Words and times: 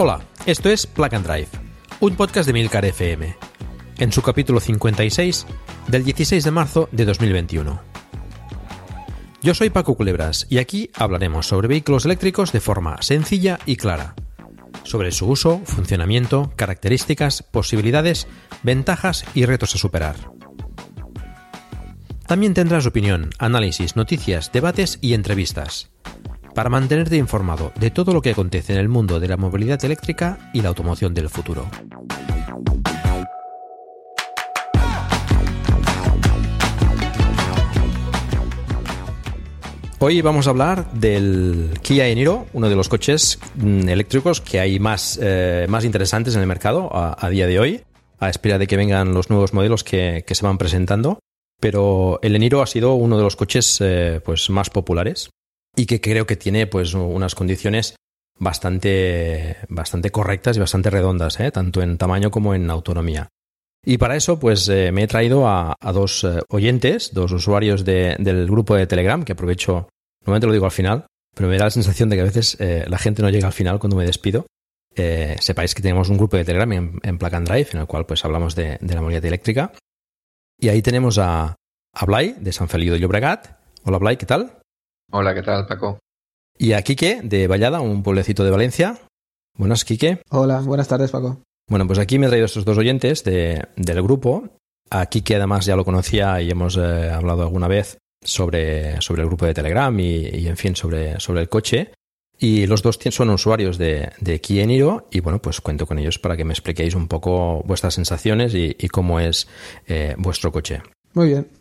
Hola, 0.00 0.20
esto 0.46 0.68
es 0.68 0.86
Plug 0.86 1.12
and 1.12 1.26
Drive, 1.26 1.48
un 1.98 2.14
podcast 2.14 2.46
de 2.46 2.52
Milcar 2.52 2.84
FM, 2.84 3.36
en 3.98 4.12
su 4.12 4.22
capítulo 4.22 4.60
56 4.60 5.44
del 5.88 6.04
16 6.04 6.44
de 6.44 6.50
marzo 6.52 6.88
de 6.92 7.04
2021. 7.04 7.80
Yo 9.42 9.54
soy 9.54 9.70
Paco 9.70 9.96
Culebras 9.96 10.46
y 10.48 10.58
aquí 10.58 10.88
hablaremos 10.94 11.48
sobre 11.48 11.66
vehículos 11.66 12.04
eléctricos 12.04 12.52
de 12.52 12.60
forma 12.60 13.02
sencilla 13.02 13.58
y 13.66 13.74
clara, 13.74 14.14
sobre 14.84 15.10
su 15.10 15.26
uso, 15.26 15.62
funcionamiento, 15.64 16.52
características, 16.54 17.42
posibilidades, 17.42 18.28
ventajas 18.62 19.24
y 19.34 19.46
retos 19.46 19.74
a 19.74 19.78
superar. 19.78 20.14
También 22.28 22.54
tendrás 22.54 22.86
opinión, 22.86 23.30
análisis, 23.40 23.96
noticias, 23.96 24.52
debates 24.52 25.00
y 25.00 25.14
entrevistas 25.14 25.90
para 26.58 26.70
mantenerte 26.70 27.16
informado 27.16 27.70
de 27.78 27.92
todo 27.92 28.12
lo 28.12 28.20
que 28.20 28.30
acontece 28.30 28.72
en 28.72 28.80
el 28.80 28.88
mundo 28.88 29.20
de 29.20 29.28
la 29.28 29.36
movilidad 29.36 29.84
eléctrica 29.84 30.50
y 30.52 30.60
la 30.60 30.70
automoción 30.70 31.14
del 31.14 31.28
futuro. 31.28 31.64
Hoy 40.00 40.20
vamos 40.20 40.48
a 40.48 40.50
hablar 40.50 40.92
del 40.94 41.78
Kia 41.80 42.08
Eniro, 42.08 42.48
uno 42.52 42.68
de 42.68 42.74
los 42.74 42.88
coches 42.88 43.38
mm, 43.54 43.88
eléctricos 43.88 44.40
que 44.40 44.58
hay 44.58 44.80
más, 44.80 45.16
eh, 45.22 45.64
más 45.68 45.84
interesantes 45.84 46.34
en 46.34 46.40
el 46.40 46.48
mercado 46.48 46.90
a, 46.92 47.30
día 47.30 47.46
de 47.46 47.60
hoy, 47.60 47.82
a 48.18 48.30
espera 48.30 48.58
de 48.58 48.66
que 48.66 48.76
vengan 48.76 49.14
los 49.14 49.30
nuevos 49.30 49.54
modelos 49.54 49.84
que, 49.84 50.24
se 50.28 50.44
van 50.44 50.58
presentando. 50.58 51.20
Pero 51.60 52.18
el 52.20 52.34
Eniro 52.34 52.62
ha 52.62 52.66
sido 52.66 52.94
uno 52.94 53.16
de 53.16 53.22
los 53.22 53.36
coches 53.36 53.78
eh, 53.80 54.20
pues, 54.24 54.50
más 54.50 54.70
populares 54.70 55.30
y 55.78 55.86
que 55.86 56.00
creo 56.00 56.26
que 56.26 56.34
tiene 56.34 56.66
pues 56.66 56.92
unas 56.94 57.36
condiciones 57.36 57.94
bastante, 58.36 59.58
bastante 59.68 60.10
correctas 60.10 60.56
y 60.56 60.60
bastante 60.60 60.90
redondas, 60.90 61.38
¿eh? 61.38 61.52
tanto 61.52 61.80
en 61.82 61.96
tamaño 61.96 62.32
como 62.32 62.52
en 62.52 62.68
autonomía. 62.68 63.28
Y 63.84 63.96
para 63.96 64.16
eso, 64.16 64.40
pues 64.40 64.68
eh, 64.68 64.90
me 64.90 65.04
he 65.04 65.06
traído 65.06 65.46
a, 65.46 65.76
dos 65.94 66.24
eh, 66.24 66.40
oyentes, 66.48 67.14
dos 67.14 67.30
usuarios 67.30 67.84
del 67.84 68.46
grupo 68.46 68.74
de 68.74 68.88
Telegram, 68.88 69.24
que 69.24 69.32
aprovecho, 69.32 69.88
normalmente 70.22 70.48
lo 70.48 70.52
digo 70.52 70.64
al 70.64 70.72
final, 70.72 71.06
pero 71.32 71.48
me 71.48 71.56
da 71.56 71.66
la 71.66 71.70
sensación 71.70 72.08
de 72.08 72.16
que 72.16 72.22
a 72.22 72.24
veces 72.24 72.58
la 72.58 72.98
gente 72.98 73.22
no 73.22 73.30
llega 73.30 73.46
al 73.46 73.52
final 73.52 73.78
cuando 73.78 73.96
me 73.96 74.04
despido. 74.04 74.46
sepáis 74.96 75.76
que 75.76 75.82
tenemos 75.82 76.08
un 76.08 76.18
grupo 76.18 76.36
de 76.36 76.44
Telegram 76.44 76.72
en, 76.72 76.98
en 77.04 77.18
and 77.22 77.48
Drive, 77.48 77.68
en 77.74 77.80
el 77.80 77.86
cual 77.86 78.04
pues 78.04 78.24
hablamos 78.24 78.56
de, 78.56 78.78
la 78.80 79.00
movilidad 79.00 79.24
eléctrica. 79.24 79.72
Y 80.58 80.70
ahí 80.70 80.82
tenemos 80.82 81.18
a, 81.18 81.54
a 81.94 82.22
de 82.22 82.52
San 82.52 82.68
Feliu 82.68 82.92
de 82.92 82.98
Llobregat. 82.98 83.60
Hola 83.84 83.98
Blay, 83.98 84.16
¿qué 84.16 84.26
tal? 84.26 84.58
Hola, 85.10 85.34
¿qué 85.34 85.42
tal, 85.42 85.66
Paco? 85.66 85.98
Y 86.58 86.72
a 86.72 86.82
Quique, 86.82 87.20
de 87.22 87.46
Vallada, 87.46 87.80
un 87.80 88.02
pueblecito 88.02 88.44
de 88.44 88.50
Valencia. 88.50 88.98
Buenas, 89.56 89.84
Quique. 89.84 90.20
Hola, 90.30 90.60
buenas 90.60 90.86
tardes, 90.86 91.10
Paco. 91.10 91.40
Bueno, 91.68 91.86
pues 91.86 91.98
aquí 91.98 92.18
me 92.18 92.26
he 92.26 92.28
traído 92.28 92.44
estos 92.44 92.66
dos 92.66 92.76
oyentes 92.76 93.24
del 93.24 94.02
grupo. 94.02 94.50
A 94.90 95.06
Quique 95.06 95.36
además 95.36 95.64
ya 95.64 95.76
lo 95.76 95.84
conocía 95.84 96.42
y 96.42 96.50
hemos 96.50 96.76
eh, 96.76 97.10
hablado 97.10 97.42
alguna 97.42 97.68
vez 97.68 97.96
sobre, 98.22 99.00
sobre 99.00 99.22
el 99.22 99.28
grupo 99.28 99.46
de 99.46 99.54
Telegram 99.54 99.98
y, 99.98 100.46
en 100.46 100.56
fin, 100.58 100.76
sobre, 100.76 101.18
sobre 101.20 101.40
el 101.40 101.48
coche. 101.48 101.92
Y 102.38 102.66
los 102.66 102.82
dos 102.82 102.98
son 103.10 103.30
usuarios 103.30 103.78
de, 103.78 104.12
de 104.20 104.40
Kia 104.42 104.66
Niro 104.66 105.08
y 105.10 105.20
bueno, 105.20 105.40
pues 105.40 105.60
cuento 105.62 105.86
con 105.86 105.98
ellos 105.98 106.18
para 106.18 106.36
que 106.36 106.44
me 106.44 106.52
expliquéis 106.52 106.94
un 106.94 107.08
poco 107.08 107.62
vuestras 107.64 107.94
sensaciones 107.94 108.54
y, 108.54 108.74
cómo 108.88 109.20
es 109.20 109.48
eh, 109.86 110.14
vuestro 110.18 110.52
coche. 110.52 110.82
Muy 111.14 111.28
bien. 111.28 111.57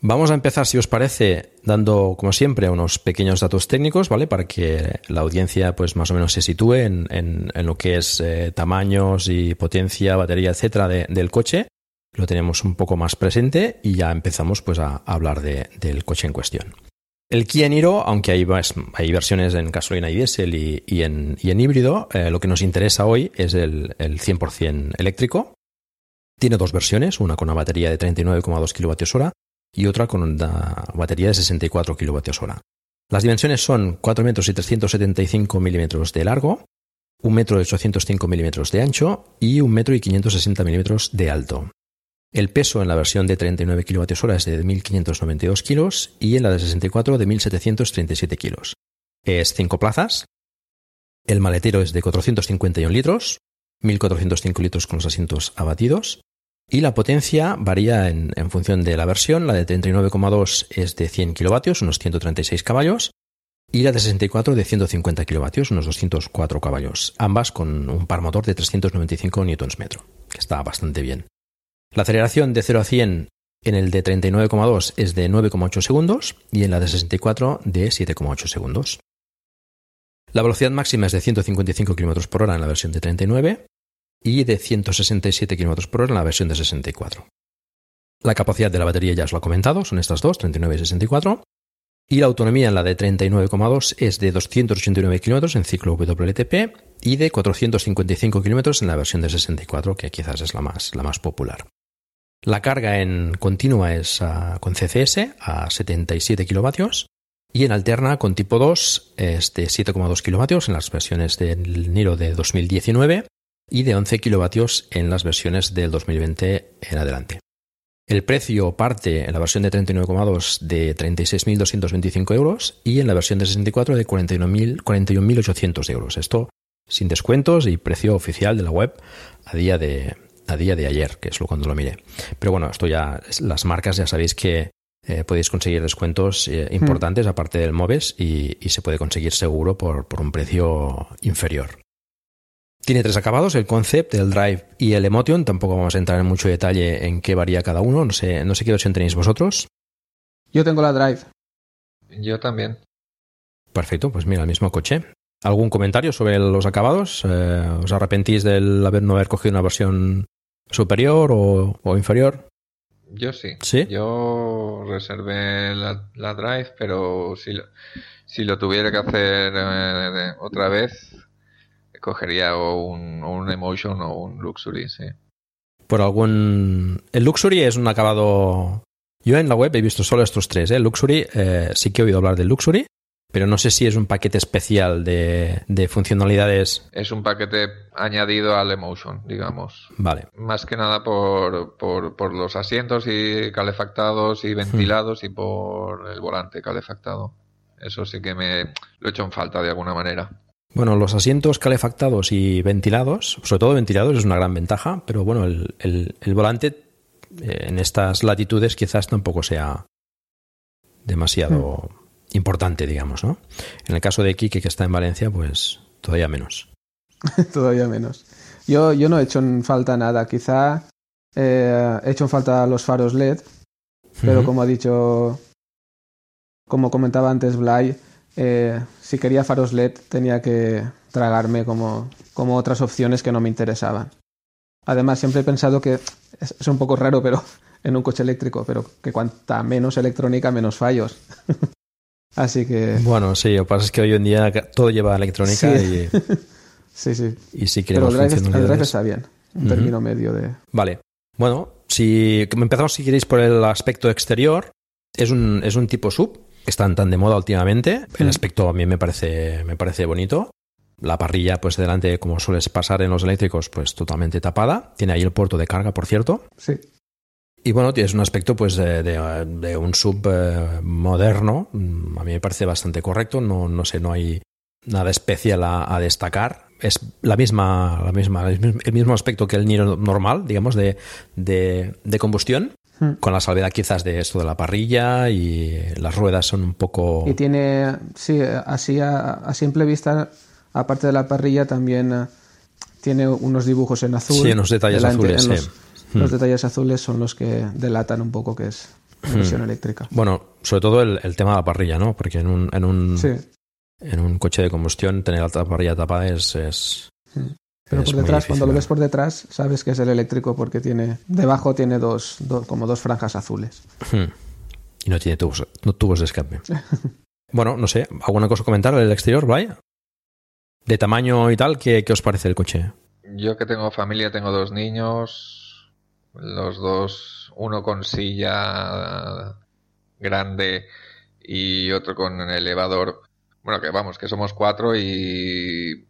Vamos 0.00 0.30
a 0.30 0.34
empezar, 0.34 0.64
si 0.64 0.78
os 0.78 0.86
parece, 0.86 1.54
dando, 1.64 2.14
como 2.16 2.32
siempre, 2.32 2.70
unos 2.70 3.00
pequeños 3.00 3.40
datos 3.40 3.66
técnicos, 3.66 4.08
¿vale? 4.08 4.28
Para 4.28 4.46
que 4.46 5.00
la 5.08 5.22
audiencia, 5.22 5.74
pues, 5.74 5.96
más 5.96 6.12
o 6.12 6.14
menos 6.14 6.32
se 6.32 6.40
sitúe 6.42 6.74
en, 6.74 7.50
lo 7.52 7.76
que 7.76 7.96
es 7.96 8.20
eh, 8.20 8.52
tamaños 8.52 9.28
y 9.28 9.56
potencia, 9.56 10.14
batería, 10.14 10.50
etcétera, 10.50 10.86
del 10.86 11.30
coche. 11.32 11.66
Lo 12.12 12.26
tenemos 12.26 12.62
un 12.62 12.76
poco 12.76 12.96
más 12.96 13.16
presente 13.16 13.80
y 13.82 13.94
ya 13.94 14.12
empezamos, 14.12 14.62
pues, 14.62 14.78
a, 14.78 14.98
hablar 14.98 15.42
del 15.42 16.04
coche 16.04 16.28
en 16.28 16.32
cuestión. 16.32 16.74
El 17.28 17.46
Kia 17.48 17.68
Niro, 17.68 18.02
aunque 18.02 18.30
hay, 18.30 18.46
hay 18.94 19.12
versiones 19.12 19.54
en 19.54 19.72
gasolina 19.72 20.10
y 20.10 20.14
diésel 20.14 20.54
y, 20.54 21.02
en, 21.02 21.36
híbrido, 21.42 22.08
eh, 22.14 22.30
lo 22.30 22.38
que 22.38 22.48
nos 22.48 22.62
interesa 22.62 23.04
hoy 23.04 23.32
es 23.34 23.52
el, 23.52 23.96
el 23.98 24.20
100% 24.20 24.92
eléctrico. 24.96 25.54
Tiene 26.38 26.56
dos 26.56 26.70
versiones, 26.70 27.18
una 27.18 27.34
con 27.34 27.48
una 27.48 27.56
batería 27.56 27.90
de 27.90 27.98
39,2 27.98 28.72
kWh 28.72 29.32
y 29.72 29.86
otra 29.86 30.06
con 30.06 30.22
una 30.22 30.84
batería 30.94 31.28
de 31.28 31.34
64 31.34 31.96
kWh. 31.96 32.52
Las 33.10 33.22
dimensiones 33.22 33.62
son 33.62 33.98
4 34.00 34.24
metros 34.24 34.48
y 34.48 34.52
375 34.52 35.60
milímetros 35.60 36.12
de 36.12 36.24
largo, 36.24 36.64
1 37.22 37.34
metro 37.34 37.58
y 37.58 37.62
805 37.62 38.28
milímetros 38.28 38.70
de 38.70 38.82
ancho 38.82 39.36
y 39.40 39.60
1 39.60 39.72
metro 39.72 39.94
y 39.94 40.00
560 40.00 40.64
milímetros 40.64 41.10
de 41.12 41.30
alto. 41.30 41.70
El 42.32 42.50
peso 42.50 42.82
en 42.82 42.88
la 42.88 42.94
versión 42.94 43.26
de 43.26 43.38
39 43.38 43.84
kWh 43.84 44.30
es 44.32 44.44
de 44.44 44.62
1.592 44.62 45.62
kilos 45.62 46.16
y 46.20 46.36
en 46.36 46.42
la 46.42 46.50
de 46.50 46.58
64 46.58 47.16
de 47.16 47.26
1.737 47.26 48.36
kilos. 48.36 48.74
Es 49.24 49.54
5 49.54 49.78
plazas. 49.78 50.26
El 51.24 51.40
maletero 51.40 51.80
es 51.80 51.94
de 51.94 52.02
451 52.02 52.92
litros, 52.92 53.38
1.405 53.82 54.60
litros 54.60 54.86
con 54.86 54.98
los 54.98 55.06
asientos 55.06 55.54
abatidos 55.56 56.20
y 56.70 56.82
la 56.82 56.94
potencia 56.94 57.56
varía 57.58 58.08
en, 58.08 58.50
función 58.50 58.84
de 58.84 58.96
la 58.96 59.06
versión. 59.06 59.46
La 59.46 59.54
de 59.54 59.66
39,2 59.66 60.66
es 60.70 60.96
de 60.96 61.08
100 61.08 61.34
kilovatios, 61.34 61.80
unos 61.80 61.98
136 61.98 62.62
caballos. 62.62 63.10
Y 63.70 63.82
la 63.82 63.92
de 63.92 64.00
64 64.00 64.54
de 64.54 64.64
150 64.64 65.24
kilovatios, 65.24 65.70
unos 65.70 65.86
204 65.86 66.60
caballos. 66.60 67.14
Ambas 67.18 67.52
con 67.52 67.88
un 67.90 68.06
par 68.06 68.20
motor 68.20 68.44
de 68.44 68.54
395 68.54 69.44
Nm, 69.44 69.88
que 70.28 70.38
está 70.38 70.62
bastante 70.62 71.02
bien. 71.02 71.26
La 71.94 72.02
aceleración 72.02 72.52
de 72.52 72.62
0 72.62 72.80
a 72.80 72.84
100 72.84 73.28
en 73.64 73.74
el 73.74 73.90
de 73.90 74.04
39,2 74.04 74.94
es 74.96 75.14
de 75.14 75.28
9,8 75.28 75.82
segundos 75.82 76.36
y 76.50 76.64
en 76.64 76.70
la 76.70 76.80
de 76.80 76.88
64 76.88 77.60
de 77.64 77.88
7,8 77.88 78.46
segundos. 78.46 79.00
La 80.32 80.42
velocidad 80.42 80.70
máxima 80.70 81.06
es 81.06 81.12
de 81.12 81.20
155 81.20 81.96
km 81.96 82.26
por 82.28 82.42
hora 82.42 82.54
en 82.54 82.60
la 82.60 82.66
versión 82.66 82.92
de 82.92 83.00
39 83.00 83.66
y 84.28 84.44
de 84.44 84.58
167 84.58 85.56
km 85.56 85.88
por 85.88 86.02
hora 86.02 86.10
en 86.10 86.16
la 86.16 86.24
versión 86.24 86.48
de 86.48 86.54
64. 86.54 87.26
La 88.22 88.34
capacidad 88.34 88.70
de 88.70 88.78
la 88.78 88.84
batería 88.84 89.14
ya 89.14 89.24
os 89.24 89.32
lo 89.32 89.38
he 89.38 89.40
comentado, 89.40 89.84
son 89.84 89.98
estas 89.98 90.20
dos, 90.20 90.38
39 90.38 90.74
y 90.74 90.78
64. 90.78 91.42
Y 92.10 92.20
la 92.20 92.26
autonomía 92.26 92.68
en 92.68 92.74
la 92.74 92.82
de 92.82 92.96
39,2 92.96 93.94
es 93.98 94.18
de 94.18 94.32
289 94.32 95.20
km 95.20 95.56
en 95.56 95.64
ciclo 95.64 95.94
WLTP 95.94 96.76
y 97.02 97.16
de 97.16 97.30
455 97.30 98.42
km 98.42 98.82
en 98.82 98.88
la 98.88 98.96
versión 98.96 99.22
de 99.22 99.28
64, 99.28 99.94
que 99.94 100.10
quizás 100.10 100.40
es 100.40 100.54
la 100.54 100.62
más, 100.62 100.94
la 100.94 101.02
más 101.02 101.18
popular. 101.18 101.68
La 102.42 102.62
carga 102.62 103.00
en 103.00 103.34
continua 103.34 103.94
es 103.94 104.22
ah, 104.22 104.58
con 104.60 104.74
CCS 104.74 105.34
a 105.38 105.68
77 105.68 106.46
kW 106.46 106.86
y 107.52 107.64
en 107.64 107.72
alterna 107.72 108.18
con 108.18 108.34
tipo 108.34 108.58
2 108.58 109.14
es 109.16 109.52
de 109.54 109.64
7,2 109.64 110.22
kW 110.22 110.58
en 110.66 110.72
las 110.72 110.90
versiones 110.90 111.36
del 111.36 111.92
Niro 111.92 112.16
de 112.16 112.34
2019 112.34 113.26
y 113.70 113.82
de 113.82 113.94
11 113.94 114.18
kilovatios 114.18 114.88
en 114.90 115.10
las 115.10 115.24
versiones 115.24 115.74
del 115.74 115.90
2020 115.90 116.74
en 116.80 116.98
adelante. 116.98 117.40
El 118.06 118.24
precio 118.24 118.76
parte 118.76 119.26
en 119.26 119.32
la 119.34 119.38
versión 119.38 119.62
de 119.62 119.70
39,2 119.70 120.60
de 120.60 120.96
36.225 120.96 122.34
euros 122.34 122.80
y 122.82 123.00
en 123.00 123.06
la 123.06 123.12
versión 123.12 123.38
de 123.38 123.44
64 123.44 123.96
de 123.96 124.06
41.800 124.06 125.90
euros. 125.90 126.16
Esto 126.16 126.48
sin 126.88 127.08
descuentos 127.08 127.66
y 127.66 127.76
precio 127.76 128.14
oficial 128.14 128.56
de 128.56 128.62
la 128.62 128.70
web 128.70 128.94
a 129.44 129.54
día 129.54 129.76
de, 129.76 130.16
a 130.46 130.56
día 130.56 130.74
de 130.74 130.86
ayer, 130.86 131.18
que 131.18 131.28
es 131.28 131.38
lo 131.38 131.46
cuando 131.46 131.68
lo 131.68 131.74
miré. 131.74 132.02
Pero 132.38 132.50
bueno, 132.52 132.70
esto 132.70 132.86
ya, 132.86 133.20
las 133.40 133.66
marcas 133.66 133.98
ya 133.98 134.06
sabéis 134.06 134.34
que 134.34 134.70
eh, 135.06 135.24
podéis 135.24 135.50
conseguir 135.50 135.82
descuentos 135.82 136.48
eh, 136.48 136.66
importantes 136.70 137.26
aparte 137.26 137.58
del 137.58 137.72
MOVES 137.72 138.14
y, 138.18 138.56
y, 138.60 138.70
se 138.70 138.82
puede 138.82 138.98
conseguir 138.98 139.32
seguro 139.32 139.78
por, 139.78 140.08
por, 140.08 140.20
un 140.20 140.32
precio 140.32 141.08
inferior. 141.20 141.78
Tiene 142.88 143.02
tres 143.02 143.18
acabados, 143.18 143.54
el 143.54 143.66
Concept, 143.66 144.14
el 144.14 144.30
Drive 144.30 144.64
y 144.78 144.94
el 144.94 145.04
Emotion. 145.04 145.44
Tampoco 145.44 145.76
vamos 145.76 145.94
a 145.94 145.98
entrar 145.98 146.18
en 146.20 146.24
mucho 146.24 146.48
detalle 146.48 147.06
en 147.06 147.20
qué 147.20 147.34
varía 147.34 147.60
cada 147.62 147.82
uno. 147.82 148.02
No 148.06 148.12
sé, 148.12 148.46
no 148.46 148.54
sé 148.54 148.64
qué 148.64 148.70
versión 148.70 148.94
tenéis 148.94 149.14
vosotros. 149.14 149.68
Yo 150.54 150.64
tengo 150.64 150.80
la 150.80 150.94
Drive. 150.94 151.18
Yo 152.08 152.40
también. 152.40 152.78
Perfecto, 153.74 154.10
pues 154.10 154.24
mira, 154.24 154.40
el 154.40 154.48
mismo 154.48 154.72
coche. 154.72 155.04
¿Algún 155.44 155.68
comentario 155.68 156.12
sobre 156.12 156.38
los 156.38 156.64
acabados? 156.64 157.26
Eh, 157.28 157.78
¿Os 157.84 157.92
arrepentís 157.92 158.42
del 158.42 158.86
haber, 158.86 159.02
no 159.02 159.16
haber 159.16 159.28
cogido 159.28 159.52
una 159.52 159.60
versión 159.60 160.24
superior 160.70 161.30
o, 161.30 161.78
o 161.82 161.96
inferior? 161.98 162.48
Yo 163.10 163.34
sí. 163.34 163.50
¿Sí? 163.60 163.86
Yo 163.90 164.86
reservé 164.88 165.74
la, 165.74 166.08
la 166.14 166.32
Drive, 166.32 166.72
pero 166.78 167.34
si 167.36 167.52
lo, 167.52 167.64
si 168.24 168.44
lo 168.44 168.58
tuviera 168.58 168.90
que 168.90 168.96
hacer 168.96 169.52
eh, 169.54 170.32
otra 170.40 170.70
vez, 170.70 171.14
cogería 172.08 172.56
o 172.56 172.82
un, 172.82 173.22
o 173.22 173.30
un 173.30 173.50
Emotion 173.50 174.00
o 174.00 174.14
un 174.14 174.38
Luxury, 174.38 174.88
sí. 174.88 175.04
Por 175.86 176.00
algún... 176.00 177.02
El 177.12 177.24
Luxury 177.24 177.62
es 177.62 177.76
un 177.76 177.86
acabado... 177.88 178.82
Yo 179.24 179.36
en 179.36 179.48
la 179.48 179.54
web 179.54 179.74
he 179.74 179.82
visto 179.82 180.04
solo 180.04 180.22
estos 180.22 180.48
tres. 180.48 180.70
¿eh? 180.70 180.78
Luxury, 180.78 181.26
eh, 181.34 181.70
sí 181.74 181.92
que 181.92 182.02
he 182.02 182.04
oído 182.04 182.18
hablar 182.18 182.36
del 182.36 182.48
Luxury, 182.48 182.86
pero 183.30 183.46
no 183.46 183.58
sé 183.58 183.70
si 183.70 183.86
es 183.86 183.96
un 183.96 184.06
paquete 184.06 184.38
especial 184.38 185.04
de, 185.04 185.62
de, 185.66 185.88
funcionalidades. 185.88 186.88
Es 186.92 187.12
un 187.12 187.22
paquete 187.22 187.68
añadido 187.94 188.56
al 188.56 188.70
Emotion, 188.70 189.22
digamos. 189.26 189.88
Vale. 189.98 190.28
Más 190.34 190.64
que 190.64 190.76
nada 190.76 191.02
por, 191.02 191.76
por, 191.76 192.16
por 192.16 192.32
los 192.32 192.56
asientos 192.56 193.04
y 193.06 193.52
calefactados 193.52 194.44
y 194.44 194.54
ventilados 194.54 195.22
hmm. 195.22 195.26
y 195.26 195.28
por 195.28 196.10
el 196.10 196.20
volante 196.20 196.62
calefactado. 196.62 197.34
Eso 197.80 198.04
sí 198.06 198.22
que 198.22 198.34
me 198.34 198.72
lo 199.00 199.08
he 199.08 199.10
hecho 199.10 199.24
en 199.24 199.32
falta 199.32 199.62
de 199.62 199.70
alguna 199.70 199.94
manera. 199.94 200.30
Bueno, 200.74 200.96
los 200.96 201.14
asientos 201.14 201.58
calefactados 201.58 202.30
y 202.30 202.62
ventilados, 202.62 203.40
sobre 203.42 203.58
todo 203.58 203.74
ventilados, 203.74 204.18
es 204.18 204.24
una 204.24 204.36
gran 204.36 204.54
ventaja, 204.54 205.02
pero 205.06 205.24
bueno, 205.24 205.44
el, 205.44 205.74
el, 205.78 206.14
el 206.20 206.34
volante 206.34 206.66
eh, 207.40 207.66
en 207.68 207.78
estas 207.78 208.22
latitudes 208.22 208.76
quizás 208.76 209.06
tampoco 209.06 209.42
sea 209.42 209.86
demasiado 211.04 211.90
hmm. 211.90 212.36
importante, 212.36 212.86
digamos, 212.86 213.24
¿no? 213.24 213.38
En 213.86 213.94
el 213.94 214.00
caso 214.00 214.22
de 214.22 214.34
Kike, 214.34 214.60
que 214.60 214.68
está 214.68 214.84
en 214.84 214.92
Valencia, 214.92 215.30
pues 215.30 215.80
todavía 216.00 216.28
menos. 216.28 216.68
todavía 217.52 217.88
menos. 217.88 218.26
Yo, 218.66 218.92
yo 218.92 219.08
no 219.08 219.18
he 219.18 219.22
hecho 219.22 219.38
en 219.38 219.64
falta 219.64 219.96
nada, 219.96 220.26
quizá 220.26 220.88
eh, 221.34 221.98
he 222.04 222.10
hecho 222.10 222.24
en 222.24 222.30
falta 222.30 222.66
los 222.66 222.84
faros 222.84 223.14
LED, 223.14 223.40
pero 224.20 224.40
uh 224.40 224.42
-huh. 224.42 224.46
como 224.46 224.62
ha 224.62 224.66
dicho, 224.66 225.38
como 226.68 226.90
comentaba 226.90 227.30
antes 227.30 227.56
Blay, 227.56 227.96
eh, 228.36 228.80
si 229.00 229.18
quería 229.18 229.44
faros 229.44 229.72
LED 229.72 229.92
tenía 230.08 230.40
que 230.42 230.84
tragarme 231.10 231.64
como, 231.64 232.08
como 232.34 232.56
otras 232.56 232.80
opciones 232.80 233.22
que 233.22 233.32
no 233.32 233.40
me 233.40 233.48
interesaban. 233.48 234.10
Además, 234.86 235.18
siempre 235.18 235.42
he 235.42 235.44
pensado 235.44 235.80
que 235.80 235.94
es, 235.94 236.54
es, 236.58 236.68
un 236.68 236.78
poco 236.78 236.96
raro, 236.96 237.22
pero 237.22 237.42
en 237.84 237.96
un 237.96 238.02
coche 238.02 238.22
eléctrico, 238.22 238.64
pero 238.64 238.84
que 239.02 239.12
cuanta 239.12 239.62
menos 239.62 239.96
electrónica, 239.96 240.50
menos 240.50 240.76
fallos. 240.76 241.18
Así 242.36 242.66
que. 242.66 242.98
Bueno, 243.02 243.34
sí, 243.34 243.54
lo 243.56 243.64
que 243.64 243.68
pasa 243.68 243.84
es 243.86 243.90
que 243.90 244.00
hoy 244.02 244.14
en 244.14 244.24
día 244.24 244.52
todo 244.74 244.90
lleva 244.90 245.16
electrónica 245.16 245.78
sí. 245.78 245.84
y. 245.84 246.08
sí, 246.94 247.14
sí. 247.14 247.34
Y 247.52 247.66
sí 247.66 247.82
pero 247.82 248.08
el 248.08 248.16
drive, 248.16 248.34
el 248.34 248.66
drive 248.66 248.82
está 248.82 249.02
bien. 249.02 249.26
Un 249.54 249.62
uh 249.62 249.64
-huh. 249.64 249.68
término 249.68 250.00
medio 250.00 250.32
de. 250.32 250.54
Vale. 250.72 251.00
Bueno, 251.36 251.68
si 251.88 252.48
empezamos, 252.50 252.92
si 252.92 253.04
queréis, 253.04 253.24
por 253.24 253.40
el 253.40 253.64
aspecto 253.64 254.10
exterior, 254.10 254.70
es 255.16 255.30
un, 255.30 255.62
es 255.64 255.74
un 255.76 255.86
tipo 255.86 256.10
sub 256.10 256.47
están 256.70 256.94
tan 256.94 257.10
de 257.10 257.16
moda 257.16 257.36
últimamente. 257.36 258.06
El 258.18 258.28
aspecto 258.28 258.68
a 258.68 258.72
mí 258.72 258.86
me 258.86 258.98
parece, 258.98 259.64
me 259.64 259.76
parece 259.76 260.06
bonito. 260.06 260.50
La 261.00 261.16
parrilla, 261.16 261.60
pues 261.60 261.76
delante, 261.76 262.18
como 262.18 262.40
suele 262.40 262.60
pasar 262.72 263.02
en 263.02 263.10
los 263.10 263.22
eléctricos, 263.22 263.68
pues 263.68 263.94
totalmente 263.94 264.40
tapada. 264.40 264.94
Tiene 264.96 265.12
ahí 265.12 265.22
el 265.22 265.30
puerto 265.30 265.56
de 265.56 265.66
carga, 265.66 265.94
por 265.94 266.06
cierto. 266.06 266.44
Sí. 266.56 266.74
Y 267.62 267.72
bueno, 267.72 267.92
tienes 267.92 268.14
un 268.14 268.20
aspecto 268.20 268.56
pues 268.56 268.76
de, 268.76 269.02
de, 269.02 269.44
de 269.44 269.76
un 269.76 269.94
sub 269.94 270.26
eh, 270.30 270.80
moderno. 270.82 271.68
A 271.72 272.24
mí 272.24 272.32
me 272.32 272.40
parece 272.40 272.66
bastante 272.66 273.02
correcto. 273.02 273.40
No, 273.40 273.68
no 273.68 273.84
sé, 273.84 274.00
no 274.00 274.12
hay 274.12 274.40
nada 274.86 275.10
especial 275.10 275.62
a, 275.64 275.94
a, 275.94 276.00
destacar. 276.00 276.66
Es 276.80 277.00
la 277.22 277.36
misma, 277.36 278.00
la 278.04 278.12
misma, 278.12 278.50
el 278.50 278.92
mismo 278.92 279.12
aspecto 279.12 279.46
que 279.46 279.56
el 279.56 279.66
Niro 279.66 279.96
normal, 279.96 280.46
digamos, 280.46 280.74
de, 280.74 280.96
de, 281.36 281.96
de 282.04 282.18
combustión. 282.18 282.72
Hmm. 283.00 283.12
Con 283.20 283.32
la 283.32 283.40
salvedad 283.40 283.70
quizás 283.70 284.02
de 284.02 284.18
esto 284.18 284.38
de 284.40 284.44
la 284.44 284.56
parrilla 284.56 285.30
y 285.30 285.94
las 285.96 286.16
ruedas 286.16 286.46
son 286.46 286.62
un 286.62 286.74
poco... 286.74 287.24
Y 287.26 287.34
tiene, 287.34 287.96
sí, 288.14 288.40
así 288.40 288.98
a, 289.00 289.34
a 289.34 289.54
simple 289.54 289.84
vista, 289.84 290.30
aparte 290.72 291.06
de 291.06 291.12
la 291.12 291.28
parrilla, 291.28 291.66
también 291.66 292.12
uh, 292.12 292.26
tiene 293.00 293.28
unos 293.28 293.66
dibujos 293.66 294.02
en 294.02 294.14
azul. 294.14 294.44
Sí, 294.44 294.52
unos 294.52 294.70
detalles 294.70 295.02
delante, 295.02 295.34
azules, 295.34 295.44
en 295.44 295.50
los, 295.50 295.60
sí. 295.60 296.18
Los 296.18 296.30
detalles 296.30 296.64
azules 296.64 297.00
son 297.00 297.20
los 297.20 297.34
que 297.34 297.66
delatan 297.74 298.20
un 298.20 298.32
poco 298.32 298.56
que 298.56 298.68
es 298.68 298.88
versión 299.22 299.60
hmm. 299.60 299.64
eléctrica. 299.64 300.08
Bueno, 300.10 300.42
sobre 300.62 300.80
todo 300.80 301.02
el, 301.02 301.20
el, 301.22 301.36
tema 301.36 301.50
de 301.50 301.56
la 301.56 301.64
parrilla, 301.64 301.98
¿no? 301.98 302.16
Porque 302.16 302.40
en 302.40 302.46
un, 302.48 302.68
en 302.72 302.84
un, 302.84 303.18
sí. 303.18 303.30
en 304.00 304.20
un 304.20 304.38
coche 304.38 304.62
de 304.62 304.70
combustión 304.70 305.22
tener 305.22 305.40
la 305.40 305.64
parrilla 305.64 305.94
tapada 305.94 306.26
es... 306.26 306.54
es 306.56 307.08
Pero 307.88 308.04
por 308.04 308.16
detrás, 308.16 308.46
cuando 308.46 308.66
lo 308.66 308.72
ves 308.72 308.86
por 308.86 308.98
detrás, 308.98 309.46
sabes 309.50 309.82
que 309.84 309.92
es 309.92 309.98
el 309.98 310.08
eléctrico 310.08 310.54
porque 310.54 310.80
tiene 310.80 311.18
debajo 311.26 311.74
tiene 311.74 311.98
dos, 311.98 312.36
dos 312.40 312.66
como 312.66 312.86
dos 312.86 313.00
franjas 313.00 313.36
azules. 313.36 313.82
Hmm. 314.12 314.30
Y 315.04 315.10
no 315.10 315.18
tiene 315.18 315.36
tubos, 315.36 315.66
no 315.84 315.92
tubos 315.94 316.18
de 316.18 316.26
escape. 316.26 316.60
bueno, 317.52 317.76
no 317.76 317.86
sé, 317.86 318.06
¿alguna 318.22 318.48
cosa 318.48 318.64
comentar 318.64 318.94
del 318.94 319.12
exterior, 319.12 319.46
vaya? 319.46 319.78
De 320.84 320.98
tamaño 320.98 321.50
y 321.50 321.56
tal, 321.56 321.78
¿qué, 321.78 322.04
¿qué 322.04 322.12
os 322.12 322.22
parece 322.22 322.48
el 322.48 322.54
coche? 322.54 322.92
Yo 323.36 323.56
que 323.56 323.66
tengo 323.66 323.90
familia, 323.90 324.30
tengo 324.30 324.50
dos 324.50 324.72
niños, 324.72 325.92
los 326.34 326.78
dos, 326.78 327.52
uno 327.56 327.82
con 327.82 328.04
silla 328.04 329.56
grande 330.18 330.86
y 331.40 331.90
otro 331.92 332.14
con 332.14 332.40
elevador. 332.40 333.22
Bueno, 333.62 333.80
que 333.80 333.90
vamos, 333.90 334.18
que 334.18 334.28
somos 334.28 334.54
cuatro 334.54 334.96
y 334.96 336.07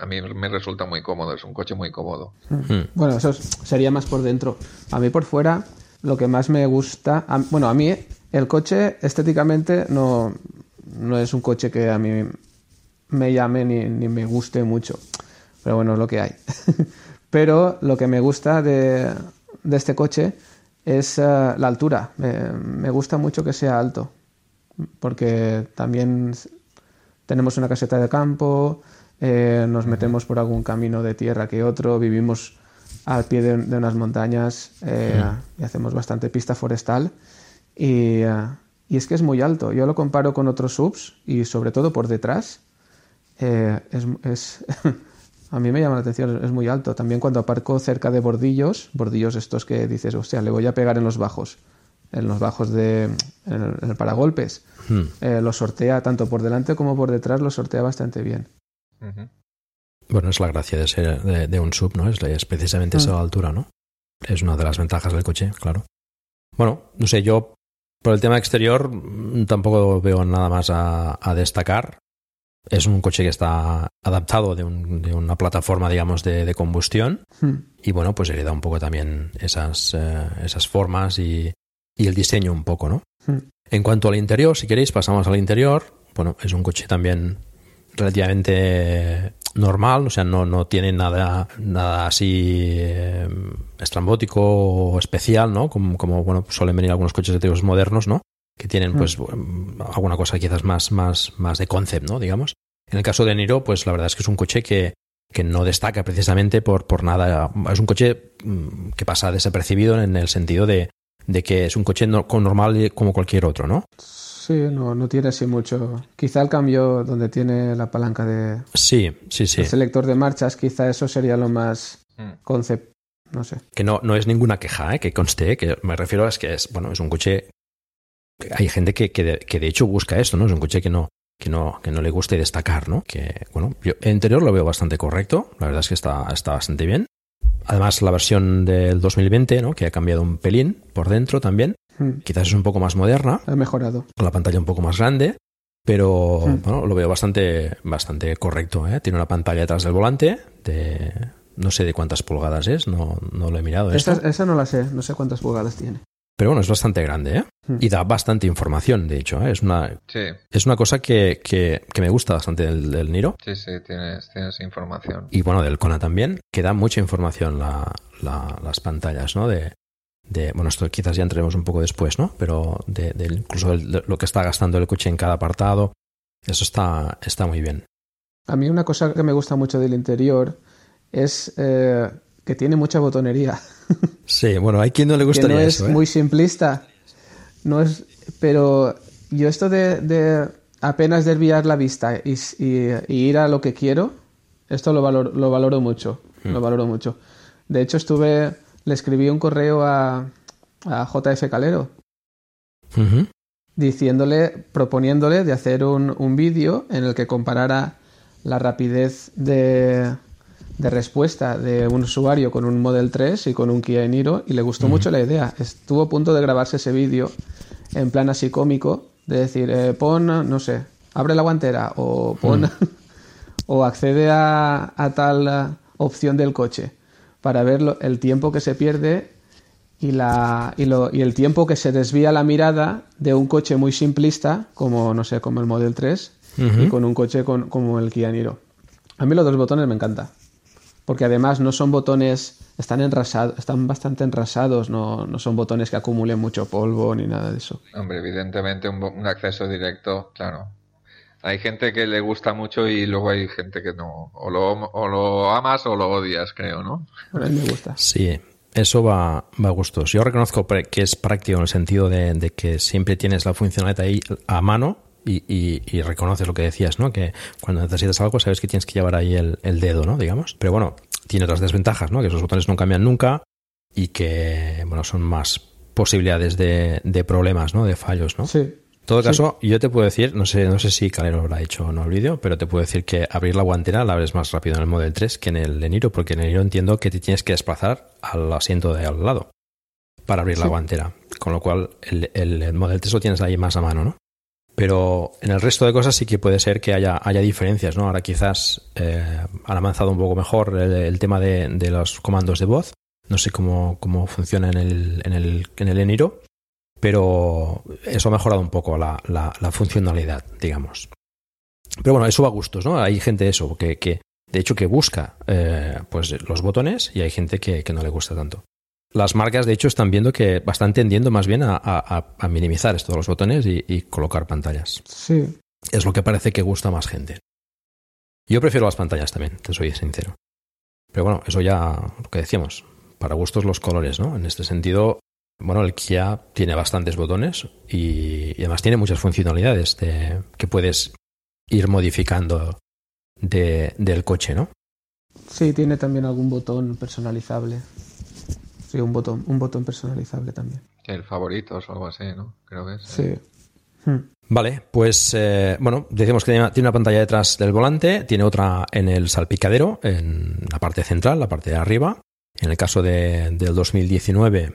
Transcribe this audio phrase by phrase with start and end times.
[0.00, 2.32] a mí me resulta muy cómodo, es un coche muy cómodo.
[2.48, 2.82] Hmm.
[2.94, 4.58] Bueno, eso sería más por dentro.
[4.90, 5.64] A mí por fuera,
[6.02, 7.94] lo que más me gusta, a, bueno, a mí
[8.32, 10.34] el coche estéticamente no,
[10.98, 12.24] no es un coche que a mí
[13.08, 14.98] me llame ni, ni me guste mucho,
[15.64, 16.34] pero bueno, es lo que hay.
[17.30, 19.12] pero lo que me gusta de,
[19.62, 20.34] de este coche
[20.84, 22.12] es uh, la altura.
[22.16, 24.10] Me, me gusta mucho que sea alto,
[25.00, 26.34] porque también
[27.26, 28.82] tenemos una caseta de campo,
[29.20, 32.56] eh, nos metemos por algún camino de tierra que otro, vivimos
[33.04, 35.22] al pie de, de unas montañas eh,
[35.58, 37.10] y hacemos bastante pista forestal
[37.74, 38.48] y, uh,
[38.88, 39.72] y, es que es muy alto.
[39.72, 42.60] Yo lo comparo con otros subs y sobre todo por detrás
[43.40, 44.64] eh, es, es
[45.50, 46.94] a mí me llama la atención, es muy alto.
[46.94, 50.96] También cuando aparco cerca de bordillos, bordillos estos que dices, hostia, le voy a pegar
[50.96, 51.58] en los bajos,
[52.12, 53.04] en los bajos de
[53.46, 55.42] en el, en el paragolpes, hmm.
[55.42, 58.46] lo sortea tanto por delante como por detrás, lo sortea bastante bien.
[59.00, 59.28] Uh -huh.
[60.08, 62.08] Bueno, es la gracia de ser de, de un sub, ¿no?
[62.08, 63.04] Es, es precisamente uh -huh.
[63.04, 63.68] esa altura, ¿no?
[64.26, 65.84] Es una de las ventajas del coche, claro.
[66.56, 67.54] Bueno, no sé, yo
[68.02, 68.90] por el tema exterior
[69.46, 71.98] tampoco veo nada más a, a destacar.
[72.70, 77.22] Es un coche que está adaptado de, un, de una plataforma, digamos, de, de combustión.
[77.40, 77.54] Hmm.
[77.82, 81.52] Y bueno, pues le da un poco también esas, eh, esas formas y,
[81.96, 83.02] y, el diseño un poco, ¿no?
[83.26, 83.38] Hmm.
[83.70, 85.84] En cuanto al interior, si queréis, pasamos al interior.
[86.14, 87.38] Bueno, es un coche también
[87.98, 93.28] relativamente normal, o sea, no, no tiene nada, nada así eh,
[93.78, 95.68] estrambótico o especial, ¿no?
[95.68, 98.22] Como, como bueno, suelen venir algunos coches eléctricos modernos, ¿no?
[98.56, 102.18] Que tienen, pues, mm, alguna cosa quizás más, más, más de concept, ¿no?
[102.18, 102.54] Digamos.
[102.90, 104.94] En el caso de Niro, pues la verdad es que es un coche que,
[105.32, 107.50] que no destaca precisamente por, por nada.
[107.70, 110.90] Es un coche mm, que pasa desapercibido en el sentido de,
[111.26, 113.84] de que es un coche no, normal como cualquier otro, ¿no?
[114.48, 116.02] Sí, no, no tiene así mucho.
[116.16, 118.62] Quizá el cambio donde tiene la palanca de.
[118.72, 119.60] Sí, sí, sí.
[119.60, 122.32] El selector de marchas, quizá eso sería lo más Mm.
[122.42, 122.92] concept.
[123.30, 123.58] No sé.
[123.74, 124.98] Que no, no es ninguna queja, ¿eh?
[125.00, 127.50] que conste, que me refiero a es que es, bueno, es un coche.
[128.56, 130.46] Hay gente que, que, de, que de hecho busca esto, ¿no?
[130.46, 133.02] Es un coche que no, que no, que no le guste destacar, ¿no?
[133.06, 136.52] Que, bueno, yo el interior lo veo bastante correcto, la verdad es que está, está
[136.52, 137.04] bastante bien.
[137.66, 139.74] Además, la versión del 2020, ¿no?
[139.74, 141.74] Que ha cambiado un pelín por dentro también.
[141.98, 142.20] Mm.
[142.24, 144.04] Quizás es un poco más moderna, Ha mejorado.
[144.16, 145.36] con la pantalla un poco más grande,
[145.84, 146.62] pero Mm.
[146.62, 148.86] bueno, lo veo bastante, bastante correcto.
[148.86, 149.00] ¿eh?
[149.00, 151.12] Tiene una pantalla detrás del volante de
[151.56, 153.90] no sé de cuántas pulgadas es, no, no lo he mirado.
[153.92, 154.12] esto.
[154.12, 156.00] Esa, esa no la sé, no sé cuántas pulgadas tiene.
[156.36, 157.44] Pero bueno, es bastante grande ¿eh?
[157.66, 157.76] Mm.
[157.80, 159.42] y da bastante información, de hecho.
[159.42, 159.50] ¿eh?
[159.50, 160.20] Es, una, Sí,
[160.52, 163.34] es una cosa que, que, que me gusta bastante del, del Niro.
[163.44, 165.26] sí, sí, tienes, tienes información.
[165.32, 167.90] Y bueno, del Kona también, que da mucha información la,
[168.22, 169.48] la- las pantallas, ¿no?
[169.48, 169.72] De,
[170.28, 172.32] de, bueno, esto quizás ya entremos un poco después, ¿no?
[172.38, 175.92] Pero de, de incluso el- de lo que está gastando el coche en cada apartado,
[176.46, 177.84] eso está, está muy bien.
[178.46, 180.58] A mí una cosa que me gusta mucho del interior
[181.12, 182.10] es eh,
[182.44, 183.58] que tiene mucha botonería.
[184.30, 185.90] Sí, bueno, hay quien no le que gustaría no es eso, ¿eh?
[185.90, 186.86] muy simplista.
[187.64, 188.04] No es,
[188.40, 188.94] pero
[189.30, 190.46] yo esto de, de
[190.82, 194.12] apenas desviar la vista y, y- y ir a lo que quiero,
[194.68, 196.20] esto lo valoro, lo valoro mucho.
[196.44, 197.16] Lo valoro mucho.
[197.68, 198.54] De hecho, estuve,
[198.88, 200.30] le escribí un correo a,
[200.86, 201.90] a JF Calero
[203.76, 207.94] diciéndole, proponiéndole de hacer un, un vídeo en el que comparara
[208.42, 210.14] la rapidez de,
[210.78, 214.54] de respuesta de un usuario con un Model 3 y con un Kia Niro y
[214.54, 215.54] le gustó mucho la idea.
[215.58, 217.30] Estuvo a punto de grabarse ese vídeo
[217.94, 220.82] en plan así cómico, de decir, eh, pon, no sé,
[221.14, 222.68] abre la guantera o pon
[223.66, 226.97] o accede a, a tal eh, opción del coche
[227.40, 229.30] para ver lo- el tiempo que se pierde
[230.00, 233.76] y, la, y, lo- y el tiempo que se desvía la mirada de un coche
[233.76, 237.98] muy simplista, como no sé, como el Model 3, y con un coche con- como
[238.00, 238.58] el Kia Niro.
[239.18, 240.30] A mí los dos botones me encanta.
[241.04, 245.96] Porque además no son botones, están enrasados, están bastante enrasados, no, no son botones que
[245.96, 247.80] acumulen mucho polvo ni nada de eso.
[247.94, 250.66] Hombre, evidentemente un, bo- un acceso directo, claro.
[251.42, 254.30] Hay gente que le gusta mucho y luego hay gente que no.
[254.34, 257.06] O lo, o lo amas o lo odias, creo, ¿no?
[257.32, 257.94] A mí me gusta.
[257.96, 258.40] Sí,
[258.74, 260.10] eso va, va a gustos.
[260.12, 264.00] Yo reconozco que es práctico en el sentido de, de que siempre tienes la funcionalidad
[264.04, 267.12] ahí a mano y, y- y reconoces lo que decías, ¿no?
[267.12, 270.16] Que cuando necesitas algo sabes que tienes que llevar ahí el, el dedo, ¿no?
[270.18, 270.56] Digamos.
[270.58, 270.96] Pero bueno,
[271.28, 272.20] tiene otras desventajas, ¿no?
[272.20, 273.42] Que esos botones no cambian nunca
[273.94, 275.60] y que, bueno, son más
[275.94, 277.84] posibilidades de, de problemas, ¿no?
[277.84, 278.46] De fallos, ¿no?
[278.46, 278.74] Sí.
[279.08, 281.62] En todo caso, yo te puedo decir, no sé, no sé si Calero lo habrá
[281.62, 284.34] hecho o no el vídeo, pero te puedo decir que abrir la guantera la abres
[284.34, 286.98] más rápido en el Model 3 que en el Eniro, porque en el Eniro entiendo
[286.98, 289.50] que te tienes que desplazar al asiento de al lado
[290.26, 291.12] para abrir la guantera.
[291.38, 294.16] Con lo cual, el, el- el Model 3 lo tienes ahí más a mano, ¿no?
[294.74, 298.04] Pero en el resto de cosas sí que puede ser que haya, haya diferencias, ¿no?
[298.06, 299.24] Ahora quizás eh,
[299.64, 302.92] han avanzado un poco mejor el, el tema de, de los comandos de voz.
[303.28, 306.42] No sé cómo, cómo funciona en el, en el, en el Eniro,
[307.00, 311.08] pero eso ha mejorado un poco la, la- la funcionalidad, digamos.
[312.02, 313.00] Pero bueno, eso va a gustos, ¿no?
[313.00, 317.30] Hay gente eso, que, que de hecho que busca eh, pues los botones y hay
[317.30, 318.64] gente que, que no le gusta tanto.
[319.12, 322.94] Las marcas, de hecho, están viendo que están tendiendo más bien a, a- a- minimizar
[322.94, 325.02] estos los botones y, y colocar pantallas.
[325.06, 325.58] Sí.
[325.90, 327.38] Es lo que parece que gusta más gente.
[328.46, 330.34] Yo prefiero las pantallas también, te soy sincero.
[331.12, 332.84] Pero bueno, eso ya lo que decíamos.
[333.18, 334.36] Para gustos los colores, ¿no?
[334.36, 335.20] En este sentido,
[335.60, 341.12] bueno, el Kia tiene bastantes botones y, y además tiene muchas funcionalidades de- que puedes
[341.68, 342.78] ir modificando
[343.40, 344.68] de- del coche, ¿no?
[345.50, 347.80] Sí, tiene también algún botón personalizable.
[348.88, 350.80] Sí, un botón, un botón personalizable también.
[351.04, 352.54] El favoritos o algo así, ¿no?
[352.64, 353.02] Creo que es.
[353.02, 353.34] Sí.
[354.04, 354.30] Hmm.
[354.50, 358.44] Vale, pues eh, bueno, decimos que tiene una- tiene una pantalla detrás del volante, tiene
[358.44, 362.20] otra en el salpicadero, en la parte central, la parte de arriba.
[362.60, 364.74] En el caso de- del 2019,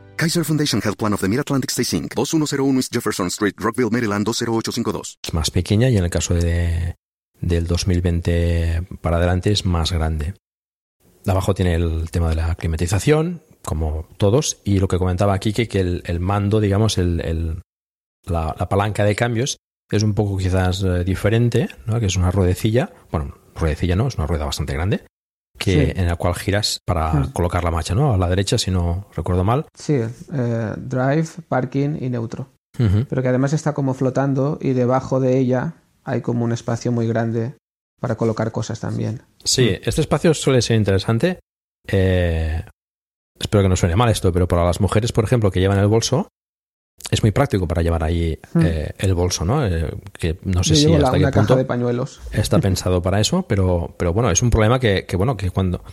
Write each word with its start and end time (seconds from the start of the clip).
Kaiser 0.21 0.45
Foundation 0.45 0.79
Health 0.83 0.99
Plan 0.99 1.13
of 1.13 1.21
the 1.21 1.27
Mid-Atlantic 1.27 1.71
Stay 1.71 1.97
Inc., 1.97 2.13
2101 2.13 2.77
East 2.77 2.93
Jefferson 2.93 3.25
Street, 3.31 3.55
Rockville, 3.57 3.89
Maryland 3.89 4.23
20852. 4.23 5.17
Es 5.23 5.33
más 5.33 5.49
pequeña 5.49 5.89
y 5.89 5.97
en 5.97 6.03
el 6.03 6.11
caso 6.11 6.35
de, 6.35 6.95
del 7.39 7.65
2020 7.65 8.83
para 9.01 9.17
adelante 9.17 9.51
es 9.51 9.65
más 9.65 9.91
grande. 9.91 10.35
Abajo 11.25 11.55
tiene 11.55 11.73
el 11.73 12.11
tema 12.11 12.29
de 12.29 12.35
la 12.35 12.53
climatización, 12.53 13.41
como 13.63 14.07
todos, 14.17 14.59
y 14.63 14.77
lo 14.77 14.87
que 14.87 14.99
comentaba 14.99 15.33
aquí, 15.33 15.53
que, 15.53 15.67
que 15.67 15.79
el, 15.79 16.03
el 16.05 16.19
mando, 16.19 16.59
digamos, 16.59 16.99
el, 16.99 17.19
el, 17.21 17.63
la, 18.23 18.55
la, 18.59 18.69
palanca 18.69 19.03
de 19.03 19.15
cambios 19.15 19.57
es 19.89 20.03
un 20.03 20.13
poco 20.13 20.37
quizás 20.37 20.83
eh, 20.83 21.03
diferente, 21.03 21.67
¿no? 21.87 21.99
que 21.99 22.05
es 22.05 22.15
una 22.15 22.29
ruedecilla, 22.29 22.93
bueno, 23.11 23.39
ruedecilla 23.55 23.95
no, 23.95 24.07
es 24.07 24.19
una 24.19 24.27
rueda 24.27 24.45
bastante 24.45 24.73
grande, 24.73 25.03
que, 25.63 25.85
sí. 25.85 25.93
en 25.95 26.07
la 26.07 26.15
cual 26.15 26.33
giras 26.35 26.79
para 26.85 27.13
mm. 27.13 27.31
colocar 27.33 27.63
la 27.63 27.71
marcha, 27.71 27.93
¿no? 27.93 28.13
A 28.13 28.17
la 28.17 28.27
derecha, 28.27 28.57
si 28.57 28.71
no 28.71 29.07
recuerdo 29.15 29.43
mal. 29.43 29.65
Sí, 29.73 29.93
eh, 29.93 30.73
drive, 30.77 31.27
parking 31.47 31.97
y 31.99 32.09
neutro. 32.09 32.49
Uh 32.79 32.83
-huh. 32.83 33.05
Pero 33.07 33.21
que 33.21 33.27
además 33.27 33.53
está 33.53 33.73
como 33.73 33.93
flotando 33.93 34.57
y 34.61 34.73
debajo 34.73 35.19
de 35.19 35.37
ella 35.37 35.73
hay 36.03 36.21
como 36.21 36.45
un 36.45 36.51
espacio 36.51 36.91
muy 36.91 37.07
grande 37.07 37.55
para 37.99 38.15
colocar 38.15 38.51
cosas 38.51 38.79
también. 38.79 39.21
Sí, 39.43 39.69
mm. 39.71 39.87
este 39.87 40.01
espacio 40.01 40.33
suele 40.33 40.61
ser 40.61 40.77
interesante. 40.77 41.39
Eh, 41.87 42.63
espero 43.39 43.63
que 43.63 43.69
no 43.69 43.75
suene 43.75 43.95
mal 43.95 44.09
esto, 44.09 44.31
pero 44.31 44.47
para 44.47 44.65
las 44.65 44.81
mujeres, 44.81 45.11
por 45.11 45.23
ejemplo, 45.23 45.51
que 45.51 45.59
llevan 45.59 45.79
el 45.79 45.87
bolso, 45.87 46.27
es 47.09 47.23
muy 47.23 47.31
práctico 47.31 47.67
para 47.67 47.81
llevar 47.81 48.03
ahí 48.03 48.37
mm. 48.53 48.61
eh, 48.63 48.91
el 48.97 49.13
bolso, 49.13 49.43
¿no? 49.43 49.65
Eh, 49.65 49.89
que 50.17 50.37
no 50.43 50.63
sé 50.63 50.75
Yo 50.75 50.89
si 50.89 50.93
hasta 50.93 51.17
la, 51.17 51.31
qué 51.31 51.37
punto 51.37 51.47
caja 51.49 51.55
de 51.57 51.65
pañuelos. 51.65 52.21
está 52.31 52.59
pensado 52.61 53.01
para 53.01 53.19
eso, 53.19 53.43
pero, 53.47 53.93
pero 53.97 54.13
bueno, 54.13 54.31
es 54.31 54.41
un 54.41 54.49
problema 54.49 54.79
que, 54.79 55.05
que 55.05 55.15
bueno, 55.15 55.35
que 55.35 55.49
cuando 55.49 55.83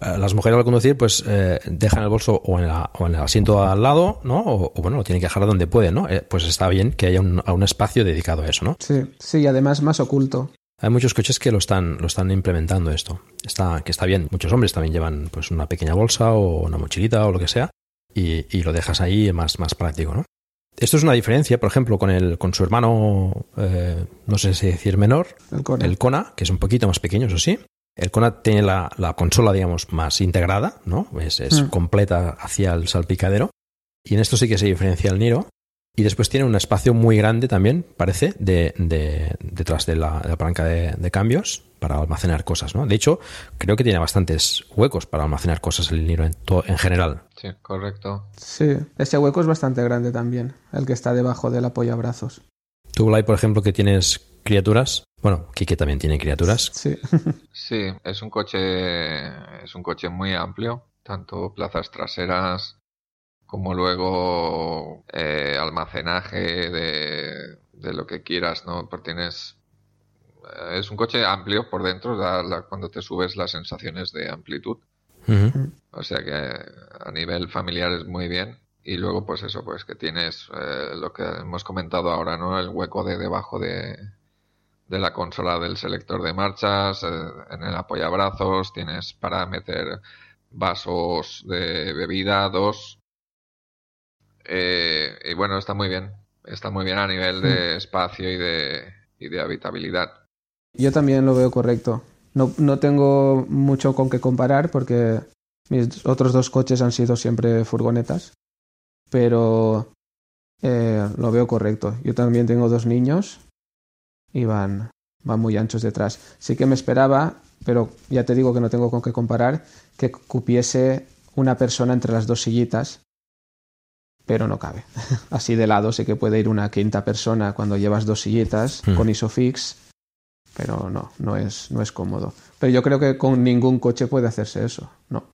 eh, 0.00 0.18
las 0.18 0.34
mujeres 0.34 0.56
al 0.58 0.64
conducir, 0.64 0.96
pues 0.96 1.22
eh, 1.26 1.60
dejan 1.66 2.02
el 2.02 2.08
bolso 2.08 2.40
o 2.44 2.58
en, 2.58 2.68
la, 2.68 2.90
o 2.98 3.06
en 3.06 3.14
el 3.14 3.20
asiento 3.20 3.62
al 3.62 3.82
lado, 3.82 4.20
¿no? 4.24 4.40
O, 4.40 4.72
o, 4.74 4.82
bueno, 4.82 4.96
lo 4.96 5.04
tienen 5.04 5.20
que 5.20 5.26
dejar 5.26 5.46
donde 5.46 5.66
pueden, 5.66 5.94
¿no? 5.94 6.08
Eh, 6.08 6.22
pues 6.26 6.44
está 6.44 6.68
bien 6.68 6.92
que 6.92 7.06
haya 7.06 7.20
un, 7.20 7.42
un 7.46 7.62
espacio 7.62 8.04
dedicado 8.04 8.42
a 8.42 8.46
eso, 8.48 8.64
¿no? 8.64 8.76
Sí, 8.80 9.02
sí, 9.18 9.38
y 9.38 9.46
además 9.46 9.82
más 9.82 10.00
oculto. 10.00 10.50
Hay 10.80 10.90
muchos 10.90 11.14
coches 11.14 11.38
que 11.38 11.52
lo 11.52 11.58
están, 11.58 11.98
lo 11.98 12.08
están 12.08 12.30
implementando 12.30 12.90
esto. 12.90 13.20
Está, 13.44 13.82
que 13.82 13.92
está 13.92 14.06
bien. 14.06 14.26
Muchos 14.30 14.52
hombres 14.52 14.72
también 14.72 14.92
llevan 14.92 15.28
pues 15.30 15.50
una 15.50 15.68
pequeña 15.68 15.94
bolsa 15.94 16.32
o 16.32 16.64
una 16.66 16.78
mochilita 16.78 17.24
o 17.26 17.32
lo 17.32 17.38
que 17.38 17.48
sea. 17.48 17.70
Y, 18.12 18.46
y 18.56 18.62
lo 18.62 18.72
dejas 18.72 19.00
ahí 19.00 19.32
más, 19.32 19.58
más 19.58 19.74
práctico, 19.74 20.14
¿no? 20.14 20.24
Esto 20.76 20.96
es 20.96 21.02
una 21.02 21.12
diferencia, 21.12 21.58
por 21.58 21.68
ejemplo, 21.68 21.98
con 21.98 22.10
el 22.10 22.36
con 22.36 22.52
su 22.52 22.64
hermano, 22.64 23.46
eh, 23.56 24.04
no 24.26 24.38
sé 24.38 24.54
si 24.54 24.66
decir 24.66 24.98
menor, 24.98 25.28
el 25.52 25.62
Kona. 25.62 25.84
el 25.84 25.98
Kona, 25.98 26.32
que 26.36 26.44
es 26.44 26.50
un 26.50 26.58
poquito 26.58 26.86
más 26.86 26.98
pequeño, 26.98 27.28
eso 27.28 27.38
sí. 27.38 27.58
El 27.96 28.10
Kona 28.10 28.42
tiene 28.42 28.62
la, 28.62 28.90
la 28.98 29.14
consola, 29.14 29.52
digamos, 29.52 29.92
más 29.92 30.20
integrada, 30.20 30.80
¿no? 30.84 31.06
Es, 31.20 31.38
es 31.38 31.62
mm. 31.62 31.68
completa 31.68 32.30
hacia 32.30 32.72
el 32.72 32.88
salpicadero. 32.88 33.50
Y 34.04 34.14
en 34.14 34.20
esto 34.20 34.36
sí 34.36 34.48
que 34.48 34.58
se 34.58 34.66
diferencia 34.66 35.10
el 35.10 35.18
Niro. 35.18 35.46
Y 35.96 36.02
después 36.02 36.28
tiene 36.28 36.44
un 36.44 36.56
espacio 36.56 36.92
muy 36.92 37.16
grande 37.16 37.46
también, 37.46 37.86
parece, 37.96 38.34
de, 38.40 38.74
de 38.76 39.36
detrás 39.40 39.86
de 39.86 39.94
la, 39.94 40.18
de 40.18 40.28
la 40.28 40.36
palanca 40.36 40.64
de, 40.64 40.90
de, 40.98 41.10
cambios 41.12 41.62
para 41.84 42.00
almacenar 42.00 42.44
cosas, 42.44 42.74
¿no? 42.74 42.86
De 42.86 42.94
hecho, 42.94 43.20
creo 43.58 43.76
que 43.76 43.84
tiene 43.84 43.98
bastantes 43.98 44.64
huecos 44.74 45.04
para 45.04 45.24
almacenar 45.24 45.60
cosas 45.60 45.92
el 45.92 46.06
Niro 46.06 46.24
en, 46.24 46.32
to, 46.32 46.64
en 46.66 46.78
general. 46.78 47.24
Sí, 47.36 47.48
correcto. 47.60 48.24
Sí, 48.38 48.74
ese 48.96 49.18
hueco 49.18 49.42
es 49.42 49.46
bastante 49.46 49.82
grande 49.82 50.10
también, 50.10 50.54
el 50.72 50.86
que 50.86 50.94
está 50.94 51.12
debajo 51.12 51.50
del 51.50 51.66
apoyabrazos. 51.66 52.40
Tú, 52.94 53.04
Blay, 53.04 53.22
por 53.22 53.34
ejemplo, 53.34 53.60
que 53.60 53.74
tienes 53.74 54.18
criaturas. 54.44 55.04
Bueno, 55.20 55.50
Kike 55.54 55.76
también 55.76 55.98
tiene 55.98 56.18
criaturas. 56.18 56.70
Sí. 56.72 56.98
sí, 57.52 57.92
es 58.02 58.22
un 58.22 58.30
coche, 58.30 59.26
es 59.62 59.74
un 59.74 59.82
coche 59.82 60.08
muy 60.08 60.32
amplio, 60.32 60.86
tanto 61.02 61.52
plazas 61.52 61.90
traseras 61.90 62.78
como 63.44 63.74
luego 63.74 65.04
eh, 65.12 65.58
almacenaje 65.60 66.70
de, 66.70 67.58
de, 67.74 67.92
lo 67.92 68.06
que 68.06 68.22
quieras, 68.22 68.64
¿no? 68.64 68.88
Porque 68.88 69.12
tienes 69.12 69.58
es 70.72 70.90
un 70.90 70.96
coche 70.96 71.24
amplio 71.24 71.68
por 71.70 71.82
dentro, 71.82 72.16
da, 72.16 72.42
la, 72.42 72.62
cuando 72.62 72.88
te 72.90 73.02
subes 73.02 73.36
las 73.36 73.50
sensaciones 73.50 74.12
de 74.12 74.30
amplitud. 74.30 74.78
Uh 75.26 75.32
-huh. 75.32 75.72
O 75.92 76.02
sea 76.02 76.22
que 76.22 76.34
a 76.34 77.10
nivel 77.12 77.48
familiar 77.48 77.92
es 77.92 78.04
muy 78.06 78.28
bien. 78.28 78.58
Y 78.82 78.98
luego, 78.98 79.24
pues 79.24 79.42
eso, 79.42 79.64
pues 79.64 79.84
que 79.84 79.94
tienes 79.94 80.48
eh, 80.54 80.92
lo 80.94 81.10
que 81.12 81.22
hemos 81.22 81.64
comentado 81.64 82.10
ahora, 82.10 82.36
¿no? 82.36 82.58
El 82.58 82.68
hueco 82.68 83.02
de 83.02 83.16
debajo 83.16 83.58
de, 83.58 83.96
de 84.88 84.98
la 84.98 85.14
consola 85.14 85.58
del 85.58 85.78
selector 85.78 86.22
de 86.22 86.34
marchas, 86.34 87.02
eh, 87.02 87.06
en 87.50 87.62
el 87.62 87.74
apoyabrazos, 87.74 88.74
tienes 88.74 89.14
para 89.14 89.46
meter 89.46 90.00
vasos 90.50 91.44
de 91.46 91.94
bebida, 91.94 92.48
dos. 92.50 92.98
Eh, 94.44 95.18
y 95.24 95.34
bueno, 95.34 95.56
está 95.56 95.72
muy 95.72 95.88
bien. 95.88 96.12
Está 96.44 96.68
muy 96.68 96.84
bien 96.84 96.98
a 96.98 97.06
nivel 97.06 97.40
de 97.40 97.76
espacio 97.76 98.30
y 98.30 98.36
de, 98.36 98.92
y 99.18 99.28
de 99.30 99.40
habitabilidad. 99.40 100.23
Yo 100.74 100.92
también 100.92 101.24
lo 101.24 101.34
veo 101.34 101.50
correcto. 101.50 102.02
No, 102.34 102.52
no 102.58 102.78
tengo 102.78 103.46
mucho 103.48 103.94
con 103.94 104.10
qué 104.10 104.20
comparar 104.20 104.70
porque 104.70 105.20
mis 105.70 106.04
otros 106.04 106.32
dos 106.32 106.50
coches 106.50 106.82
han 106.82 106.92
sido 106.92 107.16
siempre 107.16 107.64
furgonetas, 107.64 108.32
pero 109.08 109.92
eh, 110.62 111.08
lo 111.16 111.30
veo 111.30 111.46
correcto. 111.46 111.96
Yo 112.02 112.14
también 112.14 112.46
tengo 112.46 112.68
dos 112.68 112.86
niños 112.86 113.40
y 114.32 114.44
van, 114.44 114.90
van 115.22 115.40
muy 115.40 115.56
anchos 115.56 115.82
detrás. 115.82 116.18
Sí 116.38 116.56
que 116.56 116.66
me 116.66 116.74
esperaba, 116.74 117.36
pero 117.64 117.90
ya 118.10 118.24
te 118.24 118.34
digo 118.34 118.52
que 118.52 118.60
no 118.60 118.68
tengo 118.68 118.90
con 118.90 119.00
qué 119.00 119.12
comparar, 119.12 119.64
que 119.96 120.10
cupiese 120.10 121.06
una 121.36 121.56
persona 121.56 121.92
entre 121.92 122.12
las 122.12 122.26
dos 122.26 122.42
sillitas, 122.42 123.00
pero 124.26 124.48
no 124.48 124.58
cabe. 124.58 124.84
Así 125.30 125.54
de 125.54 125.68
lado 125.68 125.92
sé 125.92 126.04
que 126.04 126.16
puede 126.16 126.40
ir 126.40 126.48
una 126.48 126.70
quinta 126.70 127.04
persona 127.04 127.52
cuando 127.52 127.76
llevas 127.76 128.06
dos 128.06 128.22
sillitas 128.22 128.82
mm. 128.86 128.94
con 128.96 129.08
Isofix 129.08 129.76
pero 130.56 130.88
no, 130.90 131.12
no 131.18 131.36
es, 131.36 131.70
no 131.70 131.82
es 131.82 131.92
cómodo. 131.92 132.32
Pero 132.58 132.72
yo 132.72 132.82
creo 132.82 132.98
que 132.98 133.18
con 133.18 133.42
ningún 133.42 133.78
coche 133.78 134.06
puede 134.06 134.28
hacerse 134.28 134.64
eso, 134.64 134.90
no. 135.08 135.30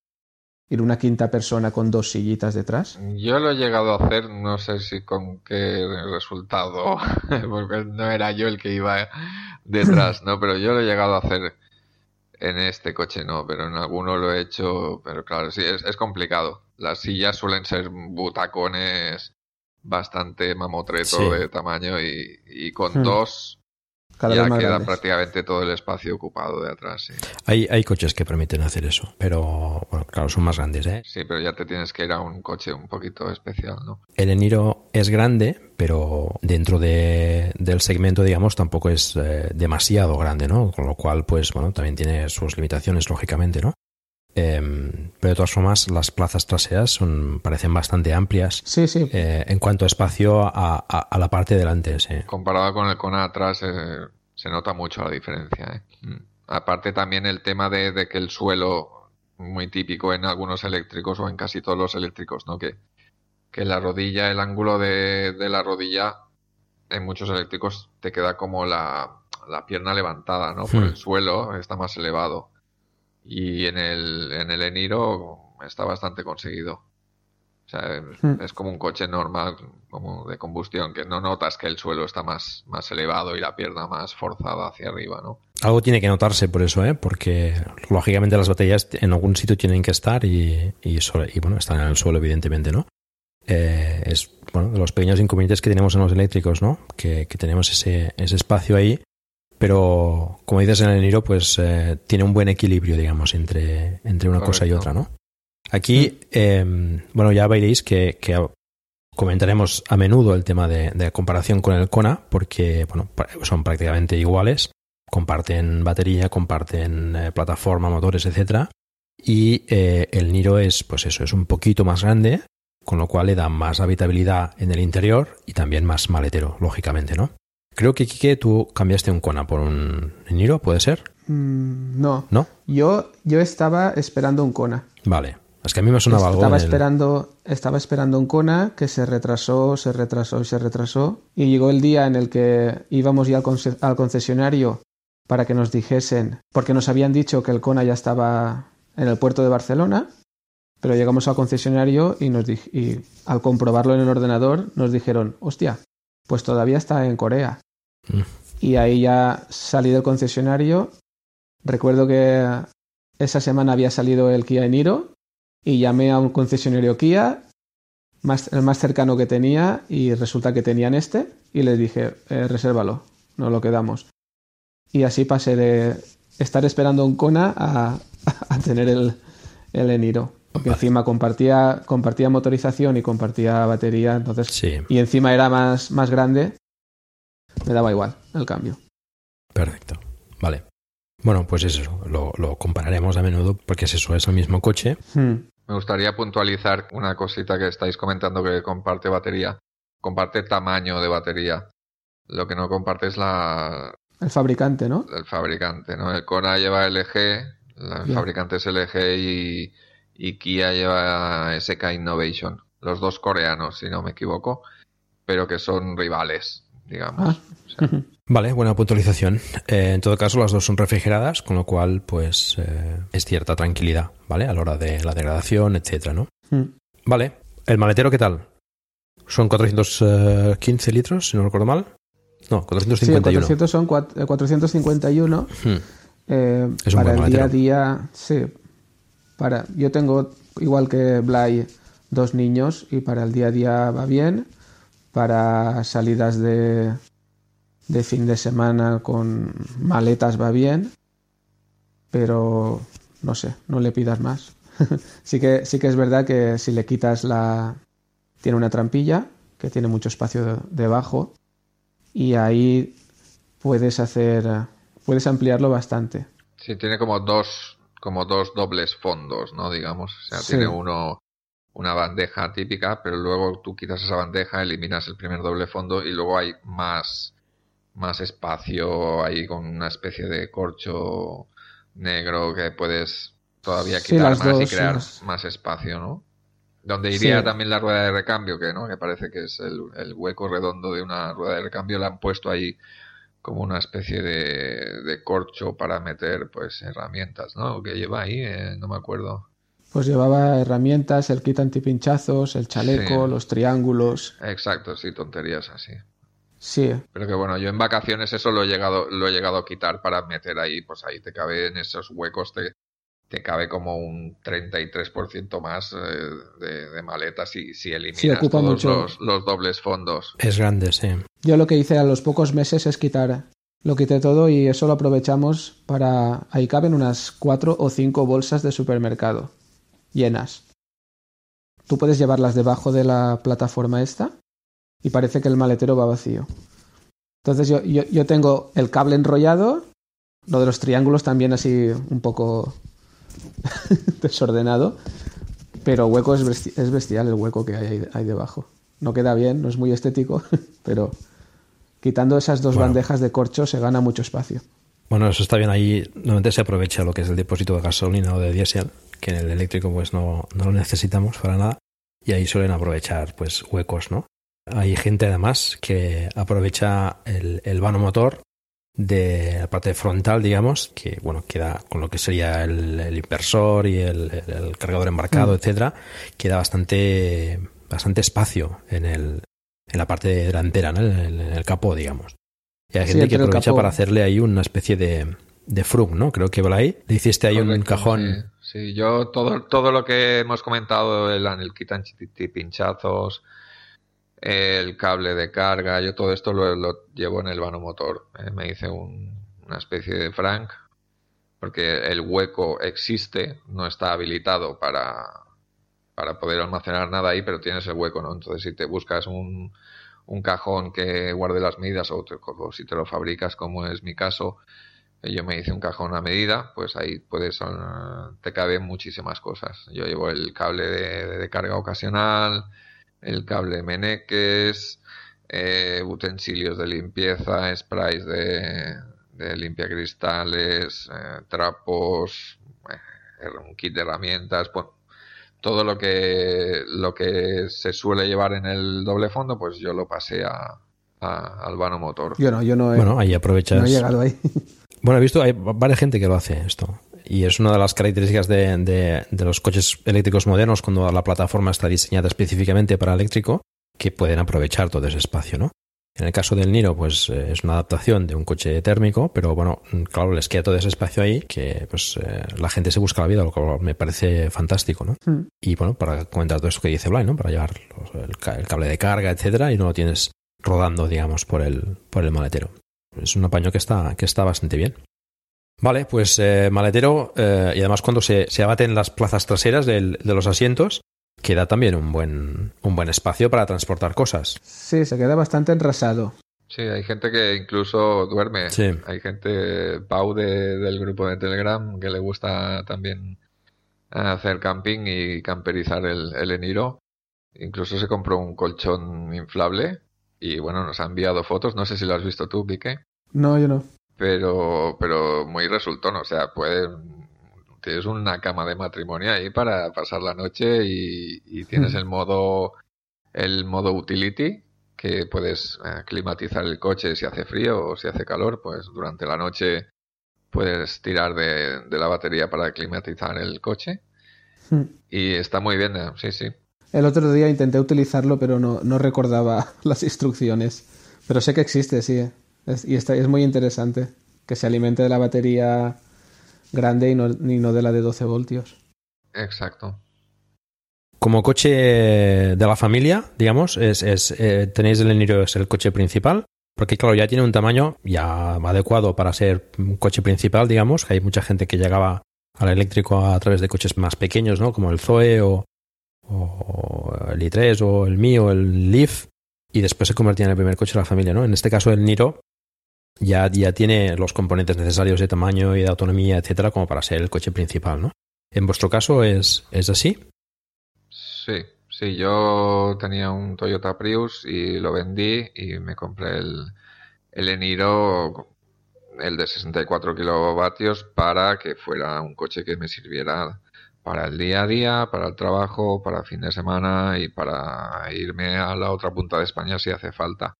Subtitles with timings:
[0.68, 2.98] Ir una quinta persona con dos sillitas detrás.
[3.16, 6.96] Yo lo he llegado a hacer, no sé si con qué resultado,
[7.50, 9.09] porque no era yo el que iba
[9.64, 10.38] detrás, ¿no?
[10.38, 11.56] Pero yo lo he llegado a hacer
[12.35, 15.96] en este coche, no, pero en alguno lo he hecho, pero claro, sí, es, es
[15.96, 16.62] complicado.
[16.76, 19.35] Las sillas suelen ser butacones
[19.83, 21.28] bastante mamotreto sí.
[21.30, 23.02] de tamaño y, y con hmm.
[23.02, 23.60] dos
[24.18, 24.87] cada ya queda grandes.
[24.87, 27.05] prácticamente todo el espacio ocupado de atrás.
[27.07, 27.14] Sí.
[27.46, 31.03] Hay, hay coches que permiten hacer eso, pero bueno, claro, son más grandes, ¿eh?
[31.05, 34.01] Sí, pero ya te tienes que ir a un coche un poquito especial, ¿no?
[34.16, 40.49] El Eniro es grande, pero dentro de, del segmento, digamos, tampoco es eh, demasiado grande,
[40.49, 40.70] ¿no?
[40.73, 43.75] Con lo cual, pues bueno, también tiene sus limitaciones, lógicamente, ¿no?
[44.35, 48.62] Eh, pero de todas formas, las plazas traseras son, parecen bastante amplias.
[48.64, 49.09] Sí, sí.
[49.12, 51.99] Eh, en cuanto a espacio a, a, a, la parte delante.
[51.99, 52.14] Sí.
[52.27, 53.99] Comparado con el Kona atrás, eh,
[54.35, 55.83] se nota mucho la diferencia.
[56.03, 56.16] Mm.
[56.47, 61.29] Aparte, también el tema de, de, que el suelo, muy típico en algunos eléctricos o
[61.29, 62.59] en casi todos los eléctricos, ¿no?
[62.59, 62.77] Que,
[63.51, 66.16] que la rodilla, el ángulo de, de la rodilla,
[66.88, 70.64] en muchos eléctricos te queda como la, la pierna levantada, ¿no?
[70.64, 70.85] Por hmm.
[70.85, 72.50] el suelo está más elevado
[73.24, 76.83] y en el, en el Eniro está bastante conseguido.
[77.66, 78.42] O sea, mm.
[78.42, 79.56] es como un coche normal,
[79.88, 83.54] como de combustión, que no notas que el suelo está más, más elevado y la
[83.54, 85.38] pierna más forzada hacia arriba, ¿no?
[85.62, 86.94] Algo tiene que notarse por eso, ¿eh?
[86.94, 87.54] Porque
[87.88, 91.87] lógicamente las baterías en algún sitio tienen que estar y, y, y bueno, están en
[91.87, 92.88] el suelo, evidentemente, ¿no?
[93.46, 96.80] Eh, es bueno, de los pequeños inconvenientes que tenemos en los eléctricos, ¿no?
[96.96, 99.00] Que, que tenemos ese, ese espacio ahí,
[99.61, 104.31] pero como dices en el Niro, pues eh, tiene un buen equilibrio, digamos, entre, entre
[104.31, 105.11] una cosa y otra, ¿no?
[105.70, 106.64] Aquí, eh,
[107.12, 108.42] bueno, ya veréis que, que
[109.14, 113.11] comentaremos a menudo el tema de, de, comparación con el Kona, porque, bueno,
[113.42, 114.70] son prácticamente iguales,
[115.11, 118.70] comparten batería, comparten eh, plataforma, motores, etcétera,
[119.23, 122.40] y eh, el Niro es, pues eso, es un poquito más grande,
[122.83, 127.14] con lo cual le da más habitabilidad en el interior y también más maletero, lógicamente,
[127.14, 127.31] ¿no?
[127.74, 131.04] Creo que, Kike, tú cambiaste un Kona por un Niro, ¿puede ser?
[131.26, 132.26] Mm, no.
[132.30, 132.46] ¿No?
[132.66, 134.85] Yo, yo estaba esperando un Kona.
[135.04, 135.38] Vale.
[135.62, 136.56] Es que a mí me sonaba estaba algo.
[136.56, 137.52] Esperando, el...
[137.52, 141.20] Estaba esperando un Kona que se retrasó, se retrasó y se retrasó.
[141.35, 143.44] Y llegó el día en el que íbamos ya al,
[143.80, 144.80] al concesionario
[145.28, 149.16] para que nos dijesen, porque nos habían dicho que el Kona ya estaba en el
[149.16, 150.09] puerto de Barcelona,
[150.80, 155.78] pero llegamos al concesionario y, nos y al comprobarlo en el ordenador nos dijeron, hostia,
[156.31, 157.61] pues todavía está en Corea.
[158.07, 158.21] Mm.
[158.61, 160.93] Y ahí ya salí del concesionario.
[161.64, 162.47] Recuerdo que
[163.19, 165.14] esa semana había salido el Kia Niro
[165.64, 167.43] y llamé a un concesionario Kia,
[168.23, 172.47] más, el más cercano que tenía, y resulta que tenían este, y les dije, eh,
[172.47, 173.03] resérvalo,
[173.37, 174.07] no lo quedamos.
[174.93, 175.97] Y así pasé de
[176.38, 177.99] estar esperando un Kona a,
[178.49, 179.16] a tener el,
[179.73, 180.31] el Eniro.
[180.53, 180.77] Porque vale.
[180.77, 184.49] encima compartía, compartía motorización y compartía batería, entonces.
[184.49, 184.79] Sí.
[184.89, 186.55] Y encima era más, más grande.
[187.67, 188.77] Me daba igual el cambio.
[189.53, 189.95] Perfecto.
[190.41, 190.65] Vale.
[191.23, 194.97] Bueno, pues eso, lo, lo compararemos a menudo porque es eso, es el mismo coche.
[195.15, 195.35] Hmm.
[195.69, 199.59] Me gustaría puntualizar una cosita que estáis comentando que comparte batería.
[200.01, 201.69] Comparte tamaño de batería.
[202.27, 203.95] Lo que no comparte es la.
[204.21, 205.07] El fabricante, ¿no?
[205.15, 206.13] El fabricante, ¿no?
[206.13, 208.15] El Kona lleva LG, el yeah.
[208.15, 209.73] fabricante es LG y,
[210.20, 212.61] y, Kia lleva SK Innovation.
[212.80, 214.62] Los dos coreanos, si no me equivoco,
[215.24, 217.37] pero que son rivales, digamos.
[217.37, 217.54] Ah.
[217.66, 218.02] O sea,
[218.33, 219.40] Vale, buena puntualización.
[219.66, 223.56] Eh, en todo caso, las dos son refrigeradas, con lo cual, pues, eh, es cierta
[223.56, 224.46] tranquilidad, ¿vale?
[224.46, 226.28] A la hora de la degradación, etcétera, ¿no?
[226.48, 226.74] Hmm.
[227.06, 227.33] Vale.
[227.66, 228.46] ¿El maletero qué tal?
[229.26, 231.87] Son 415 litros, si no recuerdo mal.
[232.50, 233.46] No, 451.
[233.46, 235.48] Sí, 400 son 451.
[235.64, 235.76] Hmm.
[236.28, 238.44] Eh, Es un para buen el día a día, sí.
[239.40, 241.66] Para, yo tengo, igual que Blay,
[242.11, 244.46] dos niños y para el día a día va bien.
[245.12, 246.92] Para salidas de,
[247.88, 250.92] de fin de semana con maletas va bien.
[252.11, 252.83] Pero
[253.22, 254.53] no sé, no le pidas más.
[255.22, 257.76] sí, que, sí que es verdad que si le quitas la...
[258.42, 259.26] Tiene una trampilla
[259.57, 261.33] que tiene mucho espacio de- debajo
[262.12, 262.94] y ahí
[263.62, 264.46] puedes hacer...
[265.07, 266.26] Puedes ampliarlo bastante.
[266.59, 269.71] sí, tiene como dos, como dos dobles fondos, ¿no?
[269.71, 270.13] Digamos.
[270.13, 270.49] O sea, Sí.
[270.49, 271.23] tiene uno,
[271.75, 276.13] una bandeja típica, pero luego tú quitas esa bandeja, eliminas el primer doble fondo y
[276.13, 277.35] luego hay más,
[277.95, 281.47] más espacio ahí con una especie de corcho
[281.95, 286.25] negro que puedes todavía quitar más y crear más espacio, ¿no?
[286.83, 287.45] Donde iría Sí.
[287.45, 290.95] también la rueda de recambio, que no, que parece que es el, el hueco redondo
[290.95, 292.77] de una rueda de recambio, la han puesto ahí
[293.42, 297.83] como una especie de, de corcho para meter pues herramientas, ¿no?
[297.83, 299.48] Que lleva ahí, eh, no me acuerdo.
[299.92, 303.31] Pues llevaba herramientas, el kit antipinchazos, el chaleco, Sí.
[303.31, 304.35] los triángulos.
[304.40, 305.92] Exacto, sí, tonterías así.
[306.59, 309.64] Sí, Pero que bueno, yo en vacaciones eso lo he llegado, lo he llegado a
[309.64, 312.72] quitar para meter ahí, pues ahí te cabe en esos huecos, te,
[313.31, 315.97] te cabe como un 33% más eh,
[316.59, 319.03] de, de maletas si, si eliminas ocupa todos mucho.
[319.03, 320.35] los, los dobles fondos.
[320.38, 321.11] Es grande, sí.
[321.43, 323.45] yo lo que hice a los pocos meses es quitar,
[323.85, 326.49] lo quité todo y eso lo aprovechamos para...
[326.51, 329.51] Ahí caben unas cuatro o cinco bolsas de supermercado
[330.12, 330.64] llenas.
[331.87, 334.33] Tú puedes llevarlas debajo de la plataforma esta
[335.05, 336.49] y parece que el maletero va vacío.
[337.45, 339.85] Entonces yo, yo, yo tengo el cable enrollado,
[340.47, 342.75] lo de los triángulos también así un poco
[344.23, 344.97] desordenado,
[345.85, 348.66] pero hueco es, besti- es bestial el hueco que hay ahí, ahí debajo.
[349.01, 350.43] No queda bien, no es muy estético,
[350.83, 351.11] pero
[352.01, 352.88] quitando esas dos Bueno.
[352.88, 354.61] bandejas de corcho se gana mucho espacio.
[355.09, 356.09] Bueno, eso está bien ahí.
[356.14, 358.90] Normalmente se aprovecha lo que es el depósito de gasolina o de diésel,
[359.21, 361.79] que en el eléctrico pues no, no lo necesitamos para nada.
[362.25, 364.27] Y ahí suelen aprovechar pues huecos, ¿no?
[364.71, 368.43] Hay gente además que aprovecha el, el vano motor
[369.07, 373.87] de la parte frontal, digamos, que bueno, queda con lo que sería el, el inversor
[373.87, 374.31] y el,
[374.79, 375.57] cargador embarcado, Mm.
[375.57, 375.95] etcétera,
[376.37, 379.43] queda bastante, bastante espacio en el,
[379.87, 381.01] en la parte delantera, ¿no?
[381.01, 382.37] en, el, en el capó, digamos.
[382.93, 385.37] Y hay Sí, gente que aprovecha para hacerle ahí una especie de,
[385.67, 386.33] de frug, ¿no?
[386.33, 388.51] Creo que Blay le hiciste ahí un Correcto, cajón.
[388.61, 393.43] Sí, sí, yo todo, todo lo que hemos comentado, el, el kit antipinchazos,
[394.40, 398.29] el cable de carga, yo todo esto lo, llevo en el vano motor.
[398.38, 400.70] Eh, me hice una especie de frank,
[401.59, 405.26] porque el hueco existe, no está habilitado para,
[406.14, 408.33] para poder almacenar nada ahí, pero tienes el hueco, ¿no?
[408.33, 409.72] Entonces, si te buscas un,
[410.26, 412.24] un cajón que guarde las medidas o,
[412.72, 414.57] si te lo fabricas, como es mi caso,
[415.22, 419.40] eh, yo me hice un cajón a medida, pues ahí puedes, ah, te caben muchísimas
[419.40, 419.87] cosas.
[419.92, 422.64] Yo llevo el cable de carga ocasional,
[423.22, 425.00] el cable meneques,
[425.48, 428.96] eh, utensilios de limpieza, sprays de,
[429.33, 434.70] de limpiacristales, eh, trapos, eh, un kit de herramientas,
[435.61, 440.06] todo lo que lo que se suele llevar en el doble fondo, pues yo lo
[440.09, 440.78] pasé a,
[441.20, 442.35] al vano motor.
[442.38, 443.80] Yo no, yo no he, bueno, ahí aprovechas.
[443.80, 444.38] No he llegado ahí.
[445.02, 446.98] Bueno, he visto, hay varias gente que lo hace esto.
[447.31, 451.87] Y es una de las características de, los coches eléctricos modernos cuando la plataforma está
[451.87, 453.62] diseñada específicamente para eléctrico,
[453.97, 455.71] que pueden aprovechar todo ese espacio, ¿no?
[456.19, 459.55] En el caso del Niro, pues eh, es una adaptación de un coche térmico, pero
[459.55, 463.23] bueno, claro, les queda todo ese espacio ahí que pues eh, la gente se busca
[463.23, 465.14] la vida, lo cual me parece fantástico, ¿no?
[465.25, 465.47] Mm.
[465.61, 467.37] Y bueno, para comentar todo eso que dice Blind, ¿no?
[467.37, 467.71] Para llevar
[468.14, 472.33] el, cable de carga, etcétera, y no lo tienes rodando, digamos, por el, por el
[472.33, 472.71] maletero.
[473.23, 474.97] Es un apaño que está, que está bastante bien.
[475.81, 480.19] Vale, pues eh, maletero, eh, y además cuando se, se, abaten las plazas traseras de
[480.25, 481.01] los asientos,
[481.43, 484.59] queda también un buen, un buen espacio para transportar cosas.
[484.62, 486.35] Sí, se queda bastante enrasado.
[486.69, 488.71] Sí, hay gente que incluso duerme.
[488.71, 488.90] Sí.
[489.07, 493.38] Hay gente, Pau del grupo de Telegram, que le gusta también
[494.11, 497.01] hacer camping y camperizar el, el Eniro.
[497.55, 499.99] Incluso se compró un colchón inflable
[500.38, 501.75] y bueno, nos ha enviado fotos.
[501.75, 503.01] No sé si lo has visto tú, Pique.
[503.33, 503.83] No, yo no
[504.20, 506.90] pero, pero muy resultón, o sea, puede,
[507.83, 512.74] tienes una cama de matrimonio ahí para pasar la noche y, tienes el modo,
[513.33, 514.62] el modo utility,
[514.94, 519.24] que puedes eh, climatizar el coche si hace frío o si hace calor, pues durante
[519.24, 519.87] la noche
[520.50, 524.02] puedes tirar de, de la batería para climatizar el coche.
[524.68, 524.83] Hmm.
[525.09, 526.44] Y está muy bien, eh, sí, sí.
[526.92, 530.85] El otro día intenté utilizarlo, pero no, no recordaba las instrucciones.
[531.26, 532.18] Pero sé que existe, sí.
[532.18, 532.33] Eh
[532.85, 534.09] y está, es muy interesante
[534.46, 535.96] que se alimente de la batería
[536.73, 538.77] grande y no, no de la de 12 voltios.
[539.33, 540.01] Exacto.
[541.18, 545.92] Como coche de la familia, digamos, es, es eh, tenéis el Eniro, es el coche
[545.92, 551.05] principal, porque claro, ya tiene un tamaño ya adecuado para ser un coche principal, digamos,
[551.05, 552.23] que hay mucha gente que llegaba
[552.59, 554.73] al eléctrico a través de coches más pequeños, ¿no?
[554.73, 555.64] Como el Zoe o,
[556.23, 559.27] o el i3 o el mío, el Leaf,
[559.73, 561.44] y después se convertía en el primer coche de la familia, ¿no?
[561.44, 562.40] En este caso el Niro
[563.20, 567.20] ya, ya tiene los componentes necesarios de tamaño y de autonomía, etcétera, como para ser
[567.20, 568.12] el coche principal, ¿no?
[568.50, 570.18] ¿En vuestro caso es, es así?
[571.11, 576.66] Sí, sí, yo tenía un Toyota Prius y lo vendí y me compré el,
[577.30, 578.56] el Eniro,
[579.20, 583.61] el de 64 kilovatios, para que fuera un coche que me sirviera
[584.02, 588.11] para el día a día, para el trabajo, para el fin de semana y para
[588.12, 590.56] irme a la otra punta de España si hace falta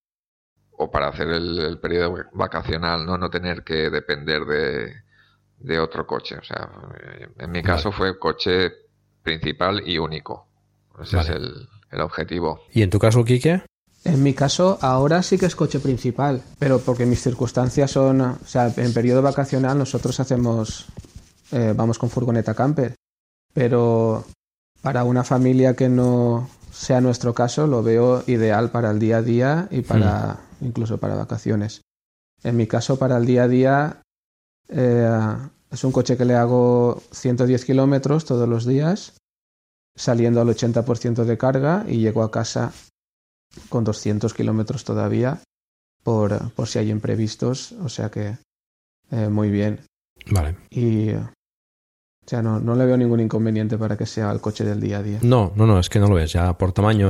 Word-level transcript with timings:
o 0.81 0.89
para 0.89 1.09
hacer 1.09 1.27
el, 1.27 1.77
periodo 1.79 2.15
vacacional, 2.33 3.05
¿no? 3.05 3.15
No 3.15 3.29
tener 3.29 3.63
que 3.63 3.91
depender 3.91 4.41
de, 5.59 5.79
otro 5.79 6.07
coche. 6.07 6.37
O 6.37 6.43
sea, 6.43 6.69
en 7.37 7.51
mi 7.51 7.61
caso 7.61 7.91
fue 7.91 8.17
coche 8.17 8.71
principal 9.21 9.87
y 9.87 9.99
único. 9.99 10.47
Ese 10.99 11.19
es 11.19 11.29
el, 11.29 11.67
el, 11.91 12.01
objetivo. 12.01 12.61
¿Y 12.73 12.81
en 12.81 12.89
tu 12.89 12.97
caso, 12.97 13.23
Quique? 13.23 13.61
En 14.03 14.23
mi 14.23 14.33
caso, 14.33 14.79
ahora 14.81 15.21
sí 15.21 15.37
que 15.37 15.45
es 15.45 15.55
coche 15.55 15.79
principal, 15.79 16.41
pero 16.57 16.79
porque 16.79 17.05
mis 17.05 17.21
circunstancias 17.21 17.91
son, 17.91 18.21
o 18.21 18.37
sea, 18.43 18.73
en 18.75 18.93
periodo 18.93 19.21
vacacional 19.21 19.77
nosotros 19.77 20.19
hacemos, 20.19 20.87
eh, 21.51 21.73
vamos 21.75 21.99
con 21.99 22.09
furgoneta 22.09 22.55
camper, 22.55 22.95
pero 23.53 24.25
para 24.81 25.03
una 25.03 25.23
familia 25.23 25.75
que 25.75 25.89
no 25.89 26.49
sea 26.71 27.01
nuestro 27.01 27.35
caso, 27.35 27.67
lo 27.67 27.83
veo 27.83 28.23
ideal 28.25 28.71
para 28.71 28.89
el 28.89 28.97
día 28.97 29.17
a 29.17 29.21
día 29.21 29.67
y 29.69 29.81
para, 29.81 30.33
hmm 30.33 30.50
incluso 30.61 30.97
para 30.97 31.15
vacaciones. 31.15 31.81
En 32.43 32.57
mi 32.57 32.67
caso, 32.67 32.97
para 32.97 33.17
el 33.17 33.25
día 33.25 33.43
a 33.43 33.47
día, 33.47 34.01
eh, 34.69 35.37
es 35.69 35.83
un 35.83 35.91
coche 35.91 36.17
que 36.17 36.25
le 36.25 36.35
hago 36.35 37.01
110 37.11 37.65
kilómetros 37.65 38.25
todos 38.25 38.47
los 38.47 38.65
días, 38.65 39.17
saliendo 39.95 40.41
al 40.41 40.47
80% 40.47 41.23
de 41.23 41.37
carga 41.37 41.85
y 41.87 41.97
llego 41.97 42.23
a 42.23 42.31
casa 42.31 42.71
con 43.69 43.83
200 43.83 44.33
kilómetros 44.33 44.83
todavía 44.83 45.41
por, 46.03 46.51
por, 46.53 46.67
si 46.67 46.79
hay 46.79 46.89
imprevistos, 46.89 47.73
o 47.73 47.89
sea 47.89 48.09
que 48.09 48.37
eh, 49.11 49.29
muy 49.29 49.49
bien. 49.51 49.81
Vale. 50.29 50.55
Y 50.69 51.11
o 51.11 51.29
sea, 52.25 52.41
no, 52.41 52.59
no 52.59 52.75
le 52.75 52.85
veo 52.85 52.97
ningún 52.97 53.19
inconveniente 53.19 53.77
para 53.77 53.97
que 53.97 54.05
sea 54.05 54.31
el 54.31 54.39
coche 54.39 54.63
del 54.63 54.79
día 54.79 54.99
a 54.99 55.03
día. 55.03 55.19
No, 55.21 55.51
no, 55.55 55.65
no, 55.67 55.79
es 55.79 55.89
que 55.89 55.99
no 55.99 56.07
lo 56.07 56.15
ves, 56.15 56.33
ya 56.33 56.57
por 56.57 56.71
tamaño 56.71 57.09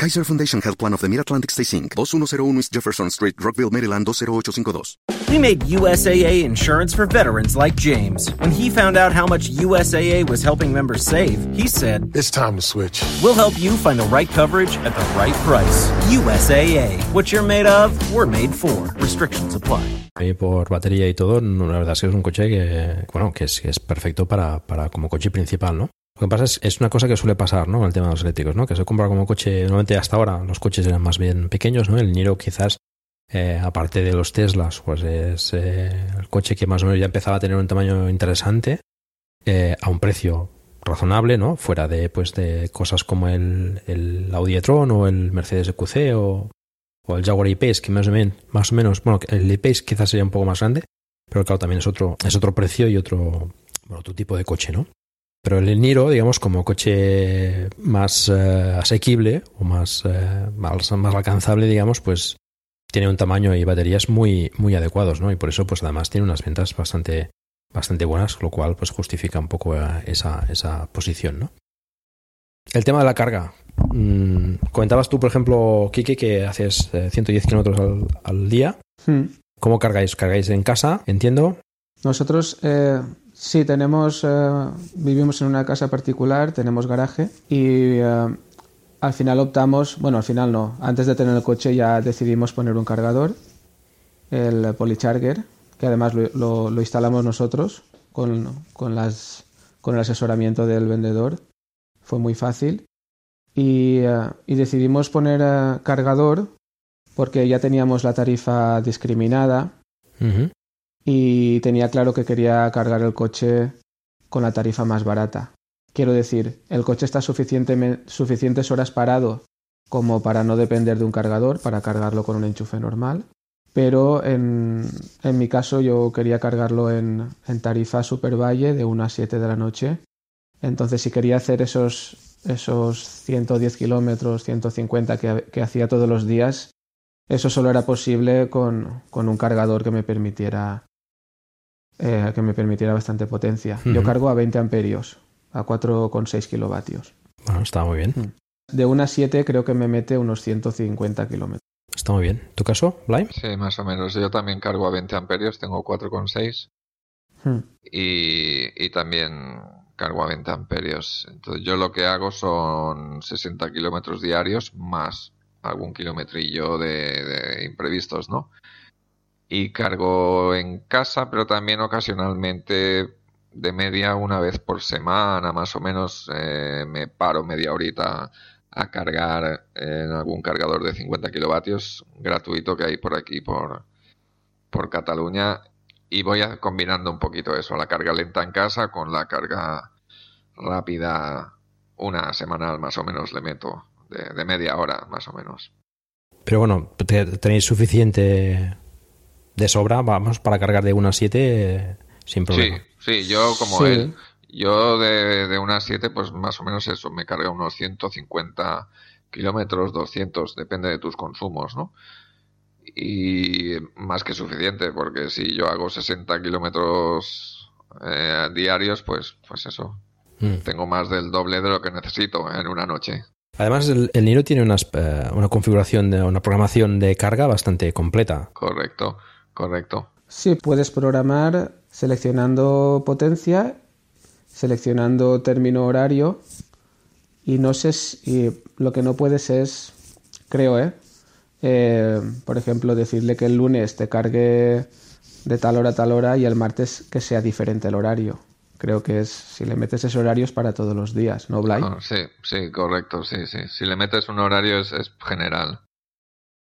Kaiser 0.00 0.24
Foundation 0.24 0.62
Health 0.62 0.78
Plan 0.78 0.94
of 0.94 1.02
the 1.02 1.10
Mid-Atlantic 1.10 1.50
Stay 1.50 1.76
Inc., 1.76 1.94
2101 1.94 2.56
East 2.56 2.72
Jefferson 2.72 3.10
Street, 3.10 3.34
Rockville, 3.38 3.68
Maryland, 3.68 4.06
20852. 4.06 4.96
We 5.28 5.38
made 5.38 5.60
USAA 5.68 6.42
insurance 6.42 6.94
for 6.94 7.04
veterans 7.04 7.54
like 7.54 7.76
James. 7.76 8.30
When 8.40 8.50
he 8.50 8.70
found 8.70 8.96
out 8.96 9.12
how 9.12 9.26
much 9.26 9.50
USAA 9.50 10.26
was 10.26 10.42
helping 10.42 10.72
members 10.72 11.04
save, 11.04 11.36
he 11.54 11.68
said, 11.68 12.10
It's 12.14 12.30
time 12.30 12.56
to 12.56 12.62
switch. 12.62 13.04
We'll 13.22 13.34
help 13.34 13.60
you 13.60 13.76
find 13.76 13.98
the 14.00 14.08
right 14.08 14.26
coverage 14.30 14.74
at 14.88 14.96
the 14.96 15.04
right 15.18 15.36
price. 15.44 15.90
USAA. 16.08 16.96
What 17.12 17.30
you're 17.30 17.46
made 17.46 17.66
of, 17.66 17.92
we're 18.10 18.24
made 18.24 18.54
for. 18.54 18.88
Restrictions 19.02 19.54
apply. 19.54 19.84
Y 20.18 20.32
por 20.32 20.70
batería 20.70 21.08
y 21.08 21.14
todo, 21.14 21.42
la 21.42 21.78
verdad 21.78 21.92
es 21.92 22.00
que 22.00 22.06
es 22.06 22.14
un 22.14 22.22
coche 22.22 22.48
que, 22.48 23.06
bueno, 23.12 23.34
que 23.34 23.44
es, 23.44 23.60
que 23.60 23.68
es 23.68 23.78
perfecto 23.78 24.24
para, 24.24 24.60
para 24.60 24.88
como 24.88 25.10
coche 25.10 25.30
principal, 25.30 25.76
¿no? 25.76 25.90
Lo 26.20 26.28
que 26.28 26.30
pasa 26.32 26.44
es, 26.44 26.60
es 26.62 26.80
una 26.80 26.90
cosa 26.90 27.08
que 27.08 27.16
suele 27.16 27.34
pasar, 27.34 27.66
¿no? 27.66 27.78
Con 27.78 27.86
el 27.86 27.94
tema 27.94 28.08
de 28.08 28.12
los 28.12 28.20
eléctricos, 28.20 28.54
¿no? 28.54 28.66
Que 28.66 28.76
se 28.76 28.84
compra 28.84 29.08
como 29.08 29.24
coche, 29.24 29.62
normalmente 29.62 29.96
hasta 29.96 30.16
ahora 30.16 30.44
los 30.44 30.60
coches 30.60 30.86
eran 30.86 31.00
más 31.00 31.18
bien 31.18 31.48
pequeños, 31.48 31.88
¿no? 31.88 31.98
El 31.98 32.12
Niro 32.12 32.36
quizás, 32.36 32.76
eh, 33.32 33.58
aparte 33.62 34.02
de 34.02 34.12
los 34.12 34.34
Teslas, 34.34 34.82
pues 34.82 35.02
es 35.02 35.54
eh, 35.54 35.88
el 36.18 36.28
coche 36.28 36.54
que 36.54 36.66
más 36.66 36.82
o 36.82 36.86
menos 36.86 37.00
ya 37.00 37.06
empezaba 37.06 37.38
a 37.38 37.40
tener 37.40 37.56
un 37.56 37.66
tamaño 37.66 38.10
interesante 38.10 38.80
eh, 39.46 39.74
a 39.80 39.88
un 39.88 39.98
precio 39.98 40.50
razonable, 40.82 41.38
¿no? 41.38 41.56
Fuera 41.56 41.88
de, 41.88 42.10
pues, 42.10 42.34
de 42.34 42.68
cosas 42.70 43.02
como 43.02 43.26
el, 43.26 43.80
el 43.86 44.28
Audi 44.34 44.56
e-tron 44.56 44.90
o 44.90 45.08
el 45.08 45.32
Mercedes 45.32 45.68
EQC 45.68 46.14
o, 46.16 46.50
o 47.06 47.16
el 47.16 47.24
Jaguar 47.24 47.48
E-Pace, 47.48 47.80
que 47.80 47.92
más 47.92 48.08
o 48.08 48.10
menos, 48.10 48.34
más 48.50 48.72
o 48.72 48.74
menos, 48.74 49.02
bueno, 49.02 49.20
el 49.28 49.50
E-Pace 49.50 49.86
quizás 49.86 50.10
sería 50.10 50.24
un 50.24 50.30
poco 50.30 50.44
más 50.44 50.60
grande, 50.60 50.84
pero 51.30 51.46
claro, 51.46 51.58
también 51.58 51.78
es 51.78 51.86
otro, 51.86 52.18
es 52.22 52.36
otro 52.36 52.54
precio 52.54 52.88
y 52.88 52.98
otro, 52.98 53.54
otro 53.88 54.14
tipo 54.14 54.36
de 54.36 54.44
coche, 54.44 54.70
¿no? 54.70 54.86
Pero 55.42 55.58
el 55.58 55.80
Niro, 55.80 56.10
digamos, 56.10 56.38
como 56.38 56.64
coche 56.64 57.70
más 57.78 58.28
eh, 58.28 58.76
asequible 58.78 59.42
o 59.58 59.64
más, 59.64 60.02
eh, 60.04 60.50
más, 60.54 60.92
más 60.92 61.14
alcanzable, 61.14 61.66
digamos, 61.66 62.00
pues 62.00 62.36
tiene 62.92 63.08
un 63.08 63.16
tamaño 63.16 63.54
y 63.54 63.64
baterías 63.64 64.08
muy, 64.08 64.50
muy 64.58 64.74
adecuados, 64.74 65.20
¿no? 65.20 65.30
Y 65.32 65.36
por 65.36 65.48
eso, 65.48 65.66
pues 65.66 65.82
además 65.82 66.10
tiene 66.10 66.24
unas 66.24 66.44
ventas 66.44 66.76
bastante, 66.76 67.30
bastante 67.72 68.04
buenas, 68.04 68.42
lo 68.42 68.50
cual 68.50 68.76
pues 68.76 68.90
justifica 68.90 69.38
un 69.38 69.48
poco 69.48 69.76
eh, 69.76 70.02
esa, 70.06 70.44
esa 70.48 70.86
posición, 70.92 71.38
¿no? 71.38 71.52
El 72.72 72.84
tema 72.84 72.98
de 72.98 73.04
la 73.04 73.14
carga. 73.14 73.54
Mm, 73.92 74.56
comentabas 74.72 75.08
tú, 75.08 75.18
por 75.18 75.30
ejemplo, 75.30 75.90
Kike, 75.92 76.16
que 76.16 76.44
haces 76.44 76.90
eh, 76.92 77.10
110 77.10 77.46
kilómetros 77.46 77.78
al, 77.80 78.06
al 78.22 78.50
día. 78.50 78.78
Hmm. 79.06 79.24
¿Cómo 79.58 79.78
cargáis? 79.78 80.16
¿Cargáis 80.16 80.50
en 80.50 80.62
casa? 80.62 81.02
Entiendo. 81.06 81.58
Nosotros 82.02 82.58
eh, 82.62 83.00
sí 83.40 83.64
tenemos, 83.64 84.22
eh, 84.22 84.28
vivimos 84.94 85.40
en 85.40 85.48
una 85.48 85.64
casa 85.64 85.88
particular, 85.88 86.52
tenemos 86.52 86.86
garaje 86.86 87.30
y 87.48 87.96
eh, 87.96 88.36
al 89.00 89.12
final 89.14 89.40
optamos, 89.40 89.98
bueno, 89.98 90.18
al 90.18 90.22
final 90.24 90.52
no, 90.52 90.76
antes 90.78 91.06
de 91.06 91.14
tener 91.14 91.34
el 91.34 91.42
coche 91.42 91.74
ya 91.74 92.02
decidimos 92.02 92.52
poner 92.52 92.76
un 92.76 92.84
cargador, 92.84 93.34
el 94.30 94.74
Polycharger, 94.74 95.42
que 95.78 95.86
además 95.86 96.12
lo, 96.14 96.70
instalamos 96.80 97.24
nosotros 97.24 97.82
con, 98.12 98.62
con, 98.74 98.94
las, 98.94 99.44
con 99.80 99.94
el 99.94 100.02
asesoramiento 100.02 100.66
del 100.66 100.86
vendedor. 100.86 101.40
Fue 102.02 102.18
muy 102.18 102.34
fácil. 102.34 102.84
Y, 103.54 104.00
eh, 104.00 104.30
y 104.46 104.54
decidimos 104.54 105.08
poner 105.08 105.40
cargador 105.82 106.48
porque 107.16 107.48
ya 107.48 107.58
teníamos 107.58 108.04
la 108.04 108.12
tarifa 108.12 108.82
discriminada 108.82 109.72
Ujú. 110.20 110.50
Y 111.04 111.60
tenía 111.60 111.90
claro 111.90 112.12
que 112.12 112.24
quería 112.24 112.70
cargar 112.70 113.02
el 113.02 113.14
coche 113.14 113.72
con 114.28 114.42
la 114.42 114.52
tarifa 114.52 114.84
más 114.84 115.04
barata. 115.04 115.52
Quiero 115.92 116.12
decir, 116.12 116.62
el 116.68 116.84
coche 116.84 117.04
está 117.04 117.20
suficientes 117.20 118.70
horas 118.70 118.90
parado 118.90 119.44
como 119.88 120.22
para 120.22 120.44
no 120.44 120.56
depender 120.56 120.98
de 120.98 121.04
un 121.04 121.12
cargador, 121.12 121.60
para 121.60 121.80
cargarlo 121.80 122.22
con 122.22 122.36
un 122.36 122.44
enchufe 122.44 122.78
normal. 122.78 123.24
Pero 123.72 124.24
en, 124.24 124.88
mi 125.24 125.48
caso 125.48 125.80
yo 125.80 126.12
quería 126.12 126.38
cargarlo 126.38 126.90
en, 126.90 127.28
en 127.46 127.60
tarifa 127.60 128.02
Super 128.02 128.36
Valle 128.36 128.72
de 128.74 128.84
1 128.84 129.04
a 129.04 129.08
7 129.08 129.38
de 129.38 129.48
la 129.48 129.56
noche. 129.56 129.98
Entonces 130.62 131.02
si 131.02 131.10
quería 131.10 131.36
hacer 131.36 131.62
esos, 131.62 132.38
esos 132.44 133.00
110 133.00 133.76
kilómetros, 133.76 134.44
150 134.44 135.18
que, 135.18 135.44
que 135.52 135.62
hacía 135.62 135.88
todos 135.88 136.08
los 136.08 136.26
días, 136.26 136.70
eso 137.28 137.48
solo 137.48 137.70
era 137.70 137.82
posible 137.82 138.50
con, 138.50 139.02
con 139.10 139.28
un 139.28 139.36
cargador 139.36 139.84
que 139.84 139.92
me 139.92 140.02
permitiera 140.02 140.84
eh, 142.00 142.32
que 142.34 142.42
me 142.42 142.54
permitiera 142.54 142.92
bastante 142.94 143.26
potencia. 143.26 143.78
Yo 143.84 144.02
cargo 144.02 144.28
a 144.28 144.34
20 144.34 144.58
amperios, 144.58 145.18
a 145.52 145.64
4,6 145.64 146.48
kilovatios. 146.48 147.14
Bueno, 147.46 147.62
está 147.62 147.84
muy 147.84 147.98
bien. 147.98 148.34
De 148.72 148.84
1 148.86 149.02
a 149.02 149.06
7 149.06 149.44
creo 149.44 149.64
que 149.64 149.74
me 149.74 149.88
mete 149.88 150.16
unos 150.18 150.42
150 150.42 151.28
kilómetros. 151.28 151.60
Está 151.94 152.12
muy 152.12 152.22
bien. 152.22 152.40
¿Tu 152.54 152.64
caso, 152.64 153.00
Blime? 153.08 153.28
Sí, 153.32 153.56
más 153.56 153.78
o 153.78 153.84
menos. 153.84 154.14
Yo 154.14 154.30
también 154.30 154.60
cargo 154.60 154.86
a 154.86 154.90
20 154.90 155.16
amperios, 155.16 155.58
tengo 155.58 155.84
4,6 155.84 156.70
Hmm. 157.42 157.60
y, 157.90 158.84
y 158.84 158.90
también 158.90 159.32
cargo 159.96 160.22
a 160.22 160.26
20 160.28 160.50
amperios. 160.50 161.26
Entonces 161.30 161.64
yo 161.64 161.76
lo 161.76 161.90
que 161.90 162.04
hago 162.04 162.30
son 162.30 163.22
60 163.22 163.72
kilómetros 163.72 164.20
diarios 164.20 164.74
más 164.74 165.32
algún 165.62 165.92
kilometrillo 165.94 166.76
de, 166.78 167.24
de 167.24 167.64
imprevistos, 167.64 168.28
¿no? 168.28 168.50
Y 169.50 169.72
cargo 169.72 170.54
en 170.54 170.78
casa, 170.86 171.28
pero 171.28 171.44
también 171.46 171.80
ocasionalmente 171.80 173.08
de 173.52 173.72
media 173.72 174.14
una 174.14 174.38
vez 174.38 174.60
por 174.60 174.80
semana, 174.80 175.52
más 175.52 175.74
o 175.74 175.80
menos, 175.80 176.30
eh, 176.32 176.84
me 176.86 177.08
paro 177.08 177.42
media 177.44 177.72
horita 177.72 178.30
a 178.70 178.90
cargar 178.92 179.66
en 179.74 180.12
algún 180.12 180.40
cargador 180.40 180.84
de 180.84 180.94
50 180.94 181.32
kilovatios 181.32 182.04
gratuito 182.20 182.76
que 182.76 182.84
hay 182.84 182.96
por 182.98 183.16
aquí, 183.16 183.40
por, 183.40 183.82
por 184.70 184.88
Cataluña. 184.88 185.62
Y 186.08 186.22
voy 186.22 186.42
a- 186.42 186.58
combinando 186.58 187.10
un 187.10 187.18
poquito 187.18 187.56
eso, 187.56 187.76
la 187.76 187.86
carga 187.88 188.12
lenta 188.12 188.44
en 188.44 188.52
casa 188.52 188.92
con 188.92 189.12
la 189.12 189.26
carga 189.26 189.90
rápida, 190.56 191.54
una 191.96 192.32
semanal 192.32 192.78
más 192.78 192.96
o 192.98 193.04
menos 193.04 193.32
le 193.32 193.40
meto, 193.40 193.84
de, 194.08 194.32
de 194.34 194.44
media 194.44 194.76
hora 194.76 195.06
más 195.10 195.26
o 195.28 195.32
menos. 195.32 195.72
Pero 196.44 196.60
bueno, 196.60 196.92
te- 197.06 197.26
tenéis 197.38 197.64
suficiente 197.64 198.76
de 199.56 199.68
sobra, 199.68 200.02
vamos, 200.02 200.40
para 200.40 200.58
cargar 200.58 200.84
de 200.84 200.92
1 200.92 201.08
a 201.08 201.12
7 201.12 201.38
eh, 201.40 201.96
sin 202.24 202.42
Sí, 202.42 202.46
problema. 202.46 202.78
sí, 202.98 203.26
yo 203.26 203.54
como 203.58 203.78
Sí. 203.78 203.84
él. 203.84 204.14
Yo 204.52 204.98
de, 204.98 205.46
de 205.46 205.58
unas 205.60 205.84
7, 205.84 206.10
pues 206.10 206.32
más 206.32 206.58
o 206.60 206.64
menos 206.64 206.88
eso, 206.88 207.08
me 207.10 207.24
carga 207.24 207.50
unos 207.50 207.74
150 207.74 208.88
kilómetros, 209.30 209.92
200, 209.92 210.56
depende 210.56 210.88
de 210.88 210.98
tus 210.98 211.14
consumos, 211.16 211.76
¿no? 211.76 211.92
Y 212.84 213.74
más 213.94 214.24
que 214.24 214.34
suficiente, 214.34 214.90
porque 214.92 215.30
si 215.30 215.54
yo 215.56 215.68
hago 215.68 215.88
60 215.88 216.42
kilómetros 216.42 217.70
eh, 218.04 218.48
diarios, 218.54 219.02
pues, 219.02 219.36
pues 219.46 219.66
eso, 219.66 219.96
Mm. 220.40 220.60
tengo 220.64 220.86
más 220.86 221.10
del 221.10 221.30
doble 221.30 221.60
de 221.60 221.68
lo 221.68 221.82
que 221.82 221.90
necesito 221.90 222.50
en 222.52 222.66
una 222.66 222.86
noche. 222.86 223.24
Además, 223.58 223.88
el, 223.90 224.10
el 224.14 224.24
Niro 224.24 224.42
tiene 224.42 224.62
unas, 224.62 224.88
eh, 224.94 225.28
una 225.34 225.48
configuración, 225.48 226.10
de, 226.10 226.22
una 226.22 226.40
programación 226.40 226.98
de 226.98 227.14
carga 227.14 227.46
bastante 227.46 227.92
completa. 227.92 228.48
Correcto, 228.54 229.18
correcto. 229.60 230.08
Sí, 230.26 230.54
puedes 230.54 230.90
programar 230.90 231.72
seleccionando 231.90 233.02
potencia, 233.04 233.76
seleccionando 234.48 235.42
término 235.42 235.86
horario 235.86 236.40
y 237.44 237.58
no 237.58 237.74
sé 237.74 237.92
si 237.92 238.46
y 238.46 238.62
lo 238.78 238.92
que 238.92 239.02
no 239.02 239.14
puedes 239.14 239.50
es, 239.50 239.92
creo, 240.48 240.78
¿eh? 240.78 240.92
Eh, 241.62 242.20
por 242.46 242.56
ejemplo, 242.56 242.94
decirle 242.94 243.36
que 243.36 243.46
el 243.46 243.56
lunes 243.56 243.96
te 243.96 244.08
cargue 244.08 244.86
de 245.44 245.58
tal 245.58 245.76
hora 245.76 245.90
a 245.90 245.94
tal 245.94 246.12
hora 246.12 246.38
y 246.38 246.46
el 246.46 246.54
martes 246.54 247.06
que 247.10 247.20
sea 247.20 247.42
diferente 247.42 247.88
el 247.88 247.94
horario. 247.94 248.38
Creo 248.78 249.02
que 249.02 249.20
es, 249.20 249.28
si 249.28 249.66
le 249.66 249.76
metes 249.76 250.04
ese 250.04 250.18
horario 250.18 250.44
es 250.46 250.52
para 250.52 250.72
todos 250.72 250.96
los 250.96 251.14
días, 251.14 251.50
¿no, 251.50 251.60
Blay? 251.60 251.82
Ah, 251.84 251.98
sí, 252.00 252.16
sí, 252.42 252.70
correcto, 252.70 253.24
sí, 253.24 253.46
sí. 253.46 253.58
Si 253.68 253.84
le 253.84 253.94
metes 253.94 254.30
un 254.30 254.38
horario 254.38 254.78
es, 254.78 254.92
es 254.92 255.12
general. 255.22 255.80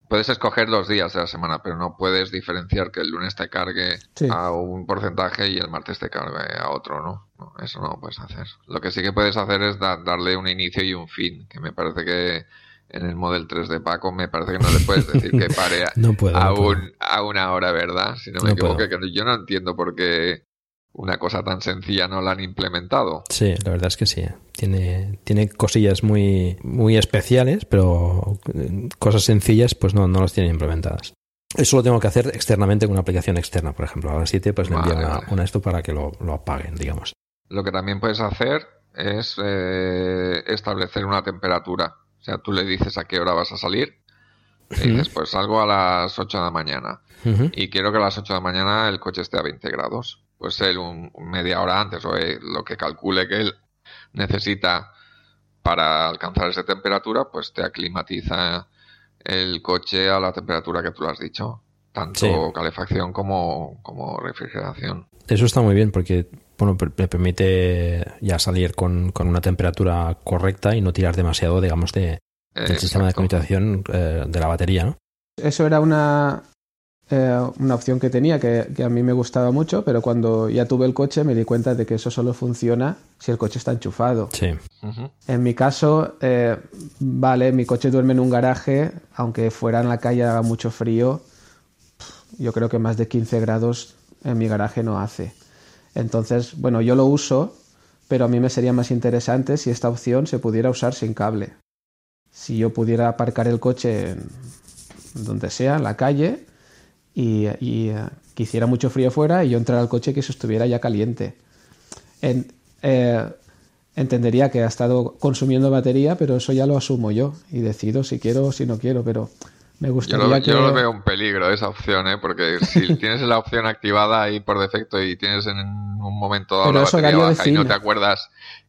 Puedes 0.08 0.28
escoger 0.28 0.68
los 0.68 0.86
días 0.88 1.12
de 1.14 1.20
la 1.20 1.26
semana, 1.26 1.62
pero 1.62 1.76
no 1.76 1.96
puedes 1.96 2.30
diferenciar 2.30 2.90
que 2.92 3.00
el 3.00 3.10
lunes 3.10 3.34
te 3.34 3.48
cargue 3.48 3.98
Sí. 4.14 4.28
a 4.30 4.50
un 4.52 4.86
porcentaje 4.86 5.48
y 5.48 5.58
el 5.58 5.68
martes 5.68 5.98
te 5.98 6.08
cargue 6.10 6.56
a 6.58 6.70
otro, 6.70 7.02
¿no? 7.02 7.28
No, 7.38 7.52
Eso 7.62 7.80
no 7.80 7.88
lo 7.88 8.00
puedes 8.00 8.18
hacer. 8.20 8.46
Lo 8.66 8.80
que 8.80 8.90
sí 8.90 9.02
que 9.02 9.12
puedes 9.12 9.36
hacer 9.36 9.60
es 9.62 9.78
da- 9.78 9.96
darle 9.96 10.36
un 10.36 10.46
inicio 10.48 10.82
y 10.84 10.94
un 10.94 11.08
fin, 11.08 11.46
que 11.48 11.58
me 11.60 11.72
parece 11.72 12.04
que 12.04 12.46
en 12.88 13.04
el 13.04 13.16
Model 13.16 13.48
3 13.48 13.68
de 13.68 13.80
Paco 13.80 14.12
me 14.12 14.28
parece 14.28 14.52
que 14.52 14.58
no 14.60 14.70
le 14.70 14.78
puedes 14.86 15.06
decir 15.12 15.32
que 15.32 15.48
pare 15.50 15.82
a, 15.84 15.92
No 15.96 16.14
puedo, 16.14 16.36
a 16.36 16.44
no 16.50 16.54
puedo. 16.54 16.68
un- 16.70 16.92
a 17.00 17.22
una 17.22 17.52
hora, 17.52 17.72
¿verdad? 17.72 18.14
Si 18.16 18.30
no 18.30 18.40
me 18.42 18.52
equivoco, 18.52 18.76
que 18.76 19.12
yo 19.12 19.24
no 19.24 19.34
entiendo 19.34 19.74
por 19.74 19.94
qué 19.96 20.45
una 20.96 21.18
cosa 21.18 21.42
tan 21.42 21.60
sencilla 21.60 22.08
no 22.08 22.20
la 22.22 22.32
han 22.32 22.40
implementado. 22.40 23.24
Sí, 23.28 23.54
la 23.64 23.70
verdad 23.70 23.88
es 23.88 23.96
que 23.96 24.06
sí. 24.06 24.24
Tiene, 24.52 25.18
tiene 25.24 25.48
cosillas 25.48 26.02
muy, 26.02 26.56
muy 26.62 26.96
especiales, 26.96 27.64
pero 27.66 28.38
eh, 28.54 28.88
cosas 28.98 29.24
sencillas 29.24 29.74
pues 29.74 29.94
no, 29.94 30.08
no 30.08 30.20
las 30.20 30.32
tienen 30.32 30.52
implementadas. 30.52 31.12
Eso 31.54 31.76
lo 31.76 31.82
tengo 31.82 32.00
que 32.00 32.08
hacer 32.08 32.28
externamente 32.28 32.86
con 32.86 32.92
una 32.92 33.02
aplicación 33.02 33.36
externa, 33.36 33.72
por 33.72 33.84
ejemplo. 33.84 34.10
A 34.10 34.18
las 34.18 34.30
7 34.30 34.52
pues 34.52 34.70
le 34.70 34.76
envío 34.76 34.94
una, 34.94 35.08
vale. 35.08 35.26
una 35.30 35.44
esto 35.44 35.60
para 35.60 35.82
que 35.82 35.92
lo, 35.92 36.12
lo 36.20 36.32
apaguen, 36.32 36.74
digamos. 36.74 37.12
Lo 37.48 37.62
que 37.62 37.70
también 37.70 38.00
puedes 38.00 38.20
hacer 38.20 38.66
es 38.94 39.36
eh, 39.42 40.42
establecer 40.46 41.04
una 41.04 41.22
temperatura. 41.22 41.94
O 42.18 42.22
sea, 42.22 42.38
tú 42.38 42.52
le 42.52 42.64
dices 42.64 42.98
a 42.98 43.04
qué 43.04 43.20
hora 43.20 43.32
vas 43.34 43.52
a 43.52 43.56
salir 43.56 44.00
Y 44.70 44.88
dices, 44.88 45.10
pues 45.10 45.30
salgo 45.30 45.60
a 45.60 45.66
las 45.66 46.18
8 46.18 46.38
de 46.38 46.44
la 46.44 46.50
mañana 46.50 47.00
y 47.52 47.70
quiero 47.70 47.90
que 47.90 47.98
a 47.98 48.02
las 48.02 48.18
8 48.18 48.32
de 48.32 48.36
la 48.38 48.42
mañana 48.42 48.88
el 48.88 49.00
coche 49.00 49.22
esté 49.22 49.38
a 49.38 49.42
20 49.42 49.68
grados. 49.70 50.22
Pues 50.38 50.60
él 50.60 50.78
un, 50.78 51.10
media 51.18 51.60
hora 51.62 51.80
antes 51.80 52.04
o 52.04 52.16
eh, 52.16 52.38
lo 52.40 52.64
que 52.64 52.76
calcule 52.76 53.26
que 53.26 53.40
él 53.40 53.54
necesita 54.12 54.92
para 55.62 56.08
alcanzar 56.08 56.50
esa 56.50 56.64
temperatura, 56.64 57.24
pues 57.30 57.52
te 57.52 57.62
aclimatiza 57.62 58.68
el 59.24 59.62
coche 59.62 60.08
a 60.08 60.20
la 60.20 60.32
temperatura 60.32 60.82
que 60.82 60.92
tú 60.92 61.02
le 61.02 61.10
has 61.10 61.18
dicho. 61.18 61.62
Tanto 61.92 62.20
Sí. 62.20 62.32
calefacción 62.54 63.12
como, 63.12 63.80
como 63.82 64.18
refrigeración. 64.18 65.08
Eso 65.26 65.46
está 65.46 65.62
muy 65.62 65.74
bien 65.74 65.90
porque 65.90 66.28
bueno, 66.58 66.76
me 66.96 67.08
permite 67.08 68.04
ya 68.20 68.38
salir 68.38 68.74
con, 68.74 69.12
con 69.12 69.28
una 69.28 69.40
temperatura 69.40 70.18
correcta 70.22 70.76
y 70.76 70.80
no 70.80 70.92
tirar 70.92 71.16
demasiado, 71.16 71.60
digamos, 71.60 71.92
de, 71.92 72.18
del 72.54 72.78
sistema 72.78 73.06
de 73.06 73.14
comunicación 73.14 73.84
eh, 73.92 74.24
de 74.26 74.40
la 74.40 74.46
batería, 74.46 74.84
¿no? 74.84 74.96
Eso 75.36 75.66
era 75.66 75.80
una, 75.80 76.42
eh, 77.08 77.40
una 77.60 77.76
opción 77.76 78.00
que 78.00 78.10
tenía 78.10 78.40
que, 78.40 78.66
que 78.74 78.82
a 78.82 78.88
mí 78.88 79.00
me 79.02 79.12
gustaba 79.12 79.52
mucho, 79.52 79.84
pero 79.84 80.02
cuando 80.02 80.50
ya 80.50 80.66
tuve 80.66 80.86
el 80.86 80.94
coche 80.94 81.22
me 81.22 81.36
di 81.36 81.44
cuenta 81.44 81.76
de 81.76 81.86
que 81.86 81.94
eso 81.94 82.10
solo 82.10 82.34
funciona 82.34 82.96
si 83.20 83.30
el 83.30 83.38
coche 83.38 83.58
está 83.58 83.70
enchufado. 83.70 84.28
Sí. 84.32 84.50
En 85.28 85.42
mi 85.42 85.54
caso, 85.54 86.16
eh, 86.20 86.56
vale, 86.98 87.52
mi 87.52 87.64
coche 87.64 87.92
duerme 87.92 88.12
en 88.12 88.20
un 88.20 88.30
garaje, 88.30 88.90
aunque 89.14 89.52
fuera 89.52 89.80
en 89.80 89.88
la 89.88 89.98
calle 89.98 90.24
haga 90.24 90.42
mucho 90.42 90.72
frío, 90.72 91.20
yo 92.38 92.52
creo 92.52 92.68
que 92.68 92.80
más 92.80 92.96
de 92.96 93.06
15 93.06 93.38
grados 93.38 93.94
en 94.24 94.36
mi 94.36 94.48
garaje 94.48 94.82
no 94.82 94.98
hace. 94.98 95.32
Entonces, 95.94 96.60
bueno, 96.60 96.80
yo 96.80 96.96
lo 96.96 97.06
uso, 97.06 97.54
pero 98.08 98.24
a 98.24 98.28
mí 98.28 98.40
me 98.40 98.50
sería 98.50 98.72
más 98.72 98.90
interesante 98.90 99.58
si 99.58 99.70
esta 99.70 99.88
opción 99.88 100.26
se 100.26 100.40
pudiera 100.40 100.70
usar 100.70 100.92
sin 100.92 101.14
cable. 101.14 101.54
Si 102.32 102.58
yo 102.58 102.72
pudiera 102.74 103.08
aparcar 103.08 103.46
el 103.46 103.60
coche 103.60 104.10
en 104.10 104.28
donde 105.14 105.50
sea, 105.50 105.76
en 105.76 105.84
la 105.84 105.96
calle, 105.96 106.44
y, 107.16 107.48
y, 107.60 107.88
eh, 107.88 108.04
que 108.36 108.44
hiciera 108.44 108.66
mucho 108.66 108.90
frío 108.90 109.10
fuera 109.10 109.42
y 109.44 109.50
yo 109.50 109.58
entrar 109.58 109.78
al 109.80 109.88
coche 109.88 110.14
que 110.14 110.22
se 110.22 110.30
estuviera 110.30 110.66
ya 110.66 110.78
caliente. 110.78 111.34
En- 112.22 112.46
eh, 112.82 113.24
entendería 113.96 114.50
que 114.50 114.62
ha 114.62 114.66
estado 114.66 115.16
consumiendo 115.18 115.70
batería, 115.70 116.16
pero 116.16 116.36
eso 116.36 116.52
ya 116.52 116.66
lo 116.66 116.76
asumo 116.76 117.10
yo 117.10 117.34
y 117.50 117.60
decido 117.60 118.04
si 118.04 118.18
quiero 118.20 118.44
o 118.46 118.52
si 118.52 118.66
no 118.66 118.78
quiero, 118.78 119.02
pero 119.02 119.30
me 119.80 119.88
Yo 119.88 119.94
gustaría 119.94 120.28
lo, 120.28 120.40
que... 120.40 120.50
yo 120.50 120.60
lo 120.60 120.72
veo 120.74 120.90
un 120.90 121.02
peligro 121.02 121.50
esa 121.50 121.68
opción, 121.68 122.06
¿eh? 122.06 122.18
porque 122.18 122.58
si 122.60 122.94
tienes 122.96 123.22
la 123.22 123.38
opción 123.38 123.66
activada 123.66 124.22
ahí 124.22 124.40
por 124.40 124.58
defecto 124.58 125.02
y 125.02 125.16
tienes 125.16 125.46
en 125.46 125.56
un 125.58 126.18
momento 126.18 126.56
dado 126.58 126.68
Pero 126.68 126.78
la 126.80 126.84
batería 126.84 127.16
baja 127.16 127.48
y 127.48 127.52
no 127.52 127.64
te 127.64 127.72
acuerdas 127.72 128.28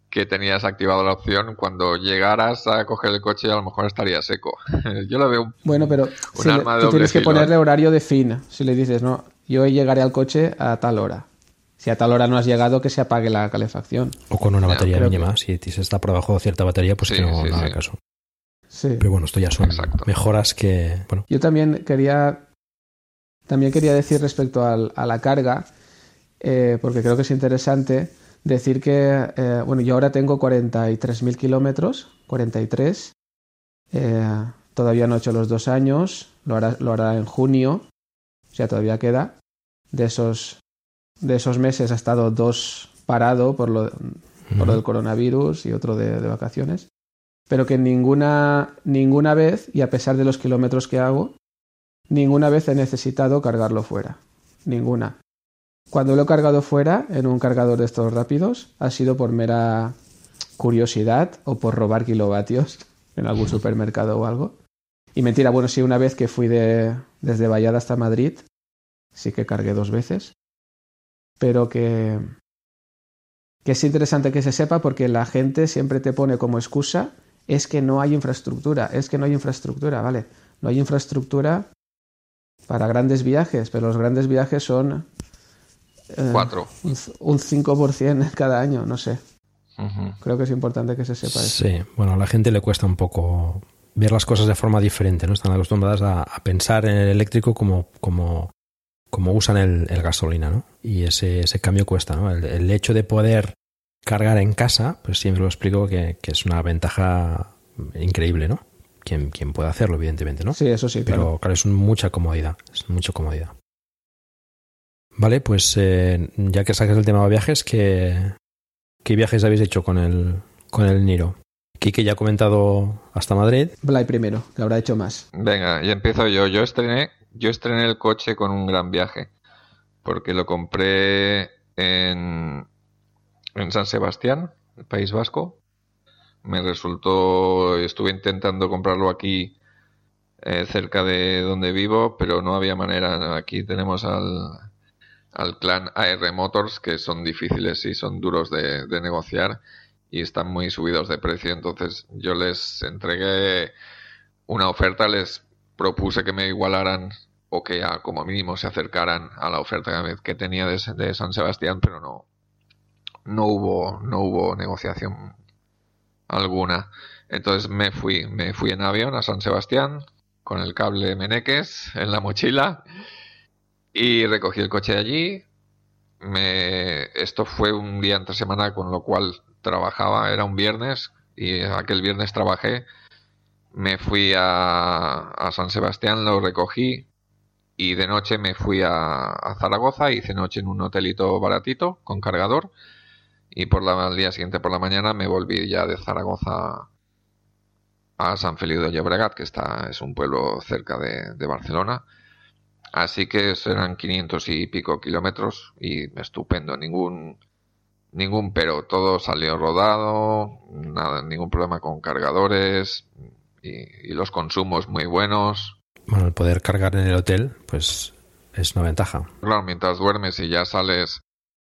que 0.09 0.25
tenías 0.25 0.63
activado 0.63 1.03
la 1.03 1.13
opción, 1.13 1.55
cuando 1.55 1.95
llegaras 1.97 2.65
a 2.67 2.85
coger 2.85 3.11
el 3.11 3.21
coche 3.21 3.51
a 3.51 3.55
lo 3.55 3.63
mejor 3.63 3.85
estaría 3.85 4.21
seco. 4.21 4.57
Yo 5.09 5.17
lo 5.17 5.29
veo 5.29 5.43
un, 5.43 5.53
Bueno, 5.63 5.87
pero 5.87 6.05
un 6.05 6.11
si 6.41 6.47
le- 6.47 6.53
arma 6.55 6.75
de 6.75 6.79
tú 6.81 6.85
doble 6.87 6.91
tienes 6.99 7.11
que 7.11 7.19
filo, 7.19 7.31
ponerle 7.31 7.55
¿eh? 7.55 7.57
horario 7.57 7.91
de 7.91 7.99
fin. 7.99 8.39
Si 8.49 8.63
le 8.63 8.73
dices, 8.75 9.01
no, 9.03 9.25
yo 9.47 9.65
llegaré 9.67 10.01
al 10.01 10.11
coche 10.11 10.55
a 10.57 10.77
tal 10.77 10.97
hora. 10.99 11.25
Si 11.77 11.89
a 11.89 11.97
tal 11.97 12.11
hora 12.11 12.25
no 12.27 12.37
has 12.37 12.45
llegado, 12.45 12.81
que 12.81 12.89
se 12.89 13.01
apague 13.01 13.29
la 13.29 13.49
calefacción. 13.49 14.11
O 14.29 14.37
con 14.39 14.55
una 14.55 14.65
batería 14.67 14.99
mínima. 14.99 15.35
Si 15.37 15.57
si 15.57 15.71
se 15.71 15.81
está 15.81 15.99
por 15.99 16.11
debajo 16.11 16.33
de 16.33 16.39
cierta 16.39 16.63
batería, 16.63 16.95
pues 16.95 17.09
Sí, 17.09 17.15
que 17.15 17.21
no, 17.21 17.43
sí, 17.43 17.49
no 17.49 17.55
haga 17.57 17.67
sí. 17.67 17.73
caso. 17.73 17.91
Sí. 18.67 18.95
Pero 18.97 19.11
bueno, 19.11 19.25
esto 19.25 19.39
ya 19.39 19.51
son 19.51 19.65
Exacto. 19.67 20.03
mejoras 20.07 20.53
que. 20.53 21.03
Bueno, 21.07 21.25
Yo 21.29 21.39
también 21.39 21.83
quería, 21.85 22.47
también 23.45 23.71
quería 23.71 23.93
decir 23.93 24.19
respecto 24.21 24.65
al- 24.65 24.91
a 24.95 25.05
la 25.05 25.19
carga, 25.19 25.65
eh, 26.39 26.77
porque 26.81 27.01
creo 27.01 27.15
que 27.15 27.21
es 27.21 27.31
interesante 27.31 28.09
decir 28.47 28.81
que, 28.81 29.33
eh, 29.35 29.63
bueno, 29.65 29.81
yo 29.81 29.93
ahora 29.93 30.11
tengo 30.11 30.39
43.000 30.39 31.35
kilómetros, 31.35 32.09
43. 32.27 33.13
eh, 33.93 34.45
todavía 34.73 35.07
no 35.07 35.15
he 35.15 35.17
hecho 35.17 35.31
los 35.31 35.47
dos 35.47 35.67
años, 35.67 36.29
lo 36.45 36.55
hará, 36.55 36.77
lo 36.79 36.93
hará 36.93 37.17
en 37.17 37.25
junio, 37.25 37.81
o 38.51 38.55
sea, 38.55 38.67
todavía 38.67 38.99
queda. 38.99 39.39
De 39.91 40.05
esos, 40.05 40.59
de 41.19 41.35
esos 41.35 41.57
meses 41.57 41.91
ha 41.91 41.95
estado 41.95 42.31
dos 42.31 42.89
parado 43.05 43.55
por 43.55 43.69
lo, 43.69 43.89
por 44.57 44.67
lo 44.67 44.73
del 44.73 44.83
coronavirus 44.83 45.65
y 45.65 45.73
otro 45.73 45.95
de, 45.95 46.19
de 46.19 46.27
vacaciones. 46.27 46.89
Pero 47.47 47.65
que 47.65 47.77
ninguna, 47.77 48.75
ninguna 48.83 49.33
vez, 49.33 49.69
y 49.73 49.81
a 49.81 49.89
pesar 49.89 50.17
de 50.17 50.25
los 50.25 50.37
kilómetros 50.37 50.87
que 50.87 50.99
hago, 50.99 51.33
ninguna 52.09 52.49
vez 52.49 52.67
he 52.67 52.75
necesitado 52.75 53.41
cargarlo 53.41 53.83
fuera. 53.83 54.17
Ninguna. 54.65 55.17
Cuando 55.89 56.15
lo 56.15 56.23
he 56.23 56.25
cargado 56.25 56.61
fuera, 56.61 57.05
en 57.09 57.27
un 57.27 57.39
cargador 57.39 57.79
de 57.79 57.85
estos 57.85 58.11
rápidos, 58.13 58.75
ha 58.79 58.91
sido 58.91 59.15
por 59.15 59.31
mera 59.31 59.93
curiosidad 60.57 61.39
o 61.45 61.55
por 61.59 61.75
robar 61.75 62.05
kilovatios 62.05 62.79
en 63.15 63.27
algún 63.27 63.47
supermercado 63.47 64.19
o 64.19 64.25
algo. 64.25 64.55
Y 65.15 65.21
mentira, 65.21 65.49
bueno, 65.49 65.67
sí, 65.67 65.81
una 65.81 65.97
vez 65.97 66.15
que 66.15 66.27
fui 66.27 66.47
de, 66.47 66.95
desde 67.21 67.47
Vallada 67.47 67.77
hasta 67.77 67.95
Madrid, 67.95 68.39
sí 69.13 69.31
que 69.31 69.45
cargué 69.45 69.73
dos 69.73 69.89
veces. 69.89 70.33
Pero 71.39 71.69
que, 71.69 72.19
que 73.63 73.71
es 73.71 73.83
interesante 73.83 74.31
que 74.31 74.41
se 74.41 74.51
sepa 74.51 74.79
porque 74.79 75.07
la 75.07 75.25
gente 75.25 75.67
siempre 75.67 75.99
te 75.99 76.13
pone 76.13 76.37
como 76.37 76.57
excusa 76.57 77.11
es 77.47 77.67
que 77.67 77.81
no 77.81 78.01
hay 78.01 78.13
infraestructura, 78.13 78.87
es 78.87 79.09
que 79.09 79.17
no 79.17 79.25
hay 79.25 79.33
infraestructura, 79.33 80.01
¿vale? 80.01 80.25
No 80.61 80.69
hay 80.69 80.79
infraestructura 80.79 81.71
para 82.67 82.87
grandes 82.87 83.23
viajes, 83.23 83.69
pero 83.69 83.87
los 83.87 83.97
grandes 83.97 84.27
viajes 84.27 84.63
son 84.63 85.05
eh, 86.15 86.29
Cuatro. 86.31 86.67
un, 86.83 86.95
un 87.19 87.39
5% 87.39 88.31
cada 88.35 88.59
año, 88.61 88.85
no 88.85 88.97
sé. 88.97 89.17
Creo 90.21 90.37
que 90.37 90.45
es 90.45 90.49
importante 90.49 90.95
que 90.95 91.05
se 91.05 91.13
sepa 91.13 91.39
eso. 91.39 91.63
Sí, 91.65 91.83
bueno, 91.95 92.13
a 92.13 92.17
la 92.17 92.25
gente 92.25 92.49
le 92.51 92.61
cuesta 92.61 92.87
un 92.87 92.95
poco 92.95 93.61
ver 93.93 94.11
las 94.11 94.25
cosas 94.25 94.47
de 94.47 94.55
forma 94.55 94.81
diferente, 94.81 95.27
¿no? 95.27 95.33
Están 95.33 95.51
acostumbradas 95.51 96.01
a, 96.01 96.23
a 96.23 96.43
pensar 96.43 96.85
en 96.85 96.97
el 96.97 97.09
eléctrico 97.09 97.53
como, 97.53 97.89
como, 97.99 98.49
como 99.11 99.33
usan 99.33 99.57
el, 99.57 99.85
el 99.89 100.01
gasolina, 100.01 100.49
¿no? 100.49 100.63
Y 100.81 101.03
ese, 101.03 101.41
ese 101.41 101.59
cambio 101.59 101.85
cuesta, 101.85 102.15
¿no? 102.15 102.31
El, 102.31 102.43
el 102.43 102.71
hecho 102.71 102.95
de 102.95 103.03
poder 103.03 103.53
cargar 104.03 104.37
en 104.39 104.53
casa, 104.53 104.97
pues 105.03 105.19
siempre 105.19 105.41
lo 105.41 105.47
explico 105.47 105.87
que, 105.87 106.17
que 106.21 106.31
es 106.31 106.45
una 106.47 106.61
ventaja 106.63 107.51
increíble, 107.99 108.47
¿no? 108.47 108.59
Quien, 109.01 109.29
quien 109.29 109.53
puede 109.53 109.69
hacerlo, 109.69 109.95
evidentemente, 109.97 110.43
¿no? 110.43 110.53
Sí, 110.55 110.67
eso 110.67 110.89
sí, 110.89 111.03
Pero 111.05 111.17
claro. 111.17 111.39
claro, 111.39 111.53
es 111.53 111.65
mucha 111.67 112.09
comodidad, 112.09 112.57
es 112.73 112.89
mucha 112.89 113.13
comodidad. 113.13 113.51
Vale, 115.17 115.41
pues 115.41 115.75
eh, 115.77 116.29
ya 116.37 116.63
que 116.63 116.75
sacas 116.75 116.95
el 116.95 117.05
tema 117.05 117.23
de 117.23 117.29
viajes, 117.29 117.63
¿qué, 117.63 118.33
qué 119.03 119.15
viajes 119.15 119.43
habéis 119.43 119.61
hecho 119.61 119.83
con 119.83 119.97
el, 119.97 120.35
con 120.69 120.85
el 120.85 121.03
Niro? 121.05 121.35
Quique 121.79 122.03
ya 122.03 122.13
ha 122.13 122.15
comentado 122.15 123.01
hasta 123.13 123.33
Madrid. 123.33 123.69
Blay 123.81 124.05
primero, 124.05 124.43
que 124.55 124.61
habrá 124.61 124.77
hecho 124.77 124.95
más. 124.95 125.29
Venga, 125.33 125.83
y 125.83 125.89
empiezo 125.89 126.27
yo. 126.27 126.45
Yo 126.45 126.61
estrené, 126.61 127.09
yo 127.33 127.49
estrené 127.49 127.85
el 127.85 127.97
coche 127.97 128.35
con 128.35 128.51
un 128.51 128.67
gran 128.67 128.91
viaje, 128.91 129.29
porque 130.03 130.35
lo 130.35 130.45
compré 130.45 131.49
en, 131.75 132.67
en 133.55 133.71
San 133.71 133.87
Sebastián, 133.87 134.51
el 134.75 134.85
País 134.85 135.11
Vasco. 135.11 135.59
Me 136.43 136.61
resultó, 136.61 137.77
estuve 137.79 138.11
intentando 138.11 138.69
comprarlo 138.69 139.09
aquí 139.09 139.57
eh, 140.41 140.65
cerca 140.67 141.03
de 141.03 141.41
donde 141.41 141.71
vivo, 141.71 142.17
pero 142.17 142.43
no 142.43 142.55
había 142.55 142.75
manera. 142.75 143.35
Aquí 143.35 143.63
tenemos 143.63 144.03
al, 144.03 144.66
al 145.37 145.59
clan 145.59 145.91
AR 145.93 146.33
Motors, 146.33 146.79
que 146.79 146.97
son 146.97 147.23
difíciles 147.23 147.85
y 147.85 147.93
son 147.93 148.19
duros 148.19 148.49
de, 148.49 148.87
de 148.87 149.01
negociar 149.01 149.61
y 150.09 150.21
están 150.21 150.47
muy 150.47 150.71
subidos 150.71 151.07
de 151.07 151.19
precio. 151.19 151.53
Entonces 151.53 152.07
yo 152.09 152.33
les 152.33 152.81
entregué 152.81 153.71
una 154.47 154.67
oferta, 154.67 155.07
les 155.07 155.45
propuse 155.75 156.23
que 156.23 156.33
me 156.33 156.47
igualaran 156.47 157.11
o 157.49 157.63
que 157.63 157.83
a, 157.83 158.01
como 158.01 158.25
mínimo 158.25 158.57
se 158.57 158.65
acercaran 158.65 159.29
a 159.37 159.51
la 159.51 159.59
oferta 159.59 160.03
que 160.23 160.33
tenía 160.33 160.65
de, 160.65 161.13
San 161.13 161.33
Sebastián, 161.33 161.81
pero 161.81 161.99
no, 161.99 162.25
no 163.25 163.45
hubo, 163.45 163.99
no 164.01 164.21
hubo 164.21 164.55
negociación 164.55 165.35
alguna. 166.27 166.89
Entonces 167.29 167.69
me 167.69 167.91
fui, 167.91 168.25
me 168.25 168.53
fui 168.53 168.71
en 168.71 168.81
avión 168.81 169.13
a 169.13 169.21
San 169.21 169.41
Sebastián 169.41 169.99
con 170.43 170.61
el 170.61 170.73
cable 170.73 171.15
Meneques 171.15 171.91
en 171.93 172.09
la 172.11 172.21
mochila 172.21 172.83
y 173.97 174.27
recogí 174.27 174.61
el 174.61 174.69
coche 174.69 174.93
de 174.93 174.99
allí. 174.99 175.43
Me, 176.19 177.03
esto 177.15 177.45
fue 177.45 177.73
un 177.73 177.99
día 177.99 178.15
entre 178.15 178.35
semana, 178.35 178.73
con 178.73 178.91
lo 178.91 179.01
cual 179.03 179.41
trabajaba, 179.61 180.31
era 180.31 180.43
un 180.45 180.55
viernes 180.55 181.11
y 181.35 181.61
aquel 181.61 182.01
viernes 182.01 182.31
trabajé. 182.31 182.85
Me 183.73 183.97
fui 183.97 184.33
a, 184.35 185.29
a 185.31 185.51
San 185.51 185.69
Sebastián, 185.71 186.25
lo 186.25 186.39
recogí 186.39 187.07
y 187.75 187.95
de 187.95 188.07
noche 188.07 188.37
me 188.37 188.53
fui 188.55 188.81
a, 188.83 189.31
a 189.31 189.55
Zaragoza, 189.59 190.11
hice 190.11 190.33
noche 190.33 190.59
en 190.59 190.67
un 190.67 190.81
hotelito 190.81 191.39
baratito 191.39 191.99
con 192.03 192.21
cargador 192.21 192.71
y 193.49 193.67
por 193.67 193.83
la, 193.83 194.07
al 194.07 194.15
día 194.15 194.31
siguiente 194.31 194.59
por 194.59 194.71
la 194.71 194.79
mañana 194.79 195.13
me 195.13 195.27
volví 195.27 195.67
ya 195.69 195.87
de 195.87 195.97
Zaragoza 195.97 196.89
a 198.17 198.37
San 198.37 198.57
Feliu 198.57 198.81
de 198.81 198.91
Llobregat, 198.91 199.33
que 199.33 199.43
está, 199.43 199.87
es 199.89 200.01
un 200.01 200.13
pueblo 200.15 200.59
cerca 200.61 200.97
de, 200.97 201.33
de 201.35 201.47
Barcelona. 201.47 202.05
Así 203.03 203.27
que 203.27 203.55
serán 203.55 203.95
500 203.95 204.49
y 204.49 204.67
pico 204.67 204.99
kilómetros 204.99 205.73
y 205.79 206.19
estupendo, 206.19 206.75
ningún, 206.77 207.37
ningún 208.11 208.53
pero, 208.53 208.83
todo 208.83 209.19
salió 209.19 209.55
rodado, 209.57 210.59
nada, 210.71 211.21
ningún 211.21 211.49
problema 211.49 211.79
con 211.79 212.01
cargadores 212.01 213.07
y, 213.61 214.09
y 214.09 214.13
los 214.13 214.31
consumos 214.31 214.87
muy 214.87 215.05
buenos. 215.05 215.79
bueno, 216.07 216.25
el 216.25 216.33
poder 216.33 216.61
cargar 216.61 216.95
en 216.95 217.07
el 217.07 217.15
hotel, 217.15 217.55
pues 217.67 218.13
es 218.53 218.75
una 218.75 218.85
ventaja. 218.85 219.29
Claro, 219.41 219.61
mientras 219.61 219.99
duermes 219.99 220.39
y 220.39 220.49
ya 220.49 220.65
sales, 220.65 221.21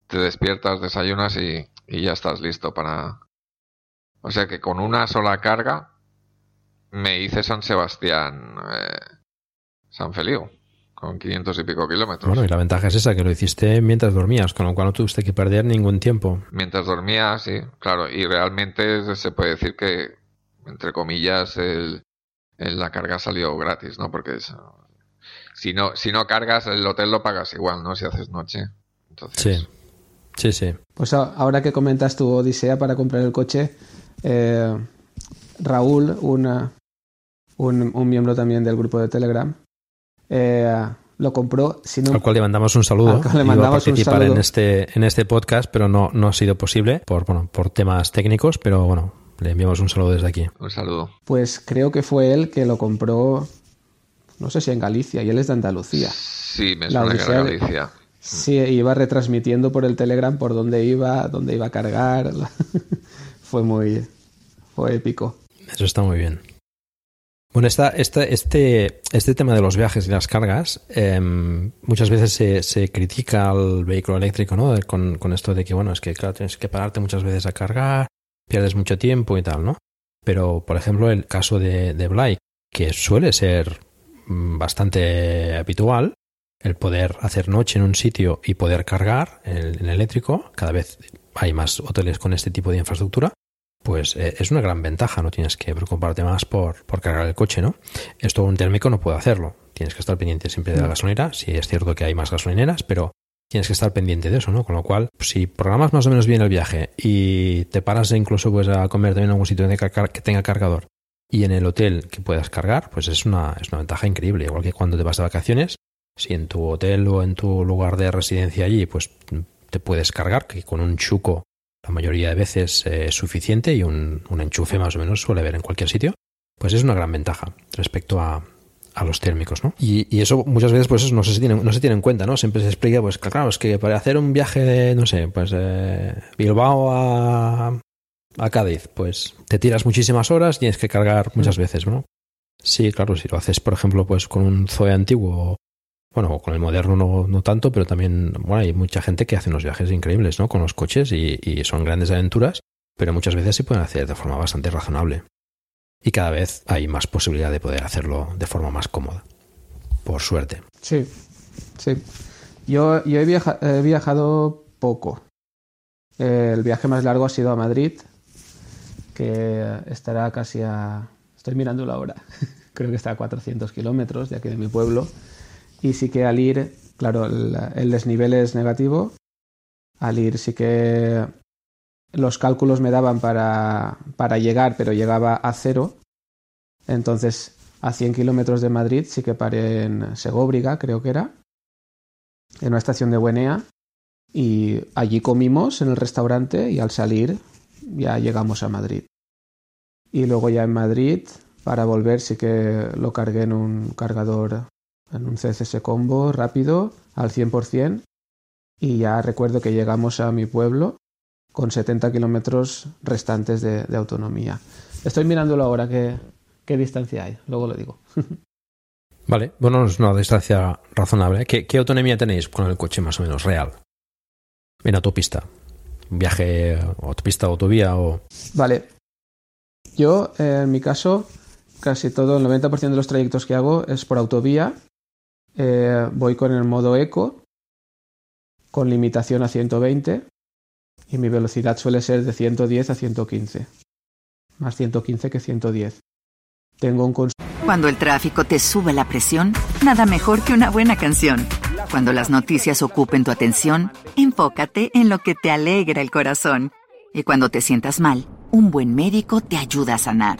te 0.07 0.17
despiertas, 0.17 0.81
desayunas 0.81 1.37
y, 1.37 1.65
y 1.87 2.01
ya 2.03 2.11
estás 2.13 2.41
listo 2.41 2.73
para... 2.73 3.19
O 4.21 4.31
sea 4.31 4.47
que 4.47 4.59
con 4.59 4.79
una 4.79 5.07
sola 5.07 5.39
carga 5.39 5.91
me 6.91 7.21
hice 7.21 7.41
San 7.41 7.63
Sebastián, 7.63 8.55
eh, 8.71 9.15
San 9.89 10.13
Feliu, 10.13 10.49
con 11.01 11.17
500 11.19 11.57
y 11.59 11.63
pico 11.63 11.87
kilómetros. 11.87 12.27
Bueno, 12.29 12.45
y 12.45 12.47
la 12.47 12.57
ventaja 12.57 12.87
es 12.87 12.95
esa, 12.95 13.15
que 13.15 13.23
lo 13.23 13.31
hiciste 13.31 13.81
mientras 13.81 14.13
dormías, 14.13 14.53
con 14.53 14.67
lo 14.67 14.75
cual 14.75 14.87
no 14.87 14.93
tuviste 14.93 15.23
que 15.23 15.33
perder 15.33 15.65
ningún 15.65 15.99
tiempo. 15.99 16.43
Mientras 16.51 16.85
dormía, 16.85 17.37
sí, 17.39 17.59
claro. 17.79 18.07
Y 18.07 18.25
realmente 18.27 19.15
se 19.15 19.31
puede 19.31 19.49
decir 19.51 19.75
que, 19.75 20.11
entre 20.67 20.93
comillas, 20.93 21.57
el, 21.57 22.03
el- 22.59 22.77
la 22.79 22.91
carga 22.91 23.17
salió 23.17 23.57
gratis, 23.57 23.97
¿no? 23.97 24.11
Porque 24.11 24.35
es- 24.35 24.53
si 25.55 25.73
no 25.73 25.95
si 25.95 26.11
no 26.11 26.25
cargas, 26.27 26.67
el 26.67 26.85
hotel 26.85 27.09
lo 27.11 27.21
pagas 27.23 27.53
igual, 27.55 27.81
¿no? 27.83 27.95
Si 27.95 28.05
haces 28.05 28.29
noche. 28.29 28.65
Entonces, 29.09 29.41
Sí, 29.43 29.67
sí, 30.37 30.51
sí. 30.53 30.75
Pues 30.93 31.13
ahora 31.13 31.61
que 31.63 31.71
comentas 31.73 32.15
tu 32.15 32.29
odisea 32.29 32.77
para 32.77 32.95
comprar 32.95 33.23
el 33.23 33.31
coche, 33.31 33.75
eh, 34.23 34.77
Raúl, 35.59 36.15
una- 36.21 36.71
un, 37.57 37.91
un 37.93 38.09
miembro 38.09 38.33
también 38.35 38.63
del 38.63 38.75
grupo 38.77 38.99
de 38.99 39.07
Telegram, 39.07 39.53
eh, 40.31 40.87
lo 41.19 41.33
compró. 41.33 41.81
Al 42.13 42.21
cual 42.21 42.33
le 42.33 42.41
mandamos 42.41 42.75
un 42.75 42.83
saludo. 42.83 43.17
Al 43.17 43.21
cual 43.21 43.33
le 43.37 43.43
Iba 43.43 43.53
a 43.53 43.55
mandamos 43.55 43.85
un 43.85 43.91
participar 43.91 44.13
saludo. 44.15 44.33
en 44.33 44.39
este, 44.39 44.97
en 44.97 45.03
este 45.03 45.25
podcast, 45.25 45.69
pero 45.71 45.87
no, 45.87 46.09
no 46.13 46.27
ha 46.29 46.33
sido 46.33 46.55
posible 46.57 46.99
por, 47.05 47.25
bueno, 47.25 47.47
por 47.51 47.69
temas 47.69 48.11
técnicos, 48.11 48.57
pero 48.57 48.85
bueno, 48.85 49.13
le 49.39 49.51
enviamos 49.51 49.79
un 49.81 49.89
saludo 49.89 50.11
desde 50.13 50.27
aquí. 50.27 50.47
Un 50.59 50.71
saludo. 50.71 51.11
Pues 51.25 51.59
creo 51.63 51.91
que 51.91 52.01
fue 52.01 52.33
él 52.33 52.49
que 52.49 52.65
lo 52.65 52.77
compró, 52.79 53.47
no 54.39 54.49
sé 54.49 54.61
si 54.61 54.71
en 54.71 54.79
Galicia, 54.79 55.21
y 55.21 55.29
él 55.29 55.37
es 55.37 55.47
de 55.47 55.53
Andalucía. 55.53 56.09
Sí, 56.11 56.75
me 56.75 56.89
La 56.89 57.01
suena 57.01 57.17
que 57.17 57.31
era 57.31 57.43
de- 57.43 57.57
Galicia. 57.59 57.89
Sí, 58.19 58.53
iba 58.55 58.93
retransmitiendo 58.93 59.71
por 59.71 59.83
el 59.83 59.95
Telegram 59.95 60.37
por 60.37 60.53
dónde 60.53 60.85
iba, 60.85 61.27
dónde 61.27 61.55
iba 61.55 61.65
a 61.67 61.69
cargar. 61.71 62.31
fue 63.43 63.63
muy... 63.63 64.05
fue 64.75 64.95
épico. 64.95 65.37
Eso 65.71 65.85
está 65.85 66.01
muy 66.03 66.17
bien. 66.19 66.39
Bueno, 67.53 67.67
esta, 67.67 67.89
esta- 67.89 68.23
este, 68.23 69.01
este 69.11 69.35
tema 69.35 69.53
de 69.53 69.61
los 69.61 69.75
viajes 69.75 70.07
y 70.07 70.11
las 70.11 70.27
cargas, 70.27 70.85
em, 70.89 71.71
muchas 71.81 72.09
veces 72.09 72.31
se, 72.31 72.63
se 72.63 72.89
critica 72.89 73.49
al 73.49 73.83
vehículo 73.83 74.17
eléctrico, 74.17 74.55
¿no? 74.55 74.73
Con, 74.87 75.17
con 75.17 75.33
esto 75.33 75.53
de 75.53 75.65
que, 75.65 75.73
bueno, 75.73 75.91
es 75.91 75.99
que, 75.99 76.13
claro, 76.13 76.33
tienes 76.33 76.57
que 76.57 76.69
pararte 76.69 77.01
muchas 77.01 77.23
veces 77.23 77.45
a 77.45 77.51
cargar, 77.51 78.07
pierdes 78.47 78.75
mucho 78.75 78.97
tiempo 78.97 79.37
y 79.37 79.43
tal, 79.43 79.65
¿no? 79.65 79.77
Pero, 80.23 80.63
por 80.65 80.77
ejemplo, 80.77 81.11
el 81.11 81.25
caso 81.25 81.59
de, 81.59 81.93
de 81.93 82.07
Blake, 82.07 82.37
que 82.71 82.93
suele 82.93 83.33
ser 83.33 83.81
mm, 84.27 84.57
bastante 84.57 85.57
habitual, 85.57 86.13
el 86.63 86.75
poder 86.75 87.17
hacer 87.19 87.49
noche 87.49 87.79
en 87.79 87.83
un 87.83 87.95
sitio 87.95 88.39
y 88.45 88.53
poder 88.53 88.85
cargar 88.85 89.41
en, 89.43 89.57
en 89.79 89.89
eléctrico, 89.89 90.51
cada 90.55 90.71
vez 90.71 90.99
hay 91.35 91.51
más 91.51 91.79
hoteles 91.81 92.17
con 92.17 92.31
este 92.31 92.51
tipo 92.51 92.71
de 92.71 92.77
infraestructura, 92.77 93.33
pues 93.83 94.15
eh, 94.15 94.35
es 94.39 94.51
una 94.51 94.61
gran 94.61 94.81
ventaja, 94.81 95.21
no 95.21 95.31
tienes 95.31 95.57
que 95.57 95.73
preocuparte 95.73 96.23
más 96.23 96.45
por, 96.45 96.83
por 96.85 97.01
cargar 97.01 97.27
el 97.27 97.35
coche, 97.35 97.61
¿no? 97.61 97.75
Esto 98.19 98.43
un 98.43 98.57
térmico 98.57 98.89
no 98.89 98.99
puede 98.99 99.17
hacerlo, 99.17 99.55
tienes 99.73 99.93
que 99.93 100.01
estar 100.01 100.17
pendiente 100.17 100.49
siempre 100.49 100.73
de 100.73 100.81
la 100.81 100.87
gasolinera, 100.87 101.33
sí 101.33 101.51
es 101.51 101.67
cierto 101.67 101.95
que 101.95 102.05
hay 102.05 102.15
más 102.15 102.31
gasolineras, 102.31 102.83
pero 102.83 103.11
tienes 103.49 103.67
que 103.67 103.73
estar 103.73 103.91
pendiente 103.91 104.29
de 104.29 104.37
eso, 104.37 104.51
¿no? 104.51 104.63
Con 104.63 104.75
lo 104.75 104.83
cual, 104.83 105.09
si 105.19 105.45
programas 105.45 105.91
más 105.91 106.05
o 106.05 106.09
menos 106.09 106.25
bien 106.25 106.41
el 106.41 106.49
viaje 106.49 106.91
y 106.97 107.65
te 107.65 107.81
paras 107.81 108.11
incluso 108.11 108.51
pues 108.51 108.67
a 108.69 108.87
comer 108.87 109.13
también 109.13 109.25
en 109.25 109.31
algún 109.31 109.45
sitio 109.45 109.67
que 109.67 110.21
tenga 110.21 110.41
cargador 110.41 110.87
y 111.29 111.43
en 111.43 111.51
el 111.51 111.65
hotel 111.65 112.07
que 112.09 112.21
puedas 112.21 112.49
cargar, 112.49 112.89
pues 112.89 113.07
es 113.07 113.25
una, 113.25 113.57
es 113.59 113.69
una 113.69 113.79
ventaja 113.79 114.07
increíble, 114.07 114.45
igual 114.45 114.63
que 114.63 114.73
cuando 114.73 114.97
te 114.97 115.03
vas 115.03 115.17
de 115.17 115.23
vacaciones, 115.23 115.75
si 116.17 116.33
en 116.33 116.47
tu 116.47 116.65
hotel 116.65 117.07
o 117.07 117.23
en 117.23 117.35
tu 117.35 117.65
lugar 117.65 117.97
de 117.97 118.11
residencia 118.11 118.65
allí, 118.65 118.85
pues 118.85 119.09
te 119.69 119.79
puedes 119.79 120.11
cargar, 120.11 120.47
que 120.47 120.63
con 120.63 120.81
un 120.81 120.97
chuco 120.97 121.43
la 121.83 121.91
mayoría 121.93 122.29
de 122.29 122.35
veces 122.35 122.85
eh, 122.85 123.07
es 123.07 123.15
suficiente 123.15 123.73
y 123.73 123.83
un, 123.83 124.23
un 124.29 124.41
enchufe 124.41 124.77
más 124.77 124.95
o 124.95 124.99
menos 124.99 125.21
suele 125.21 125.41
haber 125.41 125.55
en 125.55 125.61
cualquier 125.61 125.89
sitio, 125.89 126.13
pues 126.57 126.73
es 126.73 126.83
una 126.83 126.93
gran 126.93 127.11
ventaja 127.11 127.53
respecto 127.75 128.19
a, 128.19 128.43
a 128.93 129.03
los 129.03 129.19
térmicos, 129.19 129.63
¿no? 129.63 129.73
Y, 129.79 130.07
y 130.15 130.21
eso 130.21 130.43
muchas 130.45 130.71
veces 130.71 130.87
pues 130.87 131.03
eso 131.03 131.15
no 131.15 131.23
se 131.23 131.39
tiene, 131.39 131.55
no 131.55 131.73
se 131.73 131.79
tiene 131.79 131.95
en 131.95 132.01
cuenta, 132.01 132.25
¿no? 132.25 132.37
Siempre 132.37 132.61
se 132.61 132.67
explica, 132.67 133.01
pues 133.01 133.17
claro, 133.17 133.49
es 133.49 133.57
que 133.57 133.79
para 133.79 133.97
hacer 133.97 134.17
un 134.17 134.33
viaje 134.33 134.59
de, 134.59 134.95
no 134.95 135.05
sé, 135.05 135.27
pues 135.27 135.51
eh, 135.53 136.13
Bilbao 136.37 136.91
a, 136.91 137.79
a 138.37 138.49
Cádiz, 138.49 138.87
pues 138.93 139.35
te 139.47 139.59
tiras 139.59 139.85
muchísimas 139.85 140.29
horas, 140.31 140.59
tienes 140.59 140.77
que 140.77 140.87
cargar 140.87 141.31
muchas 141.35 141.57
veces, 141.57 141.87
¿no? 141.87 142.05
Sí, 142.63 142.91
claro, 142.91 143.15
si 143.15 143.27
lo 143.27 143.37
haces, 143.37 143.59
por 143.59 143.73
ejemplo, 143.73 144.05
pues 144.05 144.27
con 144.27 144.43
un 144.45 144.67
Zoe 144.67 144.91
antiguo, 144.91 145.57
bueno, 146.13 146.39
con 146.39 146.53
el 146.53 146.59
moderno 146.59 146.95
no, 146.95 147.27
no 147.27 147.41
tanto, 147.41 147.71
pero 147.71 147.85
también, 147.85 148.33
bueno, 148.33 148.57
hay 148.57 148.73
mucha 148.73 149.01
gente 149.01 149.25
que 149.25 149.37
hace 149.37 149.49
unos 149.49 149.63
viajes 149.63 149.91
increíbles, 149.91 150.39
¿no? 150.39 150.47
Con 150.49 150.61
los 150.61 150.73
coches 150.73 151.11
y, 151.11 151.39
son 151.63 151.83
grandes 151.85 152.11
aventuras, 152.11 152.59
pero 152.97 153.13
muchas 153.13 153.35
veces 153.35 153.55
se 153.55 153.63
pueden 153.63 153.83
hacer 153.83 154.07
de 154.07 154.15
forma 154.15 154.35
bastante 154.37 154.69
razonable. 154.69 155.23
Y 156.03 156.11
cada 156.11 156.31
vez 156.31 156.63
hay 156.67 156.87
más 156.87 157.07
posibilidad 157.07 157.51
de 157.51 157.59
poder 157.59 157.83
hacerlo 157.83 158.29
de 158.37 158.47
forma 158.47 158.71
más 158.71 158.87
cómoda. 158.87 159.23
Por 160.03 160.21
suerte. 160.21 160.61
Sí, 160.81 161.07
sí. 161.77 162.01
Yo, 162.67 163.03
yo 163.05 163.19
he, 163.19 163.25
viaja- 163.25 163.59
he 163.61 163.81
viajado 163.81 164.65
poco. 164.79 165.21
El 166.17 166.63
viaje 166.63 166.87
más 166.87 167.03
largo 167.03 167.25
ha 167.25 167.29
sido 167.29 167.51
a 167.51 167.55
Madrid, 167.55 167.93
que 169.13 169.65
estará 169.87 170.29
casi 170.31 170.61
a... 170.61 171.07
Estoy 171.37 171.55
mirándolo 171.55 171.93
ahora. 171.93 172.15
Creo 172.73 172.89
que 172.89 172.95
está 172.95 173.11
a 173.11 173.17
400 173.17 173.71
kilómetros 173.71 174.29
de 174.29 174.35
aquí 174.37 174.49
de 174.49 174.57
mi 174.57 174.67
pueblo. 174.67 175.07
Y 175.81 175.93
sí 175.93 176.09
que 176.09 176.25
al 176.25 176.39
ir, 176.39 176.75
claro, 176.97 177.25
el, 177.25 177.57
el 177.75 177.91
desnivel 177.91 178.33
es 178.33 178.55
negativo. 178.55 179.13
Al 179.99 180.19
ir 180.19 180.37
sí 180.37 180.53
que 180.53 181.25
los 182.13 182.37
cálculos 182.37 182.81
me 182.81 182.91
daban 182.91 183.19
para, 183.19 183.97
para 184.17 184.37
llegar, 184.37 184.75
pero 184.77 184.93
llegaba 184.93 185.35
a 185.35 185.53
cero. 185.53 185.97
Entonces, 186.87 187.55
a 187.81 187.93
100 187.93 188.13
kilómetros 188.13 188.61
de 188.61 188.69
Madrid 188.69 189.05
sí 189.07 189.23
que 189.23 189.33
paré 189.33 189.83
en 189.83 190.15
Segóbriga, 190.15 190.77
creo 190.77 191.01
que 191.01 191.09
era, 191.09 191.31
en 192.59 192.67
una 192.67 192.77
estación 192.77 193.11
de 193.11 193.17
Buenea. 193.17 193.63
Y 194.33 194.81
allí 194.95 195.19
comimos 195.19 195.81
en 195.81 195.89
el 195.89 195.97
restaurante 195.97 196.71
y 196.71 196.79
al 196.79 196.91
salir 196.91 197.37
ya 197.81 198.17
llegamos 198.17 198.63
a 198.63 198.69
Madrid. 198.69 199.05
Y 200.11 200.25
luego 200.25 200.49
ya 200.49 200.63
en 200.63 200.73
Madrid, 200.73 201.27
para 201.63 201.85
volver, 201.85 202.21
sí 202.21 202.37
que 202.37 202.89
lo 202.95 203.11
cargué 203.11 203.43
en 203.43 203.53
un 203.53 203.89
cargador, 203.89 204.67
un 205.13 205.35
CCS 205.35 205.81
combo 205.81 206.31
rápido, 206.31 206.93
al 207.15 207.31
100%. 207.31 208.03
Y 208.79 208.97
ya 208.97 209.21
recuerdo 209.21 209.61
que 209.61 209.73
llegamos 209.73 210.19
a 210.19 210.31
mi 210.31 210.45
pueblo 210.45 210.97
con 211.51 211.71
70 211.71 212.11
kilómetros 212.11 212.87
restantes 213.03 213.61
de, 213.61 213.83
de 213.83 213.97
autonomía. 213.97 214.59
Estoy 215.03 215.25
mirándolo 215.25 215.63
ahora 215.63 215.87
qué, 215.87 216.17
qué 216.65 216.77
distancia 216.77 217.25
hay, 217.25 217.37
luego 217.47 217.67
lo 217.67 217.73
digo. 217.73 217.99
Vale, 219.27 219.53
bueno, 219.59 219.85
es 219.85 219.99
una 219.99 220.13
distancia 220.15 220.79
razonable. 220.93 221.45
¿Qué, 221.45 221.65
qué 221.65 221.77
autonomía 221.77 222.17
tenéis 222.17 222.49
con 222.49 222.65
el 222.67 222.77
coche 222.77 223.01
más 223.01 223.19
o 223.19 223.23
menos 223.23 223.43
real? 223.43 223.71
En 224.83 224.95
autopista. 224.95 225.43
Viaje, 226.09 226.77
autopista, 227.01 227.45
autovía 227.47 227.95
o... 227.95 228.21
Vale. 228.53 228.89
Yo, 229.95 230.33
eh, 230.37 230.61
en 230.63 230.71
mi 230.71 230.81
caso, 230.81 231.27
casi 231.79 232.09
todo, 232.09 232.37
el 232.37 232.45
90% 232.45 232.89
de 232.89 232.95
los 232.95 233.07
trayectos 233.07 233.45
que 233.45 233.55
hago 233.55 233.85
es 233.87 234.05
por 234.05 234.17
autovía. 234.17 234.73
Eh, 235.57 236.09
voy 236.13 236.35
con 236.35 236.51
el 236.51 236.63
modo 236.63 236.95
eco, 236.95 237.43
con 238.71 238.89
limitación 238.89 239.43
a 239.43 239.47
120, 239.47 240.23
y 241.09 241.17
mi 241.17 241.29
velocidad 241.29 241.77
suele 241.77 242.01
ser 242.01 242.23
de 242.23 242.33
110 242.33 242.89
a 242.89 242.95
115. 242.95 243.67
Más 244.59 244.75
115 244.75 245.29
que 245.29 245.39
110. 245.39 245.99
Tengo 246.79 247.05
un 247.05 247.13
Cuando 247.65 247.87
el 247.87 247.97
tráfico 247.97 248.43
te 248.43 248.57
sube 248.57 248.93
la 248.93 249.07
presión, 249.07 249.53
nada 249.83 250.05
mejor 250.05 250.41
que 250.41 250.53
una 250.53 250.69
buena 250.69 250.95
canción. 250.95 251.45
Cuando 251.91 252.13
las 252.13 252.29
noticias 252.29 252.81
ocupen 252.81 253.23
tu 253.23 253.31
atención, 253.31 253.91
enfócate 254.15 254.89
en 254.93 255.09
lo 255.09 255.19
que 255.19 255.35
te 255.35 255.51
alegra 255.51 256.01
el 256.01 256.09
corazón. 256.09 256.71
Y 257.13 257.23
cuando 257.23 257.49
te 257.49 257.61
sientas 257.61 257.99
mal, 257.99 258.25
un 258.51 258.71
buen 258.71 258.95
médico 258.95 259.41
te 259.41 259.57
ayuda 259.57 259.95
a 259.95 259.97
sanar. 259.97 260.39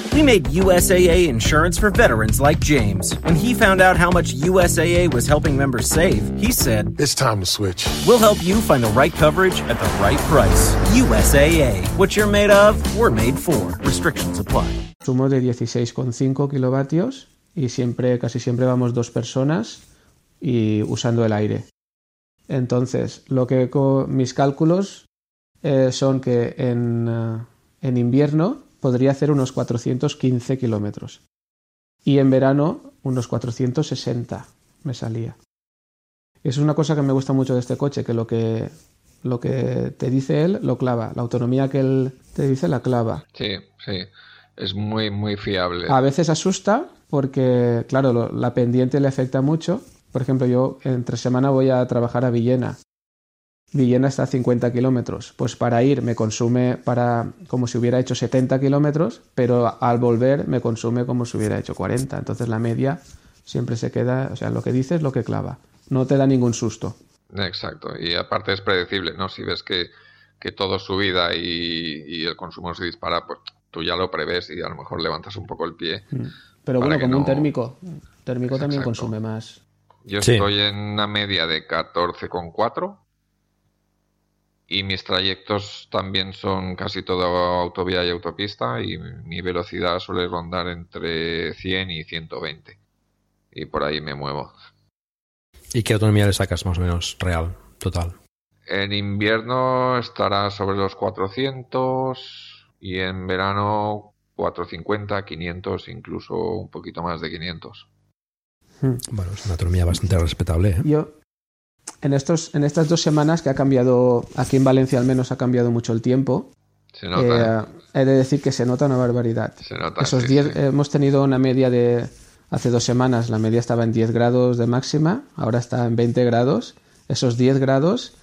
We 0.13 0.21
made 0.21 0.43
USAA 0.45 1.27
insurance 1.29 1.77
for 1.79 1.89
veterans 1.89 2.41
like 2.41 2.59
James. 2.59 3.13
When 3.23 3.35
he 3.35 3.53
found 3.53 3.79
out 3.81 3.95
how 3.97 4.11
much 4.11 4.35
USAA 4.35 5.13
was 5.13 5.25
helping 5.25 5.55
members 5.57 5.87
save, 5.87 6.21
he 6.37 6.51
said, 6.51 6.95
It's 6.99 7.15
time 7.15 7.39
to 7.39 7.45
switch. 7.45 7.87
We'll 8.05 8.19
help 8.19 8.37
you 8.43 8.59
find 8.61 8.83
the 8.83 8.89
right 8.91 9.13
coverage 9.13 9.61
at 9.69 9.79
the 9.79 9.89
right 10.03 10.19
price. 10.29 10.75
USAA. 10.93 11.87
What 11.97 12.15
you're 12.17 12.27
made 12.27 12.51
of, 12.51 12.75
we're 12.97 13.09
made 13.09 13.39
for. 13.39 13.71
Restrictions 13.83 14.37
apply. 14.39 14.67
Sumo 15.01 15.29
de 15.29 15.41
16,5 15.41 16.49
kilovatios 16.49 17.27
y 17.55 17.69
siempre, 17.69 18.19
casi 18.19 18.39
siempre 18.39 18.65
vamos 18.65 18.93
dos 18.93 19.11
personas 19.11 19.83
y 20.41 20.83
usando 20.83 21.23
el 21.25 21.31
aire. 21.31 21.63
Entonces, 22.49 23.23
lo 23.29 23.47
que 23.47 23.69
co- 23.69 24.05
mis 24.09 24.33
cálculos 24.33 25.05
eh, 25.63 25.91
son 25.93 26.19
que 26.19 26.53
en, 26.57 27.07
eh, 27.09 27.37
en 27.81 27.97
invierno 27.97 28.63
podría 28.81 29.11
hacer 29.11 29.31
unos 29.31 29.51
415 29.53 30.57
kilómetros 30.57 31.21
y 32.03 32.17
en 32.17 32.29
verano 32.29 32.91
unos 33.03 33.27
460 33.29 34.45
me 34.83 34.93
salía. 34.93 35.37
Es 36.43 36.57
una 36.57 36.73
cosa 36.73 36.95
que 36.95 37.01
me 37.03 37.13
gusta 37.13 37.33
mucho 37.33 37.53
de 37.53 37.59
este 37.59 37.77
coche, 37.77 38.03
que 38.03 38.13
lo 38.13 38.27
que 38.27 38.69
lo 39.23 39.39
que 39.39 39.93
te 39.97 40.09
dice 40.09 40.43
él 40.43 40.59
lo 40.63 40.79
clava, 40.79 41.11
la 41.15 41.21
autonomía 41.21 41.69
que 41.69 41.79
él 41.79 42.13
te 42.35 42.47
dice 42.47 42.67
la 42.67 42.81
clava. 42.81 43.23
Sí, 43.33 43.57
sí. 43.85 43.99
Es 44.57 44.73
muy, 44.73 45.11
muy 45.11 45.37
fiable. 45.37 45.85
A 45.89 46.01
veces 46.01 46.27
asusta 46.29 46.87
porque, 47.09 47.85
claro, 47.87 48.13
lo- 48.13 48.31
la 48.31 48.53
pendiente 48.55 48.99
le 48.99 49.07
afecta 49.07 49.41
mucho. 49.41 49.81
Por 50.11 50.23
ejemplo, 50.23 50.47
yo 50.47 50.79
entre 50.83 51.17
semana 51.17 51.51
voy 51.51 51.69
a 51.69 51.85
trabajar 51.87 52.25
a 52.25 52.31
Villena. 52.31 52.77
Villena 53.73 54.09
está 54.09 54.23
a 54.23 54.27
50 54.27 54.71
kilómetros. 54.73 55.33
Pues 55.37 55.55
para 55.55 55.81
ir 55.83 56.01
me 56.01 56.13
consume 56.15 56.77
para 56.77 57.27
como 57.47 57.67
si 57.67 57.77
hubiera 57.77 57.99
hecho 57.99 58.15
70 58.15 58.59
kilómetros, 58.59 59.21
pero 59.33 59.81
al 59.81 59.97
volver 59.97 60.47
me 60.47 60.59
consume 60.59 61.05
como 61.05 61.25
si 61.25 61.37
hubiera 61.37 61.57
hecho 61.57 61.73
40. 61.75 62.17
Entonces 62.17 62.47
la 62.49 62.59
media 62.59 62.99
siempre 63.45 63.75
se 63.77 63.91
queda, 63.91 64.29
o 64.31 64.35
sea, 64.35 64.49
lo 64.49 64.61
que 64.61 64.71
dices 64.73 64.97
es 64.97 65.01
lo 65.01 65.11
que 65.11 65.23
clava. 65.23 65.57
No 65.89 66.05
te 66.05 66.17
da 66.17 66.27
ningún 66.27 66.53
susto. 66.53 66.95
Exacto. 67.35 67.93
Y 67.97 68.13
aparte 68.15 68.51
es 68.53 68.61
predecible, 68.61 69.13
¿no? 69.17 69.29
Si 69.29 69.41
ves 69.43 69.63
que, 69.63 69.87
que 70.39 70.51
todo 70.51 70.75
es 70.75 70.81
subida 70.83 71.33
y, 71.33 72.03
y 72.07 72.25
el 72.25 72.35
consumo 72.35 72.73
se 72.73 72.83
dispara, 72.85 73.25
pues 73.25 73.39
tú 73.71 73.81
ya 73.83 73.95
lo 73.95 74.11
prevés 74.11 74.49
y 74.49 74.61
a 74.61 74.67
lo 74.69 74.75
mejor 74.75 75.01
levantas 75.01 75.35
un 75.37 75.47
poco 75.47 75.63
el 75.65 75.75
pie. 75.75 76.03
Pero 76.09 76.79
Para 76.79 76.79
bueno, 76.79 76.99
como 76.99 77.17
un 77.19 77.25
térmico. 77.25 77.77
Térmico 78.25 78.59
también 78.59 78.83
consume 78.83 79.19
más. 79.21 79.61
Yo 80.03 80.21
Sí. 80.21 80.33
estoy 80.33 80.59
en 80.59 80.75
una 80.75 81.07
media 81.07 81.47
de 81.47 81.65
14,4 81.67 82.97
y 84.71 84.83
mis 84.83 85.03
trayectos 85.03 85.89
también 85.91 86.31
son 86.31 86.77
casi 86.77 87.03
todo 87.03 87.25
autovía 87.25 88.05
y 88.05 88.09
autopista 88.09 88.81
y 88.81 88.97
mi 88.97 89.41
velocidad 89.41 89.99
suele 89.99 90.29
rondar 90.29 90.69
entre 90.69 91.53
100 91.53 91.91
y 91.91 92.03
120 92.05 92.79
y 93.51 93.65
por 93.65 93.83
ahí 93.83 93.99
me 93.99 94.15
muevo. 94.15 94.53
¿Y 95.73 95.83
qué 95.83 95.93
autonomía 95.93 96.25
le 96.25 96.31
sacas 96.31 96.65
más 96.65 96.77
o 96.77 96.81
menos 96.81 97.17
real, 97.19 97.57
total? 97.79 98.13
En 98.65 98.93
invierno 98.93 99.97
estará 99.97 100.49
sobre 100.49 100.77
los 100.77 100.95
400 100.95 102.69
y 102.79 102.99
en 102.99 103.27
verano 103.27 104.13
450, 104.37 105.25
500, 105.25 105.89
incluso 105.89 106.35
un 106.35 106.69
poquito 106.69 107.03
más 107.03 107.19
de 107.19 107.29
500. 107.29 107.89
Bueno, 109.11 109.33
es 109.33 109.45
una 109.45 109.55
autonomía 109.55 109.83
bastante 109.83 110.17
respetable. 110.17 110.69
¿eh? 110.69 110.81
Yo, 110.85 111.20
en, 112.01 112.13
estos, 112.13 112.53
en 112.55 112.63
estas 112.63 112.89
dos 112.89 113.01
semanas 113.01 113.41
que 113.41 113.49
ha 113.49 113.55
cambiado, 113.55 114.25
aquí 114.35 114.57
en 114.57 114.63
Valencia 114.63 114.99
al 114.99 115.05
menos 115.05 115.31
ha 115.31 115.37
cambiado 115.37 115.71
mucho 115.71 115.93
el 115.93 116.01
tiempo, 116.01 116.51
Se 116.93 117.07
nota, 117.07 117.61
eh, 117.61 118.01
he 118.01 118.05
de 118.05 118.13
decir 118.13 118.41
que 118.41 118.51
se 118.51 118.65
nota 118.65 118.85
una 118.85 118.97
barbaridad. 118.97 119.53
se 119.55 119.77
nota. 119.77 120.01
Esos 120.01 120.23
sí, 120.23 120.29
10, 120.29 120.45
sí. 120.45 120.51
hemos 120.55 120.89
tenido 120.89 121.23
una 121.23 121.39
media 121.39 121.69
de, 121.69 122.07
hace 122.51 122.69
dos 122.69 122.83
semanas, 122.83 123.29
la 123.29 123.39
media 123.39 123.59
estaba 123.59 123.83
en 123.83 123.93
10 123.93 124.11
grados 124.11 124.57
de 124.57 124.67
máxima, 124.67 125.23
ahora 125.35 125.59
está 125.59 125.85
en 125.87 125.95
20 125.95 126.23
grados. 126.25 126.75
Esos 127.07 127.37
10 127.37 127.59
grados 127.59 128.13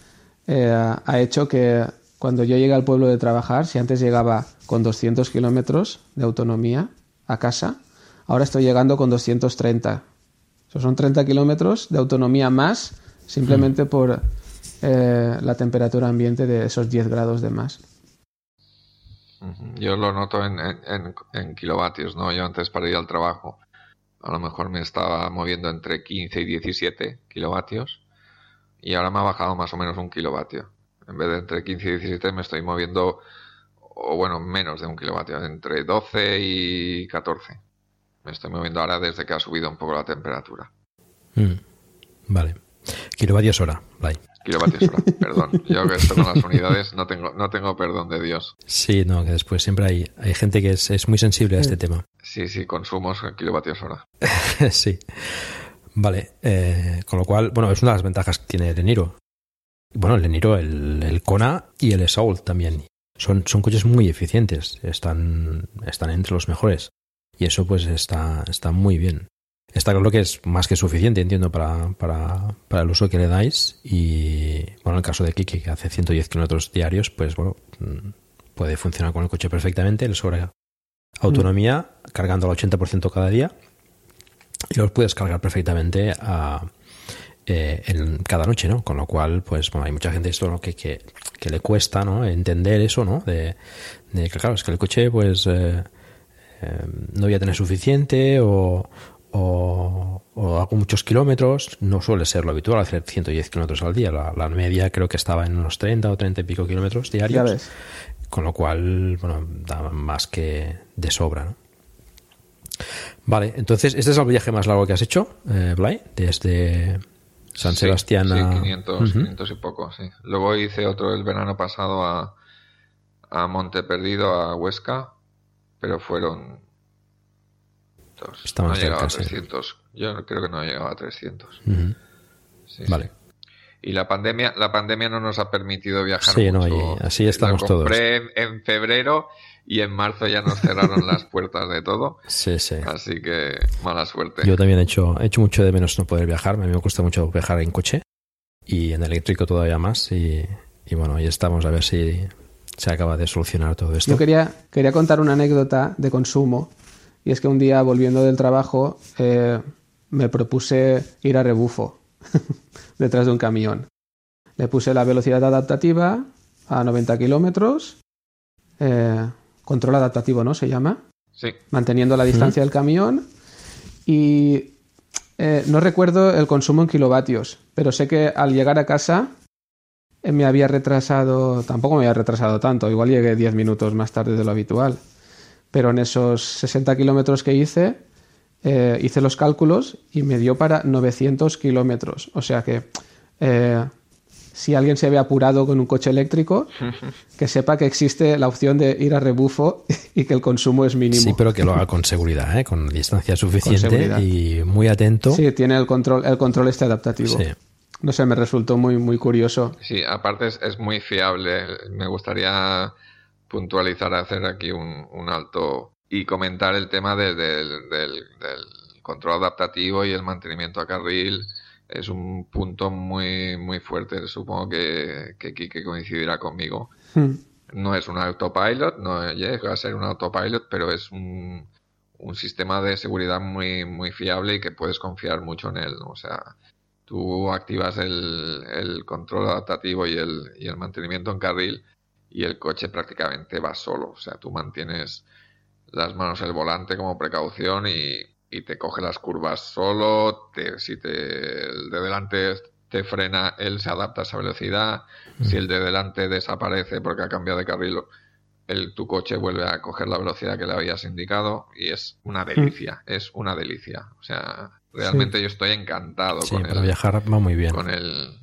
eh, 0.47 0.71
ha 1.05 1.21
hecho 1.21 1.49
que 1.49 1.85
cuando 2.19 2.45
yo 2.45 2.57
llegue 2.57 2.75
al 2.75 2.85
pueblo 2.85 3.09
de 3.09 3.17
trabajar, 3.17 3.67
si 3.67 3.79
antes 3.79 4.01
llegaba 4.01 4.47
con 4.67 4.83
200 4.83 5.31
kilómetros 5.31 6.01
de 6.15 6.25
autonomía 6.25 6.89
a 7.27 7.39
casa, 7.39 7.77
ahora 8.27 8.45
estoy 8.45 8.65
llegando 8.65 8.97
con 8.97 9.09
230. 9.11 10.03
Esos 10.69 10.83
son 10.83 10.95
30 10.97 11.25
kilómetros 11.25 11.89
de 11.89 11.99
autonomía 11.99 12.51
más 12.51 12.93
simplemente 13.29 13.87
por 13.87 14.21
eh, 14.83 15.39
la 15.41 15.55
temperatura 15.55 16.09
ambiente 16.09 16.47
de 16.49 16.67
esos 16.67 16.91
10 16.91 17.07
grados 17.09 17.41
de 17.41 17.51
más. 17.51 17.79
Yo 19.77 19.97
lo 19.97 20.13
noto 20.13 20.45
en, 20.45 20.59
en- 20.59 20.81
en- 20.87 21.15
en 21.33 21.55
kilovatios, 21.55 22.17
¿no? 22.17 22.33
Yo 22.33 22.45
antes 22.45 22.71
para 22.71 22.89
ir 22.89 22.97
al 22.97 23.07
trabajo 23.07 23.59
a 24.21 24.33
lo 24.33 24.41
mejor 24.41 24.69
me 24.69 24.81
estaba 24.81 25.31
moviendo 25.31 25.71
entre 25.71 26.03
15 26.03 26.41
y 26.41 26.45
17 26.45 27.21
kilovatios 27.29 28.03
y 28.81 28.95
ahora 28.95 29.11
me 29.11 29.21
ha 29.21 29.23
bajado 29.23 29.57
más 29.57 29.73
o 29.75 29.77
menos 29.77 29.97
un 29.99 30.11
kilovatio. 30.11 30.71
En 31.07 31.19
vez 31.19 31.29
de 31.29 31.39
entre 31.39 31.65
15 31.65 31.89
y 31.89 31.93
17 31.99 32.33
me 32.33 32.43
estoy 32.43 32.63
moviendo, 32.63 33.21
o 33.81 34.17
bueno, 34.17 34.41
menos 34.41 34.81
de 34.81 34.87
un 34.89 34.97
kilovatio, 34.97 35.45
entre 35.45 35.85
12 35.85 36.39
y 36.41 37.07
14. 37.09 37.61
Me 38.25 38.33
estoy 38.33 38.51
moviendo 38.51 38.81
ahora 38.81 38.99
desde 39.01 39.25
que 39.27 39.35
ha 39.35 39.41
subido 39.41 39.71
un 39.71 39.77
poco 39.77 39.95
la 39.95 40.05
temperatura. 40.05 40.71
Mm, 41.37 41.55
Vale. 42.29 42.57
Kilovatios 43.17 43.61
hora, 43.61 43.83
Blay. 44.01 44.17
Kilovatios 44.45 44.83
hora, 44.89 45.03
perdón. 45.21 45.63
Yo 45.69 45.87
que 45.87 45.95
esto 45.97 46.15
con 46.15 46.25
las 46.25 46.45
unidades 46.45 46.95
no 46.95 47.07
tengo, 47.07 47.33
no 47.35 47.51
tengo 47.51 47.77
perdón 47.77 48.09
de 48.09 48.23
Dios. 48.23 48.55
Sí, 48.67 49.05
no, 49.05 49.25
que 49.25 49.33
después 49.33 49.63
siempre 49.63 49.87
hay, 49.87 50.11
hay 50.17 50.35
gente 50.35 50.63
que 50.63 50.71
es, 50.71 50.91
es 50.91 51.09
muy 51.09 51.19
sensible 51.19 51.57
a 51.57 51.61
este 51.61 51.77
tema. 51.77 52.05
Sí, 52.23 52.49
sí, 52.49 52.67
consumos 52.67 53.19
en 53.25 53.35
kilovatios 53.37 53.83
hora. 53.83 54.05
sí. 54.71 54.99
Vale. 55.95 56.33
eh, 56.43 57.03
con 57.07 57.19
lo 57.19 57.25
cual, 57.25 57.51
bueno, 57.53 57.71
es 57.73 57.83
una 57.83 57.93
de 57.93 57.97
las 57.97 58.03
ventajas 58.03 58.39
que 58.39 58.47
tiene 58.47 58.71
el 58.71 58.79
Eniro. 58.79 59.17
Bueno, 59.95 60.17
el 60.17 60.25
Eniro, 60.25 60.57
el, 60.57 61.03
el 61.03 61.23
Kona 61.23 61.65
y 61.81 61.93
el 61.93 62.09
Soul 62.09 62.43
también. 62.43 62.85
Son, 63.17 63.43
son 63.47 63.63
coches 63.63 63.85
muy 63.85 64.09
eficientes. 64.09 64.79
Están, 64.83 65.69
están 65.87 66.11
entre 66.11 66.35
los 66.35 66.49
mejores. 66.49 66.91
Y 67.37 67.47
eso 67.47 67.67
pues 67.67 67.87
está, 67.87 68.45
está 68.49 68.71
muy 68.71 68.99
bien. 68.99 69.29
Está 69.73 69.93
claro 69.93 70.11
que 70.11 70.21
es 70.21 70.41
más 70.45 70.67
que 70.67 70.77
suficiente, 70.77 71.21
entiendo, 71.21 71.51
para, 71.53 71.91
para, 71.93 72.55
para 72.69 72.83
el 72.83 72.91
uso 72.91 73.09
que 73.09 73.19
le 73.19 73.29
dais. 73.29 73.81
Y 73.85 74.65
bueno, 74.83 74.93
en 74.93 74.97
el 74.97 75.03
caso 75.03 75.25
de 75.25 75.33
Kiki, 75.33 75.61
que 75.61 75.71
hace 75.71 75.91
110 75.91 76.29
kilómetros 76.29 76.73
diarios, 76.73 77.11
pues 77.11 77.37
bueno, 77.37 77.57
mm, 77.79 78.09
puede 78.55 78.77
funcionar 78.77 79.13
con 79.13 79.23
el 79.23 79.29
coche 79.29 79.51
perfectamente. 79.51 80.09
Le 80.09 80.15
sobra 80.15 80.51
autonomía, 81.21 81.91
cargando 82.13 82.51
al 82.51 82.57
80% 82.57 83.11
cada 83.11 83.29
día. 83.29 83.53
Y 84.71 84.79
los 84.79 84.91
puedes 84.91 85.15
cargar 85.15 85.41
perfectamente 85.41 86.13
a, 86.19 86.67
eh, 87.51 87.83
en 87.87 88.19
cada 88.19 88.45
noche, 88.45 88.69
¿no? 88.69 88.83
Con 88.83 88.99
lo 88.99 89.07
cual, 89.07 89.43
pues 89.43 89.71
bueno, 89.71 89.87
hay 89.87 89.93
mucha 89.93 90.13
gente 90.13 90.29
esto 90.29 90.51
¿no? 90.51 90.61
que, 90.61 90.75
que, 90.75 91.01
que 91.39 91.49
le 91.49 91.61
cuesta, 91.61 92.05
¿no? 92.05 92.25
Entender 92.25 92.81
eso, 92.83 93.07
¿no? 93.07 93.23
De, 93.25 93.57
de 94.13 94.29
que 94.29 94.39
claro, 94.39 94.55
es 94.55 94.63
que 94.63 94.71
el 94.71 94.79
coche, 94.79 95.11
pues 95.11 95.47
eh, 95.47 95.83
eh, 96.61 96.83
no 97.15 97.23
voy 97.23 97.35
a 97.35 97.39
tener 97.39 97.55
suficiente 97.55 98.39
o, 98.41 98.91
o, 99.33 100.23
o 100.35 100.59
hago 100.61 100.77
muchos 100.77 101.05
kilómetros. 101.05 101.77
No 101.81 102.01
suele 102.01 102.25
ser 102.25 102.45
lo 102.45 102.51
habitual 102.53 102.81
hacer 102.81 103.03
110 103.07 103.51
kilómetros 103.51 103.83
al 103.83 103.95
día. 103.95 104.11
La, 104.13 104.33
la 104.37 104.49
media 104.49 104.91
creo 104.91 105.09
que 105.09 105.17
estaba 105.17 105.45
en 105.47 105.57
unos 105.57 105.79
30 105.79 106.11
o 106.11 106.17
30 106.17 106.41
y 106.41 106.45
pico 106.45 106.67
kilómetros 106.67 107.11
Ya 107.11 107.27
diarios. 107.29 107.51
ves. 107.51 107.71
Con 108.31 108.45
lo 108.45 108.53
cual, 108.53 109.17
bueno, 109.19 109.47
da 109.67 109.89
más 109.91 110.27
que 110.27 110.79
de 110.97 111.11
sobra, 111.11 111.45
¿no? 111.47 111.55
Vale, 113.27 113.55
entonces, 113.57 113.95
¿este 113.95 114.11
es 114.13 114.19
el 114.19 114.25
viaje 114.27 114.53
más 114.53 114.67
largo 114.67 114.87
que 114.87 114.93
has 114.93 115.03
hecho, 115.03 115.39
eh, 115.51 115.75
Blay? 115.77 116.01
Desde 116.15 117.01
San 117.55 117.73
Sí, 117.73 117.81
Sebastián 117.81 118.29
sí, 118.29 118.39
a... 118.39 118.51
500, 118.51 119.01
Ujú. 119.11 119.19
500 119.21 119.51
y 119.51 119.55
poco, 119.57 119.91
sí. 119.93 120.11
Luego 120.23 120.55
hice 120.57 120.87
otro 120.87 121.13
el 121.15 121.25
verano 121.25 121.57
pasado 121.57 122.05
a, 122.05 122.35
a 123.31 123.47
Monte 123.49 123.83
Perdido, 123.83 124.33
a 124.33 124.55
Huesca, 124.55 125.13
pero 125.81 125.99
fueron... 125.99 126.61
dos. 128.19 128.41
Está 128.45 128.63
no 128.63 128.75
llegaba 128.75 129.05
a 129.05 129.11
sí. 129.11 129.19
300. 129.19 129.77
Yo 129.95 130.27
creo 130.27 130.43
que 130.43 130.49
no 130.49 130.63
llegaba 130.63 130.93
a 130.93 130.97
300. 130.97 131.61
Ujú. 131.67 131.95
Sí, 132.67 132.85
Vale. 132.89 133.05
sí. 133.07 133.11
Y 133.81 133.93
la 133.93 134.09
pandemia, 134.09 134.55
la 134.57 134.73
pandemia 134.73 135.09
no 135.09 135.21
nos 135.21 135.39
ha 135.39 135.51
permitido 135.51 136.03
viajar 136.03 136.35
Sí, 136.35 136.51
no, 136.51 136.61
mucho. 136.61 136.97
y 137.01 137.07
así 137.07 137.27
estamos 137.29 137.63
compré 137.63 138.17
En, 138.17 138.31
en 138.35 138.65
febrero 138.65 139.29
y 139.65 139.81
en 139.83 139.93
marzo 139.93 140.27
ya 140.27 140.43
nos 140.43 140.59
cerraron 140.61 141.07
las 141.07 141.25
puertas 141.31 141.69
de 141.69 141.81
todo. 141.83 142.19
Sí, 142.27 142.59
sí. 142.59 142.75
Así 142.87 143.23
que 143.23 143.57
mala 143.85 144.05
suerte. 144.05 144.43
Yo 144.45 144.57
también 144.57 144.81
he 144.81 144.83
hecho, 144.83 145.15
he 145.21 145.27
hecho 145.27 145.41
mucho 145.41 145.63
de 145.63 145.71
menos 145.71 145.97
no 145.99 146.07
poder 146.07 146.27
viajar. 146.27 146.57
A 146.57 146.59
mí 146.59 146.67
me 146.67 146.77
gusta 146.77 147.03
mucho 147.03 147.31
viajar 147.31 147.61
en 147.63 147.71
coche 147.71 148.03
y 148.67 148.93
en 148.93 149.03
eléctrico 149.05 149.47
todavía 149.47 149.79
más. 149.79 150.11
Y, 150.11 150.45
y 150.87 150.95
bueno, 150.97 151.15
ahí 151.15 151.27
estamos 151.27 151.65
a 151.65 151.71
ver 151.71 151.85
si 151.85 152.27
se 152.77 152.91
acaba 152.93 153.17
de 153.17 153.27
solucionar 153.29 153.77
todo 153.77 153.95
esto. 153.95 154.11
Yo 154.11 154.19
quería, 154.19 154.51
quería 154.73 154.91
contar 154.91 155.21
una 155.21 155.35
anécdota 155.35 155.95
de 155.99 156.11
consumo 156.11 156.71
y 157.25 157.31
es 157.31 157.41
que 157.41 157.49
un 157.49 157.59
día 157.59 157.83
volviendo 157.83 158.25
del 158.25 158.37
trabajo 158.37 158.99
eh, 159.19 159.61
me 160.11 160.29
propuse 160.29 161.05
ir 161.23 161.37
a 161.37 161.43
rebufo 161.43 161.99
detrás 162.99 163.27
de 163.27 163.33
un 163.33 163.39
camión. 163.39 163.89
Le 164.57 164.69
puse 164.69 164.95
la 164.95 165.05
velocidad 165.05 165.43
adaptativa 165.45 166.25
a 166.69 166.85
90 166.85 167.19
kilómetros, 167.19 167.99
eh, 168.81 169.29
control 169.65 169.95
adaptativo, 169.97 170.43
¿no? 170.45 170.55
Se 170.55 170.69
llama. 170.69 170.99
Sí. 171.33 171.51
manteniendo 171.71 172.17
la 172.17 172.25
distancia 172.25 172.63
del 172.63 172.73
camión. 172.73 173.29
Y 174.05 174.75
eh, 175.37 175.63
no 175.69 175.79
recuerdo 175.79 176.37
el 176.37 176.49
consumo 176.49 176.83
en 176.83 176.89
kilovatios, 176.89 177.59
pero 177.75 177.93
sé 177.93 178.09
que 178.09 178.33
al 178.35 178.53
llegar 178.53 178.79
a 178.81 178.87
casa 178.87 179.29
me 180.23 180.45
había 180.45 180.67
retrasado, 180.67 181.63
tampoco 181.63 181.95
me 181.95 182.01
había 182.01 182.15
retrasado 182.15 182.59
tanto, 182.59 182.91
igual 182.91 183.11
llegué 183.11 183.37
10 183.37 183.55
minutos 183.55 183.95
más 183.95 184.11
tarde 184.11 184.37
de 184.37 184.45
lo 184.45 184.51
habitual. 184.51 184.99
Pero 185.71 185.91
en 185.91 185.99
esos 185.99 186.43
60 186.43 186.97
kilómetros 186.97 187.43
que 187.43 187.55
hice, 187.55 187.99
eh, 188.65 188.99
hice 189.03 189.21
los 189.21 189.37
cálculos 189.37 189.99
y 190.13 190.23
me 190.23 190.39
dio 190.39 190.57
para 190.57 190.83
900 190.85 191.59
kilómetros. 191.59 192.31
O 192.35 192.43
sea 192.43 192.63
que 192.63 192.85
eh, 193.41 193.85
si 194.59 194.75
alguien 194.75 194.97
se 194.97 195.09
ve 195.09 195.19
apurado 195.19 195.67
con 195.67 195.79
un 195.79 195.87
coche 195.87 196.11
eléctrico, 196.11 196.67
que 197.39 197.47
sepa 197.47 197.77
que 197.77 197.87
existe 197.87 198.37
la 198.39 198.49
opción 198.49 198.77
de 198.77 198.97
ir 198.99 199.15
a 199.15 199.21
rebufo 199.21 199.85
y 200.15 200.25
que 200.25 200.35
el 200.35 200.41
consumo 200.41 200.85
es 200.85 200.97
mínimo. 200.97 201.23
Sí, 201.23 201.33
pero 201.37 201.53
que 201.53 201.65
lo 201.65 201.73
haga 201.75 201.87
con 201.87 202.05
seguridad, 202.05 202.59
¿eh? 202.59 202.65
con 202.65 202.89
distancia 202.89 203.37
suficiente 203.37 204.21
y 204.21 204.65
muy 204.65 204.89
atento. 204.89 205.33
Sí, 205.33 205.53
tiene 205.53 205.77
el 205.77 205.87
control, 205.87 206.25
el 206.25 206.37
control 206.37 206.69
este 206.69 206.85
adaptativo. 206.87 207.39
Sí. 207.39 207.45
No 208.01 208.13
sé, 208.13 208.27
me 208.27 208.35
resultó 208.35 208.77
muy, 208.77 208.97
muy 208.97 209.19
curioso. 209.19 209.77
Sí, 209.81 210.03
aparte 210.09 210.49
es, 210.49 210.61
es 210.63 210.79
muy 210.79 211.01
fiable. 211.01 211.67
Me 211.91 212.07
gustaría 212.07 212.93
puntualizar, 213.49 214.13
hacer 214.15 214.45
aquí 214.45 214.71
un, 214.71 215.07
un 215.11 215.29
alto 215.29 215.93
y 216.09 216.25
comentar 216.25 216.75
el 216.75 216.89
tema 216.89 217.17
de- 217.17 217.35
del, 217.35 217.89
del- 217.91 218.39
del 218.39 219.03
control 219.03 219.35
adaptativo 219.43 220.05
y 220.05 220.13
el 220.13 220.23
mantenimiento 220.23 220.81
a 220.81 220.87
carril. 220.87 221.43
Es 221.89 222.09
un 222.09 222.45
punto 222.51 222.91
muy, 222.91 223.57
muy 223.57 223.81
fuerte. 223.81 224.27
Supongo 224.29 224.69
que, 224.69 225.37
que 225.39 225.55
Kike 225.55 225.83
coincidirá 225.83 226.39
conmigo. 226.39 226.91
Hmm. 227.15 227.33
No 227.73 227.95
es 227.95 228.09
un 228.09 228.19
autopilot, 228.19 228.99
no 228.99 229.33
llega 229.33 229.73
a 229.73 229.77
ser 229.77 229.95
un 229.95 230.03
autopilot, 230.05 230.69
pero 230.71 230.91
es 230.91 231.11
un, 231.11 231.67
un 232.19 232.35
sistema 232.35 232.81
de 232.83 232.97
seguridad 232.97 233.41
muy, 233.41 233.85
muy 233.85 234.11
fiable 234.13 234.55
y 234.55 234.61
que 234.61 234.71
puedes 234.71 234.99
confiar 234.99 235.41
mucho 235.43 235.71
en 235.71 235.79
él. 235.79 235.95
¿no? 235.99 236.07
O 236.09 236.17
sea, 236.17 236.57
tú 237.05 237.51
activas 237.53 237.97
el, 237.99 238.65
el 238.73 239.05
control 239.05 239.49
adaptativo 239.49 240.07
y 240.07 240.17
el, 240.19 240.51
y 240.59 240.69
el 240.69 240.77
mantenimiento 240.77 241.31
en 241.31 241.39
carril 241.39 241.85
y 242.31 242.45
el 242.45 242.59
coche 242.59 242.89
prácticamente 242.89 243.61
va 243.61 243.75
solo. 243.75 244.11
O 244.11 244.17
sea, 244.17 244.35
tú 244.35 244.51
mantienes 244.51 245.25
las 245.89 246.15
manos 246.17 246.41
el 246.43 246.53
volante 246.53 246.97
como 246.97 247.19
precaución 247.19 247.87
y, 247.87 248.17
y 248.51 248.63
te 248.65 248.79
coge 248.79 249.03
las 249.03 249.19
curvas 249.19 249.61
solo. 249.73 250.51
Te, 250.55 250.79
si 250.79 250.99
te, 250.99 251.09
el 251.69 251.91
de 251.91 252.01
delante 252.01 252.55
te 252.89 253.05
frena, 253.05 253.55
él 253.59 253.81
se 253.81 253.91
adapta 253.91 254.23
a 254.23 254.25
esa 254.25 254.39
velocidad. 254.39 255.03
Si 255.43 255.57
el 255.57 255.69
de 255.69 255.81
delante 255.81 256.29
desaparece 256.29 257.01
porque 257.01 257.23
ha 257.23 257.29
cambiado 257.29 257.59
de 257.59 257.65
carril, 257.67 257.99
el, 258.67 258.95
tu 258.95 259.07
coche 259.07 259.37
vuelve 259.37 259.65
a 259.67 259.81
coger 259.81 260.09
la 260.09 260.19
velocidad 260.19 260.59
que 260.59 260.67
le 260.67 260.75
habías 260.75 261.05
indicado 261.05 261.69
y 261.75 261.89
es 261.91 262.19
una 262.23 262.45
delicia, 262.45 263.03
es 263.07 263.31
una 263.35 263.55
delicia. 263.57 264.09
O 264.19 264.23
sea, 264.23 264.71
realmente 264.93 265.41
yo 265.41 265.47
estoy 265.47 265.71
encantado 265.71 266.43
Sí, 266.43 266.51
con 266.55 266.63
para 266.63 266.81
el, 266.81 266.87
viajar 266.87 267.23
va 267.33 267.39
muy 267.39 267.55
bien. 267.55 267.73
con 267.73 267.89
el 267.91 268.39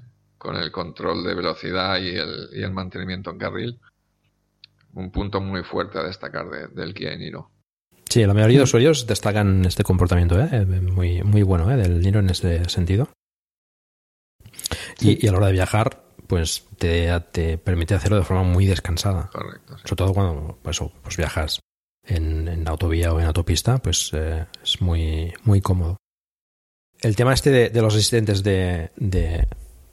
con 0.45 0.55
el 0.57 0.71
control 0.71 1.23
de 1.23 1.33
velocidad 1.33 1.97
y 1.99 2.15
el, 2.15 2.49
y 2.53 2.61
el 2.63 2.71
mantenimiento 2.71 3.31
en 3.31 3.37
carril. 3.37 3.79
Un 4.93 5.11
punto 5.11 5.41
muy 5.41 5.63
fuerte 5.63 5.97
a 5.99 6.03
destacar 6.03 6.49
de- 6.49 6.67
del 6.67 6.93
Kia 6.93 7.15
Niro. 7.17 7.51
Sí, 8.09 8.23
la 8.25 8.33
mayoría 8.33 8.59
de 8.59 8.63
usuarios 8.63 9.07
destacan 9.07 9.65
este 9.65 9.83
comportamiento, 9.83 10.39
¿eh? 10.39 10.47
Eh, 10.51 10.65
muy, 10.65 11.23
muy 11.23 11.43
bueno 11.43 11.69
¿eh? 11.71 11.75
del 11.75 11.99
Niro 11.99 12.19
en 12.19 12.29
este 12.29 12.69
sentido. 12.69 13.09
Y, 15.01 15.23
y 15.23 15.27
a 15.27 15.31
la 15.31 15.37
hora 15.39 15.47
de 15.47 15.53
viajar, 15.53 16.03
pues 16.27 16.65
te, 16.77 17.09
te 17.31 17.57
permite 17.57 17.93
hacerlo 17.95 18.17
de 18.17 18.23
forma 18.23 18.43
muy 18.43 18.65
descansada. 18.65 19.29
Correcto. 19.33 19.75
sí. 19.77 19.83
Sobre 19.85 19.95
todo 19.97 20.13
cuando 20.13 20.59
pues, 20.61 20.79
pues 21.03 21.17
viajas 21.17 21.59
en, 22.07 22.47
en 22.47 22.67
autovía 22.67 23.11
o 23.13 23.19
en 23.19 23.25
autopista, 23.25 23.79
pues 23.79 24.11
eh, 24.13 24.45
es 24.63 24.81
muy, 24.81 25.33
muy 25.43 25.59
cómodo. 25.61 25.97
El 27.01 27.15
tema 27.15 27.33
este 27.33 27.49
de, 27.51 27.69
de 27.69 27.81
los 27.81 27.93
asistentes 27.93 28.41
de, 28.43 28.91
de- 28.95 29.47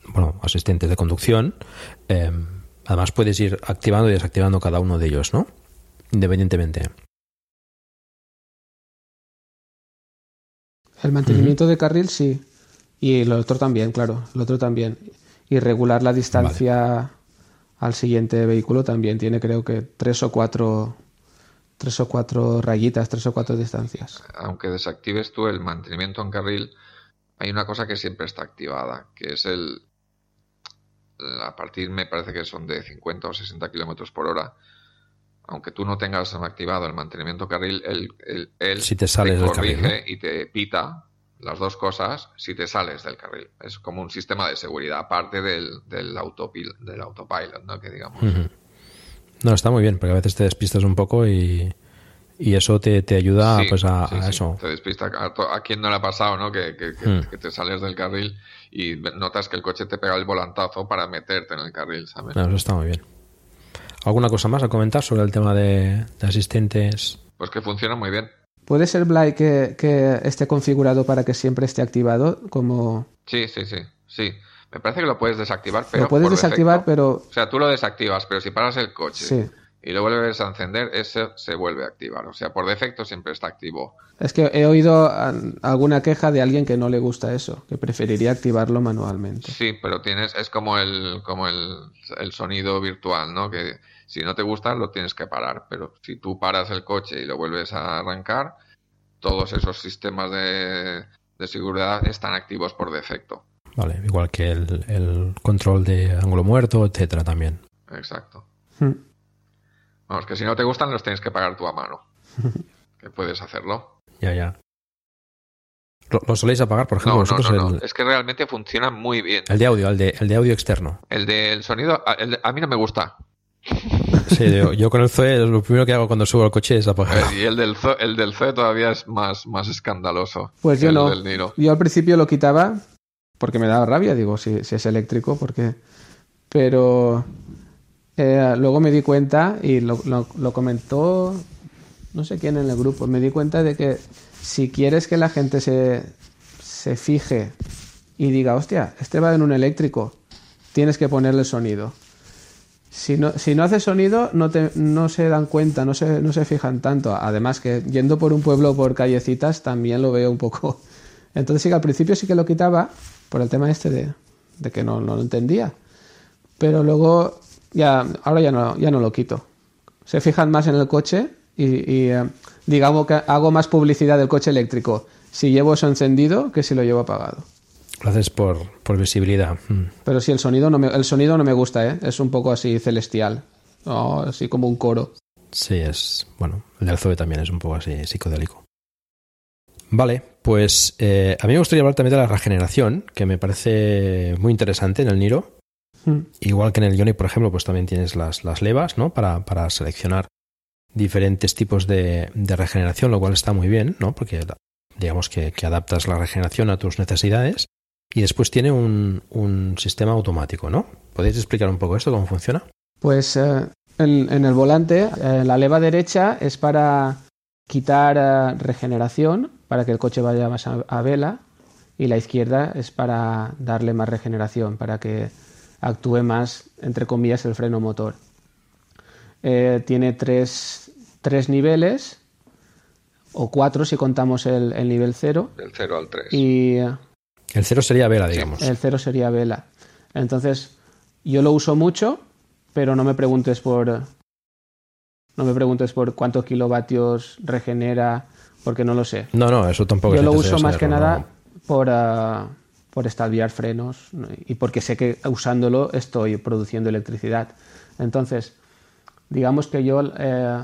bueno, 0.09 0.41
asistentes 0.43 0.89
de 0.89 0.97
conducción, 0.97 1.55
eh, 2.09 2.31
además 2.87 3.13
puedes 3.13 3.39
ir 3.41 3.59
activando 3.67 4.09
y 4.09 4.13
desactivando 4.13 4.61
cada 4.61 4.81
uno 4.81 4.99
de 4.99 5.07
ellos, 5.07 5.33
¿no? 5.33 5.47
Independientemente. 6.11 6.91
El 11.03 11.13
mantenimiento 11.13 11.67
de 11.67 11.77
carril 11.77 12.09
sí. 12.09 12.41
Y 13.01 13.23
el 13.23 13.33
otro 13.33 13.59
también, 13.59 13.91
claro. 13.93 14.23
El 14.35 14.41
otro 14.41 14.59
también. 14.59 14.99
Y 15.49 15.59
regular 15.59 16.03
la 16.03 16.13
distancia 16.13 17.11
al 17.79 17.95
siguiente 17.95 18.47
vehículo 18.47 18.85
también. 18.85 19.19
Tiene 19.19 19.41
creo 19.41 19.65
que 19.65 19.83
tres 19.83 20.23
o 20.23 20.31
cuatro. 20.31 20.97
Tres 21.77 21.99
o 21.99 22.07
cuatro 22.07 22.63
rayitas, 22.63 23.09
tres 23.09 23.27
o 23.27 23.35
cuatro 23.35 23.57
distancias. 23.57 24.23
Aunque 24.35 24.69
desactives 24.69 25.33
tú 25.33 25.49
el 25.49 25.59
mantenimiento 25.59 26.23
en 26.23 26.31
carril, 26.31 26.71
hay 27.39 27.51
una 27.51 27.67
cosa 27.67 27.89
que 27.89 27.97
siempre 27.97 28.27
está 28.27 28.43
activada, 28.43 29.09
que 29.17 29.33
es 29.33 29.47
el 29.47 29.83
a 31.43 31.55
partir 31.57 31.91
me 31.91 32.07
parece 32.07 32.33
que 32.33 32.45
son 32.45 32.67
de 32.67 32.83
50 32.83 33.29
o 33.29 33.33
60 33.35 33.71
kilómetros 33.71 34.11
por 34.11 34.27
hora. 34.27 34.55
Aunque 35.49 35.73
tú 35.73 35.85
no 35.85 35.99
tengas 35.99 36.35
activado 36.35 36.87
el 36.87 36.93
mantenimiento 36.95 37.49
carril, 37.49 37.83
él, 37.85 38.09
él- 38.27 38.51
él 38.59 38.81
Si 38.81 38.95
te 38.97 39.09
sales 39.09 39.41
del 39.41 39.49
corrige 39.51 39.83
carril, 39.83 40.03
y 40.07 40.17
te 40.19 40.47
pita 40.47 41.05
las 41.41 41.59
dos 41.59 41.77
cosas 41.77 42.29
si 42.37 42.55
te 42.55 42.67
sales 42.69 43.03
del 43.03 43.17
carril. 43.17 43.49
Es 43.61 43.79
como 43.81 44.01
un 44.03 44.11
sistema 44.11 44.49
de 44.49 44.55
seguridad 44.57 45.01
aparte 45.01 45.43
del, 45.43 45.81
del, 45.87 46.17
autopil- 46.17 46.77
del 46.79 47.01
autopilot, 47.01 47.65
¿no? 47.65 47.81
Que 47.81 47.91
digamos. 47.91 48.23
No, 49.43 49.53
está 49.55 49.71
muy 49.73 49.83
bien, 49.83 49.99
porque 49.99 50.13
a 50.13 50.17
veces 50.17 50.37
te 50.37 50.45
despistas 50.45 50.85
un 50.85 50.95
poco 50.95 51.27
y, 51.27 51.75
y 52.39 52.55
eso 52.55 52.81
te, 52.81 53.03
te 53.03 53.15
ayuda 53.17 53.59
Sí, 53.61 53.67
pues 53.69 53.85
a, 53.85 54.07
sí, 54.09 54.17
a 54.17 54.23
sí. 54.23 54.31
eso. 54.31 54.57
Te 54.61 54.69
despista. 54.69 55.11
A, 55.17 55.33
to- 55.35 55.51
a 55.51 55.61
quién 55.63 55.81
no 55.81 55.89
le 55.91 55.97
ha 55.97 56.03
pasado, 56.03 56.37
¿no? 56.37 56.51
Que, 56.53 56.77
que- 56.77 56.95
que- 56.95 57.07
Hmm. 57.09 57.21
que 57.31 57.39
te 57.39 57.51
sales 57.51 57.81
del 57.81 57.95
carril 57.95 58.37
y 58.71 58.97
notas 58.97 59.49
que 59.49 59.57
el 59.57 59.63
coche 59.63 59.87
te 59.87 59.99
pega 59.99 60.17
el 60.17 60.25
volantazo 60.25 60.87
para 60.89 61.07
meterte 61.07 61.55
en 61.55 61.61
el 61.61 61.73
carril, 61.73 62.07
¿sabes? 62.09 62.35
No, 62.37 62.43
eso 62.43 62.57
está 62.57 62.75
muy 62.75 62.87
bien. 62.87 63.03
¿Alguna 64.05 64.29
cosa 64.29 64.49
más 64.49 64.63
a 64.63 64.69
comentar 64.69 65.03
sobre 65.03 65.23
el 65.23 65.31
tema 65.31 65.55
de, 65.55 66.05
de 66.21 66.27
asistentes? 66.27 67.19
Pues 67.37 67.51
que 67.51 67.61
funciona 67.61 67.95
muy 67.95 68.11
bien. 68.11 68.29
¿Puede 68.65 68.87
ser, 68.87 69.05
Blay, 69.05 69.35
que, 69.35 69.75
que 69.79 70.19
esté 70.25 70.47
configurado 70.47 71.05
para 71.05 71.25
que 71.25 71.35
siempre 71.35 71.67
esté 71.67 71.83
activado? 71.83 72.41
Como 72.51 73.07
Sí, 73.27 73.47
sí, 73.49 73.65
sí, 73.65 73.77
sí. 74.07 74.33
Me 74.73 74.81
parece 74.81 75.01
que 75.01 75.07
lo 75.07 75.19
puedes 75.19 75.37
desactivar, 75.37 75.87
pero 75.91 76.05
lo 76.05 76.09
puedes 76.09 76.25
por 76.29 76.31
desactivar, 76.37 76.79
defecto. 76.85 76.91
pero 76.91 77.09
O 77.29 77.33
sea, 77.33 77.49
tú 77.51 77.59
lo 77.59 77.69
desactivas, 77.69 78.25
pero 78.27 78.41
si 78.41 78.51
paras 78.51 78.77
el 78.79 78.93
coche 78.93 79.25
sí. 79.25 79.51
Y 79.83 79.93
lo 79.93 80.03
vuelves 80.03 80.41
a 80.41 80.49
encender, 80.49 80.91
ese 80.95 81.29
se 81.35 81.55
vuelve 81.57 81.85
a 81.85 81.89
activar. 81.89 82.27
O 82.27 82.33
sea, 82.33 82.53
por 82.53 82.67
defecto 82.67 83.05
siempre 83.05 83.33
está 83.33 83.49
activo. 83.49 83.97
Es 84.21 84.33
que 84.33 84.51
he 84.53 84.67
oído 84.67 85.11
alguna 85.63 86.03
queja 86.03 86.31
de 86.31 86.41
alguien 86.41 86.65
que 86.65 86.77
no 86.77 86.89
le 86.89 87.01
gusta 87.01 87.35
eso, 87.35 87.65
que 87.69 87.79
preferiría 87.79 88.31
activarlo 88.31 88.81
manualmente. 88.81 89.51
Sí, 89.51 89.77
pero 89.83 90.01
tienes, 90.01 90.35
es 90.37 90.51
como 90.51 90.79
el, 90.79 91.23
como 91.25 91.49
el, 91.49 91.79
el 92.19 92.33
sonido 92.33 92.81
virtual, 92.81 93.35
¿no? 93.35 93.51
Que 93.51 93.81
si 94.07 94.21
no 94.21 94.35
te 94.37 94.43
gusta 94.43 94.75
lo 94.75 94.91
tienes 94.91 95.15
que 95.15 95.27
parar, 95.27 95.65
pero 95.69 95.95
si 96.03 96.17
tú 96.17 96.39
paras 96.39 96.71
el 96.71 96.85
coche 96.85 97.21
y 97.21 97.25
lo 97.25 97.37
vuelves 97.37 97.73
a 97.73 97.99
arrancar, 97.99 98.55
todos 99.19 99.53
esos 99.53 99.79
sistemas 99.81 100.31
de, 100.31 101.05
de 101.39 101.47
seguridad 101.49 102.07
están 102.07 102.35
activos 102.35 102.75
por 102.75 102.93
defecto. 102.93 103.45
Vale, 103.75 104.01
igual 104.05 104.31
que 104.31 104.51
el, 104.51 104.85
el 104.87 105.35
control 105.43 105.83
de 105.83 106.13
ángulo 106.13 106.45
muerto, 106.45 106.85
etcétera, 106.85 107.25
también. 107.25 107.61
Exacto. 107.91 108.45
Hmm. 108.79 108.93
Vamos, 110.09 110.27
que 110.27 110.37
si 110.37 110.45
no 110.45 110.55
te 110.57 110.63
gustan 110.65 110.91
los 110.91 111.03
tienes 111.03 111.21
que 111.21 111.31
pagar 111.31 111.57
tú 111.57 111.67
a 111.67 111.73
mano. 111.73 112.01
que 113.01 113.11
puedes 113.11 113.41
hacerlo. 113.43 113.99
Ya, 114.21 114.35
ya. 114.35 114.59
¿Lo, 116.11 116.21
lo 116.27 116.37
soléis 116.37 116.61
apagar, 116.61 116.87
por 116.87 116.99
ejemplo, 116.99 117.13
No, 117.15 117.25
no, 117.25 117.37
vosotros? 117.37 117.51
no, 117.53 117.71
no. 117.71 117.77
El, 117.77 117.83
Es 117.83 117.95
que 117.95 118.05
realmente 118.05 118.47
funciona 118.47 118.91
muy 118.91 119.23
bien. 119.23 119.45
el 119.49 119.59
de 119.59 119.67
audio, 119.67 119.89
el 119.89 119.97
de, 119.99 120.15
el 120.21 120.29
de 120.29 120.35
audio 120.37 120.53
externo. 120.53 121.01
El 121.09 121.25
del 121.27 121.63
sonido, 121.63 122.03
a- 122.07 122.13
el 122.15 122.33
de- 122.33 122.41
a 122.43 122.53
mí 122.53 122.61
no 122.61 122.69
me 122.69 122.77
gusta. 122.77 123.17
Sí, 124.29 124.51
yo, 124.57 124.73
yo 124.73 124.89
con 124.89 125.03
el 125.03 125.11
Zoe 125.11 125.37
lo 125.39 125.63
primero 125.63 125.85
que 125.85 125.93
hago 125.93 126.07
cuando 126.07 126.25
subo 126.25 126.45
al 126.45 126.51
coche 126.51 126.77
es 126.79 126.89
apagar. 126.89 127.19
Eh, 127.33 127.41
Y 127.41 127.45
el 127.45 127.57
del 127.57 127.77
Zo- 127.77 127.97
el 127.99 128.17
del 128.17 128.35
Zoe 128.35 128.53
todavía 128.55 128.91
es 128.91 129.07
más, 129.07 129.47
más 129.47 129.69
escandaloso. 129.69 130.53
Pues 130.63 130.81
yo 130.81 130.91
no. 130.91 131.13
Yo 131.57 131.71
al 131.71 131.79
principio 131.79 132.17
lo 132.17 132.27
quitaba 132.27 132.77
porque 133.39 133.59
me 133.59 133.67
daba 133.67 133.85
rabia, 133.85 134.15
digo, 134.15 134.37
si, 134.39 134.65
si 134.65 134.75
es 134.77 134.87
eléctrico, 134.87 135.37
porque... 135.37 135.75
Pero 136.49 137.25
eh, 138.17 138.55
luego 138.59 138.81
me 138.81 138.91
di 138.91 139.03
cuenta, 139.03 139.59
y 139.63 139.81
lo, 139.81 140.53
comentó 140.53 141.35
no 142.15 142.25
sé 142.25 142.39
quién 142.39 142.59
en 142.59 142.69
el 142.69 142.77
grupo, 142.77 143.07
me 143.07 143.21
di 143.21 143.31
cuenta 143.31 143.63
de 143.63 143.75
que 143.75 143.97
si 144.43 144.69
quieres 144.69 145.09
que 145.09 145.17
la 145.17 145.31
gente 145.31 145.61
se, 145.61 146.03
se 146.63 146.97
fije 146.97 147.53
y 148.19 148.31
diga, 148.31 148.55
hostia, 148.55 148.95
este 149.01 149.19
va 149.19 149.35
en 149.35 149.43
un 149.43 149.53
eléctrico, 149.53 150.15
tienes 150.73 150.99
que 150.99 151.09
ponerle 151.09 151.45
sonido. 151.45 151.93
Si 152.91 153.17
no, 153.17 153.33
si 153.39 153.55
no 153.55 153.65
hace 153.65 153.81
sonido, 153.81 154.29
no, 154.35 154.51
te, 154.51 154.71
no 154.75 155.09
se 155.09 155.29
dan 155.31 155.47
cuenta, 155.47 155.87
no 155.87 155.95
se, 155.95 156.21
no 156.21 156.31
se 156.35 156.45
fijan 156.45 156.81
tanto. 156.81 157.17
Además 157.17 157.59
que 157.59 157.83
yendo 157.91 158.19
por 158.19 158.35
un 158.35 158.43
pueblo 158.43 158.77
por 158.77 158.95
callecitas 158.95 159.63
también 159.63 160.03
lo 160.03 160.13
veo 160.13 160.31
un 160.31 160.37
poco. 160.37 160.79
Entonces 161.35 161.63
sí 161.63 161.71
que 161.71 161.75
al 161.75 161.81
principio 161.81 162.15
sí 162.15 162.27
que 162.27 162.35
lo 162.35 162.45
quitaba 162.45 162.91
por 163.31 163.41
el 163.41 163.49
tema 163.49 163.71
este 163.71 163.89
de, 163.89 164.13
de 164.59 164.71
que 164.71 164.85
no, 164.85 165.01
no 165.01 165.17
lo 165.17 165.23
entendía. 165.23 165.73
Pero 166.59 166.83
luego 166.83 167.41
ya, 167.73 168.07
ahora 168.25 168.41
ya 168.41 168.53
no, 168.53 168.77
ya 168.79 168.91
no 168.91 169.01
lo 169.01 169.13
quito. 169.13 169.45
Se 170.05 170.21
fijan 170.21 170.51
más 170.51 170.67
en 170.67 170.75
el 170.75 170.89
coche 170.89 171.29
y, 171.57 171.65
y, 171.65 172.11
eh, 172.11 172.25
digamos 172.67 173.07
que 173.07 173.15
hago 173.15 173.51
más 173.51 173.69
publicidad 173.69 174.19
del 174.19 174.29
coche 174.29 174.51
eléctrico 174.51 175.07
si 175.31 175.51
llevo 175.51 175.75
eso 175.75 175.89
encendido 175.89 176.53
que 176.53 176.63
si 176.63 176.75
lo 176.75 176.83
llevo 176.85 177.01
apagado. 177.01 177.39
Lo 178.03 178.11
haces 178.11 178.31
por, 178.31 178.59
por 178.83 178.99
visibilidad. 178.99 179.59
Mm. 179.69 179.85
Pero 180.05 180.21
sí, 180.21 180.33
el 180.33 180.39
sonido 180.39 180.71
no 180.71 180.79
me, 180.79 180.89
el 180.89 181.05
sonido 181.05 181.39
no 181.39 181.45
me 181.45 181.53
gusta, 181.53 181.87
¿eh? 181.87 181.99
Es 182.03 182.21
un 182.21 182.31
poco 182.31 182.53
así 182.53 182.79
celestial. 182.79 183.43
así 183.85 184.49
como 184.49 184.69
un 184.69 184.77
coro. 184.77 185.15
Sí, 185.51 185.77
es. 185.77 186.27
Bueno, 186.39 186.63
el 186.81 186.87
del 186.87 186.99
Zoe 186.99 187.17
también 187.17 187.41
es 187.41 187.51
un 187.51 187.59
poco 187.59 187.77
así 187.77 188.05
psicodélico. 188.05 188.65
Vale, 189.91 190.23
pues 190.43 190.95
eh, 190.99 191.37
a 191.39 191.47
mí 191.47 191.53
me 191.53 191.59
gustaría 191.59 191.83
hablar 191.83 191.95
también 191.95 192.13
de 192.13 192.23
la 192.23 192.27
regeneración, 192.27 193.05
que 193.15 193.27
me 193.27 193.39
parece 193.39 194.35
muy 194.39 194.51
interesante 194.51 195.03
en 195.03 195.09
el 195.09 195.19
Niro. 195.19 195.59
Hmm. 196.05 196.21
Igual 196.41 196.73
que 196.73 196.81
en 196.81 196.85
el 196.85 196.97
Ionic, 196.97 197.17
por 197.17 197.27
ejemplo, 197.27 197.51
pues 197.51 197.65
también 197.65 197.87
tienes 197.87 198.17
las, 198.17 198.45
las 198.45 198.63
levas, 198.63 198.99
¿no? 198.99 199.15
Para, 199.15 199.45
para 199.45 199.69
seleccionar 199.71 200.27
diferentes 200.95 201.55
tipos 201.55 201.87
de, 201.87 202.31
de, 202.35 202.57
regeneración, 202.57 203.11
lo 203.11 203.21
cual 203.21 203.33
está 203.33 203.53
muy 203.53 203.69
bien, 203.69 203.97
¿no? 203.99 204.15
Porque 204.15 204.41
digamos 204.99 205.29
que, 205.29 205.53
que, 205.53 205.67
adaptas 205.67 206.07
la 206.07 206.19
regeneración 206.19 206.71
a 206.71 206.77
tus 206.77 206.99
necesidades. 206.99 207.67
Y 208.15 208.21
después 208.21 208.51
tiene 208.51 208.71
un, 208.71 209.23
un 209.31 209.77
sistema 209.79 210.13
automático, 210.13 210.69
¿no? 210.69 210.87
¿Podéis 211.15 211.37
explicar 211.37 211.71
un 211.71 211.79
poco 211.79 211.97
esto, 211.97 212.11
cómo 212.11 212.27
funciona? 212.27 212.63
Pues 213.01 213.37
eh, 213.37 213.69
en, 213.99 214.31
en, 214.31 214.45
el 214.45 214.53
volante, 214.53 215.09
eh, 215.23 215.45
la 215.45 215.57
leva 215.57 215.81
derecha 215.81 216.37
es 216.39 216.59
para 216.59 217.17
quitar 217.67 218.19
eh, 218.19 218.55
regeneración 218.59 219.51
para 219.73 219.87
que 219.87 219.93
el 219.93 219.99
coche 219.99 220.21
vaya 220.21 220.51
más 220.51 220.67
a, 220.67 221.01
vela 221.01 221.41
y 221.97 222.07
la 222.07 222.19
izquierda 222.19 222.73
es 222.75 222.91
para 222.91 223.55
darle 223.59 223.95
más 223.95 224.07
regeneración, 224.07 224.77
para 224.77 225.01
que 225.01 225.31
actúe 225.83 226.23
más, 226.23 226.71
entre 226.81 227.05
comillas, 227.05 227.45
el 227.45 227.55
freno 227.55 227.81
motor. 227.81 228.15
Eh, 229.43 229.83
tiene 229.85 230.15
tres, 230.15 230.93
tres, 231.21 231.49
niveles, 231.51 232.19
o 233.33 233.51
cuatro 233.51 233.85
si 233.85 233.97
contamos 233.97 234.47
el, 234.47 234.73
el 234.73 234.89
nivel 234.89 235.13
cero. 235.13 235.51
Del 235.57 235.73
cero 235.75 235.99
al 235.99 236.09
3. 236.09 236.33
Y, 236.33 236.77
el 236.79 237.65
cero 237.65 237.83
sería 237.83 238.09
vela, 238.09 238.29
digamos. 238.29 238.63
El 238.63 238.77
cero 238.77 238.99
sería 238.99 239.29
vela. 239.29 239.67
Entonces, 240.15 240.77
yo 241.25 241.43
lo 241.43 241.53
uso 241.53 241.75
mucho, 241.75 242.21
pero 242.73 242.97
no 242.97 243.05
me 243.05 243.15
preguntes 243.15 243.61
por. 243.61 244.03
No 245.35 245.45
me 245.45 245.55
preguntes 245.55 245.93
por 245.93 246.15
cuántos 246.15 246.45
kilovatios 246.45 247.39
regenera 247.43 248.27
porque 248.65 248.85
no 248.85 248.95
lo 248.95 249.05
sé. 249.05 249.27
No, 249.33 249.49
no, 249.49 249.69
eso 249.69 249.87
tampoco. 249.87 250.15
Yo 250.15 250.23
lo 250.23 250.33
uso 250.33 250.59
más 250.59 250.77
que 250.77 250.87
nada 250.87 251.25
por, 251.67 251.89
uh, 251.89 252.49
por 252.93 253.07
estalviar 253.07 253.51
frenos 253.51 254.11
y 254.47 254.57
porque 254.57 254.83
sé 254.83 254.99
que 254.99 255.19
usándolo 255.25 255.91
estoy 255.93 256.37
produciendo 256.37 256.91
electricidad. 256.91 257.49
Entonces, 257.99 258.53
digamos 259.31 259.67
que 259.67 259.83
yo 259.83 260.03
eh, 260.19 260.63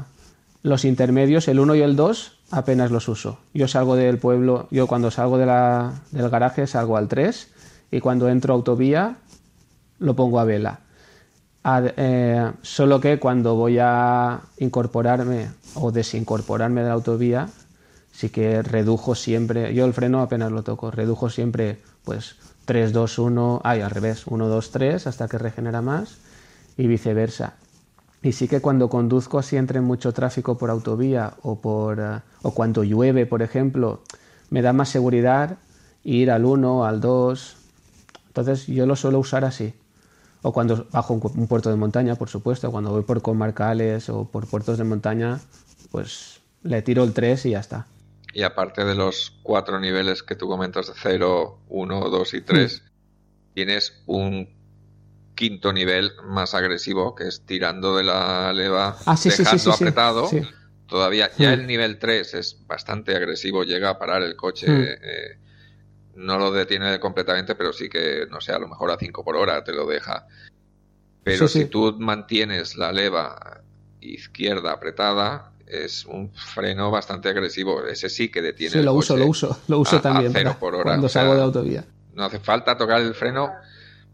los 0.63 0.85
intermedios, 0.85 1.49
el 1.49 1.59
1 1.59 1.77
y 1.77 1.81
el 1.81 1.97
2, 1.97 2.33
apenas 2.51 2.91
los 2.91 3.09
uso. 3.09 3.39
Yo 3.55 3.67
salgo 3.67 3.97
del 3.97 4.19
pueblo, 4.19 4.69
yo 4.71 4.87
cuando 4.87 5.11
salgo 5.11 5.39
del 5.39 5.49
garaje 6.29 6.67
salgo 6.67 6.99
al 6.99 7.09
3 7.09 7.49
y 7.93 8.01
cuando 8.01 8.29
entro 8.29 8.53
a 8.53 8.57
autovía 8.57 9.17
lo 9.99 10.15
pongo 10.15 10.39
a 10.39 10.45
vela. 10.45 10.81
eh, 11.65 12.53
solo 12.61 13.01
que 13.01 13.19
cuando 13.19 13.55
voy 13.57 13.79
a 13.81 14.41
incorporarme 14.59 15.49
o 15.75 15.91
desincorporarme 15.93 16.83
de 16.83 16.89
la 16.89 16.95
autovía, 16.95 17.49
sí 18.19 18.31
que 18.31 18.63
redujo 18.63 19.15
siempre, 19.15 19.73
yo 19.75 19.85
el 19.85 19.93
freno 19.93 20.21
apenas 20.21 20.51
lo 20.51 20.65
toco, 20.65 20.91
redujo 20.91 21.31
siempre 21.31 21.79
pues 22.03 22.35
3, 22.65 22.93
2, 22.93 23.17
1, 23.17 23.61
ay, 23.63 23.81
al 23.81 23.93
revés, 23.93 24.27
1, 24.27 24.49
2, 24.49 24.71
3 24.73 25.07
hasta 25.07 25.29
que 25.29 25.39
regenera 25.39 25.83
más 25.83 26.17
y 26.77 26.89
viceversa. 26.89 27.55
Y 28.21 28.33
sí 28.33 28.49
que 28.49 28.61
cuando 28.61 28.89
conduzco 28.89 29.39
así 29.39 29.57
entre 29.57 29.81
mucho 29.81 30.13
tráfico 30.13 30.59
por 30.59 30.69
autovía 30.69 31.35
o, 31.43 31.61
por, 31.61 32.01
uh, 32.01 32.21
o 32.43 32.51
cuando 32.51 32.83
llueve, 32.83 33.25
por 33.25 33.41
ejemplo, 33.41 34.03
me 34.51 34.63
da 34.63 34.73
más 34.73 34.89
seguridad 34.89 35.59
ir 36.03 36.33
al 36.33 36.45
1, 36.45 36.87
al 36.87 37.01
2. 37.01 37.57
Entonces 38.27 38.67
yo 38.67 38.85
lo 38.87 38.97
suelo 38.97 39.21
usar 39.21 39.45
así. 39.45 39.75
O 40.43 40.53
cuando 40.53 40.89
bajo 40.91 41.15
un, 41.15 41.23
un 41.37 41.47
puerto 41.47 41.71
de 41.71 41.77
montaña, 41.77 42.17
por 42.17 42.29
supuesto, 42.31 42.73
cuando 42.73 42.91
voy 42.91 43.03
por 43.03 43.23
comarcales 43.23 44.09
o 44.09 44.25
por 44.25 44.49
puertos 44.49 44.77
de 44.77 44.83
montaña, 44.83 45.39
pues 45.93 46.41
le 46.65 46.83
tiro 46.83 47.05
el 47.05 47.13
3 47.13 47.47
y 47.47 47.51
ya 47.51 47.61
está. 47.61 47.87
Y 48.39 48.45
aparte 48.45 48.85
de 48.85 48.95
los 48.95 49.37
cuatro 49.43 49.81
niveles 49.81 50.23
que 50.23 50.37
tú 50.37 50.47
comentas 50.47 50.87
de 50.87 50.93
0, 50.95 51.61
1, 51.67 52.09
2 52.09 52.35
y 52.35 52.41
3, 52.41 52.83
mm. 52.83 53.55
tienes 53.55 54.01
un 54.07 54.57
quinto 55.35 55.73
nivel 55.73 56.13
más 56.25 56.55
agresivo, 56.55 57.17
que 57.17 57.27
es 57.27 57.45
tirando 57.45 57.97
de 57.97 58.05
la 58.05 58.53
leva, 58.53 58.97
ah, 59.07 59.17
sí, 59.17 59.31
dejando 59.31 59.59
sí, 59.59 59.65
sí, 59.65 59.71
apretado. 59.71 60.31
Todavía, 60.87 61.33
ya 61.37 61.51
mm. 61.51 61.53
el 61.55 61.67
nivel 61.67 61.99
3 61.99 62.35
es 62.35 62.65
bastante 62.65 63.17
agresivo, 63.17 63.65
llega 63.65 63.91
a 63.91 63.99
parar 63.99 64.23
el 64.23 64.37
coche. 64.37 64.69
Mm. 64.69 64.85
Eh, 64.85 65.39
no 66.15 66.39
lo 66.39 66.53
detiene 66.53 67.01
completamente, 67.01 67.57
pero 67.57 67.73
sí 67.73 67.89
que, 67.89 68.29
no 68.31 68.41
sé, 68.41 68.53
a 68.53 68.61
lo 68.61 68.69
mejor 68.69 68.93
a 68.93 68.99
5 68.99 69.25
por 69.25 69.37
hora 69.37 69.65
te 69.65 69.73
lo 69.73 69.85
deja. 69.85 70.29
Pero 71.25 71.49
si 71.49 71.65
tú 71.65 71.97
mantienes 71.99 72.77
la 72.77 72.93
leva 72.93 73.65
izquierda 74.01 74.71
apretada, 74.71 75.55
es 75.71 76.05
un 76.07 76.33
freno 76.33 76.91
bastante 76.91 77.29
agresivo. 77.29 77.87
Ese 77.87 78.09
sí 78.09 78.31
que 78.31 78.43
detiene. 78.43 78.73
Sí, 78.73 78.83
lo 78.83 78.95
uso, 78.95 79.17
lo 79.17 79.27
uso, 79.27 79.61
lo 79.69 79.79
uso 79.79 80.01
también. 80.01 80.33
por 80.59 80.75
hora. 80.75 80.85
Cuando 80.85 81.09
salgo 81.09 81.35
de 81.35 81.43
autovía. 81.43 81.85
No 82.15 82.25
hace 82.25 82.41
falta 82.41 82.77
tocar 82.77 83.01
el 83.01 83.15
freno 83.15 83.53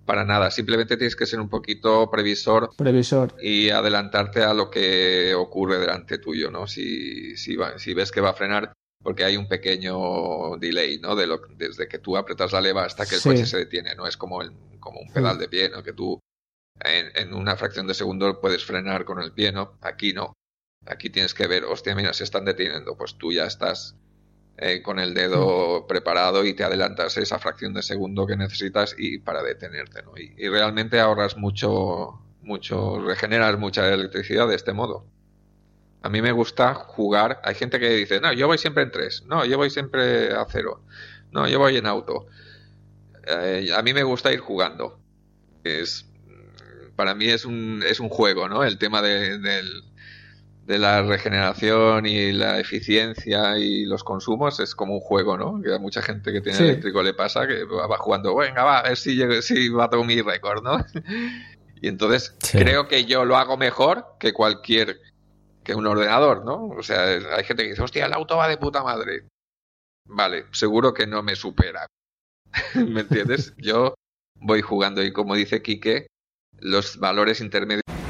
para 0.04 0.24
nada. 0.24 0.50
Simplemente 0.50 0.96
tienes 0.96 1.16
que 1.16 1.26
ser 1.26 1.40
un 1.40 1.48
poquito 1.48 2.10
previsor. 2.10 2.70
Previsor. 2.76 3.34
Y 3.40 3.70
adelantarte 3.70 4.42
a 4.42 4.54
lo 4.54 4.70
que 4.70 5.34
ocurre 5.34 5.78
delante 5.78 6.18
tuyo, 6.18 6.50
¿no? 6.50 6.66
Si, 6.66 7.36
si, 7.36 7.56
va, 7.56 7.78
si 7.78 7.94
ves 7.94 8.12
que 8.12 8.20
va 8.20 8.30
a 8.30 8.34
frenar, 8.34 8.72
porque 9.02 9.24
hay 9.24 9.36
un 9.36 9.48
pequeño 9.48 10.56
delay, 10.58 10.98
¿no? 10.98 11.16
De 11.16 11.26
lo, 11.26 11.40
desde 11.56 11.88
que 11.88 11.98
tú 11.98 12.16
apretas 12.16 12.52
la 12.52 12.60
leva 12.60 12.84
hasta 12.84 13.06
que 13.06 13.16
el 13.16 13.20
sí. 13.20 13.28
coche 13.30 13.46
se 13.46 13.58
detiene. 13.58 13.94
No 13.94 14.06
es 14.06 14.16
como, 14.16 14.42
el, 14.42 14.52
como 14.80 15.00
un 15.00 15.12
pedal 15.12 15.38
de 15.38 15.48
pie, 15.48 15.70
¿no? 15.70 15.82
Que 15.82 15.92
tú 15.92 16.20
en, 16.80 17.10
en, 17.14 17.34
una 17.34 17.56
fracción 17.56 17.86
de 17.86 17.94
segundo 17.94 18.40
puedes 18.40 18.64
frenar 18.64 19.04
con 19.04 19.22
el 19.22 19.32
pie, 19.32 19.52
¿no? 19.52 19.78
Aquí 19.80 20.12
no. 20.12 20.34
Aquí 20.86 21.10
tienes 21.10 21.34
que 21.34 21.46
ver, 21.46 21.64
hostia, 21.64 21.94
mira, 21.94 22.12
se 22.12 22.24
están 22.24 22.44
deteniendo. 22.44 22.96
Pues 22.96 23.14
tú 23.14 23.32
ya 23.32 23.44
estás 23.44 23.96
eh, 24.56 24.82
con 24.82 24.98
el 24.98 25.14
dedo 25.14 25.82
mm. 25.82 25.86
preparado 25.86 26.44
y 26.44 26.54
te 26.54 26.64
adelantas 26.64 27.16
esa 27.16 27.38
fracción 27.38 27.74
de 27.74 27.82
segundo 27.82 28.26
que 28.26 28.36
necesitas 28.36 28.94
y 28.96 29.18
para 29.18 29.42
detenerte, 29.42 30.02
¿no? 30.02 30.12
Y, 30.16 30.34
y, 30.36 30.48
realmente 30.48 31.00
ahorras 31.00 31.36
mucho, 31.36 32.20
mucho, 32.42 33.00
regeneras 33.00 33.58
mucha 33.58 33.92
electricidad 33.92 34.46
de 34.46 34.54
este 34.54 34.72
modo. 34.72 35.06
A 36.02 36.10
mí 36.10 36.20
me 36.20 36.32
gusta 36.32 36.74
jugar. 36.74 37.40
Hay 37.44 37.54
gente 37.54 37.80
que 37.80 37.88
dice, 37.88 38.20
no, 38.20 38.32
yo 38.32 38.46
voy 38.46 38.58
siempre 38.58 38.82
en 38.82 38.90
tres. 38.90 39.24
No, 39.26 39.44
yo 39.46 39.56
voy 39.56 39.70
siempre 39.70 40.32
a 40.34 40.46
cero. 40.48 40.82
No, 41.32 41.48
yo 41.48 41.58
voy 41.58 41.78
en 41.78 41.86
auto. 41.86 42.26
Eh, 43.26 43.70
a 43.74 43.82
mí 43.82 43.94
me 43.94 44.02
gusta 44.02 44.30
ir 44.30 44.38
jugando. 44.38 45.00
Es, 45.64 46.06
para 46.94 47.14
mí 47.14 47.26
es 47.26 47.44
un, 47.44 47.82
es 47.84 48.00
un 48.00 48.10
juego, 48.10 48.48
¿no? 48.48 48.64
El 48.64 48.76
tema 48.78 49.00
de, 49.00 49.38
del 49.38 49.82
de 50.66 50.78
la 50.78 51.02
regeneración 51.02 52.06
y 52.06 52.32
la 52.32 52.58
eficiencia 52.58 53.58
y 53.58 53.84
los 53.84 54.02
consumos 54.02 54.60
es 54.60 54.74
como 54.74 54.94
un 54.94 55.00
juego, 55.00 55.36
¿no? 55.36 55.60
Que 55.60 55.74
a 55.74 55.78
mucha 55.78 56.00
gente 56.00 56.32
que 56.32 56.40
tiene 56.40 56.58
sí. 56.58 56.64
eléctrico 56.64 57.02
le 57.02 57.12
pasa 57.12 57.46
que 57.46 57.64
va 57.64 57.98
jugando, 57.98 58.34
venga, 58.34 58.64
va, 58.64 58.78
a 58.78 58.82
ver 58.84 58.96
si, 58.96 59.14
llegue, 59.14 59.42
si 59.42 59.68
bato 59.68 60.02
mi 60.04 60.22
récord, 60.22 60.62
¿no? 60.62 60.78
y 61.82 61.88
entonces 61.88 62.34
sí. 62.38 62.58
creo 62.58 62.88
que 62.88 63.04
yo 63.04 63.26
lo 63.26 63.36
hago 63.36 63.58
mejor 63.58 64.16
que 64.18 64.32
cualquier, 64.32 65.00
que 65.62 65.74
un 65.74 65.86
ordenador, 65.86 66.44
¿no? 66.44 66.68
O 66.68 66.82
sea, 66.82 67.04
hay 67.36 67.44
gente 67.44 67.64
que 67.64 67.70
dice, 67.70 67.82
hostia, 67.82 68.06
el 68.06 68.14
auto 68.14 68.38
va 68.38 68.48
de 68.48 68.56
puta 68.56 68.82
madre. 68.82 69.26
Vale, 70.06 70.46
seguro 70.52 70.94
que 70.94 71.06
no 71.06 71.22
me 71.22 71.36
supera. 71.36 71.86
¿Me 72.74 73.02
entiendes? 73.02 73.52
Yo 73.58 73.94
voy 74.40 74.62
jugando 74.62 75.02
y 75.02 75.12
como 75.12 75.34
dice 75.34 75.60
Quique, 75.60 76.06
los 76.58 76.98
valores 76.98 77.40
intermedios 77.40 77.82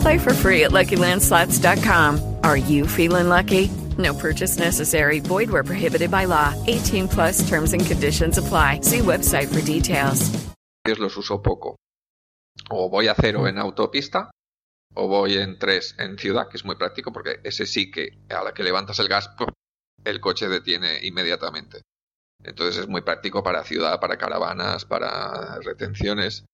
Play 0.00 0.18
for 0.18 0.34
free 0.34 0.64
at 0.64 0.70
LuckyLandSlots.com. 0.70 2.36
Are 2.42 2.56
you 2.56 2.86
feeling 2.86 3.28
lucky? 3.28 3.70
No 3.98 4.14
purchase 4.14 4.58
necessary. 4.58 5.20
Void 5.20 5.50
where 5.50 5.64
prohibited 5.64 6.10
by 6.10 6.26
law. 6.26 6.54
18 6.66 7.08
plus 7.08 7.48
terms 7.48 7.72
and 7.72 7.84
conditions 7.84 8.38
apply. 8.38 8.80
See 8.82 9.00
website 9.00 9.48
for 9.48 9.60
details. 9.62 10.30
los 10.84 11.16
uso 11.16 11.40
poco. 11.42 11.76
O 12.70 12.88
voy 12.88 13.08
a 13.08 13.14
cero 13.14 13.46
en 13.46 13.58
autopista 13.58 14.30
o 14.94 15.06
voy 15.06 15.38
en 15.38 15.58
tres 15.58 15.94
en 15.98 16.18
ciudad, 16.18 16.48
que 16.48 16.56
es 16.56 16.64
muy 16.64 16.74
práctico 16.74 17.12
porque 17.12 17.40
ese 17.44 17.66
sí 17.66 17.90
que 17.90 18.18
a 18.28 18.42
la 18.42 18.52
que 18.52 18.64
levantas 18.64 18.98
el 18.98 19.08
gas, 19.08 19.28
¡pum! 19.28 19.48
el 20.04 20.20
coche 20.20 20.48
detiene 20.48 20.98
inmediatamente. 21.02 21.82
Entonces 22.42 22.82
es 22.82 22.88
muy 22.88 23.02
práctico 23.02 23.42
para 23.42 23.64
ciudad, 23.64 24.00
para 24.00 24.16
caravanas, 24.16 24.84
para 24.84 25.58
retenciones. 25.60 26.44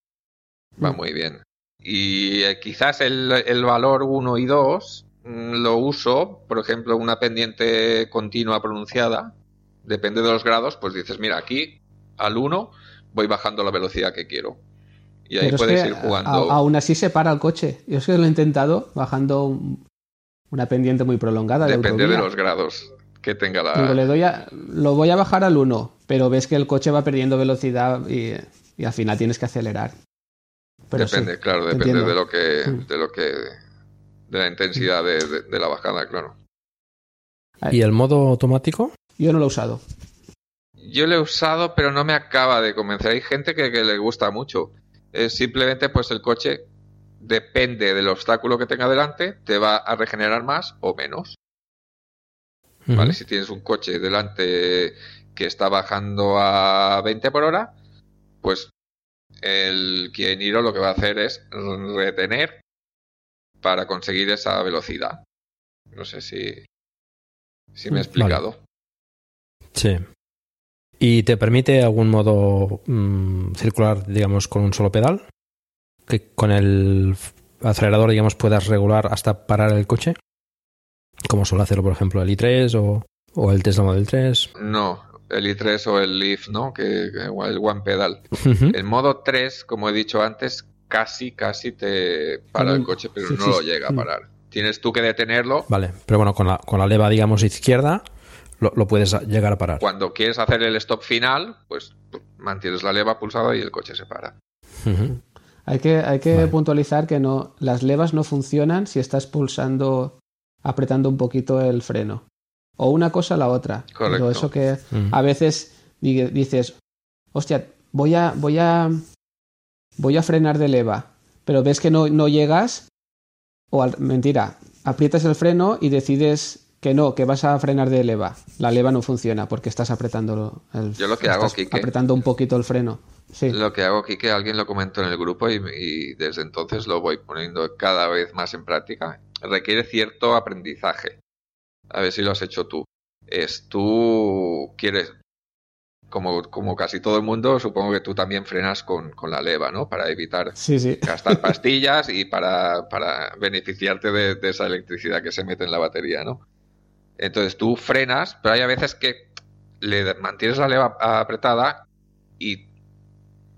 Va 0.83 0.93
muy 0.93 1.13
bien. 1.13 1.43
Y 1.89 2.43
eh, 2.43 2.59
quizás 2.61 3.01
el, 3.01 3.31
el 3.47 3.65
valor 3.65 4.03
1 4.03 4.39
y 4.39 4.47
2 4.47 5.05
mm, 5.25 5.53
lo 5.63 5.77
uso, 5.77 6.41
por 6.49 6.59
ejemplo, 6.59 6.97
una 6.97 7.21
pendiente 7.21 8.09
continua 8.11 8.61
pronunciada, 8.61 9.35
depende 9.85 10.21
de 10.21 10.33
los 10.33 10.43
grados, 10.43 10.77
pues 10.77 10.95
dices, 10.95 11.21
mira, 11.21 11.37
aquí 11.39 11.81
al 12.17 12.37
1 12.37 12.71
voy 13.15 13.27
bajando 13.29 13.63
la 13.63 13.71
velocidad 13.71 14.13
que 14.13 14.27
quiero. 14.27 14.57
Y 15.29 15.37
ahí 15.39 15.45
Pero 15.47 15.57
es 15.57 15.63
puedes 15.63 15.83
que 15.83 15.89
ir 15.91 15.95
jugando. 15.95 16.51
a- 16.51 16.55
aún 16.57 16.75
así 16.75 16.97
se 16.97 17.09
para 17.11 17.31
el 17.31 17.39
coche. 17.39 17.81
Yo 17.87 17.99
es 17.99 18.07
que 18.07 18.19
lo 18.19 18.25
he 18.25 18.29
intentado 18.29 18.91
bajando 18.95 19.45
un- 19.45 19.85
una 20.51 20.67
pendiente 20.67 21.05
muy 21.05 21.19
prolongada. 21.19 21.67
de 21.67 21.77
Depende 21.77 22.09
de 22.09 22.19
los 22.19 22.35
grados 22.35 22.93
que 23.23 23.35
tenga 23.37 23.63
la. 23.63 23.81
Digo, 23.81 23.95
le 23.95 24.07
doy 24.07 24.23
a- 24.23 24.47
lo 24.53 24.95
voy 24.97 25.11
a 25.11 25.17
bajar 25.17 25.45
al 25.45 25.57
1, 25.57 25.93
pero 26.09 26.31
ves 26.31 26.47
que 26.49 26.57
el 26.57 26.67
coche 26.67 26.91
va 26.91 27.03
perdiendo 27.05 27.37
velocidad 27.39 28.09
y, 28.09 28.35
y 28.77 28.85
al 28.85 28.93
final 28.93 29.19
tienes 29.19 29.39
que 29.39 29.45
acelerar. 29.47 29.93
Pero 30.91 31.07
sí, 31.09 31.17
depende, 31.17 31.41
claro, 31.41 31.65
depende 31.67 31.85
entiendo. 31.91 32.09
de 32.09 32.15
lo 32.15 32.29
que, 32.29 32.65
Mm. 32.71 32.87
de 32.87 32.97
lo 32.99 33.11
que, 33.11 33.23
de 33.23 34.39
la 34.39 34.47
intensidad 34.47 35.03
de, 35.05 35.19
de- 35.19 35.43
de 35.43 35.59
la 35.59 35.69
bajada, 35.69 36.09
claro. 36.09 36.37
¿Y 37.73 37.81
el 37.81 37.93
modo 37.93 38.29
automático? 38.29 38.93
Yo 39.19 39.33
no 39.33 39.39
lo 39.39 39.45
he 39.47 39.49
usado. 39.49 39.81
Yo 40.75 41.07
lo 41.07 41.15
he 41.15 41.21
usado, 41.21 41.75
pero 41.75 41.91
no 41.91 42.05
me 42.05 42.13
acaba 42.13 42.61
de 42.61 42.75
convencer. 42.75 43.13
Hay 43.13 43.21
gente 43.21 43.55
que, 43.55 43.73
que 43.73 43.83
le 43.85 43.99
gusta 43.99 44.31
mucho. 44.31 44.73
Es 45.13 45.35
simplemente, 45.37 45.89
pues 45.89 46.11
el 46.11 46.21
coche 46.21 46.67
depende 47.19 47.95
del 47.95 48.09
obstáculo 48.09 48.59
que 48.59 48.67
tenga 48.67 48.89
delante, 48.89 49.33
te 49.33 49.59
va 49.59 49.77
a 49.77 49.97
regenerar 49.97 50.45
más 50.45 50.77
o 50.81 50.95
menos. 50.95 51.35
¿Vale? 52.87 53.15
Si 53.15 53.25
tienes 53.25 53.49
un 53.51 53.61
coche 53.61 53.99
delante 53.99 54.95
que 55.35 55.47
está 55.47 55.69
bajando 55.69 56.39
a 56.39 57.01
20 57.03 57.31
por 57.33 57.43
hora, 57.43 57.75
pues 58.41 58.71
el 59.41 60.11
Kieniro 60.13 60.63
lo 60.63 60.73
que 60.73 60.79
va 60.81 60.89
a 60.89 60.93
hacer 60.93 61.19
es 61.19 61.47
retener 61.51 62.61
para 63.61 63.87
conseguir 63.87 64.31
esa 64.31 64.63
velocidad. 64.63 65.25
No 65.95 66.05
sé 66.05 66.21
si, 66.21 66.65
si 67.75 67.91
me 67.91 67.99
he 67.99 68.03
Mm, 68.03 68.05
explicado. 68.05 68.59
Sí. 69.73 69.97
¿Y 70.99 71.23
te 71.25 71.37
permite 71.37 71.83
algún 71.83 72.09
modo 72.09 72.81
mm, 72.87 73.53
circular, 73.55 74.07
digamos, 74.07 74.49
con 74.49 74.63
un 74.63 74.73
solo 74.73 74.91
pedal? 74.91 75.27
Que 76.07 76.33
con 76.35 76.51
el 76.51 77.15
acelerador, 77.61 78.11
digamos, 78.11 78.35
puedas 78.35 78.67
regular 78.67 79.09
hasta 79.11 79.47
parar 79.47 79.73
el 79.73 79.87
coche. 79.87 80.15
Como 81.29 81.45
suele 81.45 81.65
hacerlo, 81.65 81.83
por 81.83 81.93
ejemplo, 81.93 82.23
el 82.23 82.29
i3 82.31 82.75
o, 82.79 83.05
o 83.35 83.53
el 83.53 83.63
Tesla 83.63 83.85
Model 83.85 84.07
3. 84.07 84.53
No, 84.61 85.03
el 85.31 85.47
i3 85.57 85.87
o 85.89 85.99
el 86.01 86.19
Leaf, 86.19 86.49
¿no? 86.49 86.73
Que, 86.73 87.11
que 87.13 87.25
el 87.25 87.59
One 87.61 87.81
Pedal. 87.85 88.21
El 88.45 88.85
modo 88.85 89.19
3, 89.25 89.65
como 89.65 89.89
he 89.89 89.93
dicho 89.93 90.23
antes, 90.23 90.65
casi, 90.89 91.33
casi 91.33 91.73
te 91.73 92.39
para 92.53 92.71
el 92.71 92.77
También- 92.77 92.85
coche, 92.85 93.11
pero 93.13 93.29
sí, 93.29 93.35
no 93.39 93.45
sí, 93.45 93.51
lo 93.51 93.59
sí. 93.59 93.65
llega 93.67 93.89
a 93.89 93.93
Mm. 93.93 93.97
parar. 93.97 94.29
Tienes 94.49 94.81
tú 94.81 94.93
que 94.93 95.03
detenerlo 95.03 95.67
Vale, 95.69 95.91
pero 96.07 96.19
bueno, 96.19 96.33
con 96.35 96.47
la, 96.47 96.59
con 96.59 96.79
la 96.79 96.87
leva, 96.87 97.09
digamos, 97.11 97.43
izquierda, 97.43 98.03
lo, 98.61 98.73
lo 98.75 98.87
puedes 98.87 99.13
llegar 99.27 99.53
a 99.53 99.59
parar. 99.59 99.81
Cuando 99.81 100.13
quieres 100.15 100.39
hacer 100.39 100.63
el 100.63 100.77
stop 100.77 101.03
final, 101.03 101.57
pues 101.69 101.95
mantienes 102.39 102.83
la 102.83 102.93
leva 102.93 103.19
pulsada 103.19 103.55
y 103.57 103.61
el 103.61 103.71
coche 103.71 103.95
se 103.95 104.07
para. 104.07 104.37
Hay 105.65 105.79
que, 105.81 105.97
hay 105.99 106.21
que 106.21 106.37
Vale. 106.37 106.47
puntualizar 106.49 107.07
que 107.07 107.19
no, 107.19 107.57
las 107.59 107.83
levas 107.83 108.15
no 108.15 108.23
funcionan 108.23 108.87
si 108.87 109.01
estás 109.01 109.27
pulsando, 109.27 110.21
apretando 110.63 111.09
un 111.09 111.17
poquito 111.17 111.61
el 111.61 111.83
freno. 111.83 112.25
O 112.77 112.91
una 112.91 113.11
cosa 113.11 113.35
o 113.35 113.39
la 113.39 113.49
otra. 113.49 113.85
Correcto. 113.95 114.31
Eso 114.31 114.51
que 114.51 114.77
Mm. 114.91 115.09
a 115.15 115.23
veces 115.23 115.73
di- 116.01 116.25
dices, 116.27 116.75
hostia, 117.33 117.67
voy 117.93 118.15
a, 118.15 118.33
voy 118.37 118.59
a, 118.59 118.91
voy 119.97 120.17
a 120.17 120.23
frenar 120.23 120.59
de 120.59 120.69
leva, 120.69 121.07
pero 121.45 121.63
ves 121.63 121.81
que 121.81 121.91
no, 121.91 122.09
no 122.09 122.29
llegas, 122.29 122.89
o 123.71 123.83
al- 123.83 123.99
mentira, 123.99 124.59
aprietas 124.85 125.25
el 125.25 125.35
freno 125.35 125.79
y 125.81 125.89
decides 125.89 126.67
que 126.81 126.93
no, 126.95 127.15
que 127.15 127.25
vas 127.25 127.43
a 127.45 127.59
frenar 127.59 127.89
de 127.91 128.05
leva. 128.05 128.37
La 128.59 128.71
leva 128.71 128.93
no 128.93 129.01
funciona 129.03 129.49
porque 129.49 129.69
estás 129.71 129.91
apretando 129.91 130.63
el, 130.75 130.93
Yo 130.95 131.09
lo 131.09 131.19
que 131.19 131.29
hago, 131.31 131.47
Quique- 131.49 131.77
apretando 131.79 132.13
un 132.15 132.23
poquito 132.23 132.57
el 132.57 132.65
freno. 132.65 133.01
Sí. 133.33 133.51
Lo 133.51 133.73
que 133.73 133.83
hago 133.83 133.99
aquí, 133.99 134.17
que 134.19 134.31
alguien 134.31 134.57
lo 134.57 134.67
comentó 134.67 135.03
en 135.03 135.09
el 135.09 135.17
grupo 135.17 135.49
y, 135.51 135.55
y 135.77 136.15
desde 136.15 136.43
entonces 136.43 136.87
lo 136.87 137.01
voy 137.01 137.17
poniendo 137.17 137.75
cada 137.77 138.07
vez 138.07 138.33
más 138.35 138.55
en 138.55 138.65
práctica, 138.65 139.21
requiere 139.41 139.83
cierto 139.83 140.37
aprendizaje. 140.37 141.19
A 141.91 142.01
ver 142.01 142.13
si 142.13 142.23
lo 142.23 142.33
has 142.33 142.43
hecho 142.43 142.67
tú. 142.67 142.85
Es 143.27 143.69
tú 143.69 144.75
quieres, 144.77 145.13
como, 146.09 146.43
como 146.43 146.77
casi 146.77 147.01
todo 147.01 147.17
el 147.17 147.23
mundo, 147.23 147.59
supongo 147.59 147.93
que 147.93 148.01
tú 148.01 148.15
también 148.15 148.45
frenas 148.45 148.83
con, 148.83 149.11
con 149.11 149.31
la 149.31 149.43
leva, 149.43 149.71
¿no? 149.71 149.89
Para 149.89 150.09
evitar 150.09 150.53
Sí, 150.57 150.79
sí. 150.79 150.99
gastar 151.03 151.41
pastillas 151.41 152.09
y 152.09 152.25
para, 152.25 152.89
para 152.89 153.35
beneficiarte 153.39 154.13
de, 154.13 154.35
de 154.37 154.49
esa 154.49 154.67
electricidad 154.67 155.23
que 155.23 155.33
se 155.33 155.45
mete 155.45 155.65
en 155.65 155.71
la 155.71 155.79
batería, 155.79 156.25
¿no? 156.25 156.47
Entonces 157.19 157.57
tú 157.57 157.77
frenas, 157.77 158.37
pero 158.43 158.55
hay 158.55 158.61
a 158.61 158.67
veces 158.67 158.95
que 158.95 159.29
le 159.81 160.15
mantienes 160.15 160.59
la 160.59 160.69
leva 160.69 160.97
apretada 161.01 161.87
y 162.39 162.67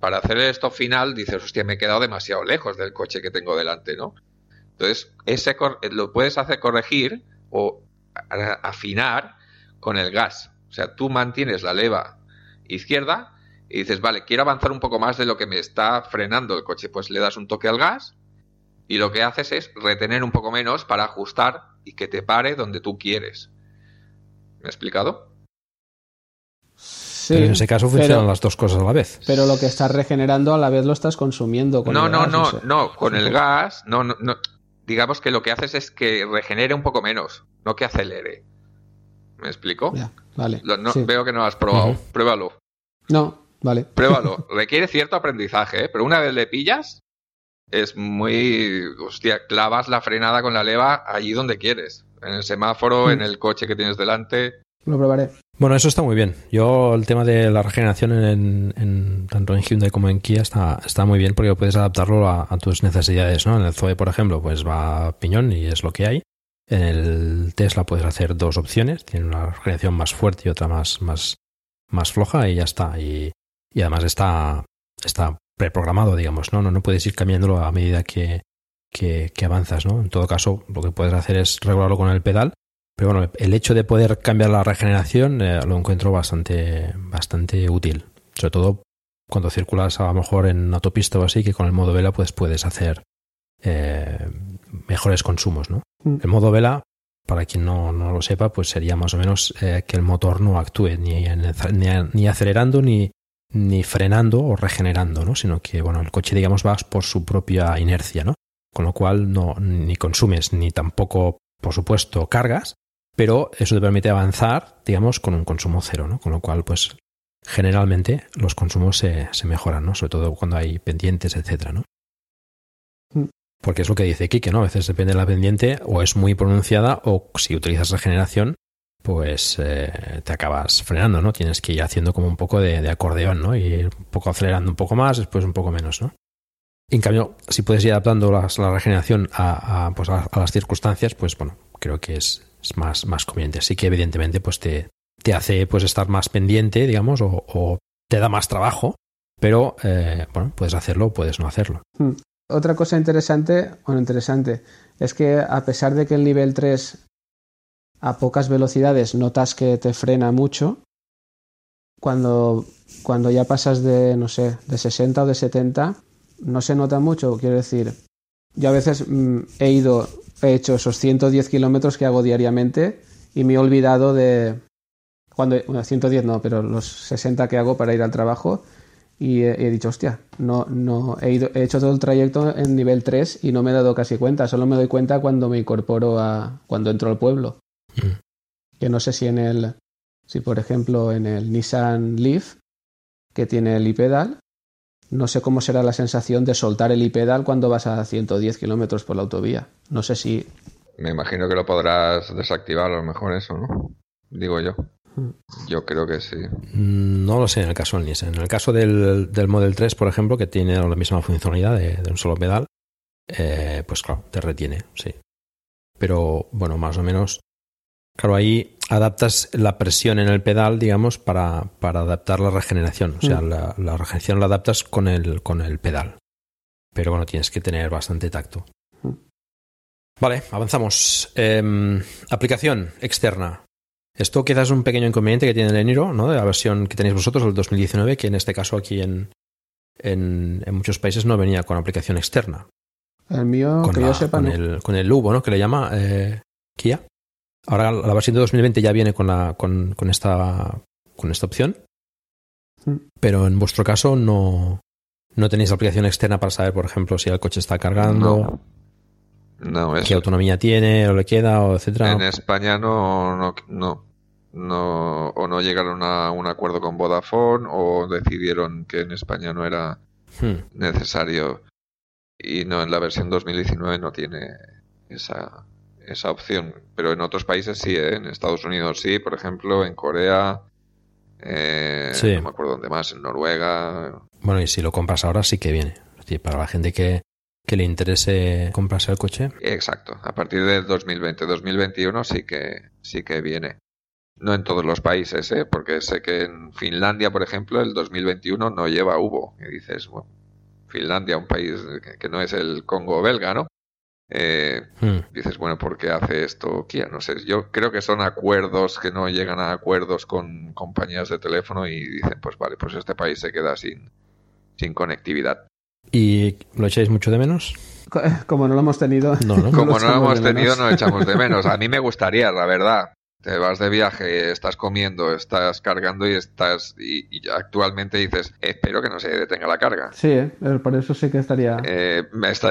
para 0.01 0.19
hacer 0.19 0.39
el 0.39 0.51
stop 0.51 0.73
final 0.73 1.15
dices, 1.15 1.43
hostia, 1.43 1.65
me 1.65 1.75
he 1.75 1.79
quedado 1.79 2.01
demasiado 2.01 2.45
lejos 2.45 2.77
del 2.77 2.93
coche 2.93 3.21
que 3.21 3.31
tengo 3.31 3.57
delante, 3.57 3.97
¿no? 3.97 4.15
Entonces, 4.73 5.13
ese 5.27 5.57
lo 5.91 6.13
puedes 6.13 6.39
hacer 6.39 6.61
corregir 6.61 7.25
o 7.51 7.83
afinar 8.63 9.37
con 9.81 9.97
el 9.97 10.11
gas. 10.11 10.51
O 10.69 10.73
sea, 10.73 10.95
tú 10.97 11.09
mantienes 11.11 11.63
la 11.63 11.73
leva 11.75 12.19
izquierda 12.67 13.35
y 13.69 13.79
dices, 13.79 14.01
vale, 14.01 14.25
quiero 14.25 14.43
avanzar 14.43 14.73
un 14.73 14.81
poco 14.81 14.99
más 14.99 15.17
de 15.19 15.27
lo 15.27 15.37
que 15.37 15.47
me 15.47 15.59
está 15.59 16.03
frenando 16.03 16.57
el 16.57 16.65
coche. 16.65 16.89
Pues 16.89 17.11
le 17.11 17.21
das 17.21 17.37
un 17.37 17.47
toque 17.49 17.69
al 17.69 17.79
gas 17.79 18.15
y 18.87 18.99
lo 18.99 19.13
que 19.13 19.23
haces 19.23 19.53
es 19.53 19.71
retener 19.77 20.23
un 20.25 20.31
poco 20.33 20.51
menos 20.51 20.85
para 20.85 21.05
ajustar 21.05 21.63
y 21.85 21.95
que 21.95 22.09
te 22.09 22.23
pare 22.23 22.55
donde 22.55 22.81
tú 22.81 22.99
quieres. 22.99 23.51
¿Me 24.61 24.65
he 24.65 24.69
explicado? 24.69 25.33
Sí, 26.75 27.35
Pero 27.35 27.47
en 27.47 27.53
ese 27.53 27.67
caso 27.67 27.89
funcionan 27.89 28.19
pero- 28.21 28.29
las 28.29 28.41
dos 28.41 28.57
cosas 28.57 28.81
a 28.81 28.85
la 28.85 28.93
vez. 28.93 29.21
Pero 29.27 29.47
lo 29.47 29.59
que 29.59 29.67
estás 29.67 29.91
regenerando 29.93 30.55
a 30.55 30.59
la 30.59 30.71
vez 30.71 30.85
lo 30.87 30.93
estás 30.93 31.17
consumiendo. 31.17 31.85
Con 31.85 31.93
No, 31.95 32.07
el 32.07 32.13
no, 32.13 32.19
gas, 32.21 32.29
no, 32.31 32.45
sé. 32.47 32.61
no, 32.65 32.95
con 32.95 33.15
el 33.17 33.31
gas, 33.31 33.85
no, 33.87 34.03
no, 34.05 34.17
no. 34.21 34.37
Digamos 34.87 35.21
que 35.21 35.31
lo 35.31 35.43
que 35.43 35.53
haces 35.53 35.75
es 35.75 35.91
que 35.91 36.25
regenere 36.31 36.73
un 36.73 36.83
poco 36.83 37.03
menos, 37.03 37.45
no 37.69 37.77
que 37.77 37.85
acelere. 37.85 38.43
¿Me 39.39 39.49
explico? 39.49 39.93
Ya, 39.95 40.11
vale. 40.37 40.61
Lo- 40.65 40.77
no- 40.79 40.93
sí. 40.93 41.05
Veo 41.05 41.25
que 41.25 41.33
no 41.33 41.41
lo 41.41 41.45
has 41.45 41.57
probado. 41.57 41.97
Pruébalo. 42.13 42.53
No, 43.09 43.39
vale. 43.63 43.85
Pruébalo. 43.85 44.47
Requiere 44.55 44.87
cierto 44.89 45.17
aprendizaje, 45.17 45.85
¿eh? 45.85 45.89
pero 45.93 46.05
una 46.05 46.19
vez 46.21 46.33
le 46.35 46.47
pillas, 46.47 47.01
es 47.71 47.97
muy. 47.97 48.83
Hostia, 49.07 49.47
clavas 49.47 49.89
la 49.89 50.01
frenada 50.01 50.43
con 50.43 50.55
la 50.55 50.65
leva 50.65 51.05
allí 51.07 51.33
donde 51.33 51.59
quieres. 51.59 52.05
En 52.23 52.33
el 52.35 52.43
semáforo, 52.43 53.07
Mm. 53.07 53.11
en 53.11 53.23
el 53.23 53.39
coche 53.39 53.67
que 53.67 53.77
tienes 53.77 53.97
delante. 53.97 54.55
Lo 54.87 54.97
probaré. 54.97 55.31
Bueno, 55.59 55.77
eso 55.77 55.89
está 55.89 56.03
muy 56.03 56.17
bien. 56.17 56.35
Yo 56.51 56.95
el 56.95 57.05
tema 57.05 57.25
de 57.25 57.51
la 57.51 57.63
regeneración 57.63 58.13
en, 58.13 58.73
en- 58.77 59.27
tanto 59.29 59.55
en 59.55 59.61
Hyundai 59.63 59.91
como 59.91 60.09
en 60.09 60.21
Kia 60.21 60.41
está, 60.41 60.81
está 60.87 61.05
muy 61.05 61.19
bien 61.19 61.35
porque 61.35 61.55
puedes 61.55 61.77
adaptarlo 61.77 62.27
a, 62.29 62.47
a 62.49 62.57
tus 62.59 62.83
necesidades, 62.83 63.47
¿no? 63.47 63.59
En 63.61 63.67
el 63.67 63.75
Zoe, 63.75 63.95
por 63.97 64.09
ejemplo, 64.09 64.41
pues 64.41 64.67
va 64.67 65.09
a 65.09 65.19
piñón 65.19 65.53
y 65.53 65.67
es 65.67 65.83
lo 65.85 65.93
que 65.93 66.07
hay. 66.07 66.23
En 66.69 66.83
el 66.83 67.55
Tesla 67.55 67.85
puedes 67.85 68.05
hacer 68.05 68.37
dos 68.37 68.57
opciones, 68.57 69.05
tiene 69.05 69.27
una 69.27 69.47
regeneración 69.47 69.95
más 69.95 70.15
fuerte 70.15 70.45
y 70.47 70.49
otra 70.51 70.69
más, 70.69 71.01
más, 71.01 71.37
más 71.91 72.13
floja 72.13 72.49
y 72.49 72.57
ya 72.57 72.65
está. 72.65 72.99
Y, 72.99 73.33
y 73.73 73.81
además 73.81 74.05
está, 74.05 74.65
está 75.03 75.39
preprogramado, 75.57 76.15
digamos, 76.15 76.53
¿no? 76.53 76.63
¿no? 76.63 76.71
No 76.71 76.83
puedes 76.83 77.07
ir 77.07 77.15
cambiándolo 77.15 77.59
a 77.59 77.73
medida 77.73 78.03
que, 78.03 78.43
que, 78.91 79.33
que 79.35 79.45
avanzas, 79.45 79.87
¿no? 79.87 80.01
En 80.01 80.11
todo 80.11 80.27
caso, 80.27 80.65
lo 80.69 80.83
que 80.83 80.93
puedes 80.93 81.15
hacer 81.15 81.39
es 81.39 81.59
regularlo 81.61 81.97
con 81.97 82.11
el 82.11 82.23
pedal 82.23 82.53
pero 82.99 83.13
bueno, 83.13 83.31
el 83.39 83.55
hecho 83.55 83.75
de 83.75 83.85
poder 83.85 84.19
cambiar 84.19 84.51
la 84.51 84.65
regeneración 84.65 85.41
eh, 85.41 85.65
lo 85.65 85.77
encuentro 85.77 86.11
bastante, 86.11 86.93
bastante 86.97 87.71
útil. 87.71 88.07
Sobre 88.35 88.51
todo 88.51 88.83
cuando 89.31 89.51
circulas 89.51 90.01
a 90.01 90.07
lo 90.07 90.15
mejor 90.15 90.49
en 90.49 90.75
autopista 90.75 91.21
o 91.21 91.23
así, 91.23 91.45
que 91.45 91.55
con 91.55 91.67
el 91.67 91.73
modo 91.73 91.93
vela 91.93 92.11
pues 92.11 92.33
puedes 92.33 92.67
hacer 92.67 93.05
eh, 93.63 94.29
mejores 94.89 95.23
consumos, 95.23 95.71
¿no? 95.71 95.83
Mm. 96.05 96.17
El 96.23 96.29
modo 96.29 96.51
vela, 96.51 96.83
para 97.27 97.45
quien 97.45 97.65
no, 97.65 97.93
no 97.93 98.13
lo 98.13 98.23
sepa, 98.23 98.53
pues 98.53 98.69
sería 98.69 98.97
más 98.97 99.15
o 99.15 99.19
menos 99.19 99.55
eh, 99.61 99.85
que 99.87 99.97
el 99.97 100.03
motor 100.03 100.41
no 100.41 100.59
actúe 100.59 100.97
ni, 100.99 101.25
ni, 101.25 101.87
ni 102.13 102.29
acelerando 102.29 102.83
ni, 102.83 103.11
ni 103.53 103.83
frenando 103.83 104.45
o 104.45 104.57
regenerando, 104.57 105.25
¿no? 105.25 105.35
Sino 105.35 105.61
que, 105.61 105.83
bueno, 105.83 106.01
el 106.01 106.11
coche, 106.11 106.35
digamos, 106.35 106.67
va 106.67 106.77
por 106.77 107.05
su 107.05 107.25
propia 107.25 107.79
inercia, 107.79 108.25
¿no? 108.25 108.35
con 108.79 108.85
lo 108.85 108.93
cual 108.93 109.33
no 109.33 109.55
ni 109.59 109.97
consumes 109.97 110.53
ni 110.53 110.71
tampoco, 110.71 111.39
por 111.61 111.73
supuesto, 111.75 112.29
cargas, 112.29 112.77
pero 113.17 113.51
eso 113.59 113.75
te 113.75 113.81
permite 113.81 114.09
avanzar, 114.09 114.83
digamos, 114.85 115.21
con 115.21 115.35
un 115.35 115.45
consumo 115.45 115.83
cero, 115.83 116.07
¿no? 116.07 116.21
Con 116.21 116.31
lo 116.31 116.41
cual, 116.41 116.65
pues, 116.65 116.97
generalmente 117.45 118.27
los 118.35 118.55
consumos 118.55 118.99
se, 118.99 119.29
se 119.33 119.47
mejoran, 119.47 119.85
¿no? 119.85 119.95
Sobre 119.95 120.11
todo 120.11 120.35
cuando 120.35 120.59
hay 120.59 120.79
pendientes, 120.79 121.35
etcétera, 121.35 121.73
¿no? 121.73 121.83
Porque 123.61 123.83
es 123.83 123.89
lo 123.89 123.95
que 123.95 124.05
dice 124.05 124.29
Kike, 124.29 124.53
¿no? 124.53 124.61
A 124.61 124.65
veces 124.65 124.87
depende 124.87 125.13
de 125.13 125.19
la 125.19 125.27
pendiente, 125.27 125.79
o 125.85 126.03
es 126.03 126.17
muy 126.17 126.35
pronunciada, 126.35 127.01
o 127.05 127.31
si 127.37 127.57
utilizas 127.57 127.91
regeneración, 127.91 128.55
pues 129.03 129.59
eh, 129.59 130.21
te 130.25 130.33
acabas 130.33 130.83
frenando, 130.83 131.21
¿no? 131.23 131.33
Tienes 131.33 131.61
que 131.61 131.73
ir 131.73 131.83
haciendo 131.83 132.13
como 132.13 132.29
un 132.29 132.37
poco 132.37 132.61
de, 132.61 132.81
de 132.81 132.91
acordeón, 132.91 133.41
¿no? 133.41 133.57
Y 133.57 133.63
ir 133.63 133.91
un 133.99 134.05
poco 134.05 134.31
acelerando 134.31 134.71
un 134.71 134.77
poco 134.77 134.95
más, 134.95 135.19
después 135.19 135.45
un 135.45 135.53
poco 135.53 135.71
menos, 135.71 136.03
¿no? 136.03 136.15
En 136.91 137.03
cambio, 137.03 137.37
si 137.49 137.63
puedes 137.63 137.85
ir 137.85 137.93
adaptando 137.93 138.33
la 138.33 138.71
regeneración 138.71 139.29
a, 139.35 139.93
pues 139.95 140.09
a, 140.09 140.27
las 140.35 140.53
circunstancias, 140.53 141.15
pues 141.15 141.37
bueno, 141.37 141.57
creo 141.79 142.01
que 142.01 142.15
es, 142.15 142.47
más, 142.77 143.05
más 143.07 143.27
conveniente. 143.27 143.59
Así 143.59 143.77
que 143.77 143.87
evidentemente 143.87 144.41
pues 144.41 144.59
te, 144.59 144.89
te 145.23 145.35
hace 145.35 145.67
pues 145.67 145.85
estar 145.85 146.09
más 146.09 146.31
pendiente, 146.31 146.87
digamos, 146.87 147.21
o, 147.23 147.79
te 148.09 148.19
da 148.19 148.31
más 148.31 148.49
trabajo, 148.49 148.95
pero 149.39 149.77
eh, 149.83 150.27
bueno, 150.33 150.53
puedes 150.55 150.73
hacerlo 150.73 151.07
o 151.07 151.13
puedes 151.13 151.39
no 151.39 151.47
hacerlo. 151.47 151.83
Otra 152.51 152.75
cosa 152.75 152.97
interesante, 152.97 153.71
bueno, 153.87 154.01
interesante, 154.01 154.63
es 154.99 155.13
que 155.13 155.39
a 155.39 155.65
pesar 155.65 155.95
de 155.95 156.07
que 156.07 156.15
el 156.15 156.25
nivel 156.25 156.55
3 156.55 156.99
a 158.01 158.17
pocas 158.19 158.49
velocidades 158.49 159.15
notas 159.15 159.55
que 159.55 159.77
te 159.77 159.93
frena 159.93 160.33
mucho, 160.33 160.79
cuando, 162.01 162.65
cuando 163.03 163.31
ya 163.31 163.45
pasas 163.45 163.83
de, 163.83 164.17
no 164.17 164.29
sé, 164.29 164.57
de 164.67 164.79
60 164.79 165.25
o 165.25 165.27
de 165.27 165.35
70, 165.35 165.97
no 166.41 166.61
se 166.63 166.75
nota 166.75 167.01
mucho. 167.01 167.37
Quiero 167.37 167.57
decir, 167.57 167.93
yo 168.55 168.69
a 168.69 168.73
veces 168.73 169.07
mm, 169.07 169.41
he 169.59 169.71
ido, 169.71 170.09
he 170.41 170.55
hecho 170.55 170.77
esos 170.77 170.97
110 170.99 171.49
kilómetros 171.49 171.99
que 171.99 172.07
hago 172.07 172.23
diariamente 172.23 173.03
y 173.35 173.45
me 173.45 173.55
he 173.55 173.59
olvidado 173.59 174.15
de. 174.15 174.61
Cuando, 175.35 175.57
bueno, 175.67 175.85
110 175.85 176.25
no, 176.25 176.41
pero 176.41 176.63
los 176.63 176.87
60 176.87 177.47
que 177.49 177.59
hago 177.59 177.77
para 177.77 177.95
ir 177.95 178.03
al 178.03 178.11
trabajo 178.11 178.65
y 179.19 179.43
he, 179.43 179.67
he 179.67 179.71
dicho, 179.71 179.89
hostia, 179.89 180.21
no, 180.39 180.67
no, 180.69 181.17
he, 181.21 181.33
ido, 181.33 181.51
he 181.55 181.63
hecho 181.63 181.81
todo 181.81 181.93
el 181.93 181.99
trayecto 181.99 182.57
en 182.57 182.77
nivel 182.77 183.03
3 183.03 183.41
y 183.43 183.53
no 183.53 183.63
me 183.63 183.73
he 183.73 183.75
dado 183.75 183.95
casi 183.95 184.17
cuenta, 184.17 184.47
solo 184.47 184.67
me 184.67 184.77
doy 184.77 184.87
cuenta 184.87 185.21
cuando 185.21 185.49
me 185.49 185.59
incorporo 185.59 186.19
a, 186.19 186.61
cuando 186.67 186.91
entro 186.91 187.11
al 187.11 187.19
pueblo. 187.19 187.59
Mm. 187.97 188.79
Que 188.79 188.89
no 188.89 189.01
sé 189.01 189.13
si 189.13 189.27
en 189.27 189.39
el, 189.39 189.75
si 190.27 190.41
por 190.41 190.59
ejemplo 190.59 191.13
en 191.13 191.27
el 191.27 191.51
Nissan 191.51 192.17
Leaf, 192.17 192.57
que 193.35 193.47
tiene 193.47 193.77
el 193.77 193.89
iPedal, 193.89 194.39
no 195.11 195.27
sé 195.27 195.41
cómo 195.41 195.61
será 195.61 195.83
la 195.83 195.93
sensación 195.93 196.45
de 196.45 196.55
soltar 196.55 196.93
el 196.93 197.03
iPedal 197.03 197.45
cuando 197.45 197.69
vas 197.69 197.87
a 197.87 198.05
110 198.05 198.59
kilómetros 198.59 199.05
por 199.05 199.17
la 199.17 199.23
autovía. 199.23 199.69
No 199.91 200.03
sé 200.03 200.17
si, 200.17 200.47
Me 200.99 201.11
imagino 201.11 201.49
que 201.49 201.55
lo 201.55 201.65
podrás 201.65 202.35
desactivar 202.37 202.93
a 202.93 202.97
lo 202.97 203.03
mejor 203.03 203.33
eso, 203.35 203.57
¿no? 203.57 203.95
Digo 204.31 204.61
yo. 204.61 204.75
Yo 205.69 205.85
creo 205.85 206.07
que 206.07 206.21
sí. 206.21 206.37
Mm, 206.37 207.25
No 207.27 207.39
lo 207.41 207.49
sé 207.49 207.63
en 207.63 207.69
el 207.69 207.75
caso 207.75 207.97
del 207.97 208.07
Nissan. 208.07 208.35
En 208.35 208.41
el 208.43 208.49
caso 208.49 208.73
del, 208.73 209.31
del 209.33 209.49
Model 209.49 209.75
3, 209.75 209.95
por 209.95 210.09
ejemplo, 210.09 210.37
que 210.37 210.47
tiene 210.47 210.77
la 210.77 210.97
misma 210.97 211.23
funcionalidad 211.23 211.77
de, 211.77 211.97
de 211.97 212.11
un 212.11 212.17
solo 212.17 212.35
pedal, 212.37 212.67
eh, 213.29 213.83
pues 213.87 214.03
claro, 214.03 214.25
te 214.31 214.41
retiene, 214.41 214.85
sí. 214.95 215.15
Pero 215.99 216.49
bueno, 216.53 216.79
más 216.79 216.97
o 216.99 217.03
menos, 217.03 217.41
claro, 218.17 218.35
ahí 218.37 218.77
adaptas 218.89 219.51
la 219.53 219.77
presión 219.79 220.19
en 220.19 220.29
el 220.29 220.43
pedal, 220.43 220.79
digamos, 220.79 221.19
para, 221.19 221.65
para 221.81 222.01
adaptar 222.01 222.41
la 222.41 222.51
regeneración. 222.51 223.17
O 223.19 223.21
sea, 223.21 223.41
Mm. 223.41 223.49
la, 223.49 223.75
la 223.79 223.97
regeneración 223.97 224.41
la 224.41 224.47
adaptas 224.47 224.85
con 224.85 225.09
el, 225.09 225.43
con 225.43 225.61
el 225.61 225.79
pedal. 225.79 226.17
Pero 226.95 227.11
bueno, 227.11 227.27
tienes 227.27 227.51
que 227.51 227.61
tener 227.61 227.91
bastante 227.91 228.31
tacto. 228.31 228.65
Mm. 229.03 229.11
Vale, 230.21 230.43
avanzamos. 230.51 231.31
Em, 231.35 232.01
aplicación 232.31 232.91
externa. 233.01 233.65
Esto 234.19 234.45
quizás 234.45 234.65
es 234.65 234.71
un 234.73 234.83
pequeño 234.83 235.07
inconveniente 235.07 235.47
que 235.47 235.55
tiene 235.55 235.71
el 235.71 235.77
Eniro, 235.77 236.13
¿no? 236.13 236.29
De 236.29 236.37
la 236.37 236.45
versión 236.45 236.87
que 236.87 236.97
tenéis 236.97 237.15
vosotros, 237.15 237.45
el 237.45 237.55
2019, 237.55 238.17
que 238.17 238.27
en 238.27 238.35
este 238.35 238.53
caso 238.53 238.77
aquí 238.77 239.01
en, 239.01 239.31
en, 239.99 240.63
en 240.67 240.75
muchos 240.75 240.99
países 240.99 241.25
no 241.25 241.37
venía 241.37 241.63
con 241.63 241.77
aplicación 241.77 242.17
externa. 242.19 242.67
el 243.31 243.45
mío, 243.45 243.81
con, 243.85 243.95
que 243.95 244.01
la- 244.01 244.09
yo 244.09 244.15
sepa, 244.15 244.39
con 244.39 244.47
no. 244.47 244.53
el, 244.53 244.83
con 244.83 244.95
el 244.97 245.07
Lubo, 245.07 245.33
¿no? 245.33 245.43
Que 245.43 245.53
le 245.53 245.59
llama 245.59 245.91
eh, 245.93 246.43
Kia. 246.77 247.01
Ahora 247.67 247.93
la 247.93 248.15
versión 248.15 248.35
de 248.35 248.41
2020 248.41 248.83
ya 248.83 248.93
viene 248.93 249.13
con, 249.13 249.27
la, 249.29 249.55
con, 249.57 249.95
con 249.95 250.11
esta, 250.11 250.81
con 251.17 251.31
esta 251.31 251.47
opción. 251.47 251.77
Mm. 252.87 252.97
Pero 253.21 253.47
en 253.47 253.59
vuestro 253.59 253.85
caso 253.85 254.17
no, 254.17 254.81
no 255.37 255.49
tenéis 255.49 255.71
aplicación 255.71 256.07
externa 256.07 256.41
para 256.41 256.51
saber, 256.51 256.73
por 256.73 256.87
ejemplo, 256.87 257.19
si 257.19 257.29
el 257.31 257.39
coche 257.39 257.61
está 257.61 257.79
cargando, 257.79 258.59
No, 259.61 259.95
qué 260.07 260.15
autonomía 260.15 260.59
tiene 260.59 261.09
o 261.09 261.15
le 261.15 261.25
queda, 261.27 261.61
o 261.63 261.75
etcétera. 261.77 262.13
En 262.13 262.23
España 262.23 262.79
no, 262.79 263.55
no, 263.69 264.05
no, 264.53 265.29
o 265.31 265.47
no 265.49 265.61
llegaron 265.61 266.03
a 266.03 266.31
un 266.31 266.47
acuerdo 266.47 266.81
con 266.81 266.97
Vodafone 266.97 267.67
o 267.71 268.07
decidieron 268.09 268.85
que 268.87 269.01
en 269.01 269.13
España 269.13 269.53
no 269.53 269.65
era 269.67 269.99
Hmm. 270.41 270.57
necesario 270.75 271.63
y 272.39 272.65
no 272.67 272.83
en 272.83 272.91
la 272.91 272.99
versión 272.99 273.31
2019 273.31 273.99
no 273.99 274.13
tiene 274.13 274.47
esa, 275.09 275.65
esa 276.07 276.31
opción, 276.31 276.75
pero 276.95 277.13
en 277.13 277.21
otros 277.23 277.45
países 277.45 277.79
sí, 277.79 277.97
¿eh? 277.97 278.15
en 278.17 278.27
Estados 278.27 278.65
Unidos 278.65 279.01
sí, 279.01 279.19
por 279.19 279.35
ejemplo, 279.35 279.85
en 279.87 279.95
Corea, 279.95 280.61
eh, 281.41 282.11
Sí. 282.13 282.35
no 282.37 282.43
me 282.43 282.49
acuerdo 282.51 282.73
dónde 282.73 282.89
más, 282.89 283.13
en 283.13 283.23
Noruega, 283.23 284.21
Bueno, 284.43 284.61
y 284.61 284.67
si 284.67 284.83
lo 284.83 284.93
compras 284.93 285.25
ahora 285.25 285.43
sí 285.43 285.59
que 285.59 285.73
viene. 285.73 285.95
Es 286.19 286.27
decir, 286.27 286.41
para 286.41 286.59
la 286.59 286.67
gente 286.67 286.93
que, 286.93 287.23
que 287.67 287.77
le 287.77 287.85
interese 287.85 288.71
comprarse 288.73 289.11
el 289.11 289.19
coche. 289.19 289.51
Exacto, 289.61 290.19
a 290.23 290.35
partir 290.35 290.65
del 290.65 290.87
2020-2021 290.87 292.23
sí 292.25 292.45
que 292.45 292.83
sí 293.03 293.23
que 293.23 293.41
viene. 293.41 293.79
No 294.41 294.55
en 294.55 294.63
todos 294.63 294.85
los 294.85 295.01
países, 295.01 295.51
¿eh? 295.53 295.65
porque 295.65 296.01
sé 296.01 296.23
que 296.23 296.43
en 296.45 296.73
Finlandia, 296.73 297.31
por 297.31 297.43
ejemplo, 297.43 297.81
el 297.81 297.93
2021 297.93 298.71
no 298.71 298.87
lleva 298.87 299.19
Hubo. 299.19 299.55
Y 299.61 299.69
dices, 299.71 300.07
bueno, 300.09 300.29
Finlandia, 300.87 301.37
un 301.37 301.47
país 301.47 301.81
que, 302.19 302.29
no 302.29 302.41
es 302.41 302.53
el 302.53 302.85
Congo 302.85 303.21
belga, 303.21 303.53
¿no? 303.55 303.67
Eh, 304.31 304.83
Hmm. 305.01 305.21
dices, 305.33 305.59
bueno, 305.59 305.77
¿por 305.79 305.97
qué 305.99 306.11
hace 306.11 306.45
esto 306.45 306.87
Kia? 306.87 307.09
No 307.11 307.21
sé, 307.21 307.45
yo 307.47 307.71
creo 307.73 307.91
que 307.91 308.01
son 308.03 308.21
acuerdos 308.21 308.99
que 308.99 309.11
no 309.11 309.29
llegan 309.29 309.59
a 309.59 309.73
acuerdos 309.73 310.27
con 310.27 310.73
compañías 310.75 311.29
de 311.31 311.39
teléfono 311.39 311.87
y 311.89 311.99
dicen, 312.09 312.39
pues 312.41 312.57
vale, 312.59 312.77
pues 312.77 312.95
este 312.95 313.15
país 313.15 313.41
se 313.41 313.51
queda 313.53 313.77
sin, 313.77 314.11
sin 314.77 314.95
conectividad. 314.95 315.67
¿Y 316.13 316.57
lo 316.77 316.87
echáis 316.87 317.09
mucho 317.11 317.31
de 317.31 317.39
menos? 317.39 317.75
Co- 318.11 318.23
Como 318.47 318.69
no 318.69 318.75
lo 318.75 318.81
hemos 318.81 318.99
tenido. 318.99 319.35
No, 319.47 319.57
¿no? 319.57 319.71
Como 319.73 319.99
no 319.99 320.07
lo 320.09 320.17
hemos 320.17 320.41
tenido, 320.43 320.75
menos. 320.75 320.79
no 320.79 320.91
echamos 320.91 321.27
de 321.27 321.35
menos. 321.37 321.67
A 321.67 321.77
mí 321.77 321.89
me 321.89 321.99
gustaría, 321.99 322.53
la 322.53 322.67
verdad. 322.67 323.13
Te 323.41 323.57
vas 323.57 323.79
de 323.79 323.89
viaje, 323.89 324.51
estás 324.51 324.77
comiendo, 324.77 325.33
estás 325.33 325.81
cargando 325.81 326.27
y 326.29 326.33
estás. 326.35 326.97
Y, 326.99 327.49
actualmente 327.49 328.19
dices, 328.19 328.53
espero 328.61 329.01
que 329.01 329.09
no 329.09 329.21
se 329.21 329.29
detenga 329.29 329.69
la 329.69 329.79
carga. 329.79 330.11
Sí, 330.13 330.29
¿eh? 330.33 330.51
Pero 330.59 330.83
por 330.83 330.97
eso 330.97 331.15
sí 331.15 331.31
que 331.31 331.39
estaría. 331.39 331.77
Eh, 331.85 332.25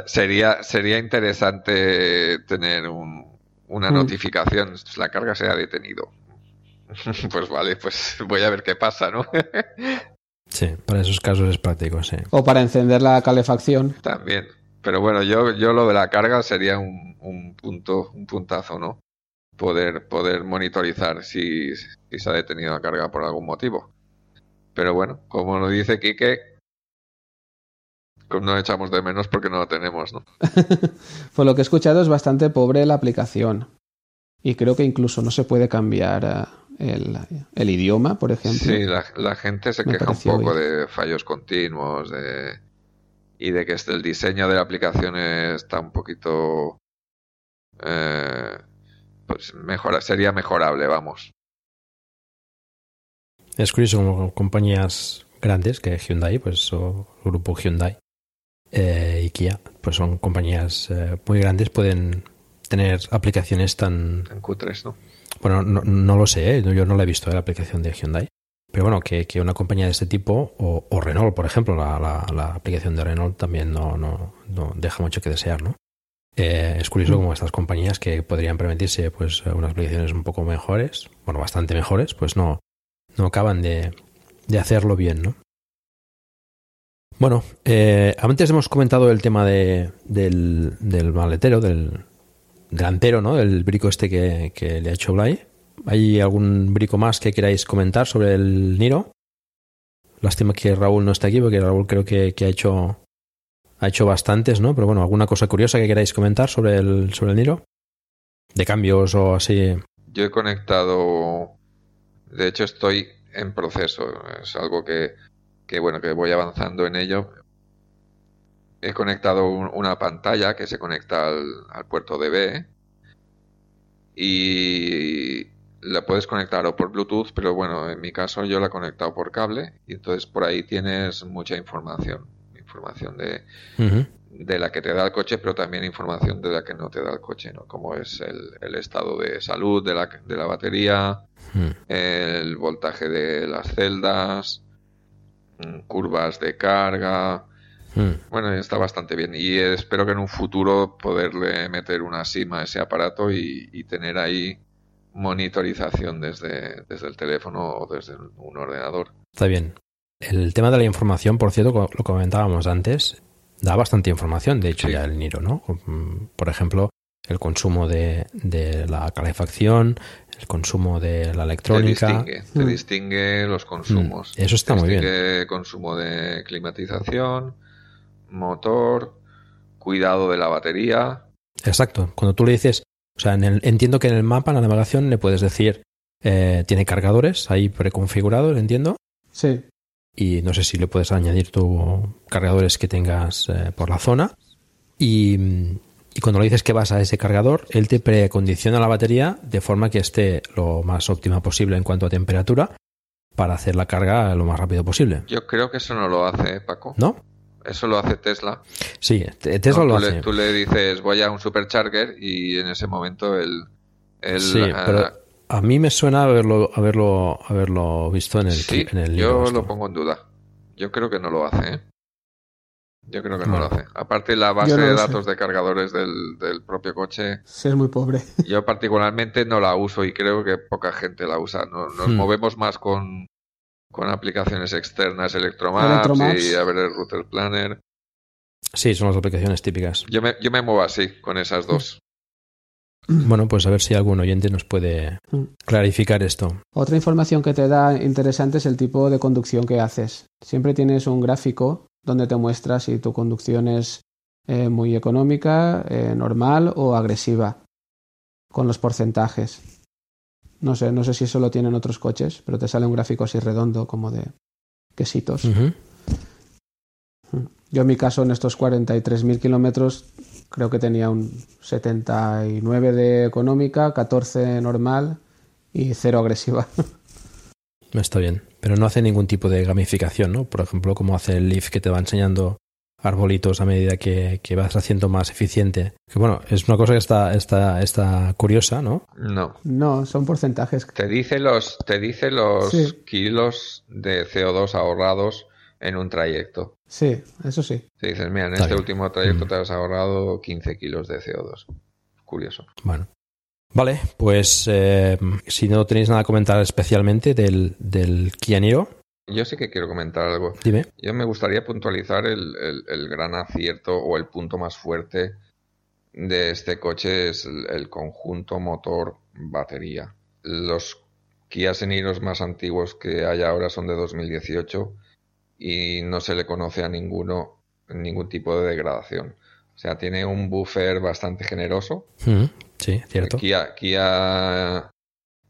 sería, 0.07 0.61
sería 0.63 0.97
interesante 0.99 2.39
tener 2.39 2.89
un- 2.89 3.26
una 3.70 3.91
Mm. 3.91 3.93
notificación. 3.93 4.74
La 4.97 5.07
carga 5.09 5.36
se 5.36 5.47
ha 5.47 5.55
detenido. 5.55 6.11
pues 7.32 7.47
vale, 7.49 7.78
pues 7.78 8.18
voy 8.28 8.41
a 8.43 8.49
ver 8.49 8.61
qué 8.63 8.76
pasa, 8.76 9.09
¿no? 9.09 9.26
Sí, 10.49 10.76
para 10.86 11.01
esos 11.01 11.20
casos 11.20 11.49
es 11.49 11.57
práctico, 11.57 12.01
sí. 12.03 12.15
O 12.30 12.41
para 12.43 12.61
encender 12.61 13.01
la 13.01 13.22
calefacción. 13.22 13.93
También. 14.01 14.47
Pero 14.82 15.01
bueno, 15.01 15.22
yo, 15.22 15.51
yo 15.51 15.74
lo 15.74 15.88
de 15.89 15.93
la 15.93 16.09
carga 16.09 16.41
sería 16.41 16.80
un, 16.80 17.18
un 17.20 17.53
punto, 17.55 18.11
un 18.11 18.26
puntazo, 18.26 18.80
¿no? 18.80 18.99
Poder, 19.58 20.08
poder 20.08 20.43
monitorizar 20.43 21.24
si, 21.24 21.76
si 21.76 22.20
se 22.20 22.30
ha 22.30 22.34
detenido 22.34 22.74
la 22.74 22.80
carga 22.82 23.10
por 23.12 23.24
algún 23.24 23.45
motivo. 23.45 23.91
Pero 24.74 24.93
bueno, 24.93 25.22
como 25.28 25.58
lo 25.58 25.68
dice 25.70 25.99
Quique, 25.99 26.39
no 28.30 28.58
echamos 28.58 28.91
de 28.91 29.01
menos 29.01 29.28
porque 29.28 29.49
no 29.49 29.58
lo 29.58 29.68
tenemos, 29.68 30.14
¿no? 30.14 30.24
Por 31.36 31.45
lo 31.45 31.55
que 31.55 31.62
he 31.62 31.64
escuchado 31.64 32.01
es 32.01 32.08
bastante 32.10 32.49
pobre 32.49 32.86
la 32.86 32.93
aplicación. 32.95 33.68
Y 34.43 34.55
creo 34.55 34.76
que 34.76 34.84
incluso 34.84 35.22
no 35.22 35.32
se 35.32 35.43
puede 35.45 35.68
cambiar 35.70 36.47
eh, 36.79 36.92
el, 36.93 37.17
el 37.55 37.70
idioma, 37.70 38.20
por 38.20 38.32
ejemplo. 38.32 38.59
Sí, 38.67 38.84
la, 38.84 39.04
la 39.16 39.36
gente 39.36 39.74
se 39.74 39.84
Me 39.86 39.93
queja 39.97 40.12
un 40.12 40.17
poco 40.20 40.54
bien. 40.54 40.55
de 40.82 40.88
fallos 40.88 41.24
continuos 41.24 42.12
de, 42.12 42.59
y 43.39 43.51
de 43.51 43.66
que 43.66 43.74
este- 43.74 43.93
el 43.93 44.01
diseño 44.04 44.47
de 44.47 44.55
la 44.55 44.62
aplicación 44.62 45.16
está 45.17 45.79
un 45.79 45.92
poquito... 45.92 46.78
eh, 47.84 48.58
pues 49.28 49.54
mejora, 49.54 50.01
sería 50.01 50.32
mejorable, 50.32 50.87
vamos. 50.87 51.32
Es 53.58 53.71
curioso 53.71 53.97
como 53.97 54.33
compañías 54.33 55.25
grandes 55.41 55.79
que 55.79 55.97
Hyundai, 55.97 56.39
pues 56.39 56.71
o 56.74 57.08
el 57.25 57.32
grupo 57.32 57.55
Hyundai 57.55 57.97
eh, 58.71 59.21
y 59.25 59.29
Kia, 59.32 59.59
pues 59.82 59.95
son 59.95 60.17
compañías 60.17 60.89
eh, 60.91 61.17
muy 61.25 61.39
grandes, 61.39 61.70
pueden 61.70 62.24
tener 62.70 62.99
aplicaciones 63.12 63.75
tan... 63.75 64.25
En 64.32 64.41
Q3, 64.41 64.83
¿no? 64.86 64.95
Bueno, 65.41 65.62
no, 65.63 65.82
no 65.82 66.17
lo 66.17 66.28
sé, 66.28 66.58
¿eh? 66.58 66.63
yo 66.63 66.86
no 66.86 66.95
la 66.95 67.04
he 67.04 67.08
visto, 67.08 67.29
¿eh? 67.29 67.33
la 67.33 67.39
aplicación 67.39 67.82
de 67.82 67.93
Hyundai. 67.93 68.28
Pero 68.71 68.83
bueno, 68.83 68.99
que, 68.99 69.25
que 69.25 69.39
una 69.39 69.54
compañía 69.54 69.86
de 69.86 69.91
este 69.91 70.05
tipo, 70.05 70.54
o, 70.58 70.86
o 70.89 71.01
Renault, 71.01 71.33
por 71.33 71.45
ejemplo, 71.45 71.75
la, 71.75 71.97
la- 71.99 72.25
la 72.33 72.54
aplicación 72.54 72.95
de 72.95 73.04
Renault 73.05 73.37
también 73.37 73.71
no, 73.71 73.97
no, 73.97 74.33
no 74.49 74.74
deja 74.75 75.01
mucho 75.01 75.21
que 75.21 75.29
desear, 75.29 75.62
¿no? 75.62 75.75
Eh, 76.39 76.78
es 76.80 76.89
curioso 76.92 77.16
como 77.16 77.34
estas 77.34 77.51
compañías 77.51 77.97
que 77.97 78.22
podrían 78.22 78.59
permitirse 78.59 79.09
pues 79.09 79.43
unas 79.47 79.72
aplicaciones 79.72 80.14
un 80.14 80.24
poco 80.24 80.43
mejores, 80.43 81.09
bueno, 81.26 81.39
bastante 81.39 81.74
mejores, 81.74 82.14
pues 82.14 82.38
no, 82.38 82.59
no 83.18 83.26
acaban 83.26 83.64
de, 83.64 83.92
de 84.47 84.59
hacerlo 84.59 84.96
bien, 84.96 85.24
¿no? 85.24 85.36
Bueno, 87.18 87.43
eh, 87.66 88.16
antes 88.20 88.51
hemos 88.51 88.70
comentado 88.70 89.09
el 89.09 89.24
tema 89.24 89.43
de, 89.43 89.92
del, 90.05 90.78
del 90.80 91.12
maletero, 91.12 91.59
del 91.59 92.05
delantero, 92.70 93.24
¿no? 93.24 93.39
El 93.39 93.64
brico 93.64 93.89
este 93.89 94.08
que, 94.08 94.51
que 94.54 94.80
le 94.80 94.92
ha 94.92 94.93
hecho 94.93 95.14
Blay. 95.14 95.43
¿Hay 95.88 96.20
algún 96.20 96.72
brico 96.72 97.00
más 97.00 97.20
que 97.20 97.34
queráis 97.34 97.66
comentar 97.66 98.05
sobre 98.05 98.36
el 98.36 98.78
Niro? 98.78 99.12
Lástima 100.22 100.54
que 100.54 100.76
Raúl 100.76 101.05
no 101.05 101.12
está 101.12 101.28
aquí, 101.28 101.42
porque 101.42 101.59
Raúl 101.59 101.88
creo 101.88 102.05
que, 102.05 102.34
que 102.36 102.46
ha 102.46 102.50
hecho 102.50 102.97
ha 103.79 103.87
hecho 103.87 104.05
bastantes, 104.05 104.59
¿no? 104.62 104.74
Pero 104.75 104.87
bueno, 104.87 105.01
¿alguna 105.01 105.28
cosa 105.28 105.47
curiosa 105.47 105.78
que 105.79 105.87
queráis 105.87 106.13
comentar 106.13 106.49
sobre 106.49 106.78
el, 106.78 107.13
sobre 107.13 107.32
el 107.32 107.37
Niro? 107.37 107.63
¿De 108.55 108.66
cambios 108.66 109.13
o 109.16 109.36
así? 109.36 109.75
Yo 110.12 110.24
he 110.25 110.32
conectado, 110.32 111.51
de 112.32 112.47
hecho 112.47 112.63
estoy 112.63 113.08
en 113.33 113.54
proceso, 113.54 114.05
es 114.41 114.55
algo 114.55 114.83
que, 114.83 115.12
que 115.67 115.79
bueno, 115.79 116.01
que 116.01 116.12
voy 116.13 116.32
avanzando 116.32 116.87
en 116.87 116.95
ello. 116.95 117.29
He 118.82 118.93
conectado 118.93 119.47
un- 119.49 119.70
una 119.74 119.99
pantalla 119.99 120.55
que 120.55 120.66
se 120.67 120.79
conecta 120.79 121.28
al, 121.28 121.45
al 121.70 121.86
puerto 121.86 122.17
DB 122.17 122.66
y 124.16 125.47
la 125.82 126.05
puedes 126.05 126.25
conectar 126.28 126.66
o 126.66 126.75
por 126.75 126.91
Bluetooth, 126.91 127.32
pero 127.33 127.54
bueno, 127.54 127.89
en 127.89 128.01
mi 128.01 128.12
caso 128.12 128.43
yo 128.45 128.59
la 128.59 128.67
he 128.67 128.71
conectado 128.71 129.13
por 129.13 129.32
cable 129.32 129.74
y 129.87 129.93
entonces 129.93 130.25
por 130.25 130.43
ahí 130.43 130.63
tienes 130.63 131.24
mucha 131.25 131.55
información, 131.55 132.25
información 132.67 133.17
de, 133.17 133.43
de 134.29 134.59
la 134.59 134.71
que 134.71 134.81
te 134.81 134.93
da 134.93 135.05
el 135.05 135.11
coche, 135.11 135.37
pero 135.37 135.55
también 135.55 135.85
información 135.85 136.41
de 136.41 136.49
la 136.49 136.63
que 136.63 136.73
no 136.73 136.89
te 136.89 137.01
da 137.01 137.13
el 137.13 137.21
coche, 137.21 137.53
¿no? 137.53 137.65
Como 137.65 137.95
es 137.95 138.19
el, 138.21 138.51
el 138.61 138.75
estado 138.75 139.17
de 139.17 139.39
salud 139.41 139.83
de 139.83 139.93
la, 139.93 140.07
de 140.07 140.35
la 140.35 140.45
batería, 140.45 141.21
el 141.87 142.57
voltaje 142.57 143.07
de 143.07 143.47
las 143.47 143.73
celdas, 143.73 144.63
mm, 145.59 145.79
curvas 145.87 146.39
de 146.39 146.57
carga. 146.57 147.45
Bueno, 148.29 148.53
está 148.53 148.77
bastante 148.77 149.15
bien 149.15 149.33
y 149.33 149.57
espero 149.57 150.05
que 150.05 150.11
en 150.11 150.19
un 150.19 150.27
futuro 150.27 150.97
poderle 151.01 151.67
meter 151.67 152.03
una 152.03 152.23
SIM 152.25 152.53
a 152.53 152.61
ese 152.61 152.79
aparato 152.79 153.31
y, 153.31 153.69
y 153.73 153.85
tener 153.85 154.19
ahí 154.19 154.59
monitorización 155.13 156.21
desde, 156.21 156.83
desde 156.87 157.07
el 157.07 157.17
teléfono 157.17 157.71
o 157.71 157.91
desde 157.91 158.15
un 158.15 158.57
ordenador. 158.57 159.13
Está 159.33 159.47
bien. 159.47 159.73
El 160.19 160.53
tema 160.53 160.71
de 160.71 160.77
la 160.77 160.83
información, 160.83 161.37
por 161.37 161.51
cierto, 161.51 161.71
lo 161.95 162.03
comentábamos 162.03 162.65
antes, 162.67 163.21
da 163.61 163.75
bastante 163.75 164.09
información, 164.09 164.59
de 164.59 164.69
hecho, 164.69 164.87
Sí. 164.87 164.93
ya 164.93 165.03
el 165.05 165.17
Niro, 165.17 165.41
¿no? 165.41 165.63
Mm, 165.85 166.27
Por 166.35 166.49
ejemplo, 166.49 166.89
el 167.27 167.39
consumo 167.39 167.87
de, 167.87 168.25
de 168.33 168.87
la 168.87 169.11
calefacción, 169.11 169.99
el 170.39 170.47
consumo 170.47 170.99
de 170.99 171.25
la 171.27 171.33
Te 171.33 171.43
electrónica. 171.43 172.07
distingue, 172.07 172.43
te 172.53 172.59
Mm. 172.63 172.67
distingue 172.67 173.47
los 173.47 173.65
consumos. 173.65 174.33
Mm, 174.37 174.41
eso 174.41 174.55
está 174.55 174.75
muy 174.75 174.89
bien. 174.89 175.03
Consumo 175.47 175.95
de 175.95 176.43
climatización, 176.45 177.53
motor, 178.29 179.19
cuidado 179.77 180.31
de 180.31 180.37
la 180.37 180.47
batería. 180.47 181.23
Exacto. 181.65 182.11
Cuando 182.15 182.33
tú 182.33 182.45
le 182.45 182.53
dices, 182.53 182.83
o 183.17 183.19
sea, 183.19 183.33
en 183.33 183.43
el- 183.43 183.61
entiendo 183.63 183.99
que 183.99 184.07
en 184.07 184.15
el 184.15 184.23
mapa, 184.23 184.51
en 184.51 184.55
la 184.55 184.61
navegación, 184.61 185.09
le 185.09 185.17
puedes 185.17 185.41
decir, 185.41 185.83
eh, 186.23 186.63
tiene 186.67 186.85
cargadores 186.85 187.49
ahí 187.51 187.69
preconfigurados, 187.69 188.57
entiendo. 188.57 188.95
Sí, 189.31 189.61
y 190.19 190.41
no 190.41 190.53
sé 190.53 190.63
si 190.65 190.77
le 190.77 190.87
puedes 190.87 191.11
añadir 191.13 191.51
tu 191.51 192.13
cargadores 192.27 192.77
que 192.77 192.87
tengas 192.89 193.47
eh, 193.49 193.71
por 193.73 193.89
la 193.89 193.99
zona 193.99 194.31
y, 194.97 195.35
y 196.15 196.19
cuando 196.21 196.39
le 196.39 196.45
dices 196.45 196.63
que 196.63 196.73
vas 196.73 196.91
a 196.91 196.99
ese 196.99 197.17
cargador 197.17 197.65
él 197.69 197.87
te 197.87 197.99
precondiciona 197.99 198.79
la 198.79 198.87
batería 198.87 199.37
de 199.43 199.61
forma 199.61 199.89
que 199.91 199.99
esté 199.99 200.41
lo 200.55 200.81
más 200.83 201.09
óptima 201.09 201.41
posible 201.41 201.77
en 201.77 201.83
cuanto 201.83 202.05
a 202.07 202.09
temperatura 202.09 202.71
para 203.35 203.53
hacer 203.53 203.75
la 203.75 203.85
carga 203.85 204.33
lo 204.33 204.43
más 204.45 204.59
rápido 204.59 204.83
posible 204.83 205.21
Yo 205.27 205.45
creo 205.45 205.69
que 205.69 205.77
eso 205.77 205.93
no 205.93 206.07
lo 206.07 206.25
hace, 206.25 206.55
¿eh, 206.55 206.61
Paco. 206.61 206.95
¿no? 206.97 207.23
Eso 207.63 207.85
lo 207.85 207.99
hace 207.99 208.15
Tesla. 208.15 208.61
sí 208.99 209.23
te- 209.39 209.59
Tesla 209.59 209.83
No, 209.83 209.89
lo 209.89 209.97
tú, 209.99 210.05
hace 210.05 210.15
Le, 210.15 210.21
tú 210.23 210.33
le 210.33 210.51
dices, 210.53 211.01
voy 211.01 211.21
a 211.21 211.29
un 211.29 211.39
supercharger 211.39 212.15
y 212.19 212.57
en 212.57 212.67
ese 212.69 212.87
momento 212.87 213.37
el... 213.39 213.65
el 214.21 214.41
sí 214.41 214.61
ah, 214.73 214.83
pero 214.85 215.11
a 215.49 215.61
mí 215.61 215.79
me 215.79 215.89
suena 215.89 216.24
haberlo 216.24 216.69
haberlo 216.75 217.39
haberlo 217.47 218.11
visto 218.11 218.39
en 218.41 218.47
el 218.47 218.53
sí, 218.53 218.86
en 218.91 218.97
el 218.99 219.15
yo 219.15 219.28
libro 219.29 219.43
esto. 219.45 219.61
lo 219.61 219.67
pongo 219.67 219.87
en 219.87 219.93
duda. 219.93 220.25
Yo 220.75 220.91
creo 220.91 221.09
que 221.09 221.19
no 221.19 221.29
lo 221.29 221.45
hace, 221.45 221.74
¿eh? 221.75 221.82
Yo 223.09 223.24
creo 223.24 223.39
que 223.39 223.45
no 223.45 223.57
lo 223.57 223.65
hace. 223.65 223.86
Aparte, 223.95 224.36
la 224.36 224.51
base 224.51 224.71
Yo 224.71 224.78
no 224.78 224.83
de 224.83 224.89
sé. 224.89 224.95
datos 224.95 225.25
de 225.25 225.36
cargadores 225.37 225.93
del, 225.93 226.37
del 226.39 226.61
propio 226.63 226.93
coche, 226.93 227.39
sí 227.45 227.69
es 227.69 227.75
muy 227.75 227.87
pobre. 227.87 228.21
yo 228.45 228.65
particularmente 228.65 229.45
no 229.45 229.59
la 229.61 229.75
uso 229.75 230.03
y 230.03 230.13
creo 230.13 230.43
que 230.43 230.57
poca 230.57 230.91
gente 230.91 231.25
la 231.25 231.39
usa. 231.39 231.65
No- 231.65 231.87
Nos 231.89 232.09
Hmm. 232.09 232.15
movemos 232.15 232.57
más 232.57 232.78
con, 232.78 233.28
con 233.91 234.09
aplicaciones 234.09 234.74
externas, 234.74 235.33
Electromaps, 235.36 236.07
Electromaps. 236.07 236.43
y 236.51 236.55
a 236.55 236.63
ver 236.65 236.78
el 236.78 236.93
Router 236.93 237.25
Planner. 237.25 237.79
sí 238.74 238.93
son 238.93 239.07
las 239.07 239.17
aplicaciones 239.17 239.61
típicas 239.61 240.05
Yo 240.09 240.21
me, 240.21 240.36
yo 240.41 240.51
me 240.51 240.61
muevo 240.61 240.82
así, 240.82 241.21
con 241.21 241.37
esas 241.37 241.65
dos. 241.65 241.99
bueno 243.28 243.47
pues 243.47 243.66
a 243.66 243.70
ver 243.70 243.82
si 243.82 243.93
algún 243.93 244.20
oyente 244.20 244.50
nos 244.50 244.63
puede 244.63 245.20
Mm. 245.32 245.43
clarificar 245.66 246.24
esto 246.24 246.62
Otra 246.74 246.96
información 246.96 247.42
que 247.42 247.54
te 247.54 247.67
da 247.67 248.01
interesante 248.01 248.59
es 248.59 248.66
el 248.66 248.78
tipo 248.78 249.09
de 249.09 249.20
conducción 249.20 249.66
que 249.66 249.79
haces. 249.79 250.25
Siempre 250.42 250.74
tienes 250.74 251.08
un 251.08 251.20
gráfico 251.21 251.88
donde 252.04 252.28
te 252.28 252.36
muestra 252.38 252.79
si 252.79 253.00
tu 253.00 253.12
conducción 253.13 253.67
es 253.67 254.01
eh, 254.47 254.70
muy 254.70 254.96
económica, 254.96 255.84
eh, 255.89 256.13
normal 256.16 256.71
o 256.75 256.96
agresiva, 256.96 257.58
con 258.50 258.66
los 258.67 258.78
porcentajes. 258.79 259.59
No 260.62 260.75
sé, 260.75 260.92
no 260.93 261.04
sé 261.04 261.13
si 261.13 261.25
eso 261.25 261.39
lo 261.42 261.51
tienen 261.51 261.75
otros 261.75 262.00
coches, 262.00 262.42
pero 262.46 262.58
te 262.58 262.67
sale 262.70 262.86
un 262.86 262.93
gráfico 262.93 263.25
así 263.25 263.39
redondo 263.39 263.86
como 263.88 264.09
de 264.09 264.24
quesitos. 264.96 265.43
Ujú. 265.43 265.74
Yo 267.70 267.82
en 267.82 267.88
mi 267.88 267.97
caso 267.97 268.24
en 268.24 268.32
estos 268.32 268.58
43.000 268.58 269.39
kilómetros 269.42 270.05
creo 270.49 270.69
que 270.69 270.79
tenía 270.79 271.09
un 271.09 271.32
79 271.61 272.91
de 272.91 273.25
económica, 273.25 273.93
14 273.93 274.61
normal 274.61 275.17
y 275.74 275.93
0 275.93 276.19
agresiva. 276.19 276.67
Está 277.93 278.19
bien, 278.19 278.43
pero 278.59 278.75
no 278.75 278.86
hace 278.86 279.01
ningún 279.01 279.28
tipo 279.28 279.49
de 279.49 279.63
gamificación, 279.63 280.32
¿no? 280.32 280.43
Por 280.45 280.61
ejemplo, 280.61 280.93
como 280.93 281.15
hace 281.15 281.37
el 281.37 281.49
Leaf 281.49 281.69
que 281.69 281.79
te 281.82 281.89
va 281.89 281.99
enseñando 281.99 282.57
arbolitos 283.01 283.61
a 283.61 283.65
medida 283.65 283.97
que, 283.97 284.39
que 284.43 284.55
vas 284.55 284.75
haciendo 284.75 285.07
más 285.07 285.29
eficiente. 285.29 285.93
Que 286.11 286.19
bueno, 286.19 286.41
es 286.49 286.67
una 286.67 286.78
cosa 286.78 286.93
que 286.93 286.99
está, 286.99 287.33
está, 287.33 287.82
está 287.82 288.33
curiosa, 288.37 288.82
¿no? 288.82 289.05
No. 289.15 289.55
No, 289.63 290.05
son 290.05 290.25
porcentajes. 290.25 290.86
Te 290.87 291.07
dice 291.07 291.39
los, 291.39 291.78
te 291.86 291.99
dice 291.99 292.32
los 292.32 292.71
Sí. 292.71 293.03
kilos 293.05 293.86
de 293.87 294.25
CO2 294.25 294.74
ahorrados 294.75 295.45
en 295.79 295.95
un 295.95 296.09
trayecto. 296.09 296.76
Sí, 296.88 297.22
eso 297.43 297.62
sí. 297.64 297.86
Te 298.00 298.08
dicen, 298.09 298.32
mira, 298.34 298.47
en 298.47 298.54
Está 298.54 298.66
este 298.66 298.76
bien. 298.76 298.82
último 298.82 299.12
trayecto 299.12 299.46
Mm. 299.46 299.47
te 299.50 299.55
has 299.55 299.72
ahorrado 299.72 300.39
15 300.42 300.78
kilos 300.78 301.08
de 301.08 301.20
CO2. 301.20 301.66
Curioso. 302.26 302.66
Bueno. 302.84 303.08
Vale, 303.74 304.00
pues 304.16 304.66
eh, 304.72 305.18
si 305.46 305.68
no 305.68 305.86
tenéis 305.86 306.09
nada 306.09 306.22
que 306.24 306.28
comentar 306.28 306.59
especialmente 306.62 307.34
del, 307.34 307.76
del 307.80 308.32
Kia 308.39 308.59
Niro, 308.62 308.88
Yo 309.30 309.43
sí 309.43 309.58
que 309.58 309.70
quiero 309.70 309.89
comentar 309.89 310.26
algo. 310.30 310.54
dime. 310.64 310.86
Yo 311.01 311.14
me 311.14 311.26
gustaría 311.26 311.66
puntualizar 311.66 312.26
el, 312.26 312.55
el- 312.55 312.84
el 312.88 313.09
gran 313.09 313.36
acierto 313.36 313.97
o 313.97 314.16
el 314.16 314.28
punto 314.28 314.58
más 314.58 314.78
fuerte 314.78 315.34
de 316.14 316.51
este 316.51 316.80
coche 316.80 317.28
es 317.30 317.43
el, 317.46 317.66
el 317.70 317.89
conjunto 317.89 318.58
motor-batería. 318.62 320.16
Los 320.43 321.01
Kia 321.50 321.74
Niros 321.86 322.22
más 322.22 322.39
antiguos 322.39 322.96
que 322.96 323.26
hay 323.26 323.42
ahora 323.43 323.70
son 323.70 323.88
de 323.88 323.96
2018 323.96 324.93
y 325.58 326.01
no 326.04 326.21
se 326.21 326.36
le 326.36 326.46
conoce 326.46 326.84
a 326.84 326.89
ninguno 326.89 327.58
ningún 327.89 328.29
tipo 328.29 328.59
de 328.59 328.70
degradación. 328.70 329.36
O 329.75 329.78
sea, 329.78 329.97
tiene 329.97 330.25
un 330.25 330.50
buffer 330.50 331.00
bastante 331.00 331.43
generoso. 331.43 332.08
Mm, 332.25 332.46
sí, 332.78 333.01
cierto. 333.08 333.38
Kia, 333.38 333.75
Kia 333.75 334.92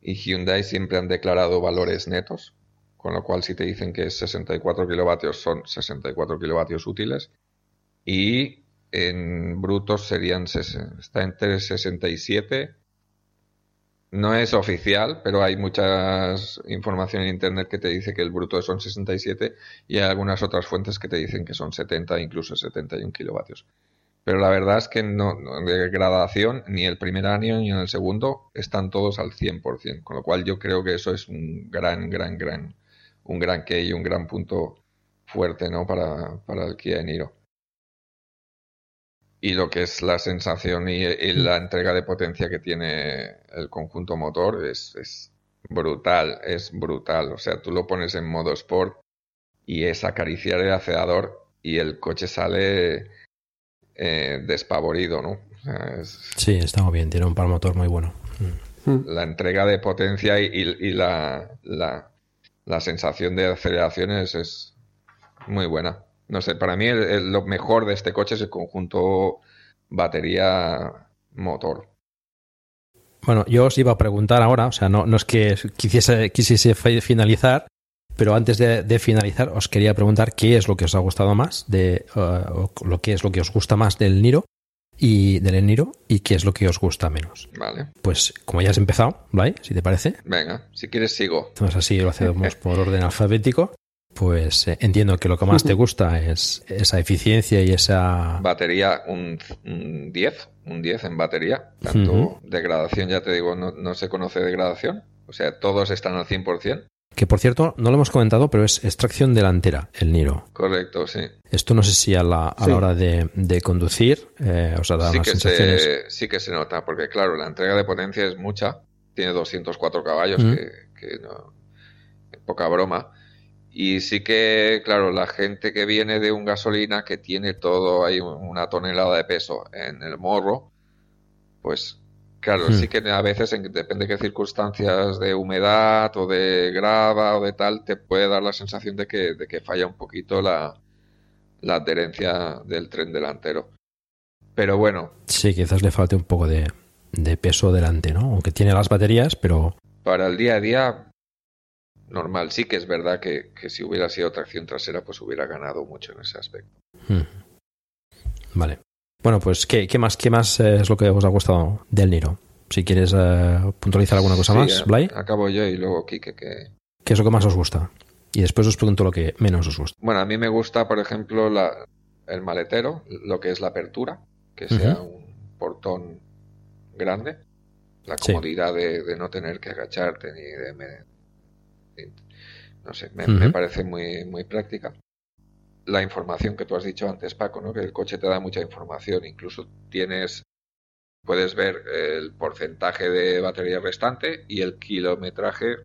y 0.02 0.14
Hyundai 0.16 0.64
siempre 0.64 0.98
han 0.98 1.08
declarado 1.08 1.62
valores 1.62 2.08
netos, 2.08 2.54
con 2.98 3.14
lo 3.14 3.24
cual 3.24 3.44
si 3.44 3.56
te 3.56 3.64
dicen 3.64 3.94
que 3.94 4.08
es 4.08 4.18
64 4.18 4.88
kilovatios 4.88 5.38
son 5.38 5.66
64 5.66 6.40
kilovatios 6.40 6.88
útiles 6.88 7.32
y 8.06 8.64
en 8.92 9.62
brutos 9.62 10.08
serían 10.08 10.46
está 10.46 11.24
entre 11.24 11.60
67 11.60 12.76
no 14.12 14.34
es 14.36 14.54
oficial, 14.54 15.22
pero 15.24 15.44
hay 15.44 15.58
mucha 15.58 16.36
información 16.68 17.24
en 17.24 17.30
internet 17.30 17.68
que 17.70 17.78
te 17.80 17.90
dice 17.90 18.14
que 18.14 18.22
el 18.22 18.32
bruto 18.32 18.62
son 18.62 18.80
67 18.80 19.56
y 19.88 19.98
hay 19.98 20.04
algunas 20.10 20.42
otras 20.44 20.66
fuentes 20.68 21.00
que 21.00 21.08
te 21.10 21.18
dicen 21.18 21.46
que 21.46 21.54
son 21.54 21.74
70, 21.74 22.20
incluso 22.20 22.56
71 22.56 23.12
kilovatios. 23.12 23.66
Pero 24.24 24.40
la 24.40 24.50
verdad 24.50 24.78
es 24.80 24.88
que 24.90 25.04
no, 25.04 25.36
no- 25.40 25.62
de 25.66 25.80
degradación 25.80 26.64
ni 26.68 26.86
el 26.86 26.98
primer 27.00 27.26
año 27.28 27.60
ni 27.60 27.72
en 27.72 27.78
el 27.78 27.88
segundo 27.90 28.52
están 28.54 28.92
todos 28.92 29.20
al 29.20 29.34
100%, 29.34 30.04
con 30.06 30.18
lo 30.18 30.24
cual 30.24 30.44
yo 30.46 30.60
creo 30.60 30.84
que 30.84 30.96
eso 30.96 31.14
es 31.14 31.28
un 31.30 31.72
gran, 31.72 32.10
gran, 32.10 32.38
gran, 32.38 32.76
un 33.26 33.40
gran 33.40 33.66
que 33.66 33.84
y 33.84 33.94
un 33.94 34.04
gran 34.04 34.28
punto 34.28 34.84
fuerte, 35.26 35.70
¿no? 35.72 35.88
Para, 35.88 36.40
para 36.46 36.66
el 36.68 36.78
Kia 36.78 37.04
Niro. 37.04 37.34
Y 39.42 39.54
lo 39.54 39.70
que 39.70 39.84
es 39.84 40.02
la 40.02 40.18
sensación 40.20 40.90
y, 40.90 41.04
y 41.04 41.34
la 41.34 41.58
entrega 41.58 41.94
de 41.94 42.04
potencia 42.04 42.50
que 42.50 42.60
tiene 42.60 43.36
el 43.56 43.70
conjunto 43.70 44.18
motor 44.18 44.66
es, 44.66 44.96
es 44.96 45.32
brutal, 45.70 46.40
es 46.44 46.72
brutal. 46.72 47.32
O 47.34 47.38
sea, 47.38 47.62
tú 47.62 47.72
lo 47.72 47.86
pones 47.86 48.16
en 48.16 48.26
modo 48.26 48.52
sport 48.54 48.98
y 49.66 49.84
es 49.84 50.04
acariciar 50.04 50.60
el 50.62 50.72
acelerador 50.72 51.46
y 51.62 51.78
el 51.78 52.00
coche 52.00 52.28
sale 52.28 53.08
eh, 53.96 54.42
despavorido, 54.46 55.22
¿no? 55.22 55.32
O 55.32 55.60
sea, 55.64 55.98
es- 56.02 56.20
Sí, 56.38 56.56
está 56.58 56.82
muy 56.84 56.94
bien, 56.94 57.10
tiene 57.10 57.26
un 57.26 57.36
par 57.36 57.48
motor 57.48 57.76
muy 57.76 57.88
bueno. 57.88 58.14
Mm. 58.86 59.02
la 59.08 59.24
entrega 59.24 59.66
de 59.66 59.80
potencia 59.80 60.40
y, 60.40 60.46
y- 60.46 60.88
y 60.88 60.92
la, 60.94 61.52
la, 61.64 62.10
la 62.66 62.80
sensación 62.80 63.36
de 63.36 63.48
aceleración 63.48 64.12
es, 64.12 64.34
es 64.36 64.76
muy 65.48 65.66
buena. 65.66 66.06
No 66.30 66.42
sé, 66.42 66.56
para 66.56 66.76
mí 66.76 66.88
el- 66.88 67.04
el- 67.04 67.32
lo 67.32 67.46
mejor 67.46 67.86
de 67.86 67.94
este 67.94 68.12
coche 68.14 68.36
es 68.36 68.42
el 68.42 68.50
conjunto 68.50 69.40
batería-motor. 69.90 71.90
Bueno, 73.22 73.46
yo 73.48 73.66
os 73.66 73.78
iba 73.78 73.92
a 73.92 73.98
preguntar 73.98 74.42
ahora, 74.42 74.68
o 74.68 74.72
sea, 74.72 74.90
no, 74.90 75.06
no 75.06 75.18
es 75.18 75.26
que 75.26 75.56
quisiese, 75.76 76.32
quisiese 76.32 76.76
fi- 76.76 77.02
finalizar, 77.02 77.68
pero 78.16 78.36
antes 78.36 78.58
de, 78.58 78.84
de 78.84 79.00
finalizar 79.00 79.50
os 79.50 79.68
quería 79.68 79.94
preguntar 79.94 80.34
qué 80.34 80.58
es 80.58 80.68
lo 80.68 80.78
que 80.78 80.86
os 80.86 80.96
ha 80.96 81.00
gustado 81.00 81.36
más, 81.36 81.66
de, 81.68 82.06
uh, 82.16 82.20
o 82.20 82.72
lo 82.86 83.02
que 83.02 83.14
es 83.14 83.24
lo 83.24 83.32
que 83.32 83.42
os 83.42 83.52
gusta 83.52 83.76
más 83.76 83.98
del 83.98 84.22
Niro 84.22 84.46
y 84.98 85.40
del 85.40 85.66
Niro 85.66 85.92
y 86.08 86.22
qué 86.22 86.36
es 86.36 86.46
lo 86.46 86.54
que 86.54 86.68
os 86.68 86.80
gusta 86.80 87.10
menos. 87.10 87.50
Vale, 87.60 87.88
Pues 88.02 88.34
como 88.46 88.62
ya 88.62 88.72
has 88.72 88.78
empezado, 88.78 89.28
Blay, 89.32 89.56
si 89.62 89.74
te 89.74 89.82
parece, 89.84 90.16
venga, 90.24 90.68
si 90.74 90.88
quieres 90.88 91.16
sigo. 91.16 91.48
entonces 91.50 91.76
así 91.76 92.00
lo 92.00 92.10
hacemos 92.10 92.56
por 92.56 92.80
orden 92.80 93.04
alfabético, 93.04 93.74
pues 94.18 94.68
eh, 94.68 94.78
entiendo 94.82 95.18
que 95.18 95.30
lo 95.30 95.38
que 95.38 95.46
más 95.46 95.64
te 95.64 95.74
gusta 95.84 96.20
es 96.22 96.64
esa 96.68 97.00
eficiencia 97.00 97.62
y 97.62 97.72
esa... 97.72 98.40
Batería, 98.42 99.02
un, 99.08 99.40
un 99.66 100.12
10, 100.12 100.50
un 100.66 100.82
10 100.82 101.04
en 101.06 101.18
batería. 101.18 101.72
Tanto 101.82 102.40
degradación, 102.44 103.10
ya 103.10 103.22
te 103.22 103.32
digo, 103.34 103.56
no, 103.56 103.72
no 103.72 103.94
se 103.94 104.10
conoce 104.10 104.40
degradación. 104.40 105.04
O 105.28 105.34
sea, 105.34 105.60
todos 105.60 105.92
están 105.92 106.16
al 106.16 106.26
100%. 106.26 106.86
Que 107.16 107.26
por 107.26 107.40
cierto, 107.40 107.74
no 107.78 107.90
lo 107.90 107.96
hemos 107.96 108.12
comentado, 108.12 108.50
pero 108.50 108.64
es 108.64 108.84
extracción 108.86 109.34
delantera 109.34 109.90
el 109.94 110.12
Niro. 110.12 110.46
Correcto, 110.54 111.08
sí. 111.08 111.22
Esto 111.50 111.74
no 111.74 111.82
sé 111.82 111.94
si 111.96 112.14
a 112.14 112.22
la, 112.22 112.50
a 112.50 112.64
Sí. 112.66 112.70
la 112.70 112.78
hora 112.78 112.94
de, 112.94 113.30
de 113.34 113.62
conducir 113.62 114.28
eh, 114.40 114.76
os 114.80 114.92
ha 114.92 114.98
dado 114.98 115.14
sí 115.14 115.20
que, 115.22 115.32
sensaciones. 115.32 115.82
se, 115.84 116.10
sí 116.10 116.28
que 116.28 116.40
se 116.40 116.52
nota, 116.52 116.86
porque 116.86 117.10
claro, 117.10 117.36
la 117.36 117.48
entrega 117.48 117.76
de 117.76 117.84
potencia 117.86 118.26
es 118.26 118.38
mucha, 118.38 118.82
tiene 119.16 119.32
204 119.34 120.04
caballos, 120.04 120.44
que, 120.44 120.70
que 121.00 121.20
no, 121.20 121.54
poca 122.46 122.68
broma. 122.68 123.12
Y 123.80 124.02
sí 124.02 124.24
que, 124.24 124.82
claro, 124.84 125.12
la 125.12 125.28
gente 125.28 125.72
que 125.72 125.86
viene 125.86 126.20
de 126.20 126.32
un 126.32 126.46
gasolina 126.46 127.06
que 127.06 127.18
tiene 127.20 127.54
todo 127.54 128.06
ahí 128.06 128.20
una 128.20 128.70
tonelada 128.70 129.16
de 129.18 129.24
peso 129.24 129.66
en 129.72 130.02
el 130.02 130.18
morro, 130.18 130.72
pues 131.62 132.00
claro, 132.40 132.70
Mm. 132.70 132.74
sí 132.74 132.88
que 132.88 132.98
a 133.10 133.22
veces, 133.22 133.54
en, 133.54 133.72
depende 133.72 134.08
de 134.08 134.16
qué 134.16 134.24
circunstancias 134.24 135.20
de 135.20 135.36
humedad 135.36 136.12
o 136.18 136.26
de 136.28 136.72
grava 136.74 137.38
o 137.38 137.44
de 137.46 137.54
tal, 137.54 137.84
te 137.86 137.98
puede 137.98 138.28
dar 138.28 138.42
la 138.42 138.54
sensación 138.54 138.96
de 138.96 139.06
que, 139.08 139.36
de 139.36 139.48
que 139.48 139.62
falla 139.62 139.86
un 139.88 139.94
poquito 139.98 140.42
la, 140.42 140.74
la 141.62 141.76
adherencia 141.76 142.62
del 142.66 142.90
tren 142.90 143.14
delantero. 143.14 143.70
Pero 144.56 144.78
bueno, 144.78 145.12
Sí, 145.28 145.54
quizás 145.54 145.84
le 145.84 145.92
falte 145.92 146.16
un 146.16 146.24
poco 146.24 146.48
de, 146.48 146.72
de 147.12 147.38
peso 147.38 147.72
delante, 147.72 148.12
¿no? 148.12 148.22
Aunque 148.22 148.52
tiene 148.52 148.74
las 148.74 148.90
baterías, 148.90 149.36
pero 149.36 149.76
para 150.04 150.28
el 150.28 150.38
día 150.38 150.56
a 150.56 150.60
día, 150.62 151.07
normal. 152.10 152.52
Sí 152.52 152.66
que 152.66 152.76
es 152.78 152.88
verdad 152.88 153.20
que, 153.20 153.52
que 153.60 153.70
si 153.70 153.84
hubiera 153.84 154.10
sido 154.10 154.32
tracción 154.32 154.66
trasera, 154.66 155.02
pues 155.04 155.22
hubiera 155.22 155.46
ganado 155.46 155.86
mucho 155.86 156.14
en 156.14 156.22
ese 156.22 156.38
aspecto. 156.38 156.70
mm. 157.08 157.22
vale. 158.56 158.80
Bueno, 159.24 159.40
pues 159.40 159.66
¿qué, 159.66 159.88
qué 159.88 159.98
más, 159.98 160.16
qué 160.16 160.30
más 160.30 160.60
eh, 160.60 160.76
es 160.82 160.90
lo 160.90 160.96
que 160.96 161.10
os 161.10 161.26
ha 161.26 161.30
gustado 161.30 161.86
del 161.90 162.10
Niro? 162.12 162.40
Si 162.70 162.84
quieres 162.84 163.14
eh, 163.18 163.60
puntualizar 163.80 164.18
alguna 164.18 164.36
cosa 164.36 164.54
Sí, 164.54 164.60
más, 164.60 164.86
Blay, 164.86 165.10
Acabo 165.16 165.50
yo 165.50 165.66
y 165.66 165.76
luego 165.78 166.06
Quique 166.06 166.36
que... 166.36 166.72
¿qué 167.04 167.14
es 167.14 167.20
lo 167.20 167.26
que 167.26 167.32
más 167.32 167.46
os 167.46 167.56
gusta? 167.56 167.90
Y 168.34 168.42
después 168.42 168.68
os 168.68 168.78
pregunto 168.78 169.04
lo 169.04 169.12
que 169.12 169.34
menos 169.40 169.68
os 169.68 169.78
gusta. 169.80 169.98
Bueno, 170.02 170.20
a 170.20 170.26
mí 170.26 170.38
me 170.38 170.50
gusta, 170.50 170.88
por 170.88 171.00
ejemplo, 171.00 171.50
la, 171.50 171.88
el 172.28 172.42
maletero, 172.42 173.04
lo 173.26 173.40
que 173.40 173.50
es 173.52 173.60
la 173.62 173.68
apertura, 173.70 174.20
que 174.56 174.68
sea 174.68 175.00
un 175.02 175.26
portón 175.58 176.20
grande, 176.96 177.38
la 178.06 178.18
Sí. 178.18 178.34
comodidad 178.34 178.74
de, 178.74 179.02
de 179.04 179.16
no 179.18 179.30
tener 179.30 179.60
que 179.60 179.70
agacharte 179.70 180.32
ni 180.34 180.42
de... 180.42 181.04
no 182.86 182.94
sé, 182.94 183.12
me, 183.14 183.52
parece 183.52 183.84
muy, 183.84 184.26
muy 184.26 184.44
práctica. 184.44 184.94
La 185.86 186.02
información 186.02 186.56
que 186.56 186.66
tú 186.66 186.76
has 186.76 186.84
dicho 186.84 187.10
antes, 187.10 187.36
Paco, 187.36 187.62
¿no? 187.62 187.74
que 187.74 187.80
el 187.80 187.94
coche 187.94 188.18
te 188.18 188.28
da 188.28 188.40
mucha 188.40 188.62
información, 188.62 189.26
incluso 189.26 189.68
tienes, 189.90 190.44
puedes 191.26 191.56
ver 191.56 191.84
el 191.88 192.34
porcentaje 192.34 193.10
de 193.10 193.42
batería 193.42 193.80
restante 193.80 194.46
y 194.48 194.62
el 194.62 194.78
kilometraje, 194.80 195.84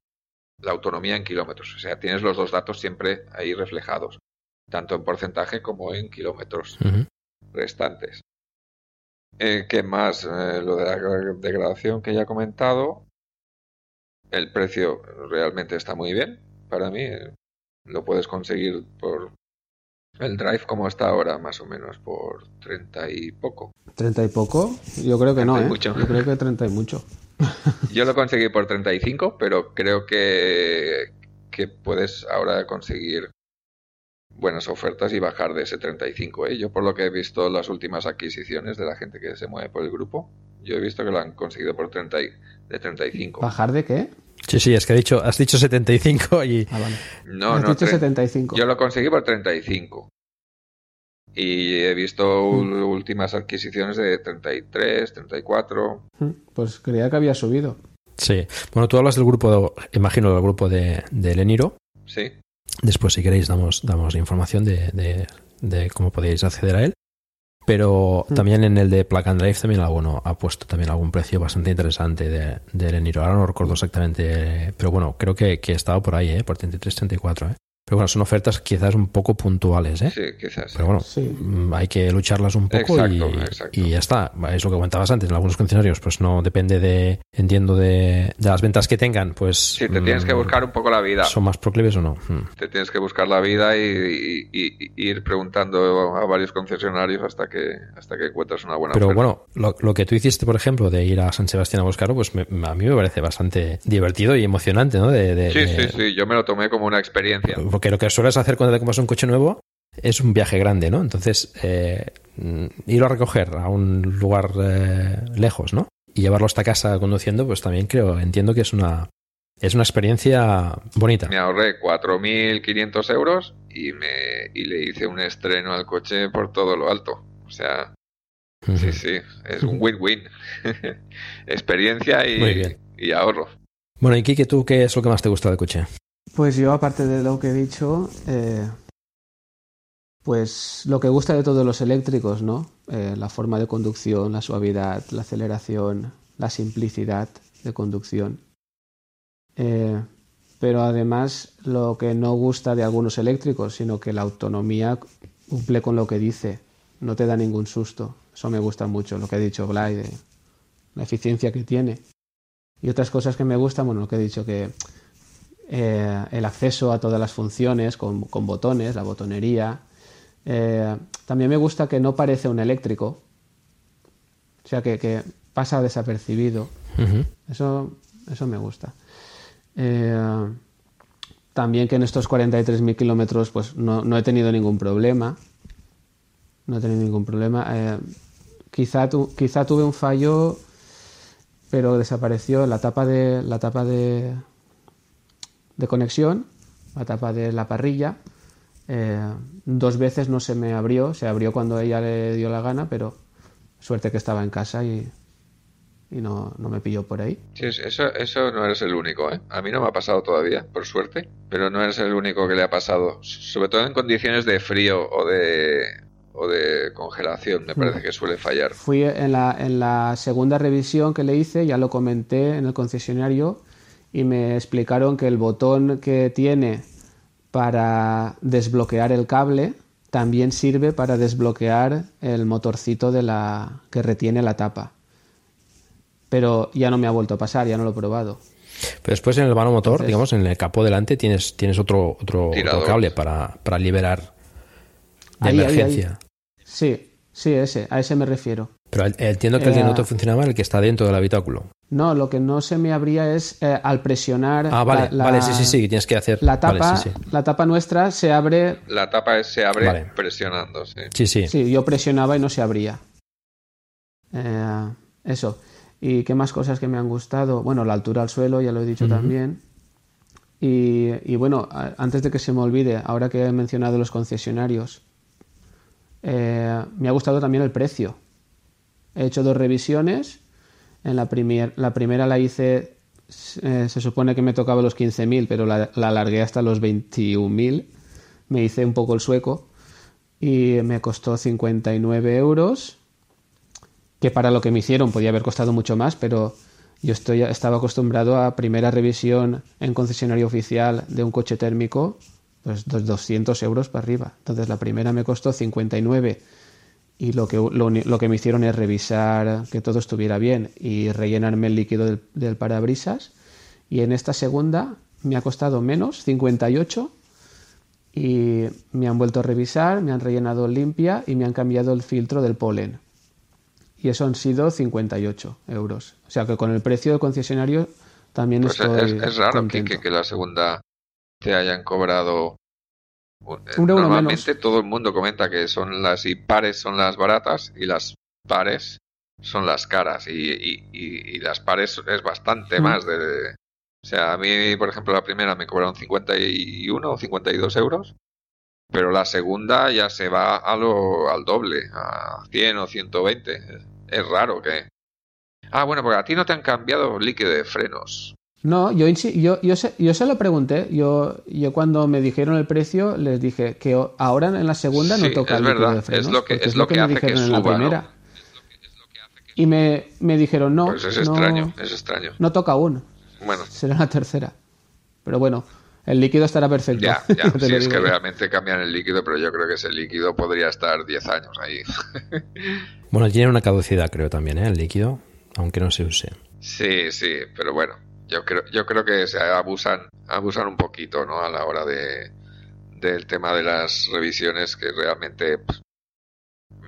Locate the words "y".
23.11-23.31, 24.25-24.29, 25.61-25.65, 26.67-26.69, 35.13-35.19, 42.23-42.31, 46.45-46.67, 51.35-51.77, 82.97-83.17, 83.81-83.91, 93.77-93.81, 93.81-94.49, 94.53-94.93, 94.97-95.09, 104.37-104.45, 116.15-116.21, 123.71-123.93, 124.53-124.67, 132.29-132.77, 132.99-133.13, 134.19-134.23, 162.81-162.89, 204.85-205.09, 206.11-206.21, 224.13-224.25, 262.35-262.41, 266.01-266.25, 270.61-271.37, 290.41-290.79, 307.23-307.35, 310.75-311.13, 313.89-314.01, 318.13-318.65, 321.25-321.37, 324.03-324.09, 337.77-337.87, 340.29-340.33, 340.33-340.89, 340.93-341.39, 369.57-369.67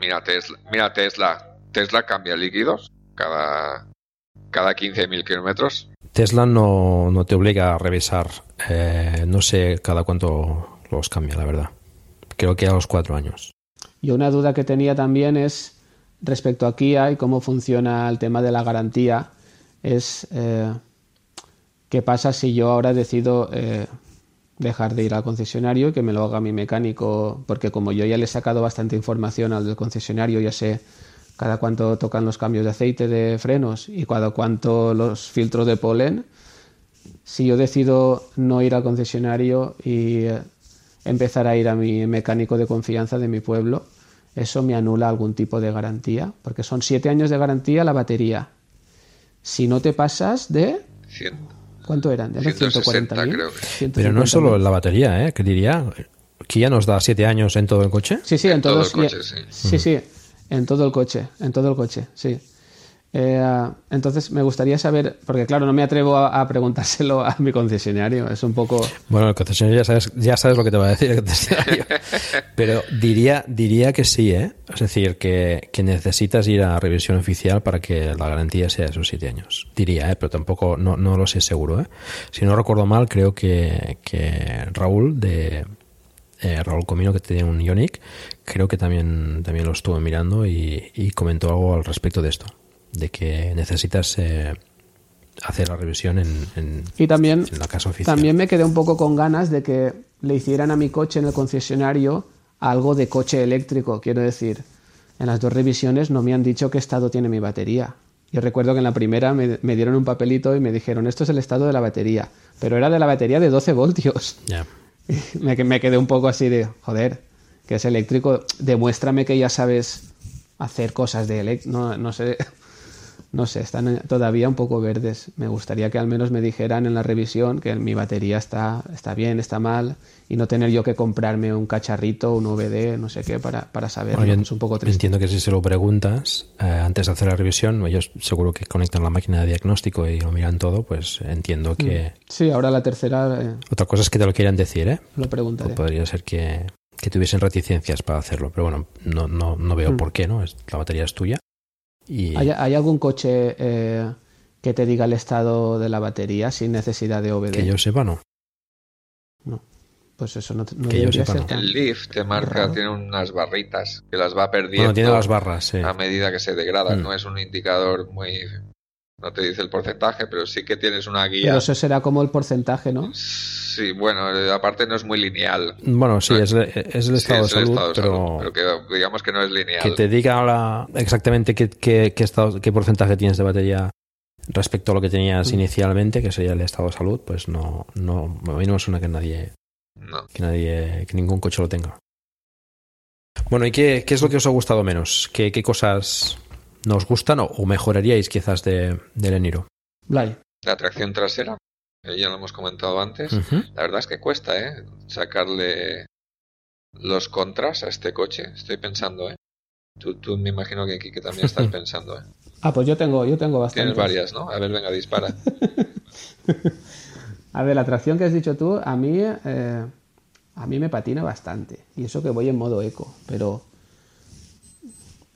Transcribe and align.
mira 0.00 0.22
Tesla, 0.22 0.58
mira 0.70 0.92
Tesla, 0.92 1.56
Tesla 1.72 2.06
cambia 2.06 2.36
líquidos 2.36 2.92
cada 3.14 3.88
cada 4.50 4.74
15.000 4.74 5.24
kilómetros 5.24 5.88
Tesla 6.14 6.46
no, 6.46 7.10
no, 7.10 7.24
te 7.24 7.34
obliga 7.34 7.74
a 7.74 7.78
revisar, 7.78 8.30
eh, 8.70 9.24
no 9.26 9.42
sé 9.42 9.80
cada 9.82 10.04
cuánto 10.04 10.78
los 10.88 11.08
cambia, 11.08 11.34
la 11.34 11.44
verdad. 11.44 11.70
Creo 12.36 12.54
que 12.54 12.68
a 12.68 12.72
los 12.72 12.86
cuatro 12.86 13.16
años. 13.16 13.50
Y 14.00 14.12
una 14.12 14.30
duda 14.30 14.54
que 14.54 14.62
tenía 14.62 14.94
también 14.94 15.36
es 15.36 15.82
respecto 16.22 16.68
a 16.68 16.76
Kia 16.76 17.10
y 17.10 17.16
cómo 17.16 17.40
funciona 17.40 18.08
el 18.08 18.20
tema 18.20 18.42
de 18.42 18.52
la 18.52 18.62
garantía. 18.62 19.30
Es 19.82 20.28
eh, 20.30 20.72
qué 21.94 22.02
pasa 22.02 22.32
si 22.32 22.54
yo 22.54 22.72
ahora 22.72 22.92
decido 22.92 23.48
eh, 23.52 23.86
dejar 24.58 24.96
de 24.96 25.04
ir 25.04 25.14
al 25.14 25.22
concesionario 25.22 25.90
y 25.90 25.92
que 25.92 26.02
me 26.02 26.12
lo 26.12 26.24
haga 26.24 26.40
mi 26.40 26.52
mecánico, 26.52 27.44
porque 27.46 27.70
como 27.70 27.92
yo 27.92 28.04
ya 28.04 28.18
le 28.18 28.24
he 28.24 28.26
sacado 28.26 28.60
bastante 28.60 28.96
información 28.96 29.52
al 29.52 29.64
del 29.64 29.76
concesionario, 29.76 30.40
ya 30.40 30.50
sé 30.50 30.80
cada 31.36 31.58
cuánto 31.58 31.96
tocan 31.96 32.24
los 32.24 32.36
cambios 32.36 32.64
de 32.64 32.70
aceite 32.72 33.06
de 33.06 33.38
frenos 33.38 33.88
y 33.88 34.06
cada 34.06 34.30
cuánto 34.30 34.92
los 34.92 35.30
filtros 35.30 35.68
de 35.68 35.76
polen. 35.76 36.24
Si 37.22 37.46
yo 37.46 37.56
decido 37.56 38.24
no 38.34 38.60
ir 38.60 38.74
al 38.74 38.82
concesionario 38.82 39.76
y, 39.84 40.26
empezar 41.04 41.46
a 41.46 41.56
ir 41.56 41.68
a 41.68 41.76
mi 41.76 42.08
mecánico 42.08 42.58
de 42.58 42.66
confianza 42.66 43.20
de 43.20 43.28
mi 43.28 43.38
pueblo, 43.38 43.84
eso 44.34 44.64
me 44.64 44.74
anula 44.74 45.08
algún 45.08 45.34
tipo 45.34 45.60
de 45.60 45.70
garantía, 45.70 46.32
porque 46.42 46.64
son 46.64 46.82
siete 46.82 47.08
años 47.08 47.30
de 47.30 47.38
garantía 47.38 47.84
la 47.84 47.92
batería. 47.92 48.48
Si 49.42 49.68
no 49.68 49.80
te 49.80 49.92
pasas 49.92 50.52
de... 50.52 50.80
Cien- 51.08 51.53
¿Cuánto 51.86 52.11
eran? 52.11 52.32
¿De 52.32 52.40
160 52.40 53.15
140.000? 53.15 53.32
creo. 53.32 53.51
Pero 53.94 54.12
no 54.12 54.23
es 54.24 54.31
solo 54.31 54.56
la 54.59 54.70
batería, 54.70 55.27
¿eh? 55.27 55.32
Que 55.32 55.43
diría 55.43 55.85
que 56.47 56.61
ya 56.61 56.70
nos 56.70 56.86
da 56.86 57.01
siete 57.01 57.27
años 57.27 57.56
en 57.56 57.66
todo 57.66 57.82
el 57.82 57.90
coche. 57.90 58.19
Sí, 58.23 58.39
sí, 58.39 58.48
en, 58.48 58.55
En 58.55 58.62
todo 58.62 58.74
todos. 58.74 58.94
el 58.94 59.01
coche, 59.02 59.23
sí. 59.23 59.35
Sí, 59.51 59.78
sí, 59.78 59.98
en 60.51 60.66
todo 60.66 60.86
el 60.86 60.93
coche, 60.93 61.28
en 61.40 61.52
todo 61.52 61.69
el 61.70 61.77
coche, 61.77 62.06
sí. 62.15 62.39
Eh, 63.16 63.70
entonces 63.91 64.32
me 64.32 64.43
gustaría 64.43 64.77
saber, 64.77 65.20
porque 65.24 65.47
claro, 65.47 65.66
no 65.66 65.73
me 65.73 65.85
atrevo 65.85 66.16
a, 66.16 66.41
a 66.41 66.49
preguntárselo 66.49 67.24
a 67.24 67.36
mi 67.39 67.53
concesionario, 67.53 68.28
es 68.28 68.43
un 68.43 68.55
poco... 68.55 68.85
Bueno, 69.09 69.28
el 69.28 69.36
concesionario 69.36 69.81
ya 69.81 69.85
sabes, 69.85 70.12
ya 70.16 70.36
sabes 70.36 70.57
lo 70.59 70.65
que 70.65 70.73
te 70.73 70.77
va 70.77 70.86
a 70.86 70.91
decir 70.91 71.12
el 71.12 71.19
concesionario. 71.19 71.85
Pero 72.57 72.82
diría, 73.01 73.45
diría 73.47 73.93
que 73.93 74.03
sí, 74.05 74.32
¿eh? 74.32 74.53
Es 74.73 74.81
decir, 74.81 75.16
que, 75.16 75.69
que 75.73 75.85
necesitas 75.85 76.49
ir 76.49 76.62
a 76.65 76.81
revisión 76.81 77.16
oficial 77.16 77.62
para 77.62 77.81
que 77.81 78.16
la 78.16 78.28
garantía 78.28 78.69
sea 78.69 78.86
esos 78.86 79.07
siete 79.07 79.28
años. 79.28 79.69
Diría, 79.77 80.11
¿eh? 80.11 80.16
Pero 80.16 80.31
tampoco, 80.31 80.77
no, 80.77 80.97
no 80.97 81.16
lo 81.16 81.28
sé 81.28 81.41
seguro, 81.41 81.81
¿eh? 81.82 81.86
Si 82.32 82.45
no 82.45 82.57
recuerdo 82.57 82.85
mal, 82.85 83.09
creo 83.09 83.32
que, 83.32 83.99
que 84.03 84.66
Raúl 84.73 85.20
de... 85.20 85.65
eh, 86.41 86.62
Raúl 86.65 86.85
Comino, 86.85 87.12
que 87.12 87.20
tiene 87.20 87.45
un 87.45 87.61
Ionic, 87.61 88.01
creo 88.45 88.66
que 88.66 88.77
también, 88.77 89.43
también 89.45 89.66
lo 89.66 89.73
estuve 89.73 90.01
mirando 90.01 90.45
y, 90.47 90.91
y 90.97 91.11
comentó 91.12 91.49
algo 91.51 91.74
al 91.74 91.85
respecto 91.85 92.20
de 92.20 92.28
esto, 92.31 92.47
de 92.94 93.10
que 93.10 93.54
necesitas 93.54 94.18
eh, 94.18 94.54
hacer 95.42 95.68
la 95.68 95.76
revisión 95.76 96.18
en, 96.18 96.46
en, 96.56 96.84
Y 96.96 97.06
también, 97.06 97.44
en 97.50 97.58
la 97.58 97.68
casa 97.68 97.90
oficial. 97.90 98.14
también 98.16 98.36
me 98.36 98.46
quedé 98.48 98.64
un 98.64 98.74
poco 98.74 98.96
con 98.96 99.16
ganas 99.16 99.50
de 99.50 99.62
que 99.62 99.92
le 100.20 100.34
hicieran 100.34 100.70
a 100.70 100.76
mi 100.76 100.90
coche 100.90 101.18
en 101.18 101.26
el 101.26 101.32
concesionario 101.32 102.26
algo 102.60 102.94
de 102.94 103.08
coche 103.08 103.42
eléctrico. 103.42 104.00
Quiero 104.00 104.22
decir, 104.22 104.62
en 105.18 105.26
las 105.26 105.40
dos 105.40 105.52
revisiones 105.52 106.10
no 106.10 106.22
me 106.22 106.32
han 106.34 106.42
dicho 106.42 106.70
qué 106.70 106.78
estado 106.78 107.10
tiene 107.10 107.28
mi 107.28 107.40
batería. 107.40 107.94
Yo 108.32 108.40
recuerdo 108.40 108.72
que 108.72 108.78
en 108.78 108.84
la 108.84 108.94
primera 108.94 109.32
me, 109.32 109.58
me 109.62 109.76
dieron 109.76 109.94
un 109.94 110.04
papelito 110.04 110.56
y 110.56 110.60
me 110.60 110.72
dijeron, 110.72 111.06
esto 111.06 111.24
es 111.24 111.30
el 111.30 111.38
estado 111.38 111.66
de 111.66 111.72
la 111.72 111.80
batería. 111.80 112.28
Pero 112.58 112.76
era 112.76 112.90
de 112.90 112.98
la 112.98 113.06
batería 113.06 113.38
de 113.38 113.50
12 113.50 113.72
voltios. 113.72 114.36
Ya. 114.46 114.66
me, 115.40 115.56
me 115.64 115.80
quedé 115.80 115.98
un 115.98 116.06
poco 116.06 116.28
así 116.28 116.48
de, 116.48 116.66
joder, 116.80 117.22
que 117.66 117.74
es 117.74 117.84
eléctrico, 117.84 118.44
demuéstrame 118.58 119.24
que 119.24 119.36
ya 119.36 119.48
sabes 119.50 120.04
hacer 120.58 120.92
cosas 120.92 121.28
de 121.28 121.40
eléctrico. 121.40 121.76
No, 121.78 121.98
no 121.98 122.12
sé, 122.12 122.38
no 123.35 123.47
sé, 123.47 123.61
están 123.61 124.01
todavía 124.09 124.48
un 124.48 124.55
poco 124.55 124.81
verdes. 124.81 125.32
Me 125.36 125.48
gustaría 125.48 125.90
que 125.90 125.98
al 125.98 126.06
menos 126.06 126.31
me 126.31 126.40
dijeran 126.40 126.86
en 126.86 126.94
la 126.94 127.02
revisión 127.02 127.59
que 127.59 127.74
mi 127.74 127.93
batería 127.93 128.39
está, 128.39 128.82
está 128.94 129.15
bien, 129.15 129.40
está 129.40 129.59
mal, 129.59 129.97
y 130.28 130.36
no 130.36 130.47
tener 130.47 130.70
yo 130.70 130.82
que 130.85 130.94
comprarme 130.94 131.52
un 131.52 131.66
cacharrito, 131.66 132.35
un 132.35 132.44
VD, 132.44 132.97
no 132.97 133.09
sé 133.09 133.23
qué, 133.24 133.39
para, 133.40 133.70
para. 133.73 133.89
Bueno, 134.05 134.24
yo 134.24 134.35
es 134.40 134.52
un 134.52 134.59
poco 134.59 134.78
triste. 134.78 134.94
Entiendo 134.97 135.19
que 135.19 135.28
si 135.28 135.40
se 135.40 135.51
lo 135.51 135.61
preguntas 135.61 136.47
eh, 136.61 136.65
antes 136.65 137.06
de 137.06 137.12
hacer 137.12 137.28
la 137.28 137.36
revisión, 137.36 137.85
ellos 137.86 138.12
seguro 138.20 138.52
que 138.52 138.65
conectan 138.66 139.02
la 139.02 139.11
máquina 139.11 139.40
de 139.40 139.48
diagnóstico 139.48 140.06
y 140.09 140.20
lo 140.20 140.31
miran 140.32 140.59
todo, 140.59 140.85
pues 140.85 141.20
entiendo 141.23 141.74
que... 141.77 142.12
Sí, 142.28 142.51
ahora 142.51 142.70
la 142.70 142.82
tercera 142.82 143.39
eh, 143.43 143.55
Otra 143.70 143.86
cosa 143.86 144.02
es 144.02 144.11
que 144.11 144.19
te 144.19 144.27
lo 144.27 144.32
quieran 144.32 144.56
decir, 144.56 144.89
¿eh? 144.89 145.01
lo 145.16 145.28
preguntaré. 145.28 145.74
Podría 145.74 146.06
ser 146.06 146.23
que, 146.23 146.66
que 146.97 147.11
tuviesen 147.11 147.40
reticencias 147.40 148.02
para 148.02 148.20
hacerlo, 148.20 148.51
pero 148.51 148.65
bueno, 148.65 148.86
no, 149.05 149.27
no, 149.28 149.56
no 149.56 149.74
veo 149.77 149.93
Mm. 149.93 149.97
por 149.97 150.12
qué, 150.12 150.27
¿no? 150.28 150.43
La 150.70 150.78
batería 150.78 151.05
es 151.05 151.15
tuya. 151.15 151.39
Y 152.06 152.36
¿Hay, 152.36 152.51
hay 152.51 152.74
algún 152.74 152.98
coche 152.98 153.56
eh, 153.59 154.12
que 154.60 154.74
te 154.74 154.86
diga 154.86 155.06
el 155.06 155.12
estado 155.12 155.78
de 155.78 155.89
la 155.89 155.98
batería 155.98 156.51
sin 156.51 156.72
necesidad 156.72 157.22
de 157.22 157.32
OBD? 157.32 157.51
que 157.52 157.66
yo 157.66 157.78
sepa, 157.78 158.05
no. 158.05 158.20
Pues 160.16 160.36
eso 160.36 160.55
no, 160.55 160.64
no 160.76 160.89
Que 160.89 161.02
yo 161.02 161.12
sepa, 161.12 161.32
ser 161.32 161.51
no. 161.51 161.59
El 161.59 161.72
Leaf 161.72 162.09
te 162.09 162.22
marca, 162.22 162.70
tiene 162.70 162.89
unas 162.89 163.32
barritas 163.32 164.05
que 164.10 164.16
las 164.16 164.36
va 164.36 164.51
perdiendo 164.51 164.82
Bueno, 164.82 164.94
tiene 164.94 165.10
las 165.10 165.26
barras, 165.26 165.64
sí. 165.64 165.78
a 165.78 165.93
medida 165.93 166.31
que 166.31 166.39
se 166.39 166.55
degradan. 166.55 167.01
Mm. 167.01 167.02
No 167.02 167.12
es 167.12 167.24
un 167.24 167.39
indicador 167.39 168.10
muy. 168.10 168.40
No 169.24 169.32
te 169.32 169.40
dice 169.40 169.62
el 169.62 169.70
porcentaje, 169.70 170.26
pero 170.26 170.46
sí 170.46 170.66
que 170.66 170.76
tienes 170.76 171.06
una 171.06 171.24
guía. 171.26 171.46
Pero 171.46 171.56
eso 171.59 171.74
será 171.74 172.02
como 172.02 172.20
el 172.20 172.28
porcentaje, 172.28 172.92
¿no? 172.92 173.10
Sí, 173.14 173.92
bueno, 173.92 174.30
eh, 174.38 174.52
aparte 174.52 174.86
no 174.86 174.94
es 174.96 175.05
muy 175.05 175.18
lineal. 175.18 175.76
Bueno, 175.82 176.20
sí, 176.20 176.34
es, 176.34 176.52
es 176.52 177.09
el 177.09 177.16
Sí, 177.18 177.32
estado 177.32 177.46
es 177.46 177.51
de 177.51 177.55
salud, 177.55 177.70
estado 177.70 177.88
de 177.88 177.94
pero, 177.94 178.12
salud, 178.12 178.52
pero 178.52 178.86
que 178.86 178.94
digamos 178.96 179.22
que 179.22 179.32
no 179.32 179.42
es 179.42 179.51
lineal. 179.51 179.82
que 179.82 179.90
te 179.92 180.09
diga 180.09 180.44
la- 180.44 180.86
exactamente 180.94 181.55
qué, 181.55 181.70
qué, 181.70 182.12
qué 182.14 182.22
estado- 182.22 182.60
qué 182.60 182.70
porcentaje 182.70 183.16
tienes 183.16 183.38
de 183.38 183.44
batería 183.44 183.90
respecto 184.48 184.92
a 184.92 184.94
lo 184.96 185.01
que 185.01 185.09
tenías 185.09 185.51
Mm. 185.51 185.55
inicialmente, 185.55 186.20
que 186.20 186.30
sería 186.30 186.52
el 186.52 186.60
estado 186.60 186.88
de 186.90 186.94
salud, 186.94 187.20
pues 187.24 187.48
no, 187.48 187.86
no, 187.94 188.38
a 188.46 188.52
mí 188.52 188.66
no 188.66 188.74
me 188.74 188.78
suena 188.78 189.01
que 189.01 189.09
nadie, 189.09 189.52
No. 189.98 190.26
que 190.26 190.42
nadie, 190.42 191.06
que 191.09 191.14
ningún 191.16 191.40
coche 191.40 191.62
lo 191.62 191.68
tenga. 191.70 191.96
Bueno, 193.48 193.64
¿y 193.66 193.72
qué, 193.72 194.05
qué 194.06 194.14
es 194.14 194.20
lo 194.22 194.28
que 194.28 194.36
os 194.36 194.46
ha 194.46 194.51
gustado 194.51 194.82
menos? 194.84 195.30
¿Qué, 195.32 195.51
qué 195.51 195.62
cosas 195.62 196.38
nos 196.86 197.06
gustan 197.06 197.40
o, 197.40 197.44
o 197.44 197.66
mejoraríais 197.66 198.28
quizás 198.28 198.62
de, 198.62 199.01
del 199.15 199.35
Eniro? 199.35 199.66
Blay. 200.06 200.36
La 200.65 200.77
tracción 200.77 201.12
trasera, 201.12 201.59
que 202.02 202.19
ya 202.19 202.28
lo 202.28 202.36
hemos 202.36 202.52
comentado 202.52 203.01
antes. 203.01 203.32
La 203.74 203.82
verdad 203.82 203.98
es 204.01 204.06
que 204.06 204.20
cuesta, 204.20 204.59
¿eh? 204.59 204.85
Sacarle 205.06 206.06
los 206.93 207.28
contras 207.28 207.85
a 207.85 207.89
este 207.89 208.12
coche. 208.12 208.51
Estoy 208.55 208.77
pensando, 208.78 209.31
¿eh? 209.31 209.36
Tú, 209.98 210.15
tú 210.16 210.36
me 210.36 210.51
imagino 210.51 210.86
que 210.86 210.94
aquí 210.94 211.12
que 211.12 211.20
también 211.20 211.47
estás 211.47 211.66
pensando, 211.73 212.19
¿eh? 212.19 212.23
Ah, 212.62 212.73
pues 212.73 212.86
yo 212.86 212.97
tengo, 212.97 213.24
yo 213.27 213.36
tengo 213.36 213.61
bastante. 213.61 213.93
Tienes 213.93 213.97
varias, 213.97 214.32
¿no? 214.32 214.51
A 214.51 214.59
ver, 214.59 214.73
venga, 214.73 214.90
dispara. 214.90 215.28
A 217.52 217.62
ver, 217.62 217.77
la 217.77 217.82
atracción 217.82 218.19
que 218.19 218.24
has 218.24 218.32
dicho 218.32 218.56
tú, 218.56 218.81
a 218.85 218.97
mí, 218.97 219.20
eh, 219.20 219.86
a 220.56 220.66
mí 220.66 220.81
me 220.81 220.89
patina 220.89 221.23
bastante. 221.23 221.85
Y 221.94 222.05
eso 222.05 222.20
que 222.20 222.31
voy 222.31 222.48
en 222.48 222.59
modo 222.59 222.82
eco, 222.82 223.15
pero 223.27 223.62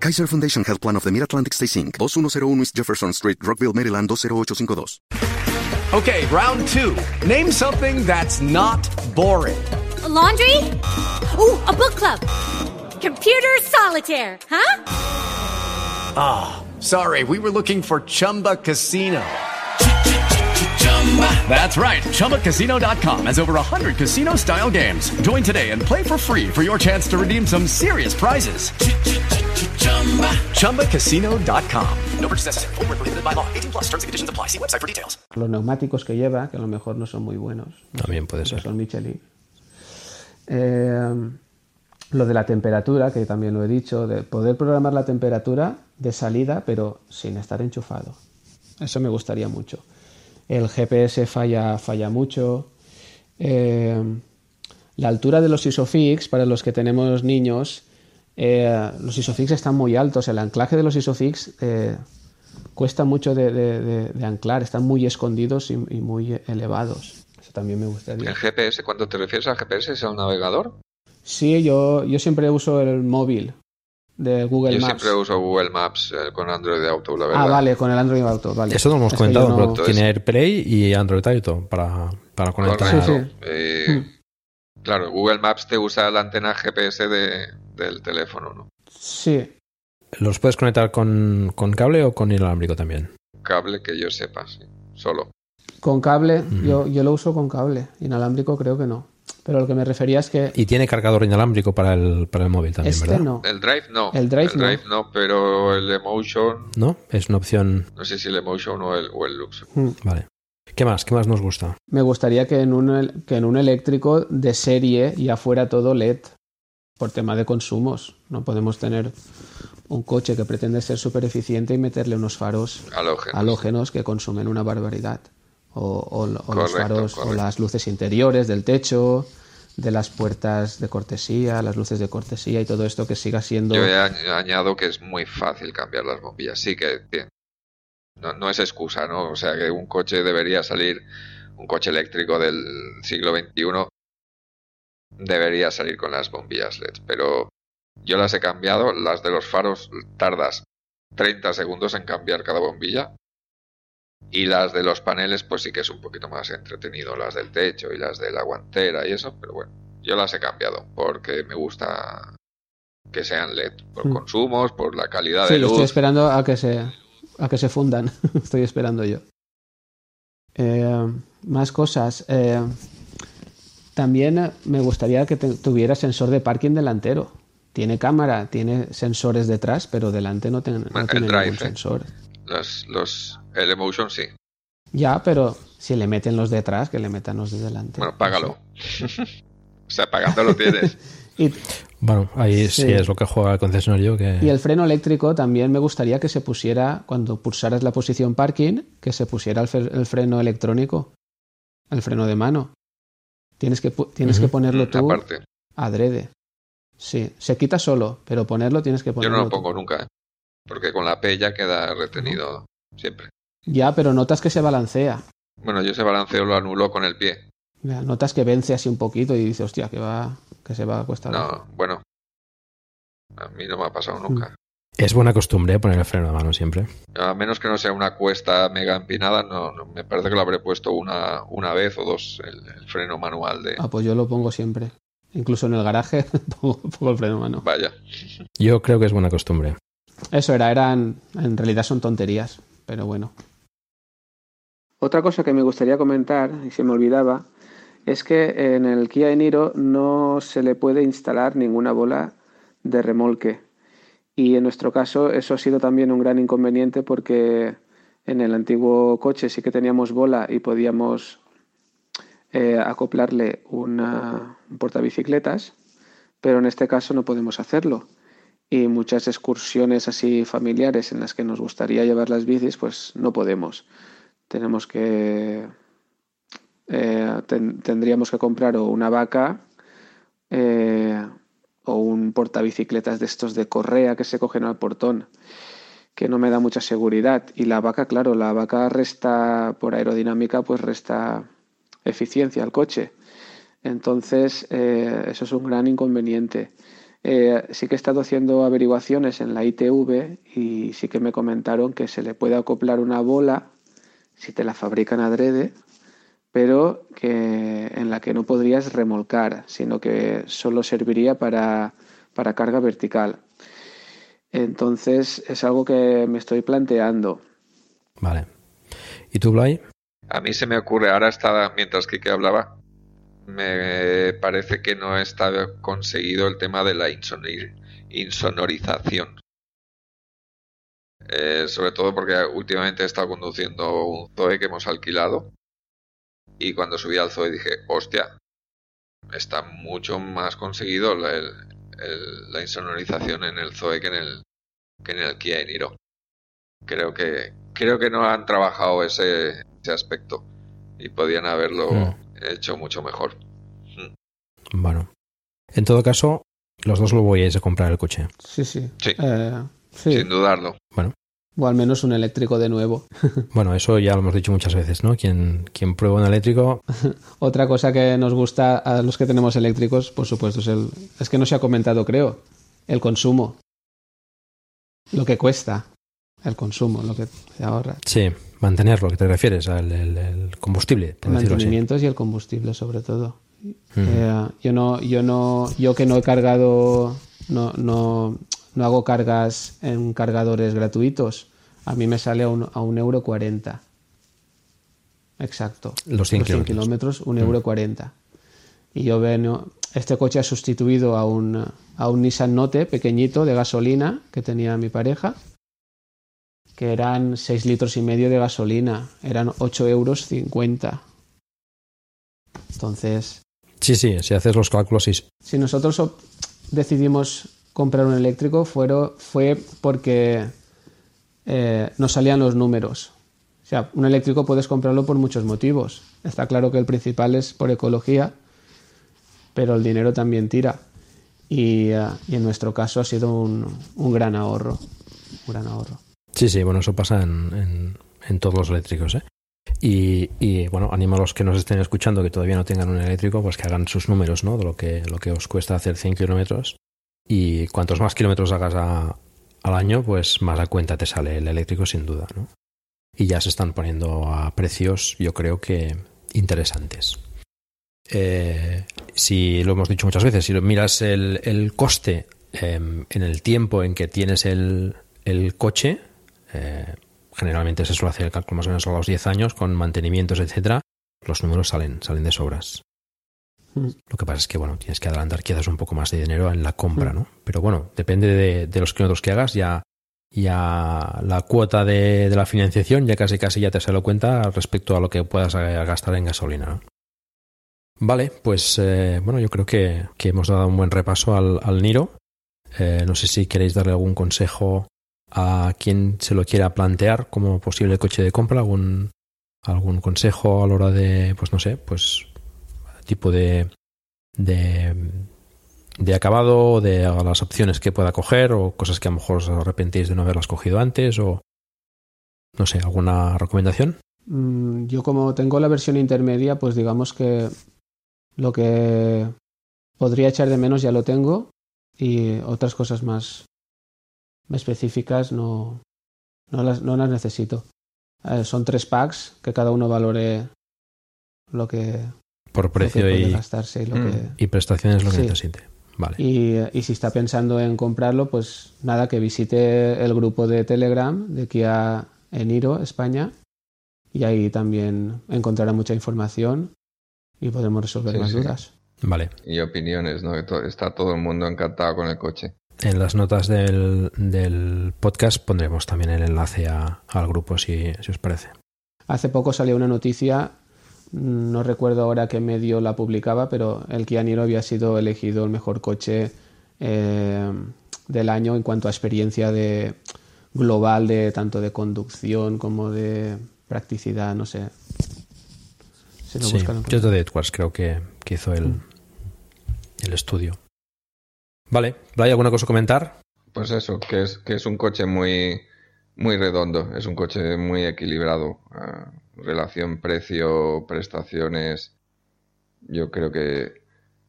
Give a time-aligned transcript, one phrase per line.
[0.00, 4.08] Kaiser Foundation Health Plan of the Mid-Atlantic Stay Inc., 2101 East Jefferson Street, Rockville, Maryland,
[4.08, 4.98] 20852.
[5.94, 6.96] Okay, round two.
[7.26, 8.82] Name something that's not
[9.14, 9.56] boring.
[10.02, 10.56] A laundry?
[11.38, 12.20] Ooh, a book club.
[13.00, 14.82] Computer solitaire, huh?
[16.18, 19.24] Ah, sorry, we were looking for Chumba Casino.
[20.78, 21.48] Chumba.
[21.48, 22.02] That's right.
[22.02, 25.10] ChumbaCasino.com has over 100 casino style games.
[25.22, 28.70] Join today and play for free for your chance to redeem some serious prizes.
[30.52, 31.86] ChumbaCasino.com.
[32.20, 32.74] No purchase necessary.
[32.74, 33.46] Void where prohibited by law.
[33.54, 34.48] 18 plus terms and conditions apply.
[34.48, 35.18] See website for details.
[35.34, 37.68] Los neumáticos que lleva, que a lo mejor no son muy buenos.
[37.92, 38.60] También puede ser.
[38.62, 39.20] Son Michelin.
[40.46, 41.30] Eh,
[42.10, 46.12] lo de la temperatura, que también lo he dicho, de poder programar la temperatura de
[46.12, 48.14] salida, pero sin estar enchufado.
[48.80, 49.84] Eso me gustaría mucho.
[50.48, 52.68] El GPS falla, falla mucho.
[53.38, 54.02] Eh,
[54.96, 57.82] la altura de los ISOFIX, para los que tenemos niños,
[58.36, 60.28] eh, los ISOFIX están muy altos.
[60.28, 61.96] El anclaje de los ISOFIX eh,
[62.74, 67.24] cuesta mucho de, de- de- de anclar, están muy escondidos y, y muy elevados.
[67.40, 68.28] Eso también me gustaría.
[68.28, 70.74] El GPS, cuando te refieres al GPS, es al navegador.
[71.22, 73.52] Sí, yo, yo siempre uso el móvil
[74.16, 75.00] de Google Yo Maps.
[75.02, 77.42] siempre uso Google Maps eh, con Android Auto, la verdad.
[77.42, 78.74] Ah, vale, con el Android Auto, vale.
[78.76, 82.10] Eso no lo hemos Es comentado, yo no- pero tiene AirPlay y Android Auto para,
[82.34, 82.90] para conectar.
[82.90, 83.12] Correcto.
[83.18, 83.36] Sí, sí.
[83.42, 84.12] Eh,
[84.82, 87.46] Claro, Google Maps te usa la antena GPS de,
[87.76, 88.68] del teléfono, ¿no?
[88.90, 89.52] Sí,
[90.18, 93.10] ¿Los puedes conectar con, con cable o con inalámbrico también?
[93.42, 94.60] Cable que yo sepa, sí.
[94.94, 95.30] Solo.
[95.80, 97.88] con cable, yo, yo lo uso con cable.
[98.00, 99.06] Inalámbrico creo que no.
[99.42, 102.50] Pero lo que me refería es que Y tiene cargador inalámbrico para el, para el
[102.50, 103.24] móvil también, este ¿verdad?
[103.24, 103.42] no.
[103.44, 104.10] El Drive no.
[104.14, 104.88] El Drive no.
[104.88, 106.96] no, pero el Emotion, ¿No?
[107.10, 107.86] Es una opción.
[107.96, 109.66] no sé si el Emotion o el, o el Lux.
[109.74, 109.88] Mm.
[110.04, 110.26] Vale.
[110.74, 111.04] ¿Qué más?
[111.04, 111.76] ¿Qué más nos gusta?
[111.90, 115.94] Me gustaría que en un, el- que en un eléctrico de serie ya fuera todo
[115.94, 116.18] LED.
[116.98, 118.16] Por tema de consumos.
[118.30, 119.12] No podemos tener
[119.88, 123.38] un coche que pretende ser súper eficiente y meterle unos faros Halógenos.
[123.38, 125.20] halógenos que consumen una barbaridad.
[125.74, 129.26] O, o- o los Correcto, faros o las luces interiores del techo,
[129.76, 133.74] de las puertas de cortesía, las luces de cortesía y todo esto que siga siendo.
[133.74, 133.82] Yo
[134.34, 136.58] añado que es muy fácil cambiar las bombillas.
[136.58, 137.28] Sí que que
[138.22, 139.30] no, no es excusa, ¿no?
[139.32, 141.02] O sea, que un coche debería salir,
[141.58, 142.64] un coche eléctrico del
[143.02, 143.86] siglo XXI
[145.18, 146.94] debería salir con las bombillas LED.
[147.06, 147.48] Pero
[148.04, 150.64] yo las he cambiado, las de los faros tardas
[151.14, 153.14] 30 segundos en cambiar cada bombilla.
[154.30, 157.50] Y las de los paneles, pues sí que es un poquito más entretenido, las del
[157.52, 159.72] techo y las de la guantera y eso, pero bueno,
[160.02, 162.34] yo las he cambiado porque me gusta
[163.12, 164.12] que sean LED, por Mm.
[164.12, 165.84] consumos, por la calidad Sí, de yo estoy luz.
[165.90, 166.80] esperando a que se,
[167.38, 168.10] a que se fundan.
[168.42, 169.18] estoy esperando yo.
[170.54, 171.06] Eh,
[171.44, 172.24] más cosas.
[172.28, 172.60] Eh,
[173.96, 177.32] también eh, me gustaría que te- tuviera sensor de parking delantero.
[177.72, 181.54] Tiene cámara, tiene sensores detrás, pero delante no, ten- no Bueno, el tiene drive, ningún
[181.56, 181.58] ¿eh?
[181.60, 182.04] sensor.
[182.44, 184.22] Los, los, el Emotion sí.
[184.92, 188.00] Ya, pero si le meten los detrás, que le metan los de delante.
[188.00, 188.58] Bueno, págalo.
[189.86, 190.96] o sea, pagando lo tienes.
[191.38, 191.52] Y,
[192.00, 192.92] Bueno, ahí sí, Sí.
[192.92, 194.38] es lo que juega el concesionario que...
[194.40, 198.84] y el freno eléctrico también me gustaría que se pusiera, cuando pulsaras la posición parking,
[199.02, 201.12] que se pusiera el, el freno electrónico,
[201.90, 202.70] el freno de mano.
[203.58, 206.28] Tienes que, tienes que ponerlo tú Aparte, adrede.
[206.96, 209.56] Sí, se quita solo, pero ponerlo tienes que yo ponerlo no lo tú.
[209.56, 210.06] pongo nunca, ¿eh?
[210.66, 212.66] Porque con la P ya queda retenido
[212.96, 213.30] siempre.
[213.64, 215.22] Ya, pero notas que se balancea.
[215.62, 217.50] Bueno, yo ese balanceo lo anulo con el pie.
[217.82, 220.98] Ya, notas que vence así un poquito y dices, hostia, que va, que se va
[220.98, 221.30] a abajo.
[221.30, 222.02] No, bueno.
[223.36, 224.54] A mí no me ha pasado nunca.
[224.98, 226.86] Es buena costumbre poner el freno de mano siempre.
[227.14, 230.40] A menos que no sea una cuesta mega empinada, no, no, me parece que lo
[230.40, 233.76] habré puesto una, una vez o dos el, el freno manual de...
[233.78, 234.90] Ah, pues yo lo pongo siempre.
[235.34, 236.24] Incluso en el garaje
[236.60, 237.60] pongo, pongo el freno mano.
[237.62, 237.92] Vaya.
[238.58, 239.76] Yo creo que es buena costumbre.
[240.30, 243.32] Eso era, eran, en realidad son tonterías, pero bueno.
[244.98, 247.44] Otra cosa que me gustaría comentar, y se me olvidaba,
[248.06, 252.32] es que en el Kia Niro no se le puede instalar ninguna bola
[252.82, 253.65] de remolque.
[254.36, 257.76] Y en nuestro caso eso ha sido también un gran inconveniente porque
[258.26, 261.40] en el antiguo coche sí que teníamos bola y podíamos
[262.52, 265.74] eh, acoplarle una, un portabicicletas,
[266.40, 268.06] pero en este caso no podemos hacerlo
[268.68, 273.32] y muchas excursiones así familiares en las que nos gustaría llevar las bicis, pues no
[273.32, 273.86] podemos.
[274.48, 275.66] Tenemos que
[276.88, 279.60] eh, ten- tendríamos que comprar o una vaca
[280.50, 281.26] eh,
[281.86, 285.28] o un portabicicletas de estos de correa que se cogen al portón,
[286.14, 287.46] que no me da mucha seguridad.
[287.54, 291.48] Y la vaca, claro, la vaca resta por aerodinámica, pues resta
[292.04, 293.12] eficiencia al coche.
[293.82, 296.72] Entonces, eh, eso es un gran inconveniente.
[297.22, 301.92] Eh, sí que he estado haciendo averiguaciones en la ITV y sí que me comentaron
[301.92, 303.70] que se le puede acoplar una bola
[304.36, 305.72] si te la fabrican adrede,
[306.56, 311.92] pero que en la que no podrías remolcar, sino que solo serviría para,
[312.32, 313.40] para carga vertical.
[314.52, 317.42] Entonces es algo que me estoy planteando.
[318.22, 318.46] Vale.
[319.30, 319.82] ¿Y tú, Blay?
[320.30, 322.78] A mí se me ocurre, ahora está, mientras Kike hablaba,
[323.44, 327.74] me parece que no está conseguido el tema de la insonir-
[328.08, 329.38] insonorización.
[331.28, 335.52] Eh, sobre todo porque últimamente he estado conduciendo un Zoe que hemos alquilado
[336.58, 338.36] y cuando subí al Zoe dije, hostia,
[339.32, 341.52] está mucho más conseguido la, el-
[341.98, 344.42] el- la insonorización en el Zoe que en el,
[345.04, 345.96] que en el Kia Niro.
[346.84, 350.44] Creo que, creo que no han trabajado ese, ese aspecto
[350.98, 352.14] y podían haberlo Mm.
[352.42, 353.36] hecho mucho mejor.
[354.72, 355.10] Bueno.
[355.74, 356.42] En todo caso,
[356.84, 358.28] los dos lo voy a comprar el coche.
[358.38, 358.90] Sí, sí.
[358.98, 359.14] Sí.
[359.18, 360.12] Eh, sí.
[360.12, 360.76] Sin dudarlo.
[360.94, 361.12] Bueno.
[361.58, 363.06] O al menos un eléctrico de nuevo.
[363.54, 365.16] Bueno, eso ya lo hemos dicho muchas veces, ¿no?
[365.16, 366.82] Quien, quien prueba un eléctrico,
[367.38, 370.88] Otra cosa que nos gusta a los que tenemos eléctricos, por supuesto, es el.
[371.18, 372.40] Es que no se ha comentado, creo.
[372.86, 373.56] El consumo.
[375.12, 375.86] Lo que cuesta.
[376.44, 377.96] El consumo, lo que se ahorra.
[378.04, 378.28] sí,
[378.60, 379.68] mantenerlo, ¿qué te refieres?
[379.68, 381.64] Al el, el combustible, por decirlo así.
[381.64, 383.38] Mantenimientos y el combustible, sobre todo.
[383.96, 387.16] Eh, yo no, yo no, yo que no he cargado
[387.48, 388.38] no, no,
[388.76, 391.48] no hago cargas en cargadores gratuitos.
[391.84, 393.82] A mí me sale a un, a un euro cuarenta.
[395.38, 395.94] Exacto.
[396.06, 396.66] Los 100 kilómetros.
[396.66, 398.12] kilómetros, un euro cuarenta.
[398.94, 401.64] Y yo veo, este coche ha sustituido a un,
[401.96, 405.34] a un Nissan Note pequeñito de gasolina que tenía mi pareja,
[406.74, 411.02] que eran 6 litros y medio de gasolina, eran 8 euros 50.
[412.72, 413.42] Entonces,
[413.80, 415.12] Sí, sí, si haces los cálculos, sí.
[415.42, 416.00] si nosotros
[416.70, 420.46] decidimos comprar un eléctrico fuero- fue porque
[421.44, 423.12] eh, nos salían los números.
[423.62, 426.00] O sea, un eléctrico puedes comprarlo por muchos motivos.
[426.24, 428.32] Está claro que el principal es por ecología,
[429.52, 430.78] pero el dinero también tira.
[431.50, 434.78] Y, eh, en nuestro caso ha sido un, gran ahorro.
[435.46, 435.98] Un gran ahorro.
[436.32, 437.98] Sí, sí, bueno, eso pasa en,
[438.40, 439.22] todos los eléctricos, ¿eh?
[439.82, 443.02] Y, y, bueno, animo a los que nos estén escuchando que todavía no tengan un
[443.02, 444.56] eléctrico, pues que hagan sus números, ¿no?
[444.56, 446.76] De lo que, lo que os cuesta hacer 100 kilómetros.
[447.28, 451.86] Y cuantos más kilómetros hagas al año, pues más a cuenta te sale el eléctrico,
[451.86, 452.48] sin duda, ¿no?
[453.16, 455.96] Y ya se están poniendo a precios, yo creo que
[456.34, 457.18] interesantes.
[458.10, 458.84] Eh,
[459.14, 462.78] si lo hemos dicho muchas veces, si miras el, coste eh,
[463.10, 466.00] en el tiempo en que tienes el, el coche,
[466.52, 466.94] eh,
[467.34, 470.40] generalmente se suele hacer el cálculo más o menos a los 10 años, con mantenimientos,
[470.40, 470.80] etcétera,
[471.26, 472.82] los números salen, salen de sobras.
[473.76, 473.88] Mm.
[474.08, 476.50] Lo que pasa es que, bueno, tienes que adelantar quizás un poco más de dinero
[476.50, 477.28] en la compra, ¿no?
[477.44, 479.82] Pero bueno, depende de, de los kilómetros que hagas, ya,
[480.30, 484.96] ya la cuota de, de la financiación ya casi casi ya te sale cuenta respecto
[484.96, 486.80] a lo que puedas eh, gastar en gasolina, ¿no?
[487.98, 491.80] Vale, pues eh, bueno, yo creo que, que hemos dado un buen repaso al, al
[491.80, 492.10] Niro.
[492.78, 494.86] Eh, no sé si queréis darle algún consejo
[495.30, 499.10] a quien se lo quiera plantear como posible coche de compra, algún,
[499.62, 502.26] algún consejo a la hora de, pues no sé, pues
[503.06, 503.70] tipo de,
[504.36, 509.48] de, acabado, de las opciones que pueda coger o cosas que a lo mejor os
[509.48, 511.42] arrepentís de no haberlas cogido antes o
[512.58, 513.98] no sé, alguna recomendación.
[514.26, 517.48] Mm, Yo como tengo la versión intermedia, pues digamos que
[518.36, 519.28] lo que
[519.96, 521.50] podría echar de menos ya lo tengo
[521.96, 523.46] y otras cosas más
[524.50, 525.80] específicas no,
[526.50, 527.64] no, las, no las necesito.
[528.24, 530.48] Eh, son tres packs que cada uno valore
[531.52, 532.00] lo que,
[532.56, 534.10] Por lo que precio puede y, gastarse y lo Mm.
[534.10, 534.44] que...
[534.44, 535.22] y prestaciones lo que Sí.
[535.22, 535.60] necesite.
[535.98, 536.16] Vale.
[536.18, 541.26] Y, y si está pensando en comprarlo, pues nada, que visite el grupo de Telegram
[541.34, 543.32] de Kia Eniro España
[544.12, 546.72] y ahí también encontrará mucha información
[547.40, 548.36] y podremos resolver Sí, más sí.
[548.36, 548.72] dudas.
[549.02, 549.30] Vale.
[549.46, 550.34] Y opiniones, ¿no?
[550.34, 552.54] Está todo el mundo encantado con el coche.
[552.82, 558.10] En las notas del, del podcast pondremos también el enlace a- al grupo si, si
[558.10, 558.48] os parece.
[559.06, 560.50] Hace poco salió una noticia,
[561.16, 565.50] no recuerdo ahora qué medio la publicaba, pero el Kia Niro había sido elegido el
[565.50, 566.30] mejor coche
[566.78, 567.52] eh,
[568.06, 569.94] del año en cuanto a experiencia de
[570.52, 574.68] global de tanto de conducción como de practicidad, no sé.
[576.26, 578.74] Si lo Sí, buscan, lo Joe de Edwards creo que, que hizo el,
[580.04, 580.58] el estudio.
[581.70, 583.20] Vale, ¿hay alguna cosa a comentar?
[583.54, 585.62] Pues eso, que es, que es un coche muy,
[586.16, 588.58] muy redondo, es un coche muy equilibrado.
[588.72, 591.96] ah, relación precio-prestaciones.
[592.82, 593.82] Yo creo que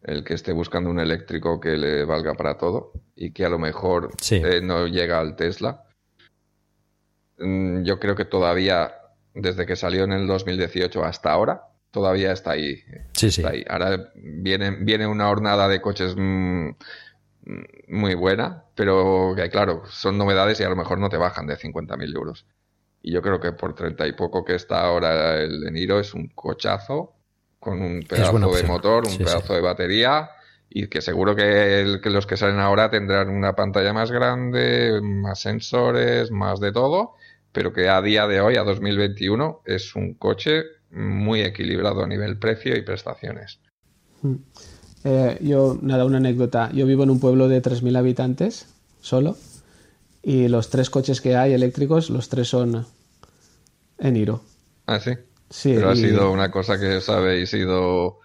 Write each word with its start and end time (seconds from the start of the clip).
el 0.04 0.24
que 0.24 0.34
esté 0.34 0.52
buscando 0.52 0.90
un 0.90 1.00
eléctrico 1.00 1.60
que 1.60 1.78
le 1.78 2.06
valga 2.06 2.34
para 2.36 2.58
todo 2.58 2.92
y 3.16 3.32
que 3.32 3.46
a 3.46 3.50
lo 3.50 3.60
mejor 3.60 4.12
Sí. 4.22 4.36
eh, 4.44 4.62
no 4.62 4.88
llega 4.88 5.20
al 5.20 5.36
Tesla. 5.36 5.84
Mm, 7.40 7.84
Yo 7.84 8.00
creo 8.00 8.16
que 8.16 8.26
todavía, 8.26 8.94
desde 9.34 9.66
que 9.66 9.76
salió 9.76 10.04
en 10.04 10.12
el 10.14 10.28
2018 10.28 11.04
hasta 11.04 11.32
ahora, 11.32 11.64
todavía 11.92 12.32
está 12.32 12.52
ahí. 12.52 12.78
Sí, 13.14 13.32
sí. 13.32 13.42
Está 13.42 13.50
ahí. 13.54 13.66
Ahora 13.70 14.12
viene, 14.16 14.72
viene 14.72 15.08
una 15.08 15.30
hornada 15.30 15.68
de 15.68 15.82
coches 15.82 16.16
mm, 16.18 16.70
muy 17.90 18.14
buena, 18.16 18.66
pero 18.76 19.34
que 19.36 19.50
claro, 19.50 19.84
son 19.90 20.18
novedades 20.18 20.60
y 20.60 20.64
a 20.64 20.70
lo 20.70 20.76
mejor 20.76 21.00
no 21.00 21.10
te 21.10 21.18
bajan 21.18 21.48
de 21.48 21.56
50.000 21.58 22.14
euros. 22.16 22.46
Y 23.02 23.12
yo 23.14 23.22
creo 23.22 23.40
que 23.40 23.52
por 23.54 23.74
30 23.76 24.08
y 24.08 24.14
poco 24.14 24.44
que 24.46 24.56
está 24.56 24.82
ahora 24.82 25.38
el 25.42 25.66
Eniro 25.68 26.00
es 26.00 26.14
un 26.14 26.28
cochazo 26.30 27.16
con 27.60 27.82
un 27.82 28.06
pedazo 28.08 28.54
de 28.56 28.64
motor, 28.64 29.06
un 29.06 29.18
Sí, 29.18 29.24
pedazo 29.24 29.54
de 29.54 29.62
batería 29.62 30.30
y 30.70 30.88
que 30.88 31.02
seguro 31.02 31.36
que, 31.36 31.82
el- 31.82 32.02
que 32.02 32.10
los 32.10 32.28
que 32.28 32.38
salen 32.38 32.60
ahora 32.60 32.90
tendrán 32.90 33.30
una 33.30 33.56
pantalla 33.56 33.94
más 33.94 34.12
grande, 34.12 35.00
más 35.02 35.40
sensores, 35.42 36.32
más 36.32 36.60
de 36.60 36.72
todo, 36.72 37.16
pero 37.52 37.74
que 37.74 37.90
a 37.90 38.02
día 38.02 38.28
de 38.28 38.42
hoy, 38.42 38.58
a 38.58 38.64
2021, 38.64 39.62
es 39.66 39.96
un 39.96 40.14
coche 40.16 40.64
muy 40.92 41.42
equilibrado 41.42 42.04
a 42.04 42.08
nivel 42.08 42.38
precio 42.40 42.76
y 42.78 42.82
prestaciones. 42.82 43.60
Eh, 45.04 45.38
yo, 45.42 45.78
nada, 45.82 46.06
una 46.06 46.18
anécdota. 46.18 46.72
Yo 46.74 46.86
vivo 46.86 47.04
en 47.04 47.10
un 47.12 47.20
pueblo 47.20 47.48
de 47.48 47.62
3.000 47.62 47.96
habitantes, 47.96 48.68
solo, 49.02 49.38
y 50.24 50.48
los 50.48 50.70
tres 50.70 50.90
coches 50.90 51.22
que 51.22 51.36
hay 51.36 51.54
eléctricos, 51.54 52.10
los 52.10 52.30
tres 52.30 52.50
son 52.50 52.86
Eniro. 54.00 54.42
Ah, 54.86 55.00
sí. 55.00 55.12
Sí, 55.50 55.74
¿Pero 55.76 55.90
ha 55.90 55.96
sido 55.96 56.32
una 56.32 56.52
cosa 56.52 56.80
que 56.80 56.98
os 56.98 57.10
habéis 57.10 57.54
ido 57.54 58.20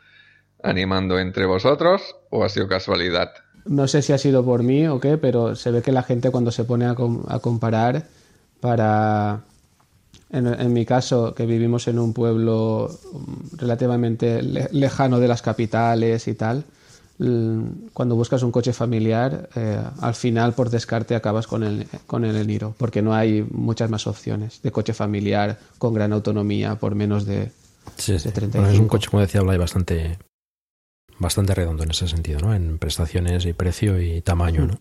animando 0.62 1.19
entre 1.19 1.47
vosotros 1.47 2.16
o 2.31 2.44
ha 2.44 2.48
sido 2.48 2.69
casualidad? 2.69 3.32
No 3.64 3.86
sé 3.86 4.02
si 4.02 4.12
ha 4.12 4.19
sido 4.19 4.44
por 4.44 4.62
mí 4.62 4.86
o 4.89 4.98
qué, 5.01 5.19
pero 5.19 5.55
se 5.55 5.70
ve 5.70 5.82
que 5.82 5.93
la 5.93 6.02
gente 6.02 6.31
cuando 6.31 6.51
se 6.51 6.64
pone 6.64 6.86
a, 6.86 6.94
com- 6.94 7.24
a 7.28 7.39
comparar 7.39 8.06
para... 8.60 9.43
En, 10.31 10.47
en 10.47 10.73
mi 10.73 10.86
caso, 10.86 11.35
que 11.35 11.47
vivimos 11.47 11.89
en 11.89 11.98
un 11.98 12.12
pueblo 12.14 12.90
mm, 13.12 13.56
relativamente 13.59 14.43
le- 14.43 14.69
lejano 14.73 15.20
de 15.20 15.28
las 15.28 15.43
capitales 15.43 16.27
y 16.28 16.35
tal, 16.35 16.64
cuando 17.92 18.16
buscas 18.16 18.42
un 18.42 18.50
coche 18.52 18.72
familiar, 18.72 19.48
eh, 19.54 19.78
al 20.00 20.14
final 20.14 20.52
por 20.54 20.70
descarte 20.70 21.14
acabas 21.14 21.46
con 21.46 21.62
el, 21.62 21.86
con 22.06 22.24
el 22.24 22.36
Eniro, 22.36 22.74
porque 22.78 23.02
no 23.02 23.14
hay 23.14 23.42
muchas 23.50 23.90
más 23.90 24.06
opciones 24.06 24.60
de 24.62 24.72
coche 24.72 24.92
familiar 24.94 25.58
con 25.78 25.94
gran 25.94 26.12
autonomía 26.12 26.76
por 26.76 26.94
menos 26.94 27.24
de, 27.26 27.50
Sí, 27.96 28.18
sí. 28.18 28.30
de 28.30 28.40
Bueno, 28.40 28.50
35. 28.52 28.72
es 28.72 28.78
un 28.78 28.88
coche, 28.88 29.08
como 29.10 29.20
decía 29.20 29.40
Blay, 29.42 29.58
bastante, 29.58 30.18
bastante 31.18 31.54
redondo 31.54 31.82
en 31.84 31.90
ese 31.90 32.08
sentido, 32.08 32.40
¿no? 32.40 32.54
En 32.54 32.78
prestaciones 32.78 33.44
y 33.46 33.52
precio 33.52 34.00
y 34.00 34.20
tamaño, 34.22 34.66
¿no? 34.66 34.80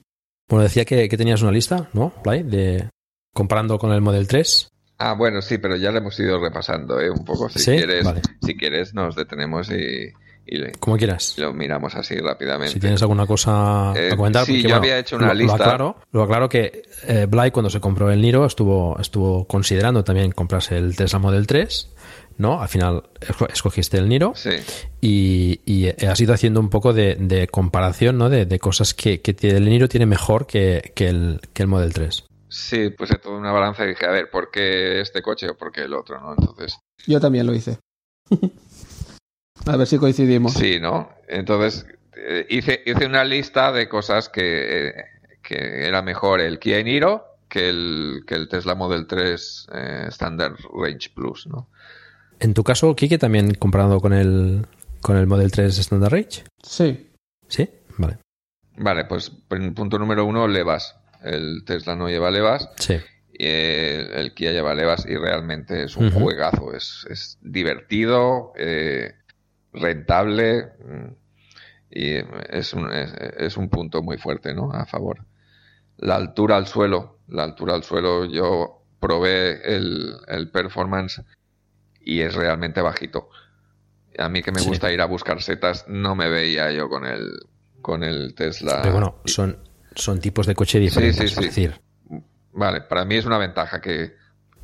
Bueno, 0.50 0.64
decía 0.64 0.86
que, 0.86 1.08
que 1.08 1.18
tenías 1.18 1.42
una 1.42 1.52
lista, 1.52 1.90
¿no, 1.94 2.14
Blay? 2.24 2.44
De 2.44 2.90
comparando 3.34 3.78
con 3.78 3.92
el 3.92 4.02
Model 4.02 4.28
3. 4.28 4.68
Ah, 4.98 5.14
bueno, 5.18 5.42
sí, 5.42 5.58
pero 5.58 5.76
ya 5.78 5.92
lo 5.92 5.98
hemos 6.00 6.20
ido 6.20 6.40
repasando, 6.40 7.00
¿eh? 7.00 7.10
Un 7.10 7.24
poco. 7.26 7.50
Si 7.50 7.60
¿Sí? 7.60 7.72
quieres, 7.72 8.04
Vale. 8.06 8.22
si 8.42 8.56
quieres, 8.56 8.94
nos 8.94 9.16
detenemos 9.16 9.70
y, 9.72 10.12
y 10.46 10.58
le- 10.58 10.72
Como 10.74 10.98
quieras. 10.98 11.36
lo 11.38 11.54
miramos 11.54 11.96
así 11.96 12.16
rápidamente. 12.18 12.74
Si 12.74 12.80
tienes 12.80 13.02
alguna 13.02 13.26
cosa 13.26 13.94
Eh, 13.96 14.12
a 14.12 14.18
comentar. 14.18 14.46
sí, 14.46 14.52
porque, 14.54 14.62
yo 14.64 14.70
bueno, 14.70 14.78
había 14.84 15.00
hecho 15.00 15.16
una 15.18 15.28
lo, 15.28 15.34
lista. 15.36 15.58
Lo 15.58 15.64
aclaro, 15.64 15.96
lo 16.12 16.24
aclaro 16.24 16.50
que 16.50 16.84
eh, 17.08 17.26
Blay 17.30 17.52
cuando 17.52 17.70
se 17.70 17.80
compró 17.80 18.12
el 18.12 18.22
Niro 18.22 18.46
estuvo, 18.46 18.98
estuvo 19.00 19.46
considerando 19.46 20.04
también 20.04 20.32
comprarse 20.32 20.78
el 20.78 20.96
Tesla 20.96 21.20
Model 21.20 21.48
3, 21.48 21.90
¿no? 22.38 22.62
Al 22.62 22.68
final 22.70 23.04
esco- 23.20 23.52
escogiste 23.52 23.98
el 23.98 24.10
Niro 24.10 24.34
Sí. 24.36 24.52
y, 25.00 25.62
y 25.66 25.88
has 26.06 26.20
ido 26.20 26.34
haciendo 26.34 26.60
un 26.60 26.70
poco 26.70 26.92
de, 26.94 27.16
de 27.20 27.48
comparación, 27.48 28.18
¿no? 28.18 28.30
De, 28.30 28.46
de 28.46 28.60
cosas 28.60 28.94
que, 28.94 29.22
el 29.42 29.66
Niro 29.70 29.88
tiene 29.88 30.06
mejor 30.06 30.48
que, 30.48 30.92
que 30.96 31.08
el, 31.10 31.40
que 31.54 31.64
el 31.64 31.68
Model 31.70 31.94
3. 31.94 32.24
Sí, 32.50 32.90
puse 32.90 33.16
toda 33.18 33.38
una 33.38 33.52
balanza 33.54 33.86
y 33.86 33.90
dije, 33.90 34.06
a 34.06 34.12
ver, 34.12 34.30
¿por 34.30 34.52
qué 34.52 35.00
este 35.00 35.22
coche 35.22 35.50
o 35.50 35.56
por 35.56 35.72
qué 35.72 35.84
el 35.84 35.94
otro, 35.94 36.20
no? 36.20 36.34
Entonces, 36.38 36.78
Yo 37.08 37.20
también 37.22 37.46
lo 37.48 37.54
hice. 37.54 37.78
A 39.66 39.78
ver 39.78 39.88
si 39.88 39.98
coincidimos. 39.98 40.54
sí, 40.54 40.80
¿no? 40.80 41.10
Entonces, 41.28 41.86
eh, 42.16 42.46
hice, 42.50 42.82
hice 42.86 43.06
una 43.06 43.24
lista 43.24 43.72
de 43.72 43.88
cosas 43.88 44.30
que, 44.30 44.88
eh, 44.90 44.94
que 45.44 45.88
era 45.88 46.02
mejor 46.02 46.42
el 46.42 46.60
Kia 46.60 46.82
Niro 46.84 47.26
que 47.48 47.70
el, 47.70 48.22
que 48.26 48.36
el 48.36 48.48
Tesla 48.48 48.76
Model 48.76 49.06
3 49.08 49.68
eh, 49.74 50.06
Standard 50.08 50.56
Range 50.74 51.10
Plus, 51.14 51.48
¿no? 51.48 51.68
En 52.40 52.54
tu 52.54 52.64
caso, 52.64 52.96
Kike, 52.96 53.18
también 53.18 53.54
comparado 53.56 54.00
con 54.00 54.14
el, 54.14 54.66
con 55.02 55.18
el 55.18 55.28
Model 55.28 55.52
3 55.52 55.78
Standard 55.78 56.12
Range. 56.14 56.44
Sí. 56.64 57.12
¿Sí? 57.48 57.70
Vale. 57.98 58.18
Vale, 58.78 59.06
pues 59.06 59.32
en 59.52 59.74
punto 59.76 60.00
número 60.00 60.26
uno, 60.26 60.48
levas. 60.48 60.96
El 61.24 61.64
Tesla 61.66 61.96
no 61.96 62.08
lleva 62.10 62.32
levas. 62.32 62.70
Sí. 62.78 62.96
eh, 63.38 64.10
el 64.16 64.34
Kia 64.34 64.54
lleva 64.54 64.74
levas 64.74 65.06
y 65.06 65.16
realmente 65.16 65.84
es 65.84 65.98
un 65.98 66.10
juegazo. 66.10 66.74
Es, 66.74 67.06
es 67.10 67.38
divertido, 67.42 68.54
eh, 68.58 69.16
rentable 69.74 70.64
mm, 70.86 71.12
y 71.92 72.14
es 72.50 72.74
un, 72.74 72.92
es, 72.92 73.14
es 73.38 73.58
un 73.58 73.70
punto 73.70 74.02
muy 74.02 74.18
fuerte 74.18 74.54
¿no? 74.54 74.72
a 74.72 74.86
favor. 74.86 75.26
La 75.98 76.16
altura 76.16 76.58
al 76.58 76.68
suelo. 76.68 77.20
La 77.28 77.44
altura 77.44 77.76
al 77.76 77.84
suelo, 77.84 78.26
yo 78.26 78.84
probé 79.00 79.76
el, 79.76 80.16
el 80.28 80.50
performance 80.52 81.22
y 82.02 82.22
es 82.22 82.34
realmente 82.34 82.82
bajito. 82.82 83.30
A 84.18 84.28
mí 84.30 84.42
que 84.42 84.52
me 84.52 84.60
Sí. 84.60 84.68
gusta 84.68 84.92
ir 84.92 85.00
a 85.02 85.06
buscar 85.06 85.42
setas, 85.42 85.86
no 85.88 86.16
me 86.16 86.30
veía 86.30 86.72
yo 86.72 86.90
con 86.90 87.06
el, 87.06 87.32
con 87.82 88.04
el 88.04 88.36
Tesla. 88.36 88.80
Pero 88.82 88.94
bueno, 88.94 89.22
son, 89.26 89.58
son 89.96 90.20
tipos 90.20 90.46
de 90.48 90.56
coche 90.56 90.80
diferentes. 90.80 91.18
sí, 91.32 91.36
sí. 91.36 91.40
Es 91.40 91.46
decir, 91.46 91.82
Vale, 92.54 92.82
para 92.82 93.06
mí 93.06 93.16
es 93.16 93.26
una 93.26 93.38
ventaja 93.38 93.80
que. 93.80 94.14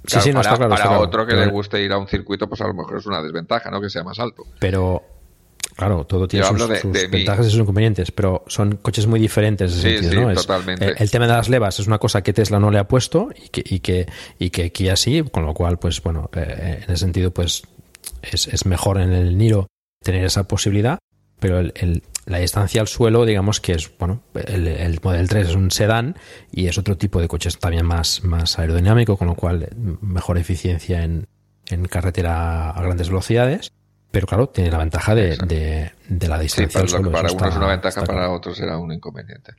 Sí, 0.05 0.19
sí, 0.21 0.29
no, 0.29 0.35
para 0.41 0.41
está 0.41 0.55
claro, 0.57 0.69
para 0.69 0.75
está 0.75 0.87
claro. 0.89 1.03
otro 1.03 1.25
que 1.25 1.33
Pero- 1.33 1.45
le 1.45 1.51
guste 1.51 1.81
ir 1.83 1.91
a 1.91 1.97
un 1.97 2.07
circuito, 2.07 2.47
pues 2.47 2.61
a 2.61 2.67
lo 2.67 2.73
mejor 2.73 2.97
es 2.99 3.05
una 3.05 3.21
desventaja, 3.21 3.69
¿no? 3.71 3.81
Que 3.81 3.89
sea 3.89 4.03
más 4.03 4.19
alto. 4.19 4.43
pero 4.59 5.03
claro, 5.75 6.05
todo 6.05 6.27
tiene 6.27 6.45
sus, 6.45 6.67
de- 6.69 6.79
sus 6.79 6.91
de 6.93 7.07
mí. 7.07 7.17
ventajas 7.17 7.45
y 7.47 7.49
sus 7.51 7.59
inconvenientes, 7.59 8.11
pero 8.11 8.43
son 8.47 8.77
coches 8.77 9.05
muy 9.05 9.19
diferentes 9.19 9.71
en 9.73 9.77
ese 9.79 9.89
Sí, 9.89 9.93
sentido, 9.97 10.11
sí, 10.21 10.25
¿no? 10.25 10.31
Es- 10.31 10.41
totalmente. 10.47 10.85
el, 10.85 10.95
el 10.97 11.11
tema 11.11 11.27
de 11.27 11.33
las 11.33 11.49
levas 11.49 11.79
es 11.79 11.87
una 11.87 11.97
cosa 11.99 12.21
que 12.23 12.33
Tesla 12.33 12.59
no 12.59 12.71
le 12.71 12.79
ha 12.79 12.87
puesto 12.87 13.29
y 13.35 13.49
que, 13.49 13.63
y 13.65 13.79
que, 13.79 14.07
y 14.39 14.49
que 14.49 14.71
Kia 14.71 14.95
sí, 14.95 15.23
con 15.31 15.45
lo 15.45 15.53
cual, 15.53 15.77
pues 15.77 16.01
bueno, 16.01 16.29
eh, 16.33 16.77
en 16.77 16.83
ese 16.83 16.97
sentido, 16.97 17.31
pues 17.31 17.63
es, 18.21 18.47
es 18.47 18.65
mejor 18.65 18.99
en 18.99 19.11
el 19.11 19.37
Niro 19.37 19.67
tener 20.03 20.23
esa 20.23 20.47
posibilidad, 20.47 20.97
pero 21.39 21.59
el, 21.59 21.73
el- 21.75 22.01
la 22.27 22.37
distancia 22.39 22.81
al 22.81 22.87
suelo, 22.87 23.25
digamos 23.25 23.59
que 23.59 23.73
es, 23.73 23.89
bueno, 23.97 24.21
el, 24.35 24.67
el 24.67 24.99
Model 25.01 25.27
3 25.27 25.49
es 25.49 25.55
un 25.55 25.71
sedán 25.71 26.15
y 26.51 26.67
es 26.67 26.77
otro 26.77 26.95
tipo 26.97 27.19
de 27.21 27.27
coches 27.27 27.57
también 27.57 27.85
más, 27.85 28.23
más 28.23 28.59
aerodinámico, 28.59 29.17
con 29.17 29.27
lo 29.27 29.35
cual 29.35 29.63
eh, 29.63 29.69
mejor 30.01 30.37
eficiencia 30.37 31.03
en, 31.03 31.27
en 31.69 31.85
carretera 31.85 32.69
a 32.71 32.81
grandes 32.81 33.09
velocidades. 33.09 33.71
Pero 34.11 34.25
claro, 34.27 34.47
tiene 34.47 34.71
la 34.71 34.77
ventaja 34.77 35.15
de, 35.15 35.37
de, 35.37 35.91
de 36.07 36.27
la 36.27 36.39
distancia 36.39 36.79
al 36.81 36.87
suelo. 36.89 37.11
para 37.11 37.27
eso 37.27 37.37
uno 37.37 37.47
es 37.49 37.55
una 37.57 37.67
ventaja, 37.67 38.01
para 38.01 38.13
claro. 38.19 38.33
otros 38.33 38.55
será 38.57 38.77
un 38.77 38.91
inconveniente. 38.93 39.53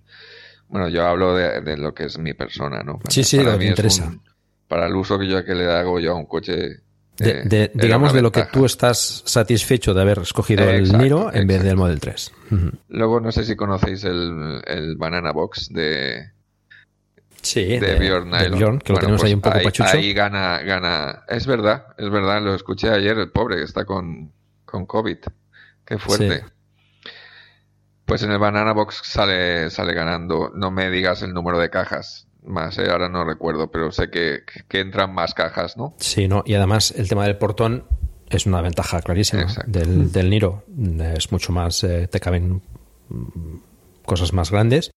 Bueno, 0.68 0.88
yo 0.88 1.06
hablo 1.06 1.34
de, 1.34 1.60
de 1.60 1.76
lo 1.76 1.94
que 1.94 2.04
es 2.04 2.18
mi 2.18 2.34
persona, 2.34 2.82
¿no? 2.82 2.98
Para- 2.98 3.10
Sí, 3.10 3.24
sí, 3.24 3.38
para 3.38 3.52
lo 3.52 3.58
que 3.58 3.64
es 3.64 3.70
interesa. 3.70 4.04
un- 4.06 4.22
para 4.66 4.86
el 4.86 4.94
uso 4.96 5.18
que 5.18 5.26
yo 5.26 5.42
que 5.44 5.54
le 5.54 5.70
hago 5.70 5.98
yo 6.00 6.12
a 6.12 6.14
un 6.14 6.26
coche. 6.26 6.80
De- 7.18 7.30
eh, 7.30 7.42
de- 7.44 7.70
digamos 7.74 8.12
de 8.12 8.22
lo 8.22 8.30
que 8.32 8.44
tú 8.52 8.64
estás 8.64 9.22
satisfecho 9.26 9.92
de 9.92 10.00
haber 10.02 10.20
escogido 10.20 10.68
el 10.68 10.96
Niro 10.96 11.32
en 11.34 11.46
vez 11.46 11.62
del 11.64 11.76
Model 11.76 11.98
3. 12.00 12.32
Ujú. 12.50 12.70
Luego, 12.88 13.20
no 13.20 13.32
sé 13.32 13.44
si 13.44 13.56
conocéis 13.56 14.04
el, 14.04 14.62
el 14.66 14.96
Banana 14.96 15.32
Box 15.32 15.68
de, 15.72 16.30
Sí, 17.42 17.64
de, 17.64 17.80
de, 17.80 17.94
Bjorn 17.98 18.30
Nylon. 18.30 18.58
Bjorn, 18.58 18.78
que 18.80 18.92
lo 18.92 18.94
Bueno, 18.94 19.00
tenemos 19.00 19.20
pues 19.20 19.28
ahí 19.30 19.34
un 19.34 19.40
poco 19.40 19.58
ahí, 19.58 19.64
pachucho. 19.64 19.88
ahí 19.96 20.12
gana, 20.12 20.58
gana. 20.60 21.24
Es 21.28 21.46
verdad, 21.46 21.86
es 21.96 22.08
verdad, 22.10 22.40
lo 22.42 22.54
escuché 22.54 22.88
ayer, 22.90 23.18
el 23.18 23.30
pobre 23.30 23.56
que 23.56 23.62
está 23.64 23.84
con, 23.84 24.32
con 24.64 24.86
COVID. 24.86 25.18
Qué 25.84 25.98
fuerte. 25.98 26.38
Sí. 26.40 27.10
Pues 28.04 28.22
en 28.22 28.30
el 28.30 28.38
Banana 28.38 28.72
Box 28.72 29.00
sale, 29.04 29.70
sale 29.70 29.92
ganando. 29.92 30.50
No 30.54 30.70
me 30.70 30.88
digas 30.90 31.22
el 31.22 31.32
número 31.34 31.58
de 31.58 31.68
cajas 31.70 32.27
más, 32.44 32.78
¿eh? 32.78 32.90
ahora 32.90 33.08
no 33.08 33.24
recuerdo, 33.24 33.70
pero 33.70 33.90
sé 33.92 34.10
que, 34.10 34.40
que 34.68 34.80
entran 34.80 35.14
más 35.14 35.34
cajas, 35.34 35.76
¿no? 35.76 35.94
Sí, 35.98 36.28
¿no? 36.28 36.42
Y 36.46 36.54
además 36.54 36.92
el 36.96 37.08
tema 37.08 37.24
del 37.24 37.36
portón 37.36 37.84
es 38.30 38.46
una 38.46 38.60
ventaja 38.60 39.00
clarísima 39.00 39.46
del, 39.66 40.12
del 40.12 40.30
Niro. 40.30 40.64
Es 41.16 41.32
mucho 41.32 41.52
más, 41.52 41.82
eh, 41.84 42.08
te 42.08 42.20
caben 42.20 42.62
mm, 43.08 43.56
cosas 44.04 44.32
más 44.32 44.50
grandes. 44.50 44.90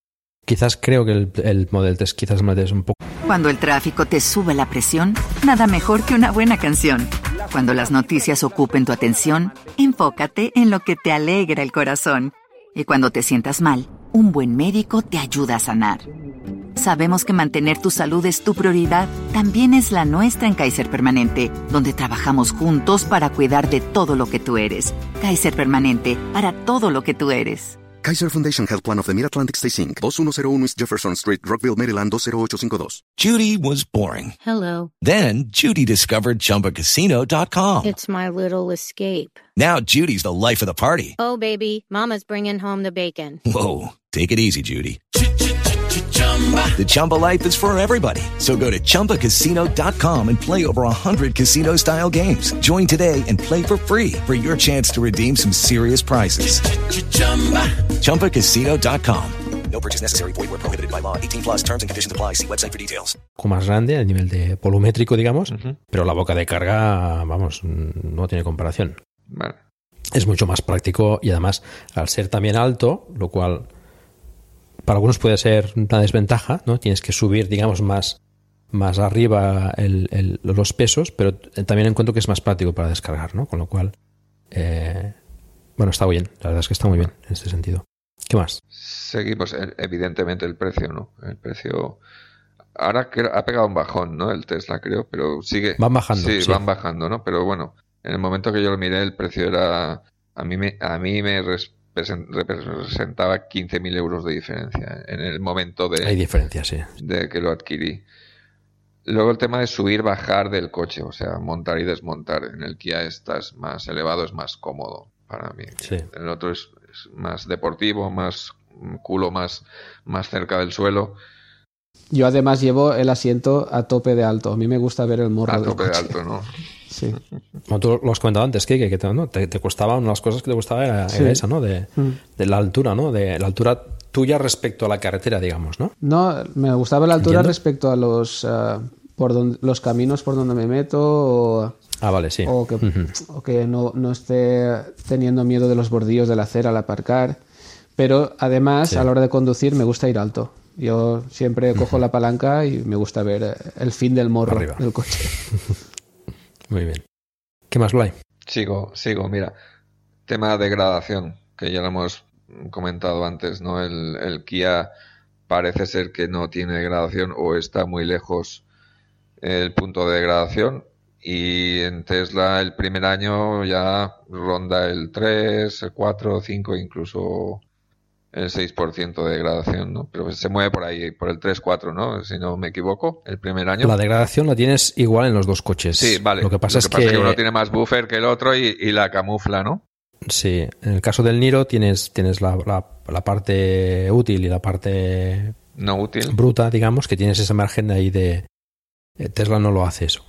Quizás 0.45 0.75
creo 0.75 1.05
que 1.05 1.11
el, 1.11 1.31
el 1.43 1.67
Model 1.71 1.97
3 1.97 2.13
quizás 2.13 2.41
me 2.41 2.55
des 2.55 2.71
un 2.71 2.83
poco... 2.83 2.95
Cuando 3.25 3.49
el 3.49 3.57
tráfico 3.57 4.05
te 4.05 4.19
sube 4.19 4.53
la 4.53 4.69
presión, 4.69 5.13
nada 5.45 5.67
mejor 5.67 6.03
que 6.03 6.15
una 6.15 6.31
buena 6.31 6.57
canción. 6.57 7.07
Cuando 7.51 7.73
las 7.73 7.91
noticias 7.91 8.43
ocupen 8.43 8.85
tu 8.85 8.91
atención, 8.91 9.53
enfócate 9.77 10.51
en 10.55 10.69
lo 10.69 10.79
que 10.79 10.95
te 10.95 11.11
alegra 11.11 11.63
el 11.63 11.71
corazón. 11.71 12.33
Y 12.73 12.85
cuando 12.85 13.11
te 13.11 13.21
sientas 13.21 13.61
mal, 13.61 13.87
un 14.13 14.31
buen 14.31 14.55
médico 14.55 15.01
te 15.01 15.17
ayuda 15.17 15.55
a 15.55 15.59
sanar. 15.59 16.01
Sabemos 16.75 17.25
que 17.25 17.33
mantener 17.33 17.77
tu 17.77 17.91
salud 17.91 18.25
es 18.25 18.43
tu 18.43 18.55
prioridad, 18.55 19.07
también 19.33 19.73
es 19.73 19.91
la 19.91 20.05
nuestra 20.05 20.47
en 20.47 20.55
Kaiser 20.55 20.89
Permanente, 20.89 21.51
donde 21.69 21.93
trabajamos 21.93 22.51
juntos 22.51 23.03
para 23.03 23.29
cuidar 23.29 23.69
de 23.69 23.81
todo 23.81 24.15
lo 24.15 24.25
que 24.25 24.39
tú 24.39 24.57
eres. 24.57 24.93
Kaiser 25.21 25.55
Permanente, 25.55 26.17
para 26.33 26.53
todo 26.65 26.89
lo 26.89 27.03
que 27.03 27.13
tú 27.13 27.31
eres. 27.31 27.77
Kaiser 28.01 28.31
Foundation 28.31 28.65
Health 28.65 28.83
Plan 28.83 28.97
of 28.97 29.05
the 29.05 29.13
Mid-Atlantic 29.13 29.55
Stay 29.55 29.69
Inc., 29.83 29.99
2101 30.01 30.63
East 30.63 30.77
Jefferson 30.77 31.15
Street, 31.15 31.39
Rockville, 31.45 31.75
Maryland, 31.75 32.11
20852. 32.11 33.03
Judy 33.15 33.57
was 33.57 33.83
boring. 33.83 34.33
Hello. 34.41 34.91
Then 35.01 35.45
Judy 35.49 35.85
discovered 35.85 36.39
ChumbaCasino.com. 36.39 37.85
It's 37.85 38.09
my 38.09 38.29
little 38.29 38.71
escape. 38.71 39.39
Now 39.55 39.79
Judy's 39.79 40.23
the 40.23 40.33
life 40.33 40.63
of 40.63 40.65
the 40.65 40.73
party. 40.73 41.15
Oh, 41.19 41.37
baby, 41.37 41.85
Mama's 41.91 42.23
bringing 42.23 42.57
home 42.57 42.81
the 42.81 42.91
bacon. 42.91 43.39
Whoa, 43.45 43.93
take 44.11 44.31
it 44.31 44.39
easy, 44.39 44.63
Judy. 44.63 44.99
The 45.11 46.85
Chumba 46.87 47.15
life 47.15 47.45
is 47.45 47.55
for 47.55 47.77
everybody. 47.77 48.21
So 48.39 48.57
go 48.57 48.71
to 48.71 48.79
ChumbaCasino.com 48.79 50.29
and 50.29 50.41
play 50.41 50.65
over 50.65 50.83
100 50.83 51.35
casino-style 51.35 52.09
games. 52.09 52.53
Join 52.61 52.87
today 52.87 53.23
and 53.27 53.37
play 53.37 53.61
for 53.61 53.77
free 53.77 54.13
for 54.25 54.33
your 54.33 54.57
chance 54.57 54.89
to 54.93 55.01
redeem 55.01 55.35
some 55.35 55.53
serious 55.53 56.01
prizes. 56.01 56.61
ChumbaCasino.com. 58.01 59.31
No 59.71 59.79
purchase 59.79 60.01
necessary. 60.01 60.33
Void 60.33 60.49
where 60.49 60.59
prohibited 60.59 60.91
by 60.91 60.99
law. 61.01 61.15
18 61.17 61.43
plus 61.43 61.63
terms 61.63 61.83
and 61.83 61.89
conditions 61.89 62.11
apply. 62.11 62.33
See 62.35 62.47
website 62.47 62.71
for 62.71 62.77
details. 62.77 63.15
Un 63.15 63.21
poco 63.37 63.47
más 63.49 63.65
grande 63.65 63.97
a 63.97 64.03
nivel 64.03 64.27
de 64.27 64.55
volumétrico, 64.55 65.15
digamos, 65.15 65.53
pero 65.89 66.05
la 66.05 66.13
boca 66.13 66.35
de 66.35 66.45
carga, 66.45 67.23
vamos, 67.23 67.63
no 67.63 68.27
tiene 68.27 68.43
comparación. 68.43 68.95
Vale. 69.27 69.55
Es 70.13 70.27
mucho 70.27 70.45
más 70.45 70.61
práctico 70.61 71.19
y 71.21 71.29
además, 71.29 71.63
al 71.95 72.09
ser 72.09 72.27
también 72.27 72.57
alto, 72.57 73.07
lo 73.15 73.29
cual 73.29 73.67
para 74.85 74.97
algunos 74.97 75.19
puede 75.19 75.37
ser 75.37 75.71
una 75.75 75.99
desventaja, 76.01 76.61
¿no? 76.65 76.79
Tienes 76.79 77.01
que 77.01 77.11
subir, 77.11 77.47
digamos, 77.47 77.81
más, 77.81 78.21
más 78.71 78.99
arriba 78.99 79.71
el- 79.77 80.07
el- 80.11 80.39
los 80.43 80.73
pesos, 80.73 81.11
pero 81.11 81.35
también 81.35 81.87
encuentro 81.87 82.13
que 82.13 82.19
es 82.19 82.27
más 82.27 82.41
práctico 82.41 82.73
para 82.73 82.89
descargar, 82.89 83.35
¿no? 83.35 83.45
Con 83.45 83.59
lo 83.59 83.67
cual, 83.67 83.91
eh, 84.49 85.13
bueno, 85.77 85.91
está 85.91 86.05
bien, 86.05 86.29
la 86.41 86.49
verdad 86.49 86.59
es 86.59 86.67
que 86.67 86.73
está 86.73 86.87
muy 86.87 86.97
bien 86.97 87.11
en 87.27 87.33
este 87.33 87.49
sentido. 87.49 87.85
¿Qué 88.27 88.37
más? 88.37 88.59
Seguimos, 88.69 89.53
eh, 89.53 89.73
evidentemente, 89.77 90.45
el 90.45 90.55
precio, 90.55 90.87
¿no? 90.87 91.11
El 91.23 91.35
precio. 91.37 91.99
Ahora 92.75 93.09
que 93.09 93.21
ha 93.21 93.43
pegado 93.45 93.67
un 93.67 93.73
bajón, 93.73 94.15
¿no? 94.15 94.31
El 94.31 94.45
Tesla, 94.45 94.79
creo, 94.79 95.07
pero 95.09 95.41
sigue. 95.41 95.75
Van 95.77 95.93
bajando, 95.93 96.29
Sí, 96.29 96.41
sí. 96.41 96.49
van 96.51 96.65
bajando, 96.65 97.09
¿no? 97.09 97.23
Pero 97.23 97.43
bueno, 97.43 97.75
en 98.03 98.13
el 98.13 98.19
momento 98.19 98.53
que 98.53 98.63
yo 98.63 98.69
lo 98.71 98.77
miré, 98.77 99.01
el 99.01 99.15
precio 99.15 99.47
era. 99.47 100.01
A 100.35 100.43
mí 100.45 100.55
me, 100.55 100.77
a 100.79 100.97
mí 100.97 101.21
me 101.21 101.41
representaba 101.95 103.49
15.000 103.49 103.95
euros 103.95 104.25
de 104.25 104.33
diferencia 104.33 105.03
en 105.07 105.19
el 105.19 105.39
momento 105.39 105.89
de, 105.89 106.05
Hay 106.05 106.15
diferencias, 106.15 106.67
sí. 106.67 106.77
de 107.01 107.29
que 107.29 107.41
lo 107.41 107.51
adquirí. 107.51 108.03
Luego 109.05 109.31
el 109.31 109.37
tema 109.37 109.59
de 109.59 109.67
subir, 109.67 110.03
bajar 110.03 110.49
del 110.49 110.69
coche, 110.71 111.01
o 111.01 111.11
sea, 111.11 111.39
montar 111.39 111.79
y 111.79 111.83
desmontar. 111.83 112.43
En 112.43 112.63
el 112.63 112.77
Kia 112.77 113.01
estás 113.01 113.55
más 113.55 113.87
elevado, 113.87 114.23
es 114.23 114.33
más 114.33 114.57
cómodo 114.57 115.11
para 115.27 115.51
mí. 115.53 115.65
Sí. 115.79 115.97
El 116.13 116.29
otro 116.29 116.51
es, 116.51 116.69
más 117.13 117.47
deportivo, 117.47 118.11
más 118.11 118.51
culo 119.01 119.31
más, 119.31 119.63
más 120.05 120.29
cerca 120.29 120.59
del 120.59 120.71
suelo. 120.71 121.15
Yo 122.09 122.27
además 122.27 122.61
llevo 122.61 122.93
el 122.93 123.09
asiento 123.09 123.67
a 123.71 123.87
tope 123.87 124.15
de 124.15 124.23
alto. 124.23 124.53
A 124.53 124.57
mí 124.57 124.67
me 124.67 124.77
gusta 124.77 125.05
ver 125.05 125.19
el 125.19 125.29
morro. 125.29 125.53
A 125.53 125.55
del 125.57 125.65
tope 125.65 125.85
de 125.85 125.97
alto, 125.97 126.23
¿no? 126.23 126.41
Sí. 126.91 127.13
Como 127.67 127.79
tú 127.79 127.99
lo 128.03 128.11
has 128.11 128.19
comentado 128.19 128.43
antes, 128.45 128.65
que, 128.65 128.77
que 128.77 128.97
te, 128.97 129.13
¿no? 129.13 129.27
te, 129.27 129.47
te 129.47 129.59
costaba, 129.59 129.93
una 129.95 130.07
de 130.07 130.09
las 130.09 130.21
cosas 130.21 130.41
que 130.43 130.51
te 130.51 130.55
gustaba 130.55 130.85
era, 130.85 131.07
Sí. 131.09 131.17
era 131.23 131.31
esa, 131.31 131.47
¿no? 131.47 131.61
De, 131.61 131.87
Mm. 131.95 132.09
de 132.37 132.45
la 132.45 132.57
altura, 132.57 132.93
¿no? 132.95 133.11
De 133.11 133.39
la 133.39 133.47
altura 133.47 133.81
tuya 134.11 134.37
respecto 134.37 134.85
a 134.85 134.89
la 134.89 134.99
carretera, 134.99 135.39
digamos, 135.39 135.79
¿no? 135.79 135.91
No, 136.01 136.35
me 136.55 136.73
gustaba 136.73 137.07
la 137.07 137.13
altura 137.13 137.39
Entiendo. 137.39 137.47
respecto 137.47 137.91
a 137.91 137.95
los, 137.95 138.43
eh, 138.43 138.47
por 139.15 139.33
donde, 139.33 139.57
los 139.61 139.79
caminos 139.79 140.21
por 140.21 140.35
donde 140.35 140.53
me 140.53 140.67
meto 140.67 140.99
o, 141.01 141.73
Ah, 142.01 142.11
vale, 142.11 142.29
sí. 142.29 142.43
o 142.47 142.67
que, 142.67 142.75
o 143.29 143.41
que 143.41 143.65
no, 143.67 143.91
no 143.95 144.11
esté 144.11 144.69
teniendo 145.07 145.43
miedo 145.45 145.69
de 145.69 145.75
los 145.75 145.89
bordillos 145.89 146.27
de 146.27 146.35
la 146.35 146.43
acera 146.43 146.71
al 146.71 146.77
aparcar. 146.77 147.37
Pero 147.95 148.33
además, 148.39 148.89
Sí. 148.89 148.97
a 148.97 149.03
la 149.03 149.11
hora 149.11 149.21
de 149.21 149.29
conducir, 149.29 149.75
me 149.75 149.83
gusta 149.83 150.09
ir 150.09 150.17
alto. 150.17 150.51
Yo 150.77 151.23
siempre 151.29 151.75
cojo 151.75 151.99
la 151.99 152.09
palanca 152.11 152.65
y 152.65 152.79
me 152.79 152.95
gusta 152.95 153.21
ver 153.23 153.55
el 153.77 153.91
fin 153.91 154.15
del 154.15 154.29
morro 154.29 154.57
Arriba. 154.57 154.75
del 154.79 154.91
coche. 154.93 155.19
Muy 156.71 156.85
bien. 156.85 157.03
¿Qué 157.69 157.79
más, 157.79 157.91
Blay? 157.91 158.13
Sigo, 158.47 158.95
sigo, 158.95 159.27
mira. 159.27 159.53
Tema 160.25 160.57
de 160.57 160.69
gradación, 160.69 161.37
que 161.57 161.69
ya 161.69 161.81
lo 161.81 161.87
hemos 161.87 162.23
comentado 162.69 163.25
antes, 163.25 163.59
¿no? 163.59 163.83
El, 163.83 164.15
el 164.15 164.45
Kia 164.45 164.89
parece 165.47 165.85
ser 165.85 166.13
que 166.13 166.29
no 166.29 166.49
tiene 166.49 166.71
degradación 166.71 167.33
o 167.35 167.57
está 167.57 167.85
muy 167.85 168.05
lejos 168.05 168.63
el 169.41 169.73
punto 169.73 170.09
de 170.09 170.15
degradación. 170.15 170.85
Y 171.19 171.81
en 171.81 172.05
Tesla 172.05 172.61
el 172.61 172.73
primer 172.75 173.03
año 173.03 173.65
ya 173.65 174.15
ronda 174.29 174.89
el 174.89 175.11
3, 175.11 175.83
el 175.83 175.91
4, 175.91 176.39
5, 176.39 176.77
incluso 176.77 177.59
el 178.33 178.49
6% 178.49 179.23
de 179.25 179.29
degradación, 179.31 179.91
¿no? 179.93 180.09
Pero 180.11 180.31
se 180.31 180.47
mueve 180.49 180.71
por 180.71 180.83
ahí, 180.83 181.11
por 181.11 181.29
el 181.29 181.39
3, 181.39 181.59
4, 181.59 181.93
¿no? 181.93 182.23
Si 182.23 182.37
no 182.39 182.55
me 182.57 182.69
equivoco, 182.69 183.23
el 183.25 183.39
primer 183.39 183.67
año. 183.69 183.87
La 183.87 183.97
degradación 183.97 184.47
la 184.47 184.55
tienes 184.55 184.93
igual 184.97 185.27
en 185.27 185.33
los 185.33 185.45
dos 185.47 185.61
coches. 185.61 185.97
Sí, 185.97 186.17
vale. 186.21 186.41
Lo 186.41 186.49
que 186.49 186.59
pasa 186.59 186.79
es 186.79 186.87
que, 186.87 187.17
uno 187.17 187.33
tiene 187.35 187.51
más 187.51 187.71
buffer 187.71 188.07
que 188.07 188.15
el 188.17 188.25
otro 188.25 188.55
y, 188.55 188.77
y 188.79 188.91
la 188.91 189.11
camufla, 189.11 189.63
¿no? 189.63 189.83
sí, 190.27 190.67
en 190.83 190.93
el 190.93 191.01
caso 191.01 191.23
del 191.23 191.39
Niro 191.39 191.65
tienes, 191.65 192.13
tienes 192.13 192.41
la, 192.41 192.55
la- 192.65 192.85
la 193.07 193.23
parte 193.23 194.09
útil 194.11 194.45
y 194.45 194.49
la 194.49 194.61
parte 194.61 195.55
No 195.75 195.95
útil. 195.95 196.29
bruta, 196.33 196.69
digamos, 196.69 197.07
que 197.07 197.17
tienes 197.17 197.39
ese 197.39 197.53
margen 197.55 197.87
de 197.87 197.93
ahí 197.95 198.09
de... 198.11 198.45
eh, 199.17 199.29
Tesla 199.29 199.57
no 199.57 199.71
lo 199.71 199.83
hace 199.83 200.05
eso. 200.05 200.23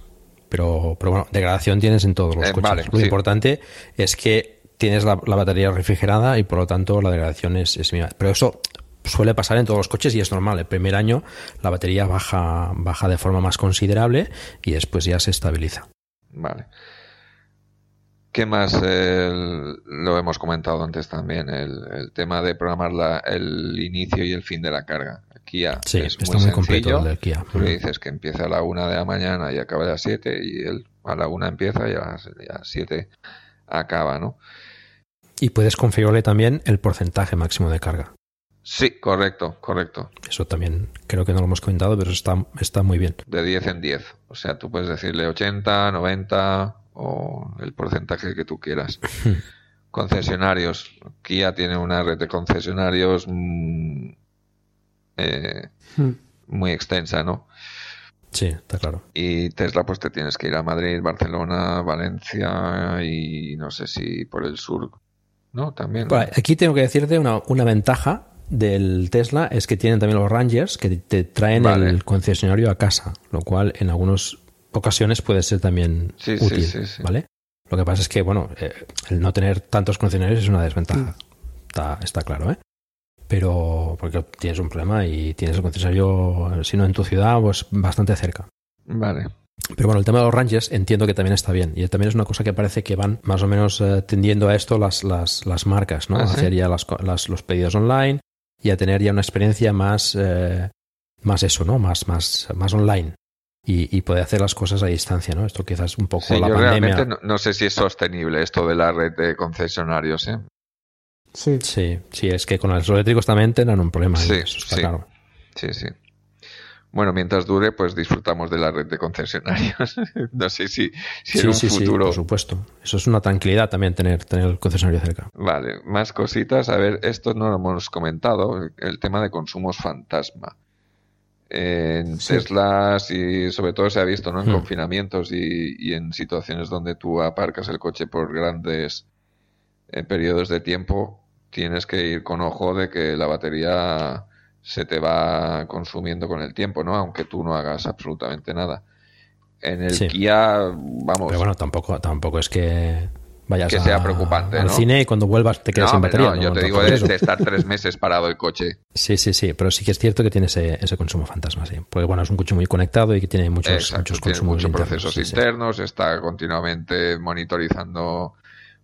Pero, 0.49 0.97
pero 0.99 1.13
bueno, 1.13 1.27
degradación 1.31 1.79
tienes 1.79 2.05
en 2.05 2.15
todos 2.15 2.35
los 2.37 2.45
Eh, 2.49 2.53
coches. 2.53 2.71
vale, 2.71 2.85
lo 2.91 2.99
sí. 2.99 3.05
importante 3.05 3.61
es 3.99 4.17
que 4.17 4.62
tienes 4.79 5.05
la, 5.05 5.19
la 5.27 5.37
batería 5.37 5.71
refrigerada 5.71 6.39
y 6.39 6.43
por 6.45 6.59
lo 6.59 6.67
tanto 6.67 7.01
la 7.03 7.11
degradación 7.11 7.57
es, 7.57 7.77
es 7.77 7.93
mínima. 7.93 8.11
Pero 8.19 8.31
eso 8.31 8.61
suele 9.05 9.35
pasar 9.35 9.59
en 9.59 9.67
todos 9.67 9.79
los 9.79 9.89
coches 9.89 10.15
y 10.15 10.21
es 10.21 10.31
normal. 10.31 10.59
El 10.59 10.67
primer 10.67 10.95
año 10.95 11.23
la 11.63 11.71
batería 11.71 12.07
baja, 12.07 12.73
baja 12.75 13.09
de 13.09 13.19
forma 13.19 13.41
más 13.41 13.59
considerable 13.59 14.31
y 14.65 14.73
después 14.73 15.05
ya 15.05 15.19
se 15.21 15.31
estabiliza. 15.31 15.89
Vale. 16.31 16.67
¿Qué 18.33 18.47
más? 18.47 18.73
El- 18.83 19.77
lo 19.85 20.19
hemos 20.19 20.39
comentado 20.39 20.83
antes 20.83 21.07
también, 21.09 21.51
el, 21.51 21.85
el 21.93 22.13
tema 22.13 22.41
de 22.41 22.55
programar 22.55 22.93
la- 22.93 23.19
el 23.19 23.79
inicio 23.79 24.25
y 24.25 24.33
el 24.33 24.43
fin 24.43 24.63
de 24.63 24.71
la 24.71 24.85
carga. 24.87 25.23
Kia 25.45 25.81
Sí, 25.85 25.99
es 25.99 26.17
está 26.21 26.33
muy, 26.39 26.45
muy 26.45 26.53
completo 26.53 26.99
el 26.99 27.05
del 27.05 27.19
Kia. 27.19 27.45
Tú 27.53 27.59
le 27.61 27.73
dices 27.73 27.99
que 27.99 28.09
empieza 28.09 28.45
a 28.45 28.49
la 28.49 28.63
una 28.63 28.87
de 28.89 28.95
la 28.95 29.05
mañana 29.05 29.53
y 29.53 29.59
acaba 29.59 29.83
a 29.85 29.89
las 29.89 30.03
7 30.03 30.39
y 30.43 30.63
él 30.63 30.87
a 31.05 31.17
la 31.17 31.27
una 31.27 31.49
empieza 31.49 31.89
y 31.89 31.93
a 31.95 31.99
las, 31.99 32.27
y 32.27 32.49
a 32.51 32.59
las 32.59 32.69
7 32.69 33.09
acaba, 33.67 34.19
¿no? 34.21 34.39
Y 35.43 35.51
puedes 35.51 35.75
configurarle 35.75 36.23
también 36.23 36.63
el 36.67 36.79
porcentaje 36.79 37.35
máximo 37.35 37.69
de 37.69 37.81
carga. 37.81 38.15
Sí, 38.63 39.01
correcto, 39.01 39.59
correcto. 39.61 40.09
Eso 40.29 40.47
también 40.47 40.91
creo 41.09 41.25
que 41.25 41.33
no 41.33 41.41
lo 41.41 41.47
hemos 41.47 41.61
comentado, 41.61 41.99
pero 41.99 42.13
está, 42.13 42.47
está 42.61 42.85
muy 42.85 42.99
bien. 42.99 43.17
De 43.27 43.43
10 43.43 43.67
en 43.67 43.81
10. 43.81 44.15
O 44.29 44.37
sea, 44.37 44.57
tú 44.57 44.71
puedes 44.71 44.89
decirle 44.89 45.27
80, 45.27 45.91
90 45.91 46.77
o 46.93 47.57
el 47.59 47.73
porcentaje 47.73 48.37
que 48.37 48.45
tú 48.45 48.61
quieras. 48.61 49.01
Concesionarios. 49.91 50.93
Kia 51.23 51.57
tiene 51.57 51.77
una 51.77 52.05
red 52.05 52.19
de 52.19 52.29
concesionarios 52.29 53.27
mm, 53.27 54.11
eh, 55.17 55.69
Hmm. 55.97 56.13
muy 56.47 56.71
extensa, 56.71 57.25
¿no? 57.25 57.49
Sí, 58.31 58.47
está 58.47 58.79
claro. 58.79 59.03
Y 59.13 59.51
Tesla, 59.51 59.85
pues 59.85 59.99
te 59.99 60.09
tienes 60.11 60.39
que 60.39 60.47
ir 60.47 60.55
a 60.55 60.63
Madrid, 60.63 61.03
Barcelona, 61.03 61.83
Valencia 61.83 63.03
y 63.03 63.57
no 63.57 63.73
sé 63.73 63.89
si 63.89 64.25
por 64.25 64.47
el 64.47 64.57
sur, 64.57 64.91
¿no? 65.53 65.73
También. 65.73 66.09
aquí 66.13 66.57
tengo 66.57 66.75
que 66.75 66.83
decirte 66.83 67.19
una, 67.19 67.43
una 67.47 67.65
ventaja 67.65 68.29
del 68.49 69.09
Tesla 69.11 69.47
es 69.47 69.67
que 69.67 69.77
tienen 69.77 69.99
también 69.99 70.19
los 70.19 70.31
Rangers 70.31 70.77
que 70.77 70.91
te 70.91 71.25
traen 71.25 71.63
Vale. 71.63 71.89
el 71.89 72.05
concesionario 72.05 72.71
a 72.71 72.77
casa, 72.77 73.15
lo 73.31 73.41
cual 73.41 73.73
en 73.79 73.89
algunas 73.89 74.37
ocasiones 74.73 75.23
puede 75.23 75.43
ser 75.43 75.61
también 75.61 76.13
sí, 76.17 76.35
útil, 76.39 76.63
sí, 76.65 76.87
sí. 76.87 77.03
¿vale? 77.03 77.27
Lo 77.71 77.79
que 77.79 77.85
pasa 77.85 78.03
es 78.03 78.09
que, 78.09 78.21
bueno, 78.21 78.51
eh, 78.59 78.73
el 79.09 79.21
no 79.21 79.33
tener 79.33 79.61
tantos 79.61 79.97
concesionarios 79.97 80.43
es 80.43 80.49
una 80.49 80.63
desventaja. 80.63 81.17
Está, 81.67 81.99
está 82.03 82.21
claro, 82.21 82.51
¿eh? 82.51 82.59
Pero 83.27 83.97
porque 83.99 84.23
tienes 84.39 84.59
un 84.59 84.69
problema 84.69 85.07
y 85.07 85.33
tienes 85.33 85.57
el 85.57 85.63
concesionario, 85.63 86.63
si 86.65 86.77
no 86.77 86.85
en 86.85 86.93
tu 86.93 87.03
ciudad, 87.03 87.41
pues 87.41 87.65
bastante 87.71 88.15
cerca. 88.15 88.47
Vale. 88.85 89.29
Pero 89.77 89.89
bueno, 89.89 89.99
el 90.01 90.05
tema 90.05 90.19
de 90.19 90.25
los 90.25 90.35
Rangers 90.35 90.71
entiendo 90.73 91.07
que 91.07 91.15
también 91.15 91.35
está 91.35 91.53
bien. 91.53 91.73
Y 91.77 91.87
también 91.89 92.09
es 92.09 92.15
una 92.15 92.25
cosa 92.25 92.45
que 92.45 92.53
parece 92.53 92.83
que 92.83 92.97
van 92.97 93.21
más 93.23 93.43
o 93.43 93.47
menos 93.49 93.81
eh, 93.81 94.03
tendiendo 94.03 94.49
a 94.49 94.55
esto 94.55 94.79
las, 94.79 95.05
las, 95.05 95.47
las 95.47 95.67
marcas, 95.67 96.11
¿no? 96.11 96.17
¿Ah, 96.19 96.25
a 96.25 96.27
sí? 96.27 96.33
hacer 96.35 96.55
ya 96.55 96.69
las, 96.69 96.85
co- 96.85 96.99
las- 97.03 97.29
los 97.29 97.43
pedidos 97.43 97.75
online 97.75 98.21
y 98.63 98.71
a 98.71 98.77
tener 98.77 99.03
ya 99.03 99.13
una 99.13 99.21
experiencia 99.23 99.73
más, 99.73 100.17
eh, 100.19 100.69
más 101.23 101.43
eso, 101.43 101.65
¿no? 101.65 101.79
Más, 101.79 102.07
más, 102.09 102.49
más 102.55 102.75
online. 102.75 103.15
Y, 103.65 103.97
y 103.97 104.03
poder 104.03 104.25
hacer 104.25 104.41
las 104.41 104.57
cosas 104.57 104.83
a 104.83 104.87
distancia, 104.87 105.35
¿no? 105.37 105.47
Esto 105.47 105.65
quizás 105.65 105.97
un 105.97 106.09
poco 106.09 106.27
Sí, 106.27 106.41
la 106.41 106.49
yo 106.49 106.55
pandemia. 106.55 106.97
realmente 106.97 107.07
no, 107.07 107.19
no 107.23 107.39
sé 107.39 107.55
si 107.55 107.67
es 107.67 107.73
sostenible 107.75 108.43
esto 108.43 108.67
de 108.67 108.75
la 108.75 108.91
red 108.91 109.13
de 109.17 109.37
concesionarios, 109.37 110.27
¿eh? 110.27 110.39
Sí. 111.33 111.59
Sí, 111.63 111.99
sí, 112.11 112.29
es 112.29 112.45
que 112.45 112.59
con 112.59 112.71
los 112.75 112.89
eléctricos 112.89 113.25
también 113.25 113.55
tendrán 113.55 113.79
un 113.81 113.91
problema. 113.93 114.19
ahí, 114.19 114.27
Sí, 114.27 114.35
eso 114.35 114.59
está 114.59 114.75
sí. 114.77 114.81
claro. 114.83 115.07
Sí, 115.55 115.73
sí. 115.73 115.87
Bueno, 116.93 117.13
mientras 117.15 117.47
dure, 117.47 117.73
pues 117.73 117.95
disfrutamos 117.97 118.51
de 118.51 118.59
la 118.59 118.71
red 118.71 118.87
de 118.87 118.99
concesionarios. 118.99 119.97
no 120.33 120.49
sé 120.51 120.69
si, 120.69 120.91
si 121.25 121.39
en 121.39 121.43
Sí, 121.43 121.47
un 121.49 121.55
sí, 121.55 121.71
sí, 121.71 121.79
futuro. 121.79 122.05
por 122.07 122.15
supuesto. 122.15 122.67
Eso 122.85 122.99
es 122.99 123.07
una 123.07 123.21
tranquilidad 123.21 123.71
también 123.71 123.95
tener, 123.95 124.25
tener 124.27 124.47
el 124.47 124.59
concesionario 124.59 125.01
cerca. 125.01 125.31
Vale, 125.35 125.81
más 125.85 126.13
cositas. 126.13 126.69
A 126.69 126.77
ver, 126.77 127.01
esto 127.03 127.33
no 127.35 127.49
lo 127.49 127.57
hemos 127.57 127.89
comentado, 127.89 128.69
el 128.77 128.99
tema 128.99 129.23
de 129.23 129.31
consumos 129.31 129.79
fantasma. 129.79 130.57
En 131.49 132.19
Sí. 132.19 132.35
Tesla, 132.35 132.97
y 133.11 133.51
sobre 133.51 133.73
todo 133.75 133.91
se 133.91 134.01
ha 134.01 134.05
visto, 134.05 134.33
¿no? 134.33 134.41
En 134.43 134.49
Hmm. 134.49 134.53
confinamientos 134.53 135.33
y, 135.33 135.77
y 135.79 135.93
en 135.95 136.13
situaciones 136.13 136.71
donde 136.71 136.95
tú 136.95 137.21
aparcas 137.23 137.69
el 137.69 137.79
coche 137.79 138.07
por 138.07 138.33
grandes 138.35 139.07
eh, 139.89 140.03
periodos 140.05 140.49
de 140.49 140.61
tiempo, 140.61 141.21
tienes 141.51 141.87
que 141.87 142.07
ir 142.07 142.23
con 142.23 142.41
ojo 142.41 142.75
de 142.75 142.89
que 142.89 143.17
la 143.17 143.27
batería 143.27 144.25
se 144.63 144.85
te 144.85 144.99
va 145.01 145.67
consumiendo 145.67 146.29
con 146.29 146.41
el 146.41 146.55
tiempo, 146.55 146.85
¿no? 146.85 146.95
Aunque 146.95 147.25
tú 147.25 147.43
no 147.43 147.55
hagas 147.57 147.87
absolutamente 147.87 148.55
nada. 148.55 148.83
En 149.61 149.83
el 149.83 149.91
Sí. 149.93 150.09
Kia, 150.09 150.59
vamos, 150.59 151.27
Pero 151.29 151.39
bueno, 151.39 151.55
tampoco, 151.55 152.01
tampoco 152.01 152.39
es 152.39 152.49
que 152.49 153.09
vayas 153.49 153.69
Que 153.71 153.77
a- 153.77 153.81
sea 153.81 154.03
preocupante, 154.03 154.59
al 154.59 154.67
¿no? 154.67 154.73
cine 154.73 155.03
y 155.03 155.05
cuando 155.05 155.27
vuelvas 155.27 155.63
te 155.63 155.73
quedas 155.73 155.89
no, 155.89 155.97
sin 155.97 156.01
batería. 156.01 156.31
no, 156.31 156.37
yo 156.37 156.49
no, 156.49 156.55
te 156.55 156.65
digo 156.65 156.81
de, 156.83 157.15
estar 157.15 157.39
tres 157.39 157.65
meses 157.65 157.97
parado 157.97 158.29
el 158.29 158.37
coche. 158.37 158.79
Sí, 158.95 159.17
sí, 159.17 159.33
sí, 159.35 159.53
pero 159.53 159.71
sí 159.71 159.85
que 159.85 159.91
es 159.91 159.99
cierto 159.99 160.23
que 160.23 160.31
tiene 160.31 160.47
ese, 160.47 160.79
ese 160.83 160.97
consumo 160.97 161.27
fantasma, 161.27 161.67
sí. 161.67 161.77
Porque 161.89 162.07
bueno, 162.07 162.23
es 162.23 162.31
un 162.31 162.37
coche 162.37 162.55
muy 162.55 162.67
conectado 162.67 163.15
y 163.15 163.21
que 163.21 163.27
tiene 163.29 163.51
muchos, 163.51 163.73
Exacto, 163.75 163.99
muchos 163.99 164.21
tiene 164.21 164.33
consumos 164.39 164.55
muchos 164.55 164.69
internos, 164.69 164.89
procesos 164.89 165.15
sí. 165.15 165.21
internos, 165.21 165.79
está 165.81 166.21
continuamente 166.21 167.19
monitorizando 167.19 168.35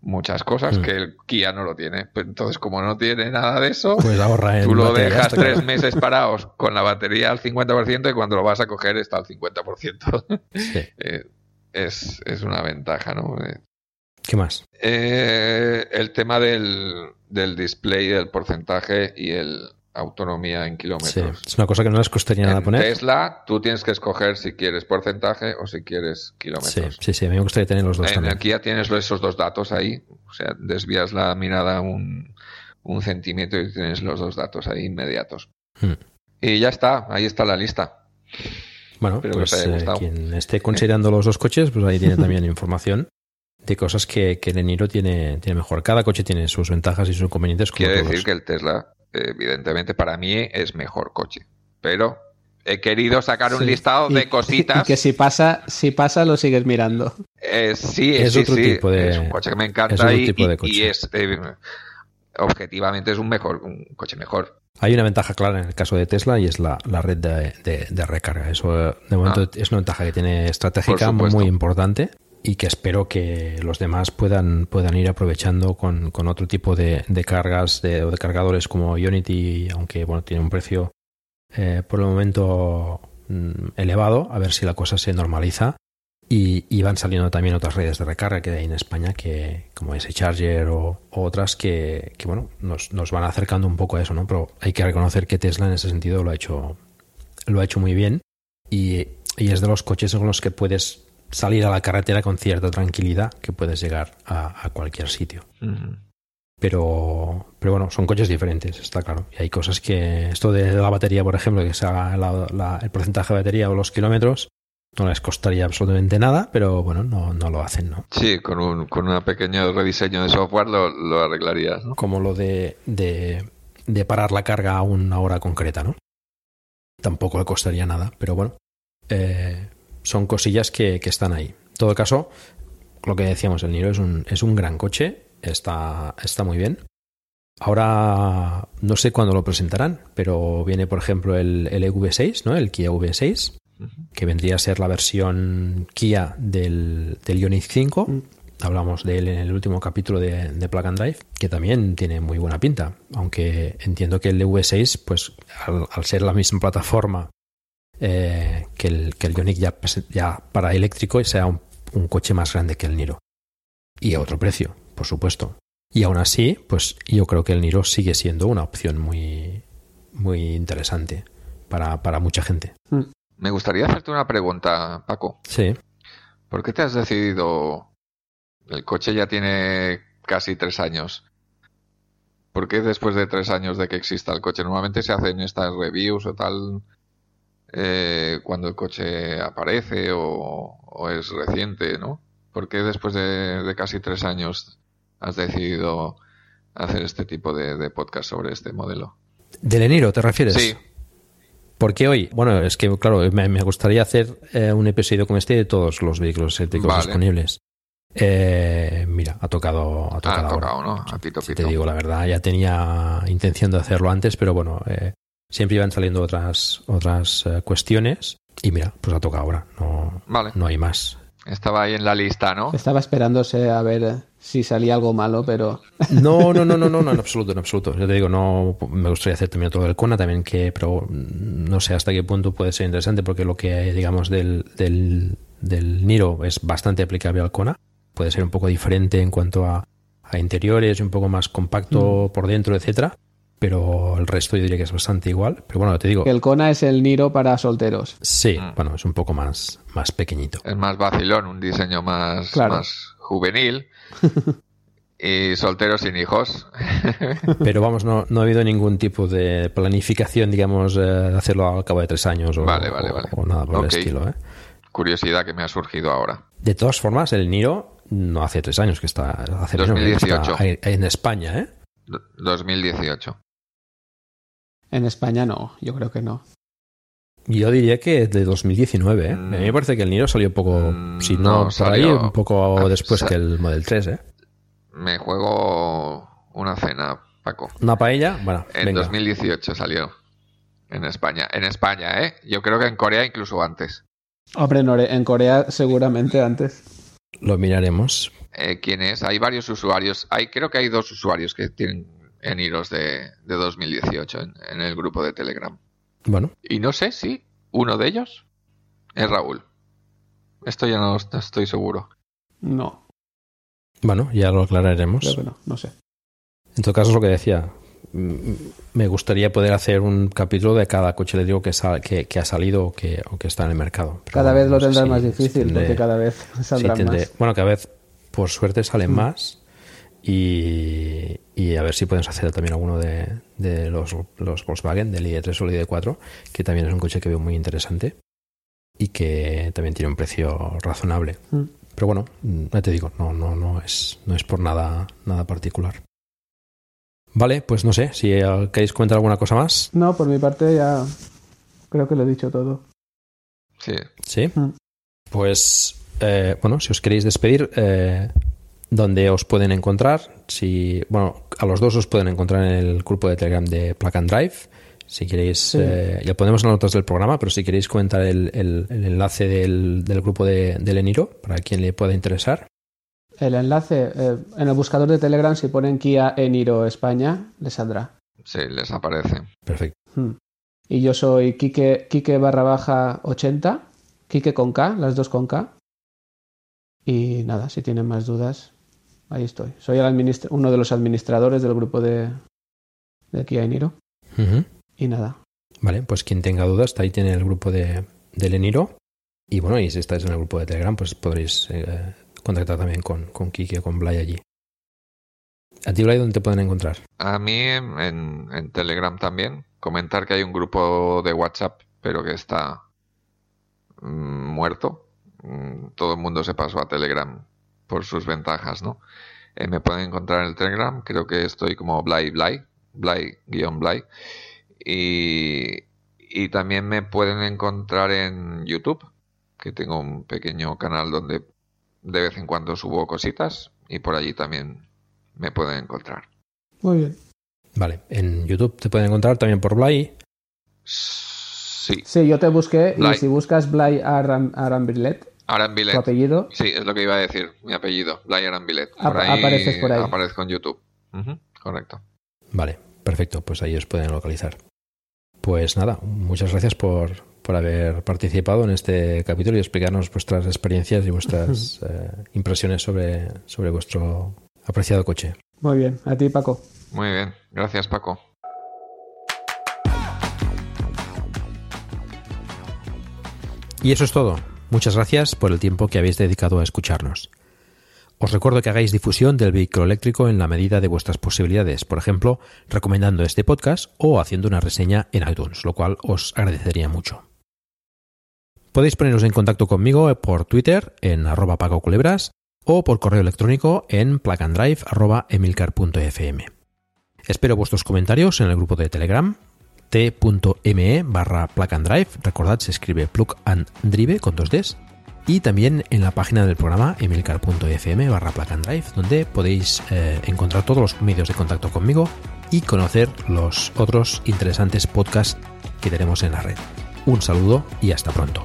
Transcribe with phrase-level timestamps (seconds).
[0.01, 0.83] muchas cosas Mm.
[0.83, 2.07] que el Kia no lo tiene.
[2.07, 5.62] Pues entonces, como no tiene nada de eso, Pues ahorra tú lo dejas tres claro.
[5.66, 9.25] meses parados con la batería al 50% y cuando lo vas a coger está al
[9.27, 10.41] 50%.
[10.55, 10.81] Sí.
[10.99, 11.25] Eh,
[11.73, 13.37] es, es una ventaja, ¿no?
[13.45, 13.61] Eh,
[14.23, 14.65] ¿Qué más?
[14.81, 21.43] eh, el tema del, del display, del porcentaje y el autonomía en Sí, kilómetros.
[21.47, 22.82] es una cosa que no les costaría nada En poner.
[22.82, 26.98] Tesla, tú tienes que escoger si quieres porcentaje o si quieres kilómetros.
[27.01, 28.32] sí, sí, a mí me gustaría tener los dos en también.
[28.35, 32.35] el Kia tienes esos dos datos ahí, o sea, desvías la mirada un,
[32.82, 35.48] un centímetro y tienes los dos datos ahí inmediatos.
[35.81, 35.94] Hmm.
[36.40, 38.05] Y ya está, ahí está la lista.
[39.01, 42.44] Bueno, Espero que pues eh, quien esté considerando los dos coches, pues ahí tiene también
[42.44, 43.09] información
[43.65, 45.82] de cosas que, que el Niro tiene, tiene mejor.
[45.82, 47.70] Cada coche tiene sus ventajas y sus inconvenientes.
[47.73, 51.47] Quiere decir que el Tesla, evidentemente, para mí es mejor coche.
[51.80, 52.18] Pero
[52.64, 53.64] he querido sacar un Sí.
[53.66, 54.82] listado Y- de cositas.
[54.82, 57.14] Y que si pasa, si pasa lo sigues mirando.
[57.40, 60.26] Eh, sí, Es sí, otro sí, tipo de- es un coche que me encanta y,
[60.26, 60.72] tipo de y- coche.
[60.74, 61.39] y es eh,
[62.39, 64.60] objetivamente es un mejor un coche mejor.
[64.80, 67.52] Hay una ventaja clara en el caso de Tesla y es la, la red de,
[67.64, 68.48] de- de recarga.
[68.48, 68.72] Eso,
[69.09, 69.51] de momento, Ah.
[69.56, 72.10] es una ventaja que tiene estratégica muy importante
[72.49, 77.05] y que espero que los demás puedan, puedan ir aprovechando con, con otro tipo de,
[77.07, 80.91] de cargas de, o de cargadores como Unity, aunque bueno, tiene un precio
[81.55, 85.77] eh, por el momento mm, elevado, a ver si la cosa se normaliza.
[86.31, 90.12] Y, van saliendo también otras redes de recarga que hay en España, que como ese
[90.12, 94.27] Charger o, otras que, bueno, nos, nos van acercando un poco a eso, ¿no?
[94.27, 96.77] Pero hay que reconocer que Tesla en ese sentido lo ha hecho,
[97.47, 98.20] lo ha hecho muy bien
[98.70, 99.07] y
[99.37, 103.33] es de los coches con los que puedes salir a la carretera con cierta tranquilidad,
[103.35, 105.45] que puedes llegar a, a cualquier sitio.
[106.61, 109.27] Pero, pero bueno, son coches diferentes, está claro.
[109.39, 112.79] Y hay cosas que, esto de la batería, por ejemplo, que se haga la- la-
[112.83, 114.49] el porcentaje de batería o los kilómetros,
[114.99, 118.07] no les costaría absolutamente nada, pero bueno, no, no lo hacen, ¿no?
[118.11, 121.95] Sí, con un con un pequeño rediseño de software lo, lo arreglarías, ¿no?
[121.95, 123.49] Como lo de, de,
[123.87, 125.95] de parar la carga a una hora concreta, ¿no?
[127.01, 128.57] Tampoco le costaría nada, pero bueno,
[129.09, 129.69] eh,
[130.09, 131.47] son cosillas que, que están ahí.
[131.47, 132.30] En todo caso,
[133.05, 136.78] lo que decíamos, el Niro es un, es un gran coche, está, está muy bien.
[137.60, 142.56] Ahora no sé cuándo lo presentarán, pero viene, por ejemplo, el, el EV6, ¿no?
[142.56, 143.59] El Kia V6,
[144.14, 148.22] que vendría a ser la versión Kia del, del Ioniq 5.
[148.60, 152.20] Hablamos de él en el último capítulo de, de Plug and Drive, que también tiene
[152.20, 152.97] muy buena pinta.
[153.14, 155.32] Aunque entiendo que el V6, pues
[155.66, 157.30] al, al ser la misma plataforma
[158.01, 159.75] eh, que, el, que el Ioniq ya,
[160.11, 161.61] ya para eléctrico, sea un,
[161.93, 163.19] un coche más grande que el Niro.
[164.01, 165.57] Y a otro precio, por supuesto.
[165.91, 169.62] Y aún así, pues yo creo que el Niro sigue siendo una opción muy,
[170.12, 171.25] muy interesante
[171.69, 172.75] para, para mucha gente.
[173.37, 175.41] Me gustaría hacerte una pregunta, Paco.
[175.45, 175.75] Sí.
[176.49, 177.89] ¿Por qué te has decidido?
[178.69, 181.25] El coche ya tiene casi tres años.
[182.53, 184.62] ¿Por qué después de tres años de que exista el coche?
[184.62, 186.83] Normalmente se hacen estas reviews o tal
[187.73, 190.20] eh, cuando el coche aparece o,
[190.86, 192.20] o es reciente, ¿no?
[192.53, 194.78] ¿Por qué después de, de casi tres años
[195.20, 196.16] has decidido
[196.74, 199.16] hacer este tipo de, de podcast sobre este modelo?
[199.62, 200.55] ¿Del Eniro te refieres?
[200.55, 200.74] Sí.
[201.77, 202.28] ¿Por qué hoy?
[202.32, 206.03] Bueno, es que, claro, me, me gustaría hacer eh, un episodio como este de todos
[206.03, 207.05] los vehículos eléctricos Vale.
[207.05, 207.61] disponibles.
[208.15, 210.66] Eh, mira, ha tocado, ha Ah, tocado ha ahora.
[210.69, 211.05] tocado, ¿no?
[211.09, 211.62] A pito, Si pito.
[211.62, 215.12] te digo la verdad, ya tenía intención de hacerlo antes, pero bueno, eh,
[215.51, 219.66] siempre iban saliendo otras, otras eh, cuestiones y mira, pues ha tocado ahora.
[219.79, 220.51] No, Vale.
[220.55, 221.19] no hay más.
[221.47, 222.73] Estaba ahí en la lista, ¿no?
[222.75, 225.81] Estaba esperándose a ver si salía algo malo, pero
[226.11, 227.95] No, no, no, no, no, no, en absoluto, en absoluto.
[227.97, 231.65] Ya te digo, no me gustaría hacer también otro del Kona también que, pero mm,
[231.65, 236.07] no sé hasta qué punto puede ser interesante porque lo que digamos del, del, del
[236.07, 237.77] Niro es bastante aplicable al Kona.
[238.12, 239.85] Puede ser un poco diferente en cuanto a,
[240.23, 243.16] a interiores, un poco más compacto por dentro, etcétera.
[243.59, 245.64] Pero el resto yo diría que es bastante igual.
[245.66, 248.16] Pero bueno, te digo, que el Kona es el Niro para solteros.
[248.20, 250.60] sí, bueno, es un poco más, más pequeñito.
[250.64, 252.74] Es más vacilón, un diseño más, Claro.
[252.74, 253.89] más juvenil.
[255.18, 256.68] y soltero sin hijos.
[257.59, 261.85] Pero vamos, no, no ha habido ningún tipo de planificación, digamos, eh, de hacerlo al
[261.85, 263.28] cabo de tres años o, Vale, vale, o- vale.
[263.32, 264.28] o nada por el estilo.
[264.28, 264.35] ¿eh?
[264.93, 266.44] Curiosidad que me ha surgido ahora.
[266.60, 270.56] De todas formas, el Niro no hace tres años que está, hace menos, que 2018.
[270.59, 271.68] está en España, ¿eh?
[272.06, 273.36] Do- 2018.
[274.90, 276.43] En España no, yo creo que no.
[277.47, 279.32] Yo diría que de 2019, ¿eh?
[279.32, 281.86] A mí me parece que el Niro salió un poco, si no, Mm, no, por
[281.93, 284.19] ahí, salió- un poco ah, después que el Model 3, ¿eh?
[284.93, 287.69] Me juego una cena, Paco.
[287.81, 289.02] Una paella, bueno, En venga.
[289.02, 290.10] 2018 salió.
[290.90, 291.48] En España.
[291.52, 292.35] En España, ¿eh?
[292.44, 294.05] Yo creo que en Corea incluso antes.
[294.55, 297.16] Hombre, en Corea seguramente antes.
[297.40, 298.32] Lo miraremos.
[298.55, 299.23] Eh, ¿Quién es?
[299.23, 300.27] Hay varios usuarios.
[300.31, 302.06] Hay, creo que hay dos usuarios que tienen
[302.40, 305.77] en hilos de, de 2018 en, en el grupo de Telegram.
[306.24, 308.47] Bueno, Y no sé si uno de ellos
[309.15, 309.62] es Raúl.
[310.65, 312.09] Esto ya no est- estoy seguro.
[312.60, 313.06] No,
[314.02, 315.20] bueno, ya lo aclararemos.
[315.24, 315.90] creo que no, no sé.
[316.77, 317.70] En todo caso, es lo que decía.
[318.12, 318.52] Mm,
[318.94, 322.44] Me gustaría poder hacer un capítulo de cada coche eléctrico que, sal- que, que ha
[322.44, 324.23] salido o que, o que está en el mercado.
[324.24, 327.20] Pero Cada vez lo no si- más si difícil, tendré- porque cada vez saldrán tendré-
[327.20, 327.39] más.
[327.39, 327.89] Bueno, cada vez,
[328.31, 329.15] por suerte, salen Mm.
[329.15, 329.57] más.
[330.29, 335.25] Y, y a ver si podemos hacer también alguno de, de los, los Volkswagen, del
[335.25, 336.19] ID3 o el ID4,
[336.53, 338.17] que también es un coche que veo muy interesante
[338.99, 341.39] y que también tiene un precio razonable.
[341.51, 341.63] Mm.
[341.95, 345.47] Pero bueno, mm, ya te digo, no, no, no es, no es por nada, nada
[345.47, 345.95] particular.
[347.33, 348.29] Vale, pues no sé, si
[348.71, 349.89] queréis comentar alguna cosa más.
[349.95, 351.07] No, por mi parte ya
[351.89, 352.83] creo que lo he dicho todo.
[353.79, 353.95] Sí.
[354.27, 354.53] Sí.
[355.31, 358.29] Pues, eh, bueno, si os queréis despedir, eh,
[358.90, 360.20] ¿dónde os pueden encontrar?
[360.48, 364.16] Si, bueno, a los dos os pueden encontrar en el grupo de Telegram de Plug
[364.16, 364.55] and Drive.
[365.06, 365.78] Si queréis, Sí.
[365.81, 369.05] eh, ya ponemos en las notas del programa, pero si queréis comentar el, el- el
[369.05, 372.66] enlace del, del grupo de, del Eniro, para quien le pueda interesar.
[373.39, 378.19] El enlace eh, en el buscador de Telegram, si ponen Kia Eniro España, les saldrá.
[378.44, 379.43] Sí, les aparece.
[379.65, 379.94] Perfecto.
[380.15, 380.32] Hmm.
[380.90, 383.82] Y yo soy Kike, Kike barra baja 80,
[384.27, 385.73] Kike con K, las dos con K.
[387.05, 388.73] Y nada, si tienen más dudas,
[389.31, 389.73] ahí estoy.
[389.79, 392.31] Soy el administra- uno de los administradores del grupo de,
[393.33, 393.95] de Kia Eniro.
[394.97, 395.39] Y nada,
[395.81, 398.97] Vale, pues quien tenga dudas, ahí tiene el grupo de, del Eniro.
[399.49, 402.15] Y bueno, y si estáis en el grupo de Telegram, pues podréis eh,
[402.45, 404.37] contactar también con, con Kiki o con Blay allí.
[405.87, 406.99] ¿A ti, Blay, dónde te pueden encontrar?
[407.19, 409.65] A mí en, en- en Telegram también.
[409.81, 412.83] Comentar que hay un grupo de WhatsApp, pero que está
[414.03, 415.09] mm, muerto.
[415.43, 417.45] Mm, Todo el mundo se pasó a Telegram
[417.89, 419.01] por sus ventajas, ¿no?
[419.56, 422.62] Eh, me pueden encontrar en el Telegram, creo que estoy como Blay Blay,
[422.93, 424.05] Blay guion Blay.
[424.85, 425.82] Y,
[426.19, 429.05] y también me pueden encontrar en YouTube,
[429.59, 431.43] que tengo un pequeño canal donde
[432.02, 434.86] de vez en cuando subo cositas y por allí también
[435.36, 436.24] me pueden encontrar.
[436.81, 437.16] muy bien.
[437.77, 440.16] Vale, en YouTube te pueden encontrar también por Blay.
[440.85, 442.02] Sí.
[442.05, 443.15] Sí, yo te busqué Blay.
[443.15, 445.95] y si buscas Blay Aram, Arambrilet, Arambilet.
[445.95, 448.91] tu apellido, Sí, es lo que iba a decir, mi apellido, Blay Arambilet.
[448.95, 450.03] Por ahí apareces por ahí.
[450.03, 450.79] Aparezco en YouTube.
[451.62, 452.01] Correcto.
[452.53, 454.57] Vale, perfecto, pues ahí os pueden localizar.
[455.41, 461.07] Pues nada, muchas gracias por, por haber participado en este capítulo y explicarnos vuestras experiencias
[461.07, 464.35] y vuestras eh, impresiones sobre, sobre vuestro
[464.66, 465.35] apreciado coche.
[465.61, 465.99] muy bien.
[466.05, 466.61] A ti, Paco.
[466.93, 468.19] Muy bien, gracias Paco.
[473.83, 474.37] Y eso es todo.
[474.70, 477.31] Muchas gracias por el tiempo que habéis dedicado a escucharnos.
[478.19, 481.99] Os recuerdo que hagáis difusión del vehículo eléctrico en la medida de vuestras posibilidades, por
[481.99, 487.23] ejemplo, recomendando este podcast o haciendo una reseña en iTunes, lo cual os agradecería mucho.
[488.73, 492.32] Podéis poneros en contacto conmigo por Twitter en arroba pacoculebras
[492.65, 496.47] o por correo electrónico en plugandrive.emilcar.fm.
[497.27, 499.36] Espero vuestros comentarios en el grupo de Telegram
[499.90, 501.69] t.me barra plug.
[502.23, 504.77] Recordad, se escribe plug and drive con dos Ds.
[505.27, 508.48] Y también en la página del programa emilcar.fm barra plug
[508.94, 512.09] donde podéis eh, encontrar todos los medios de contacto conmigo
[512.51, 515.36] y conocer los otros interesantes podcasts
[515.81, 516.56] que tenemos en la red.
[517.05, 518.44] Un saludo y hasta pronto.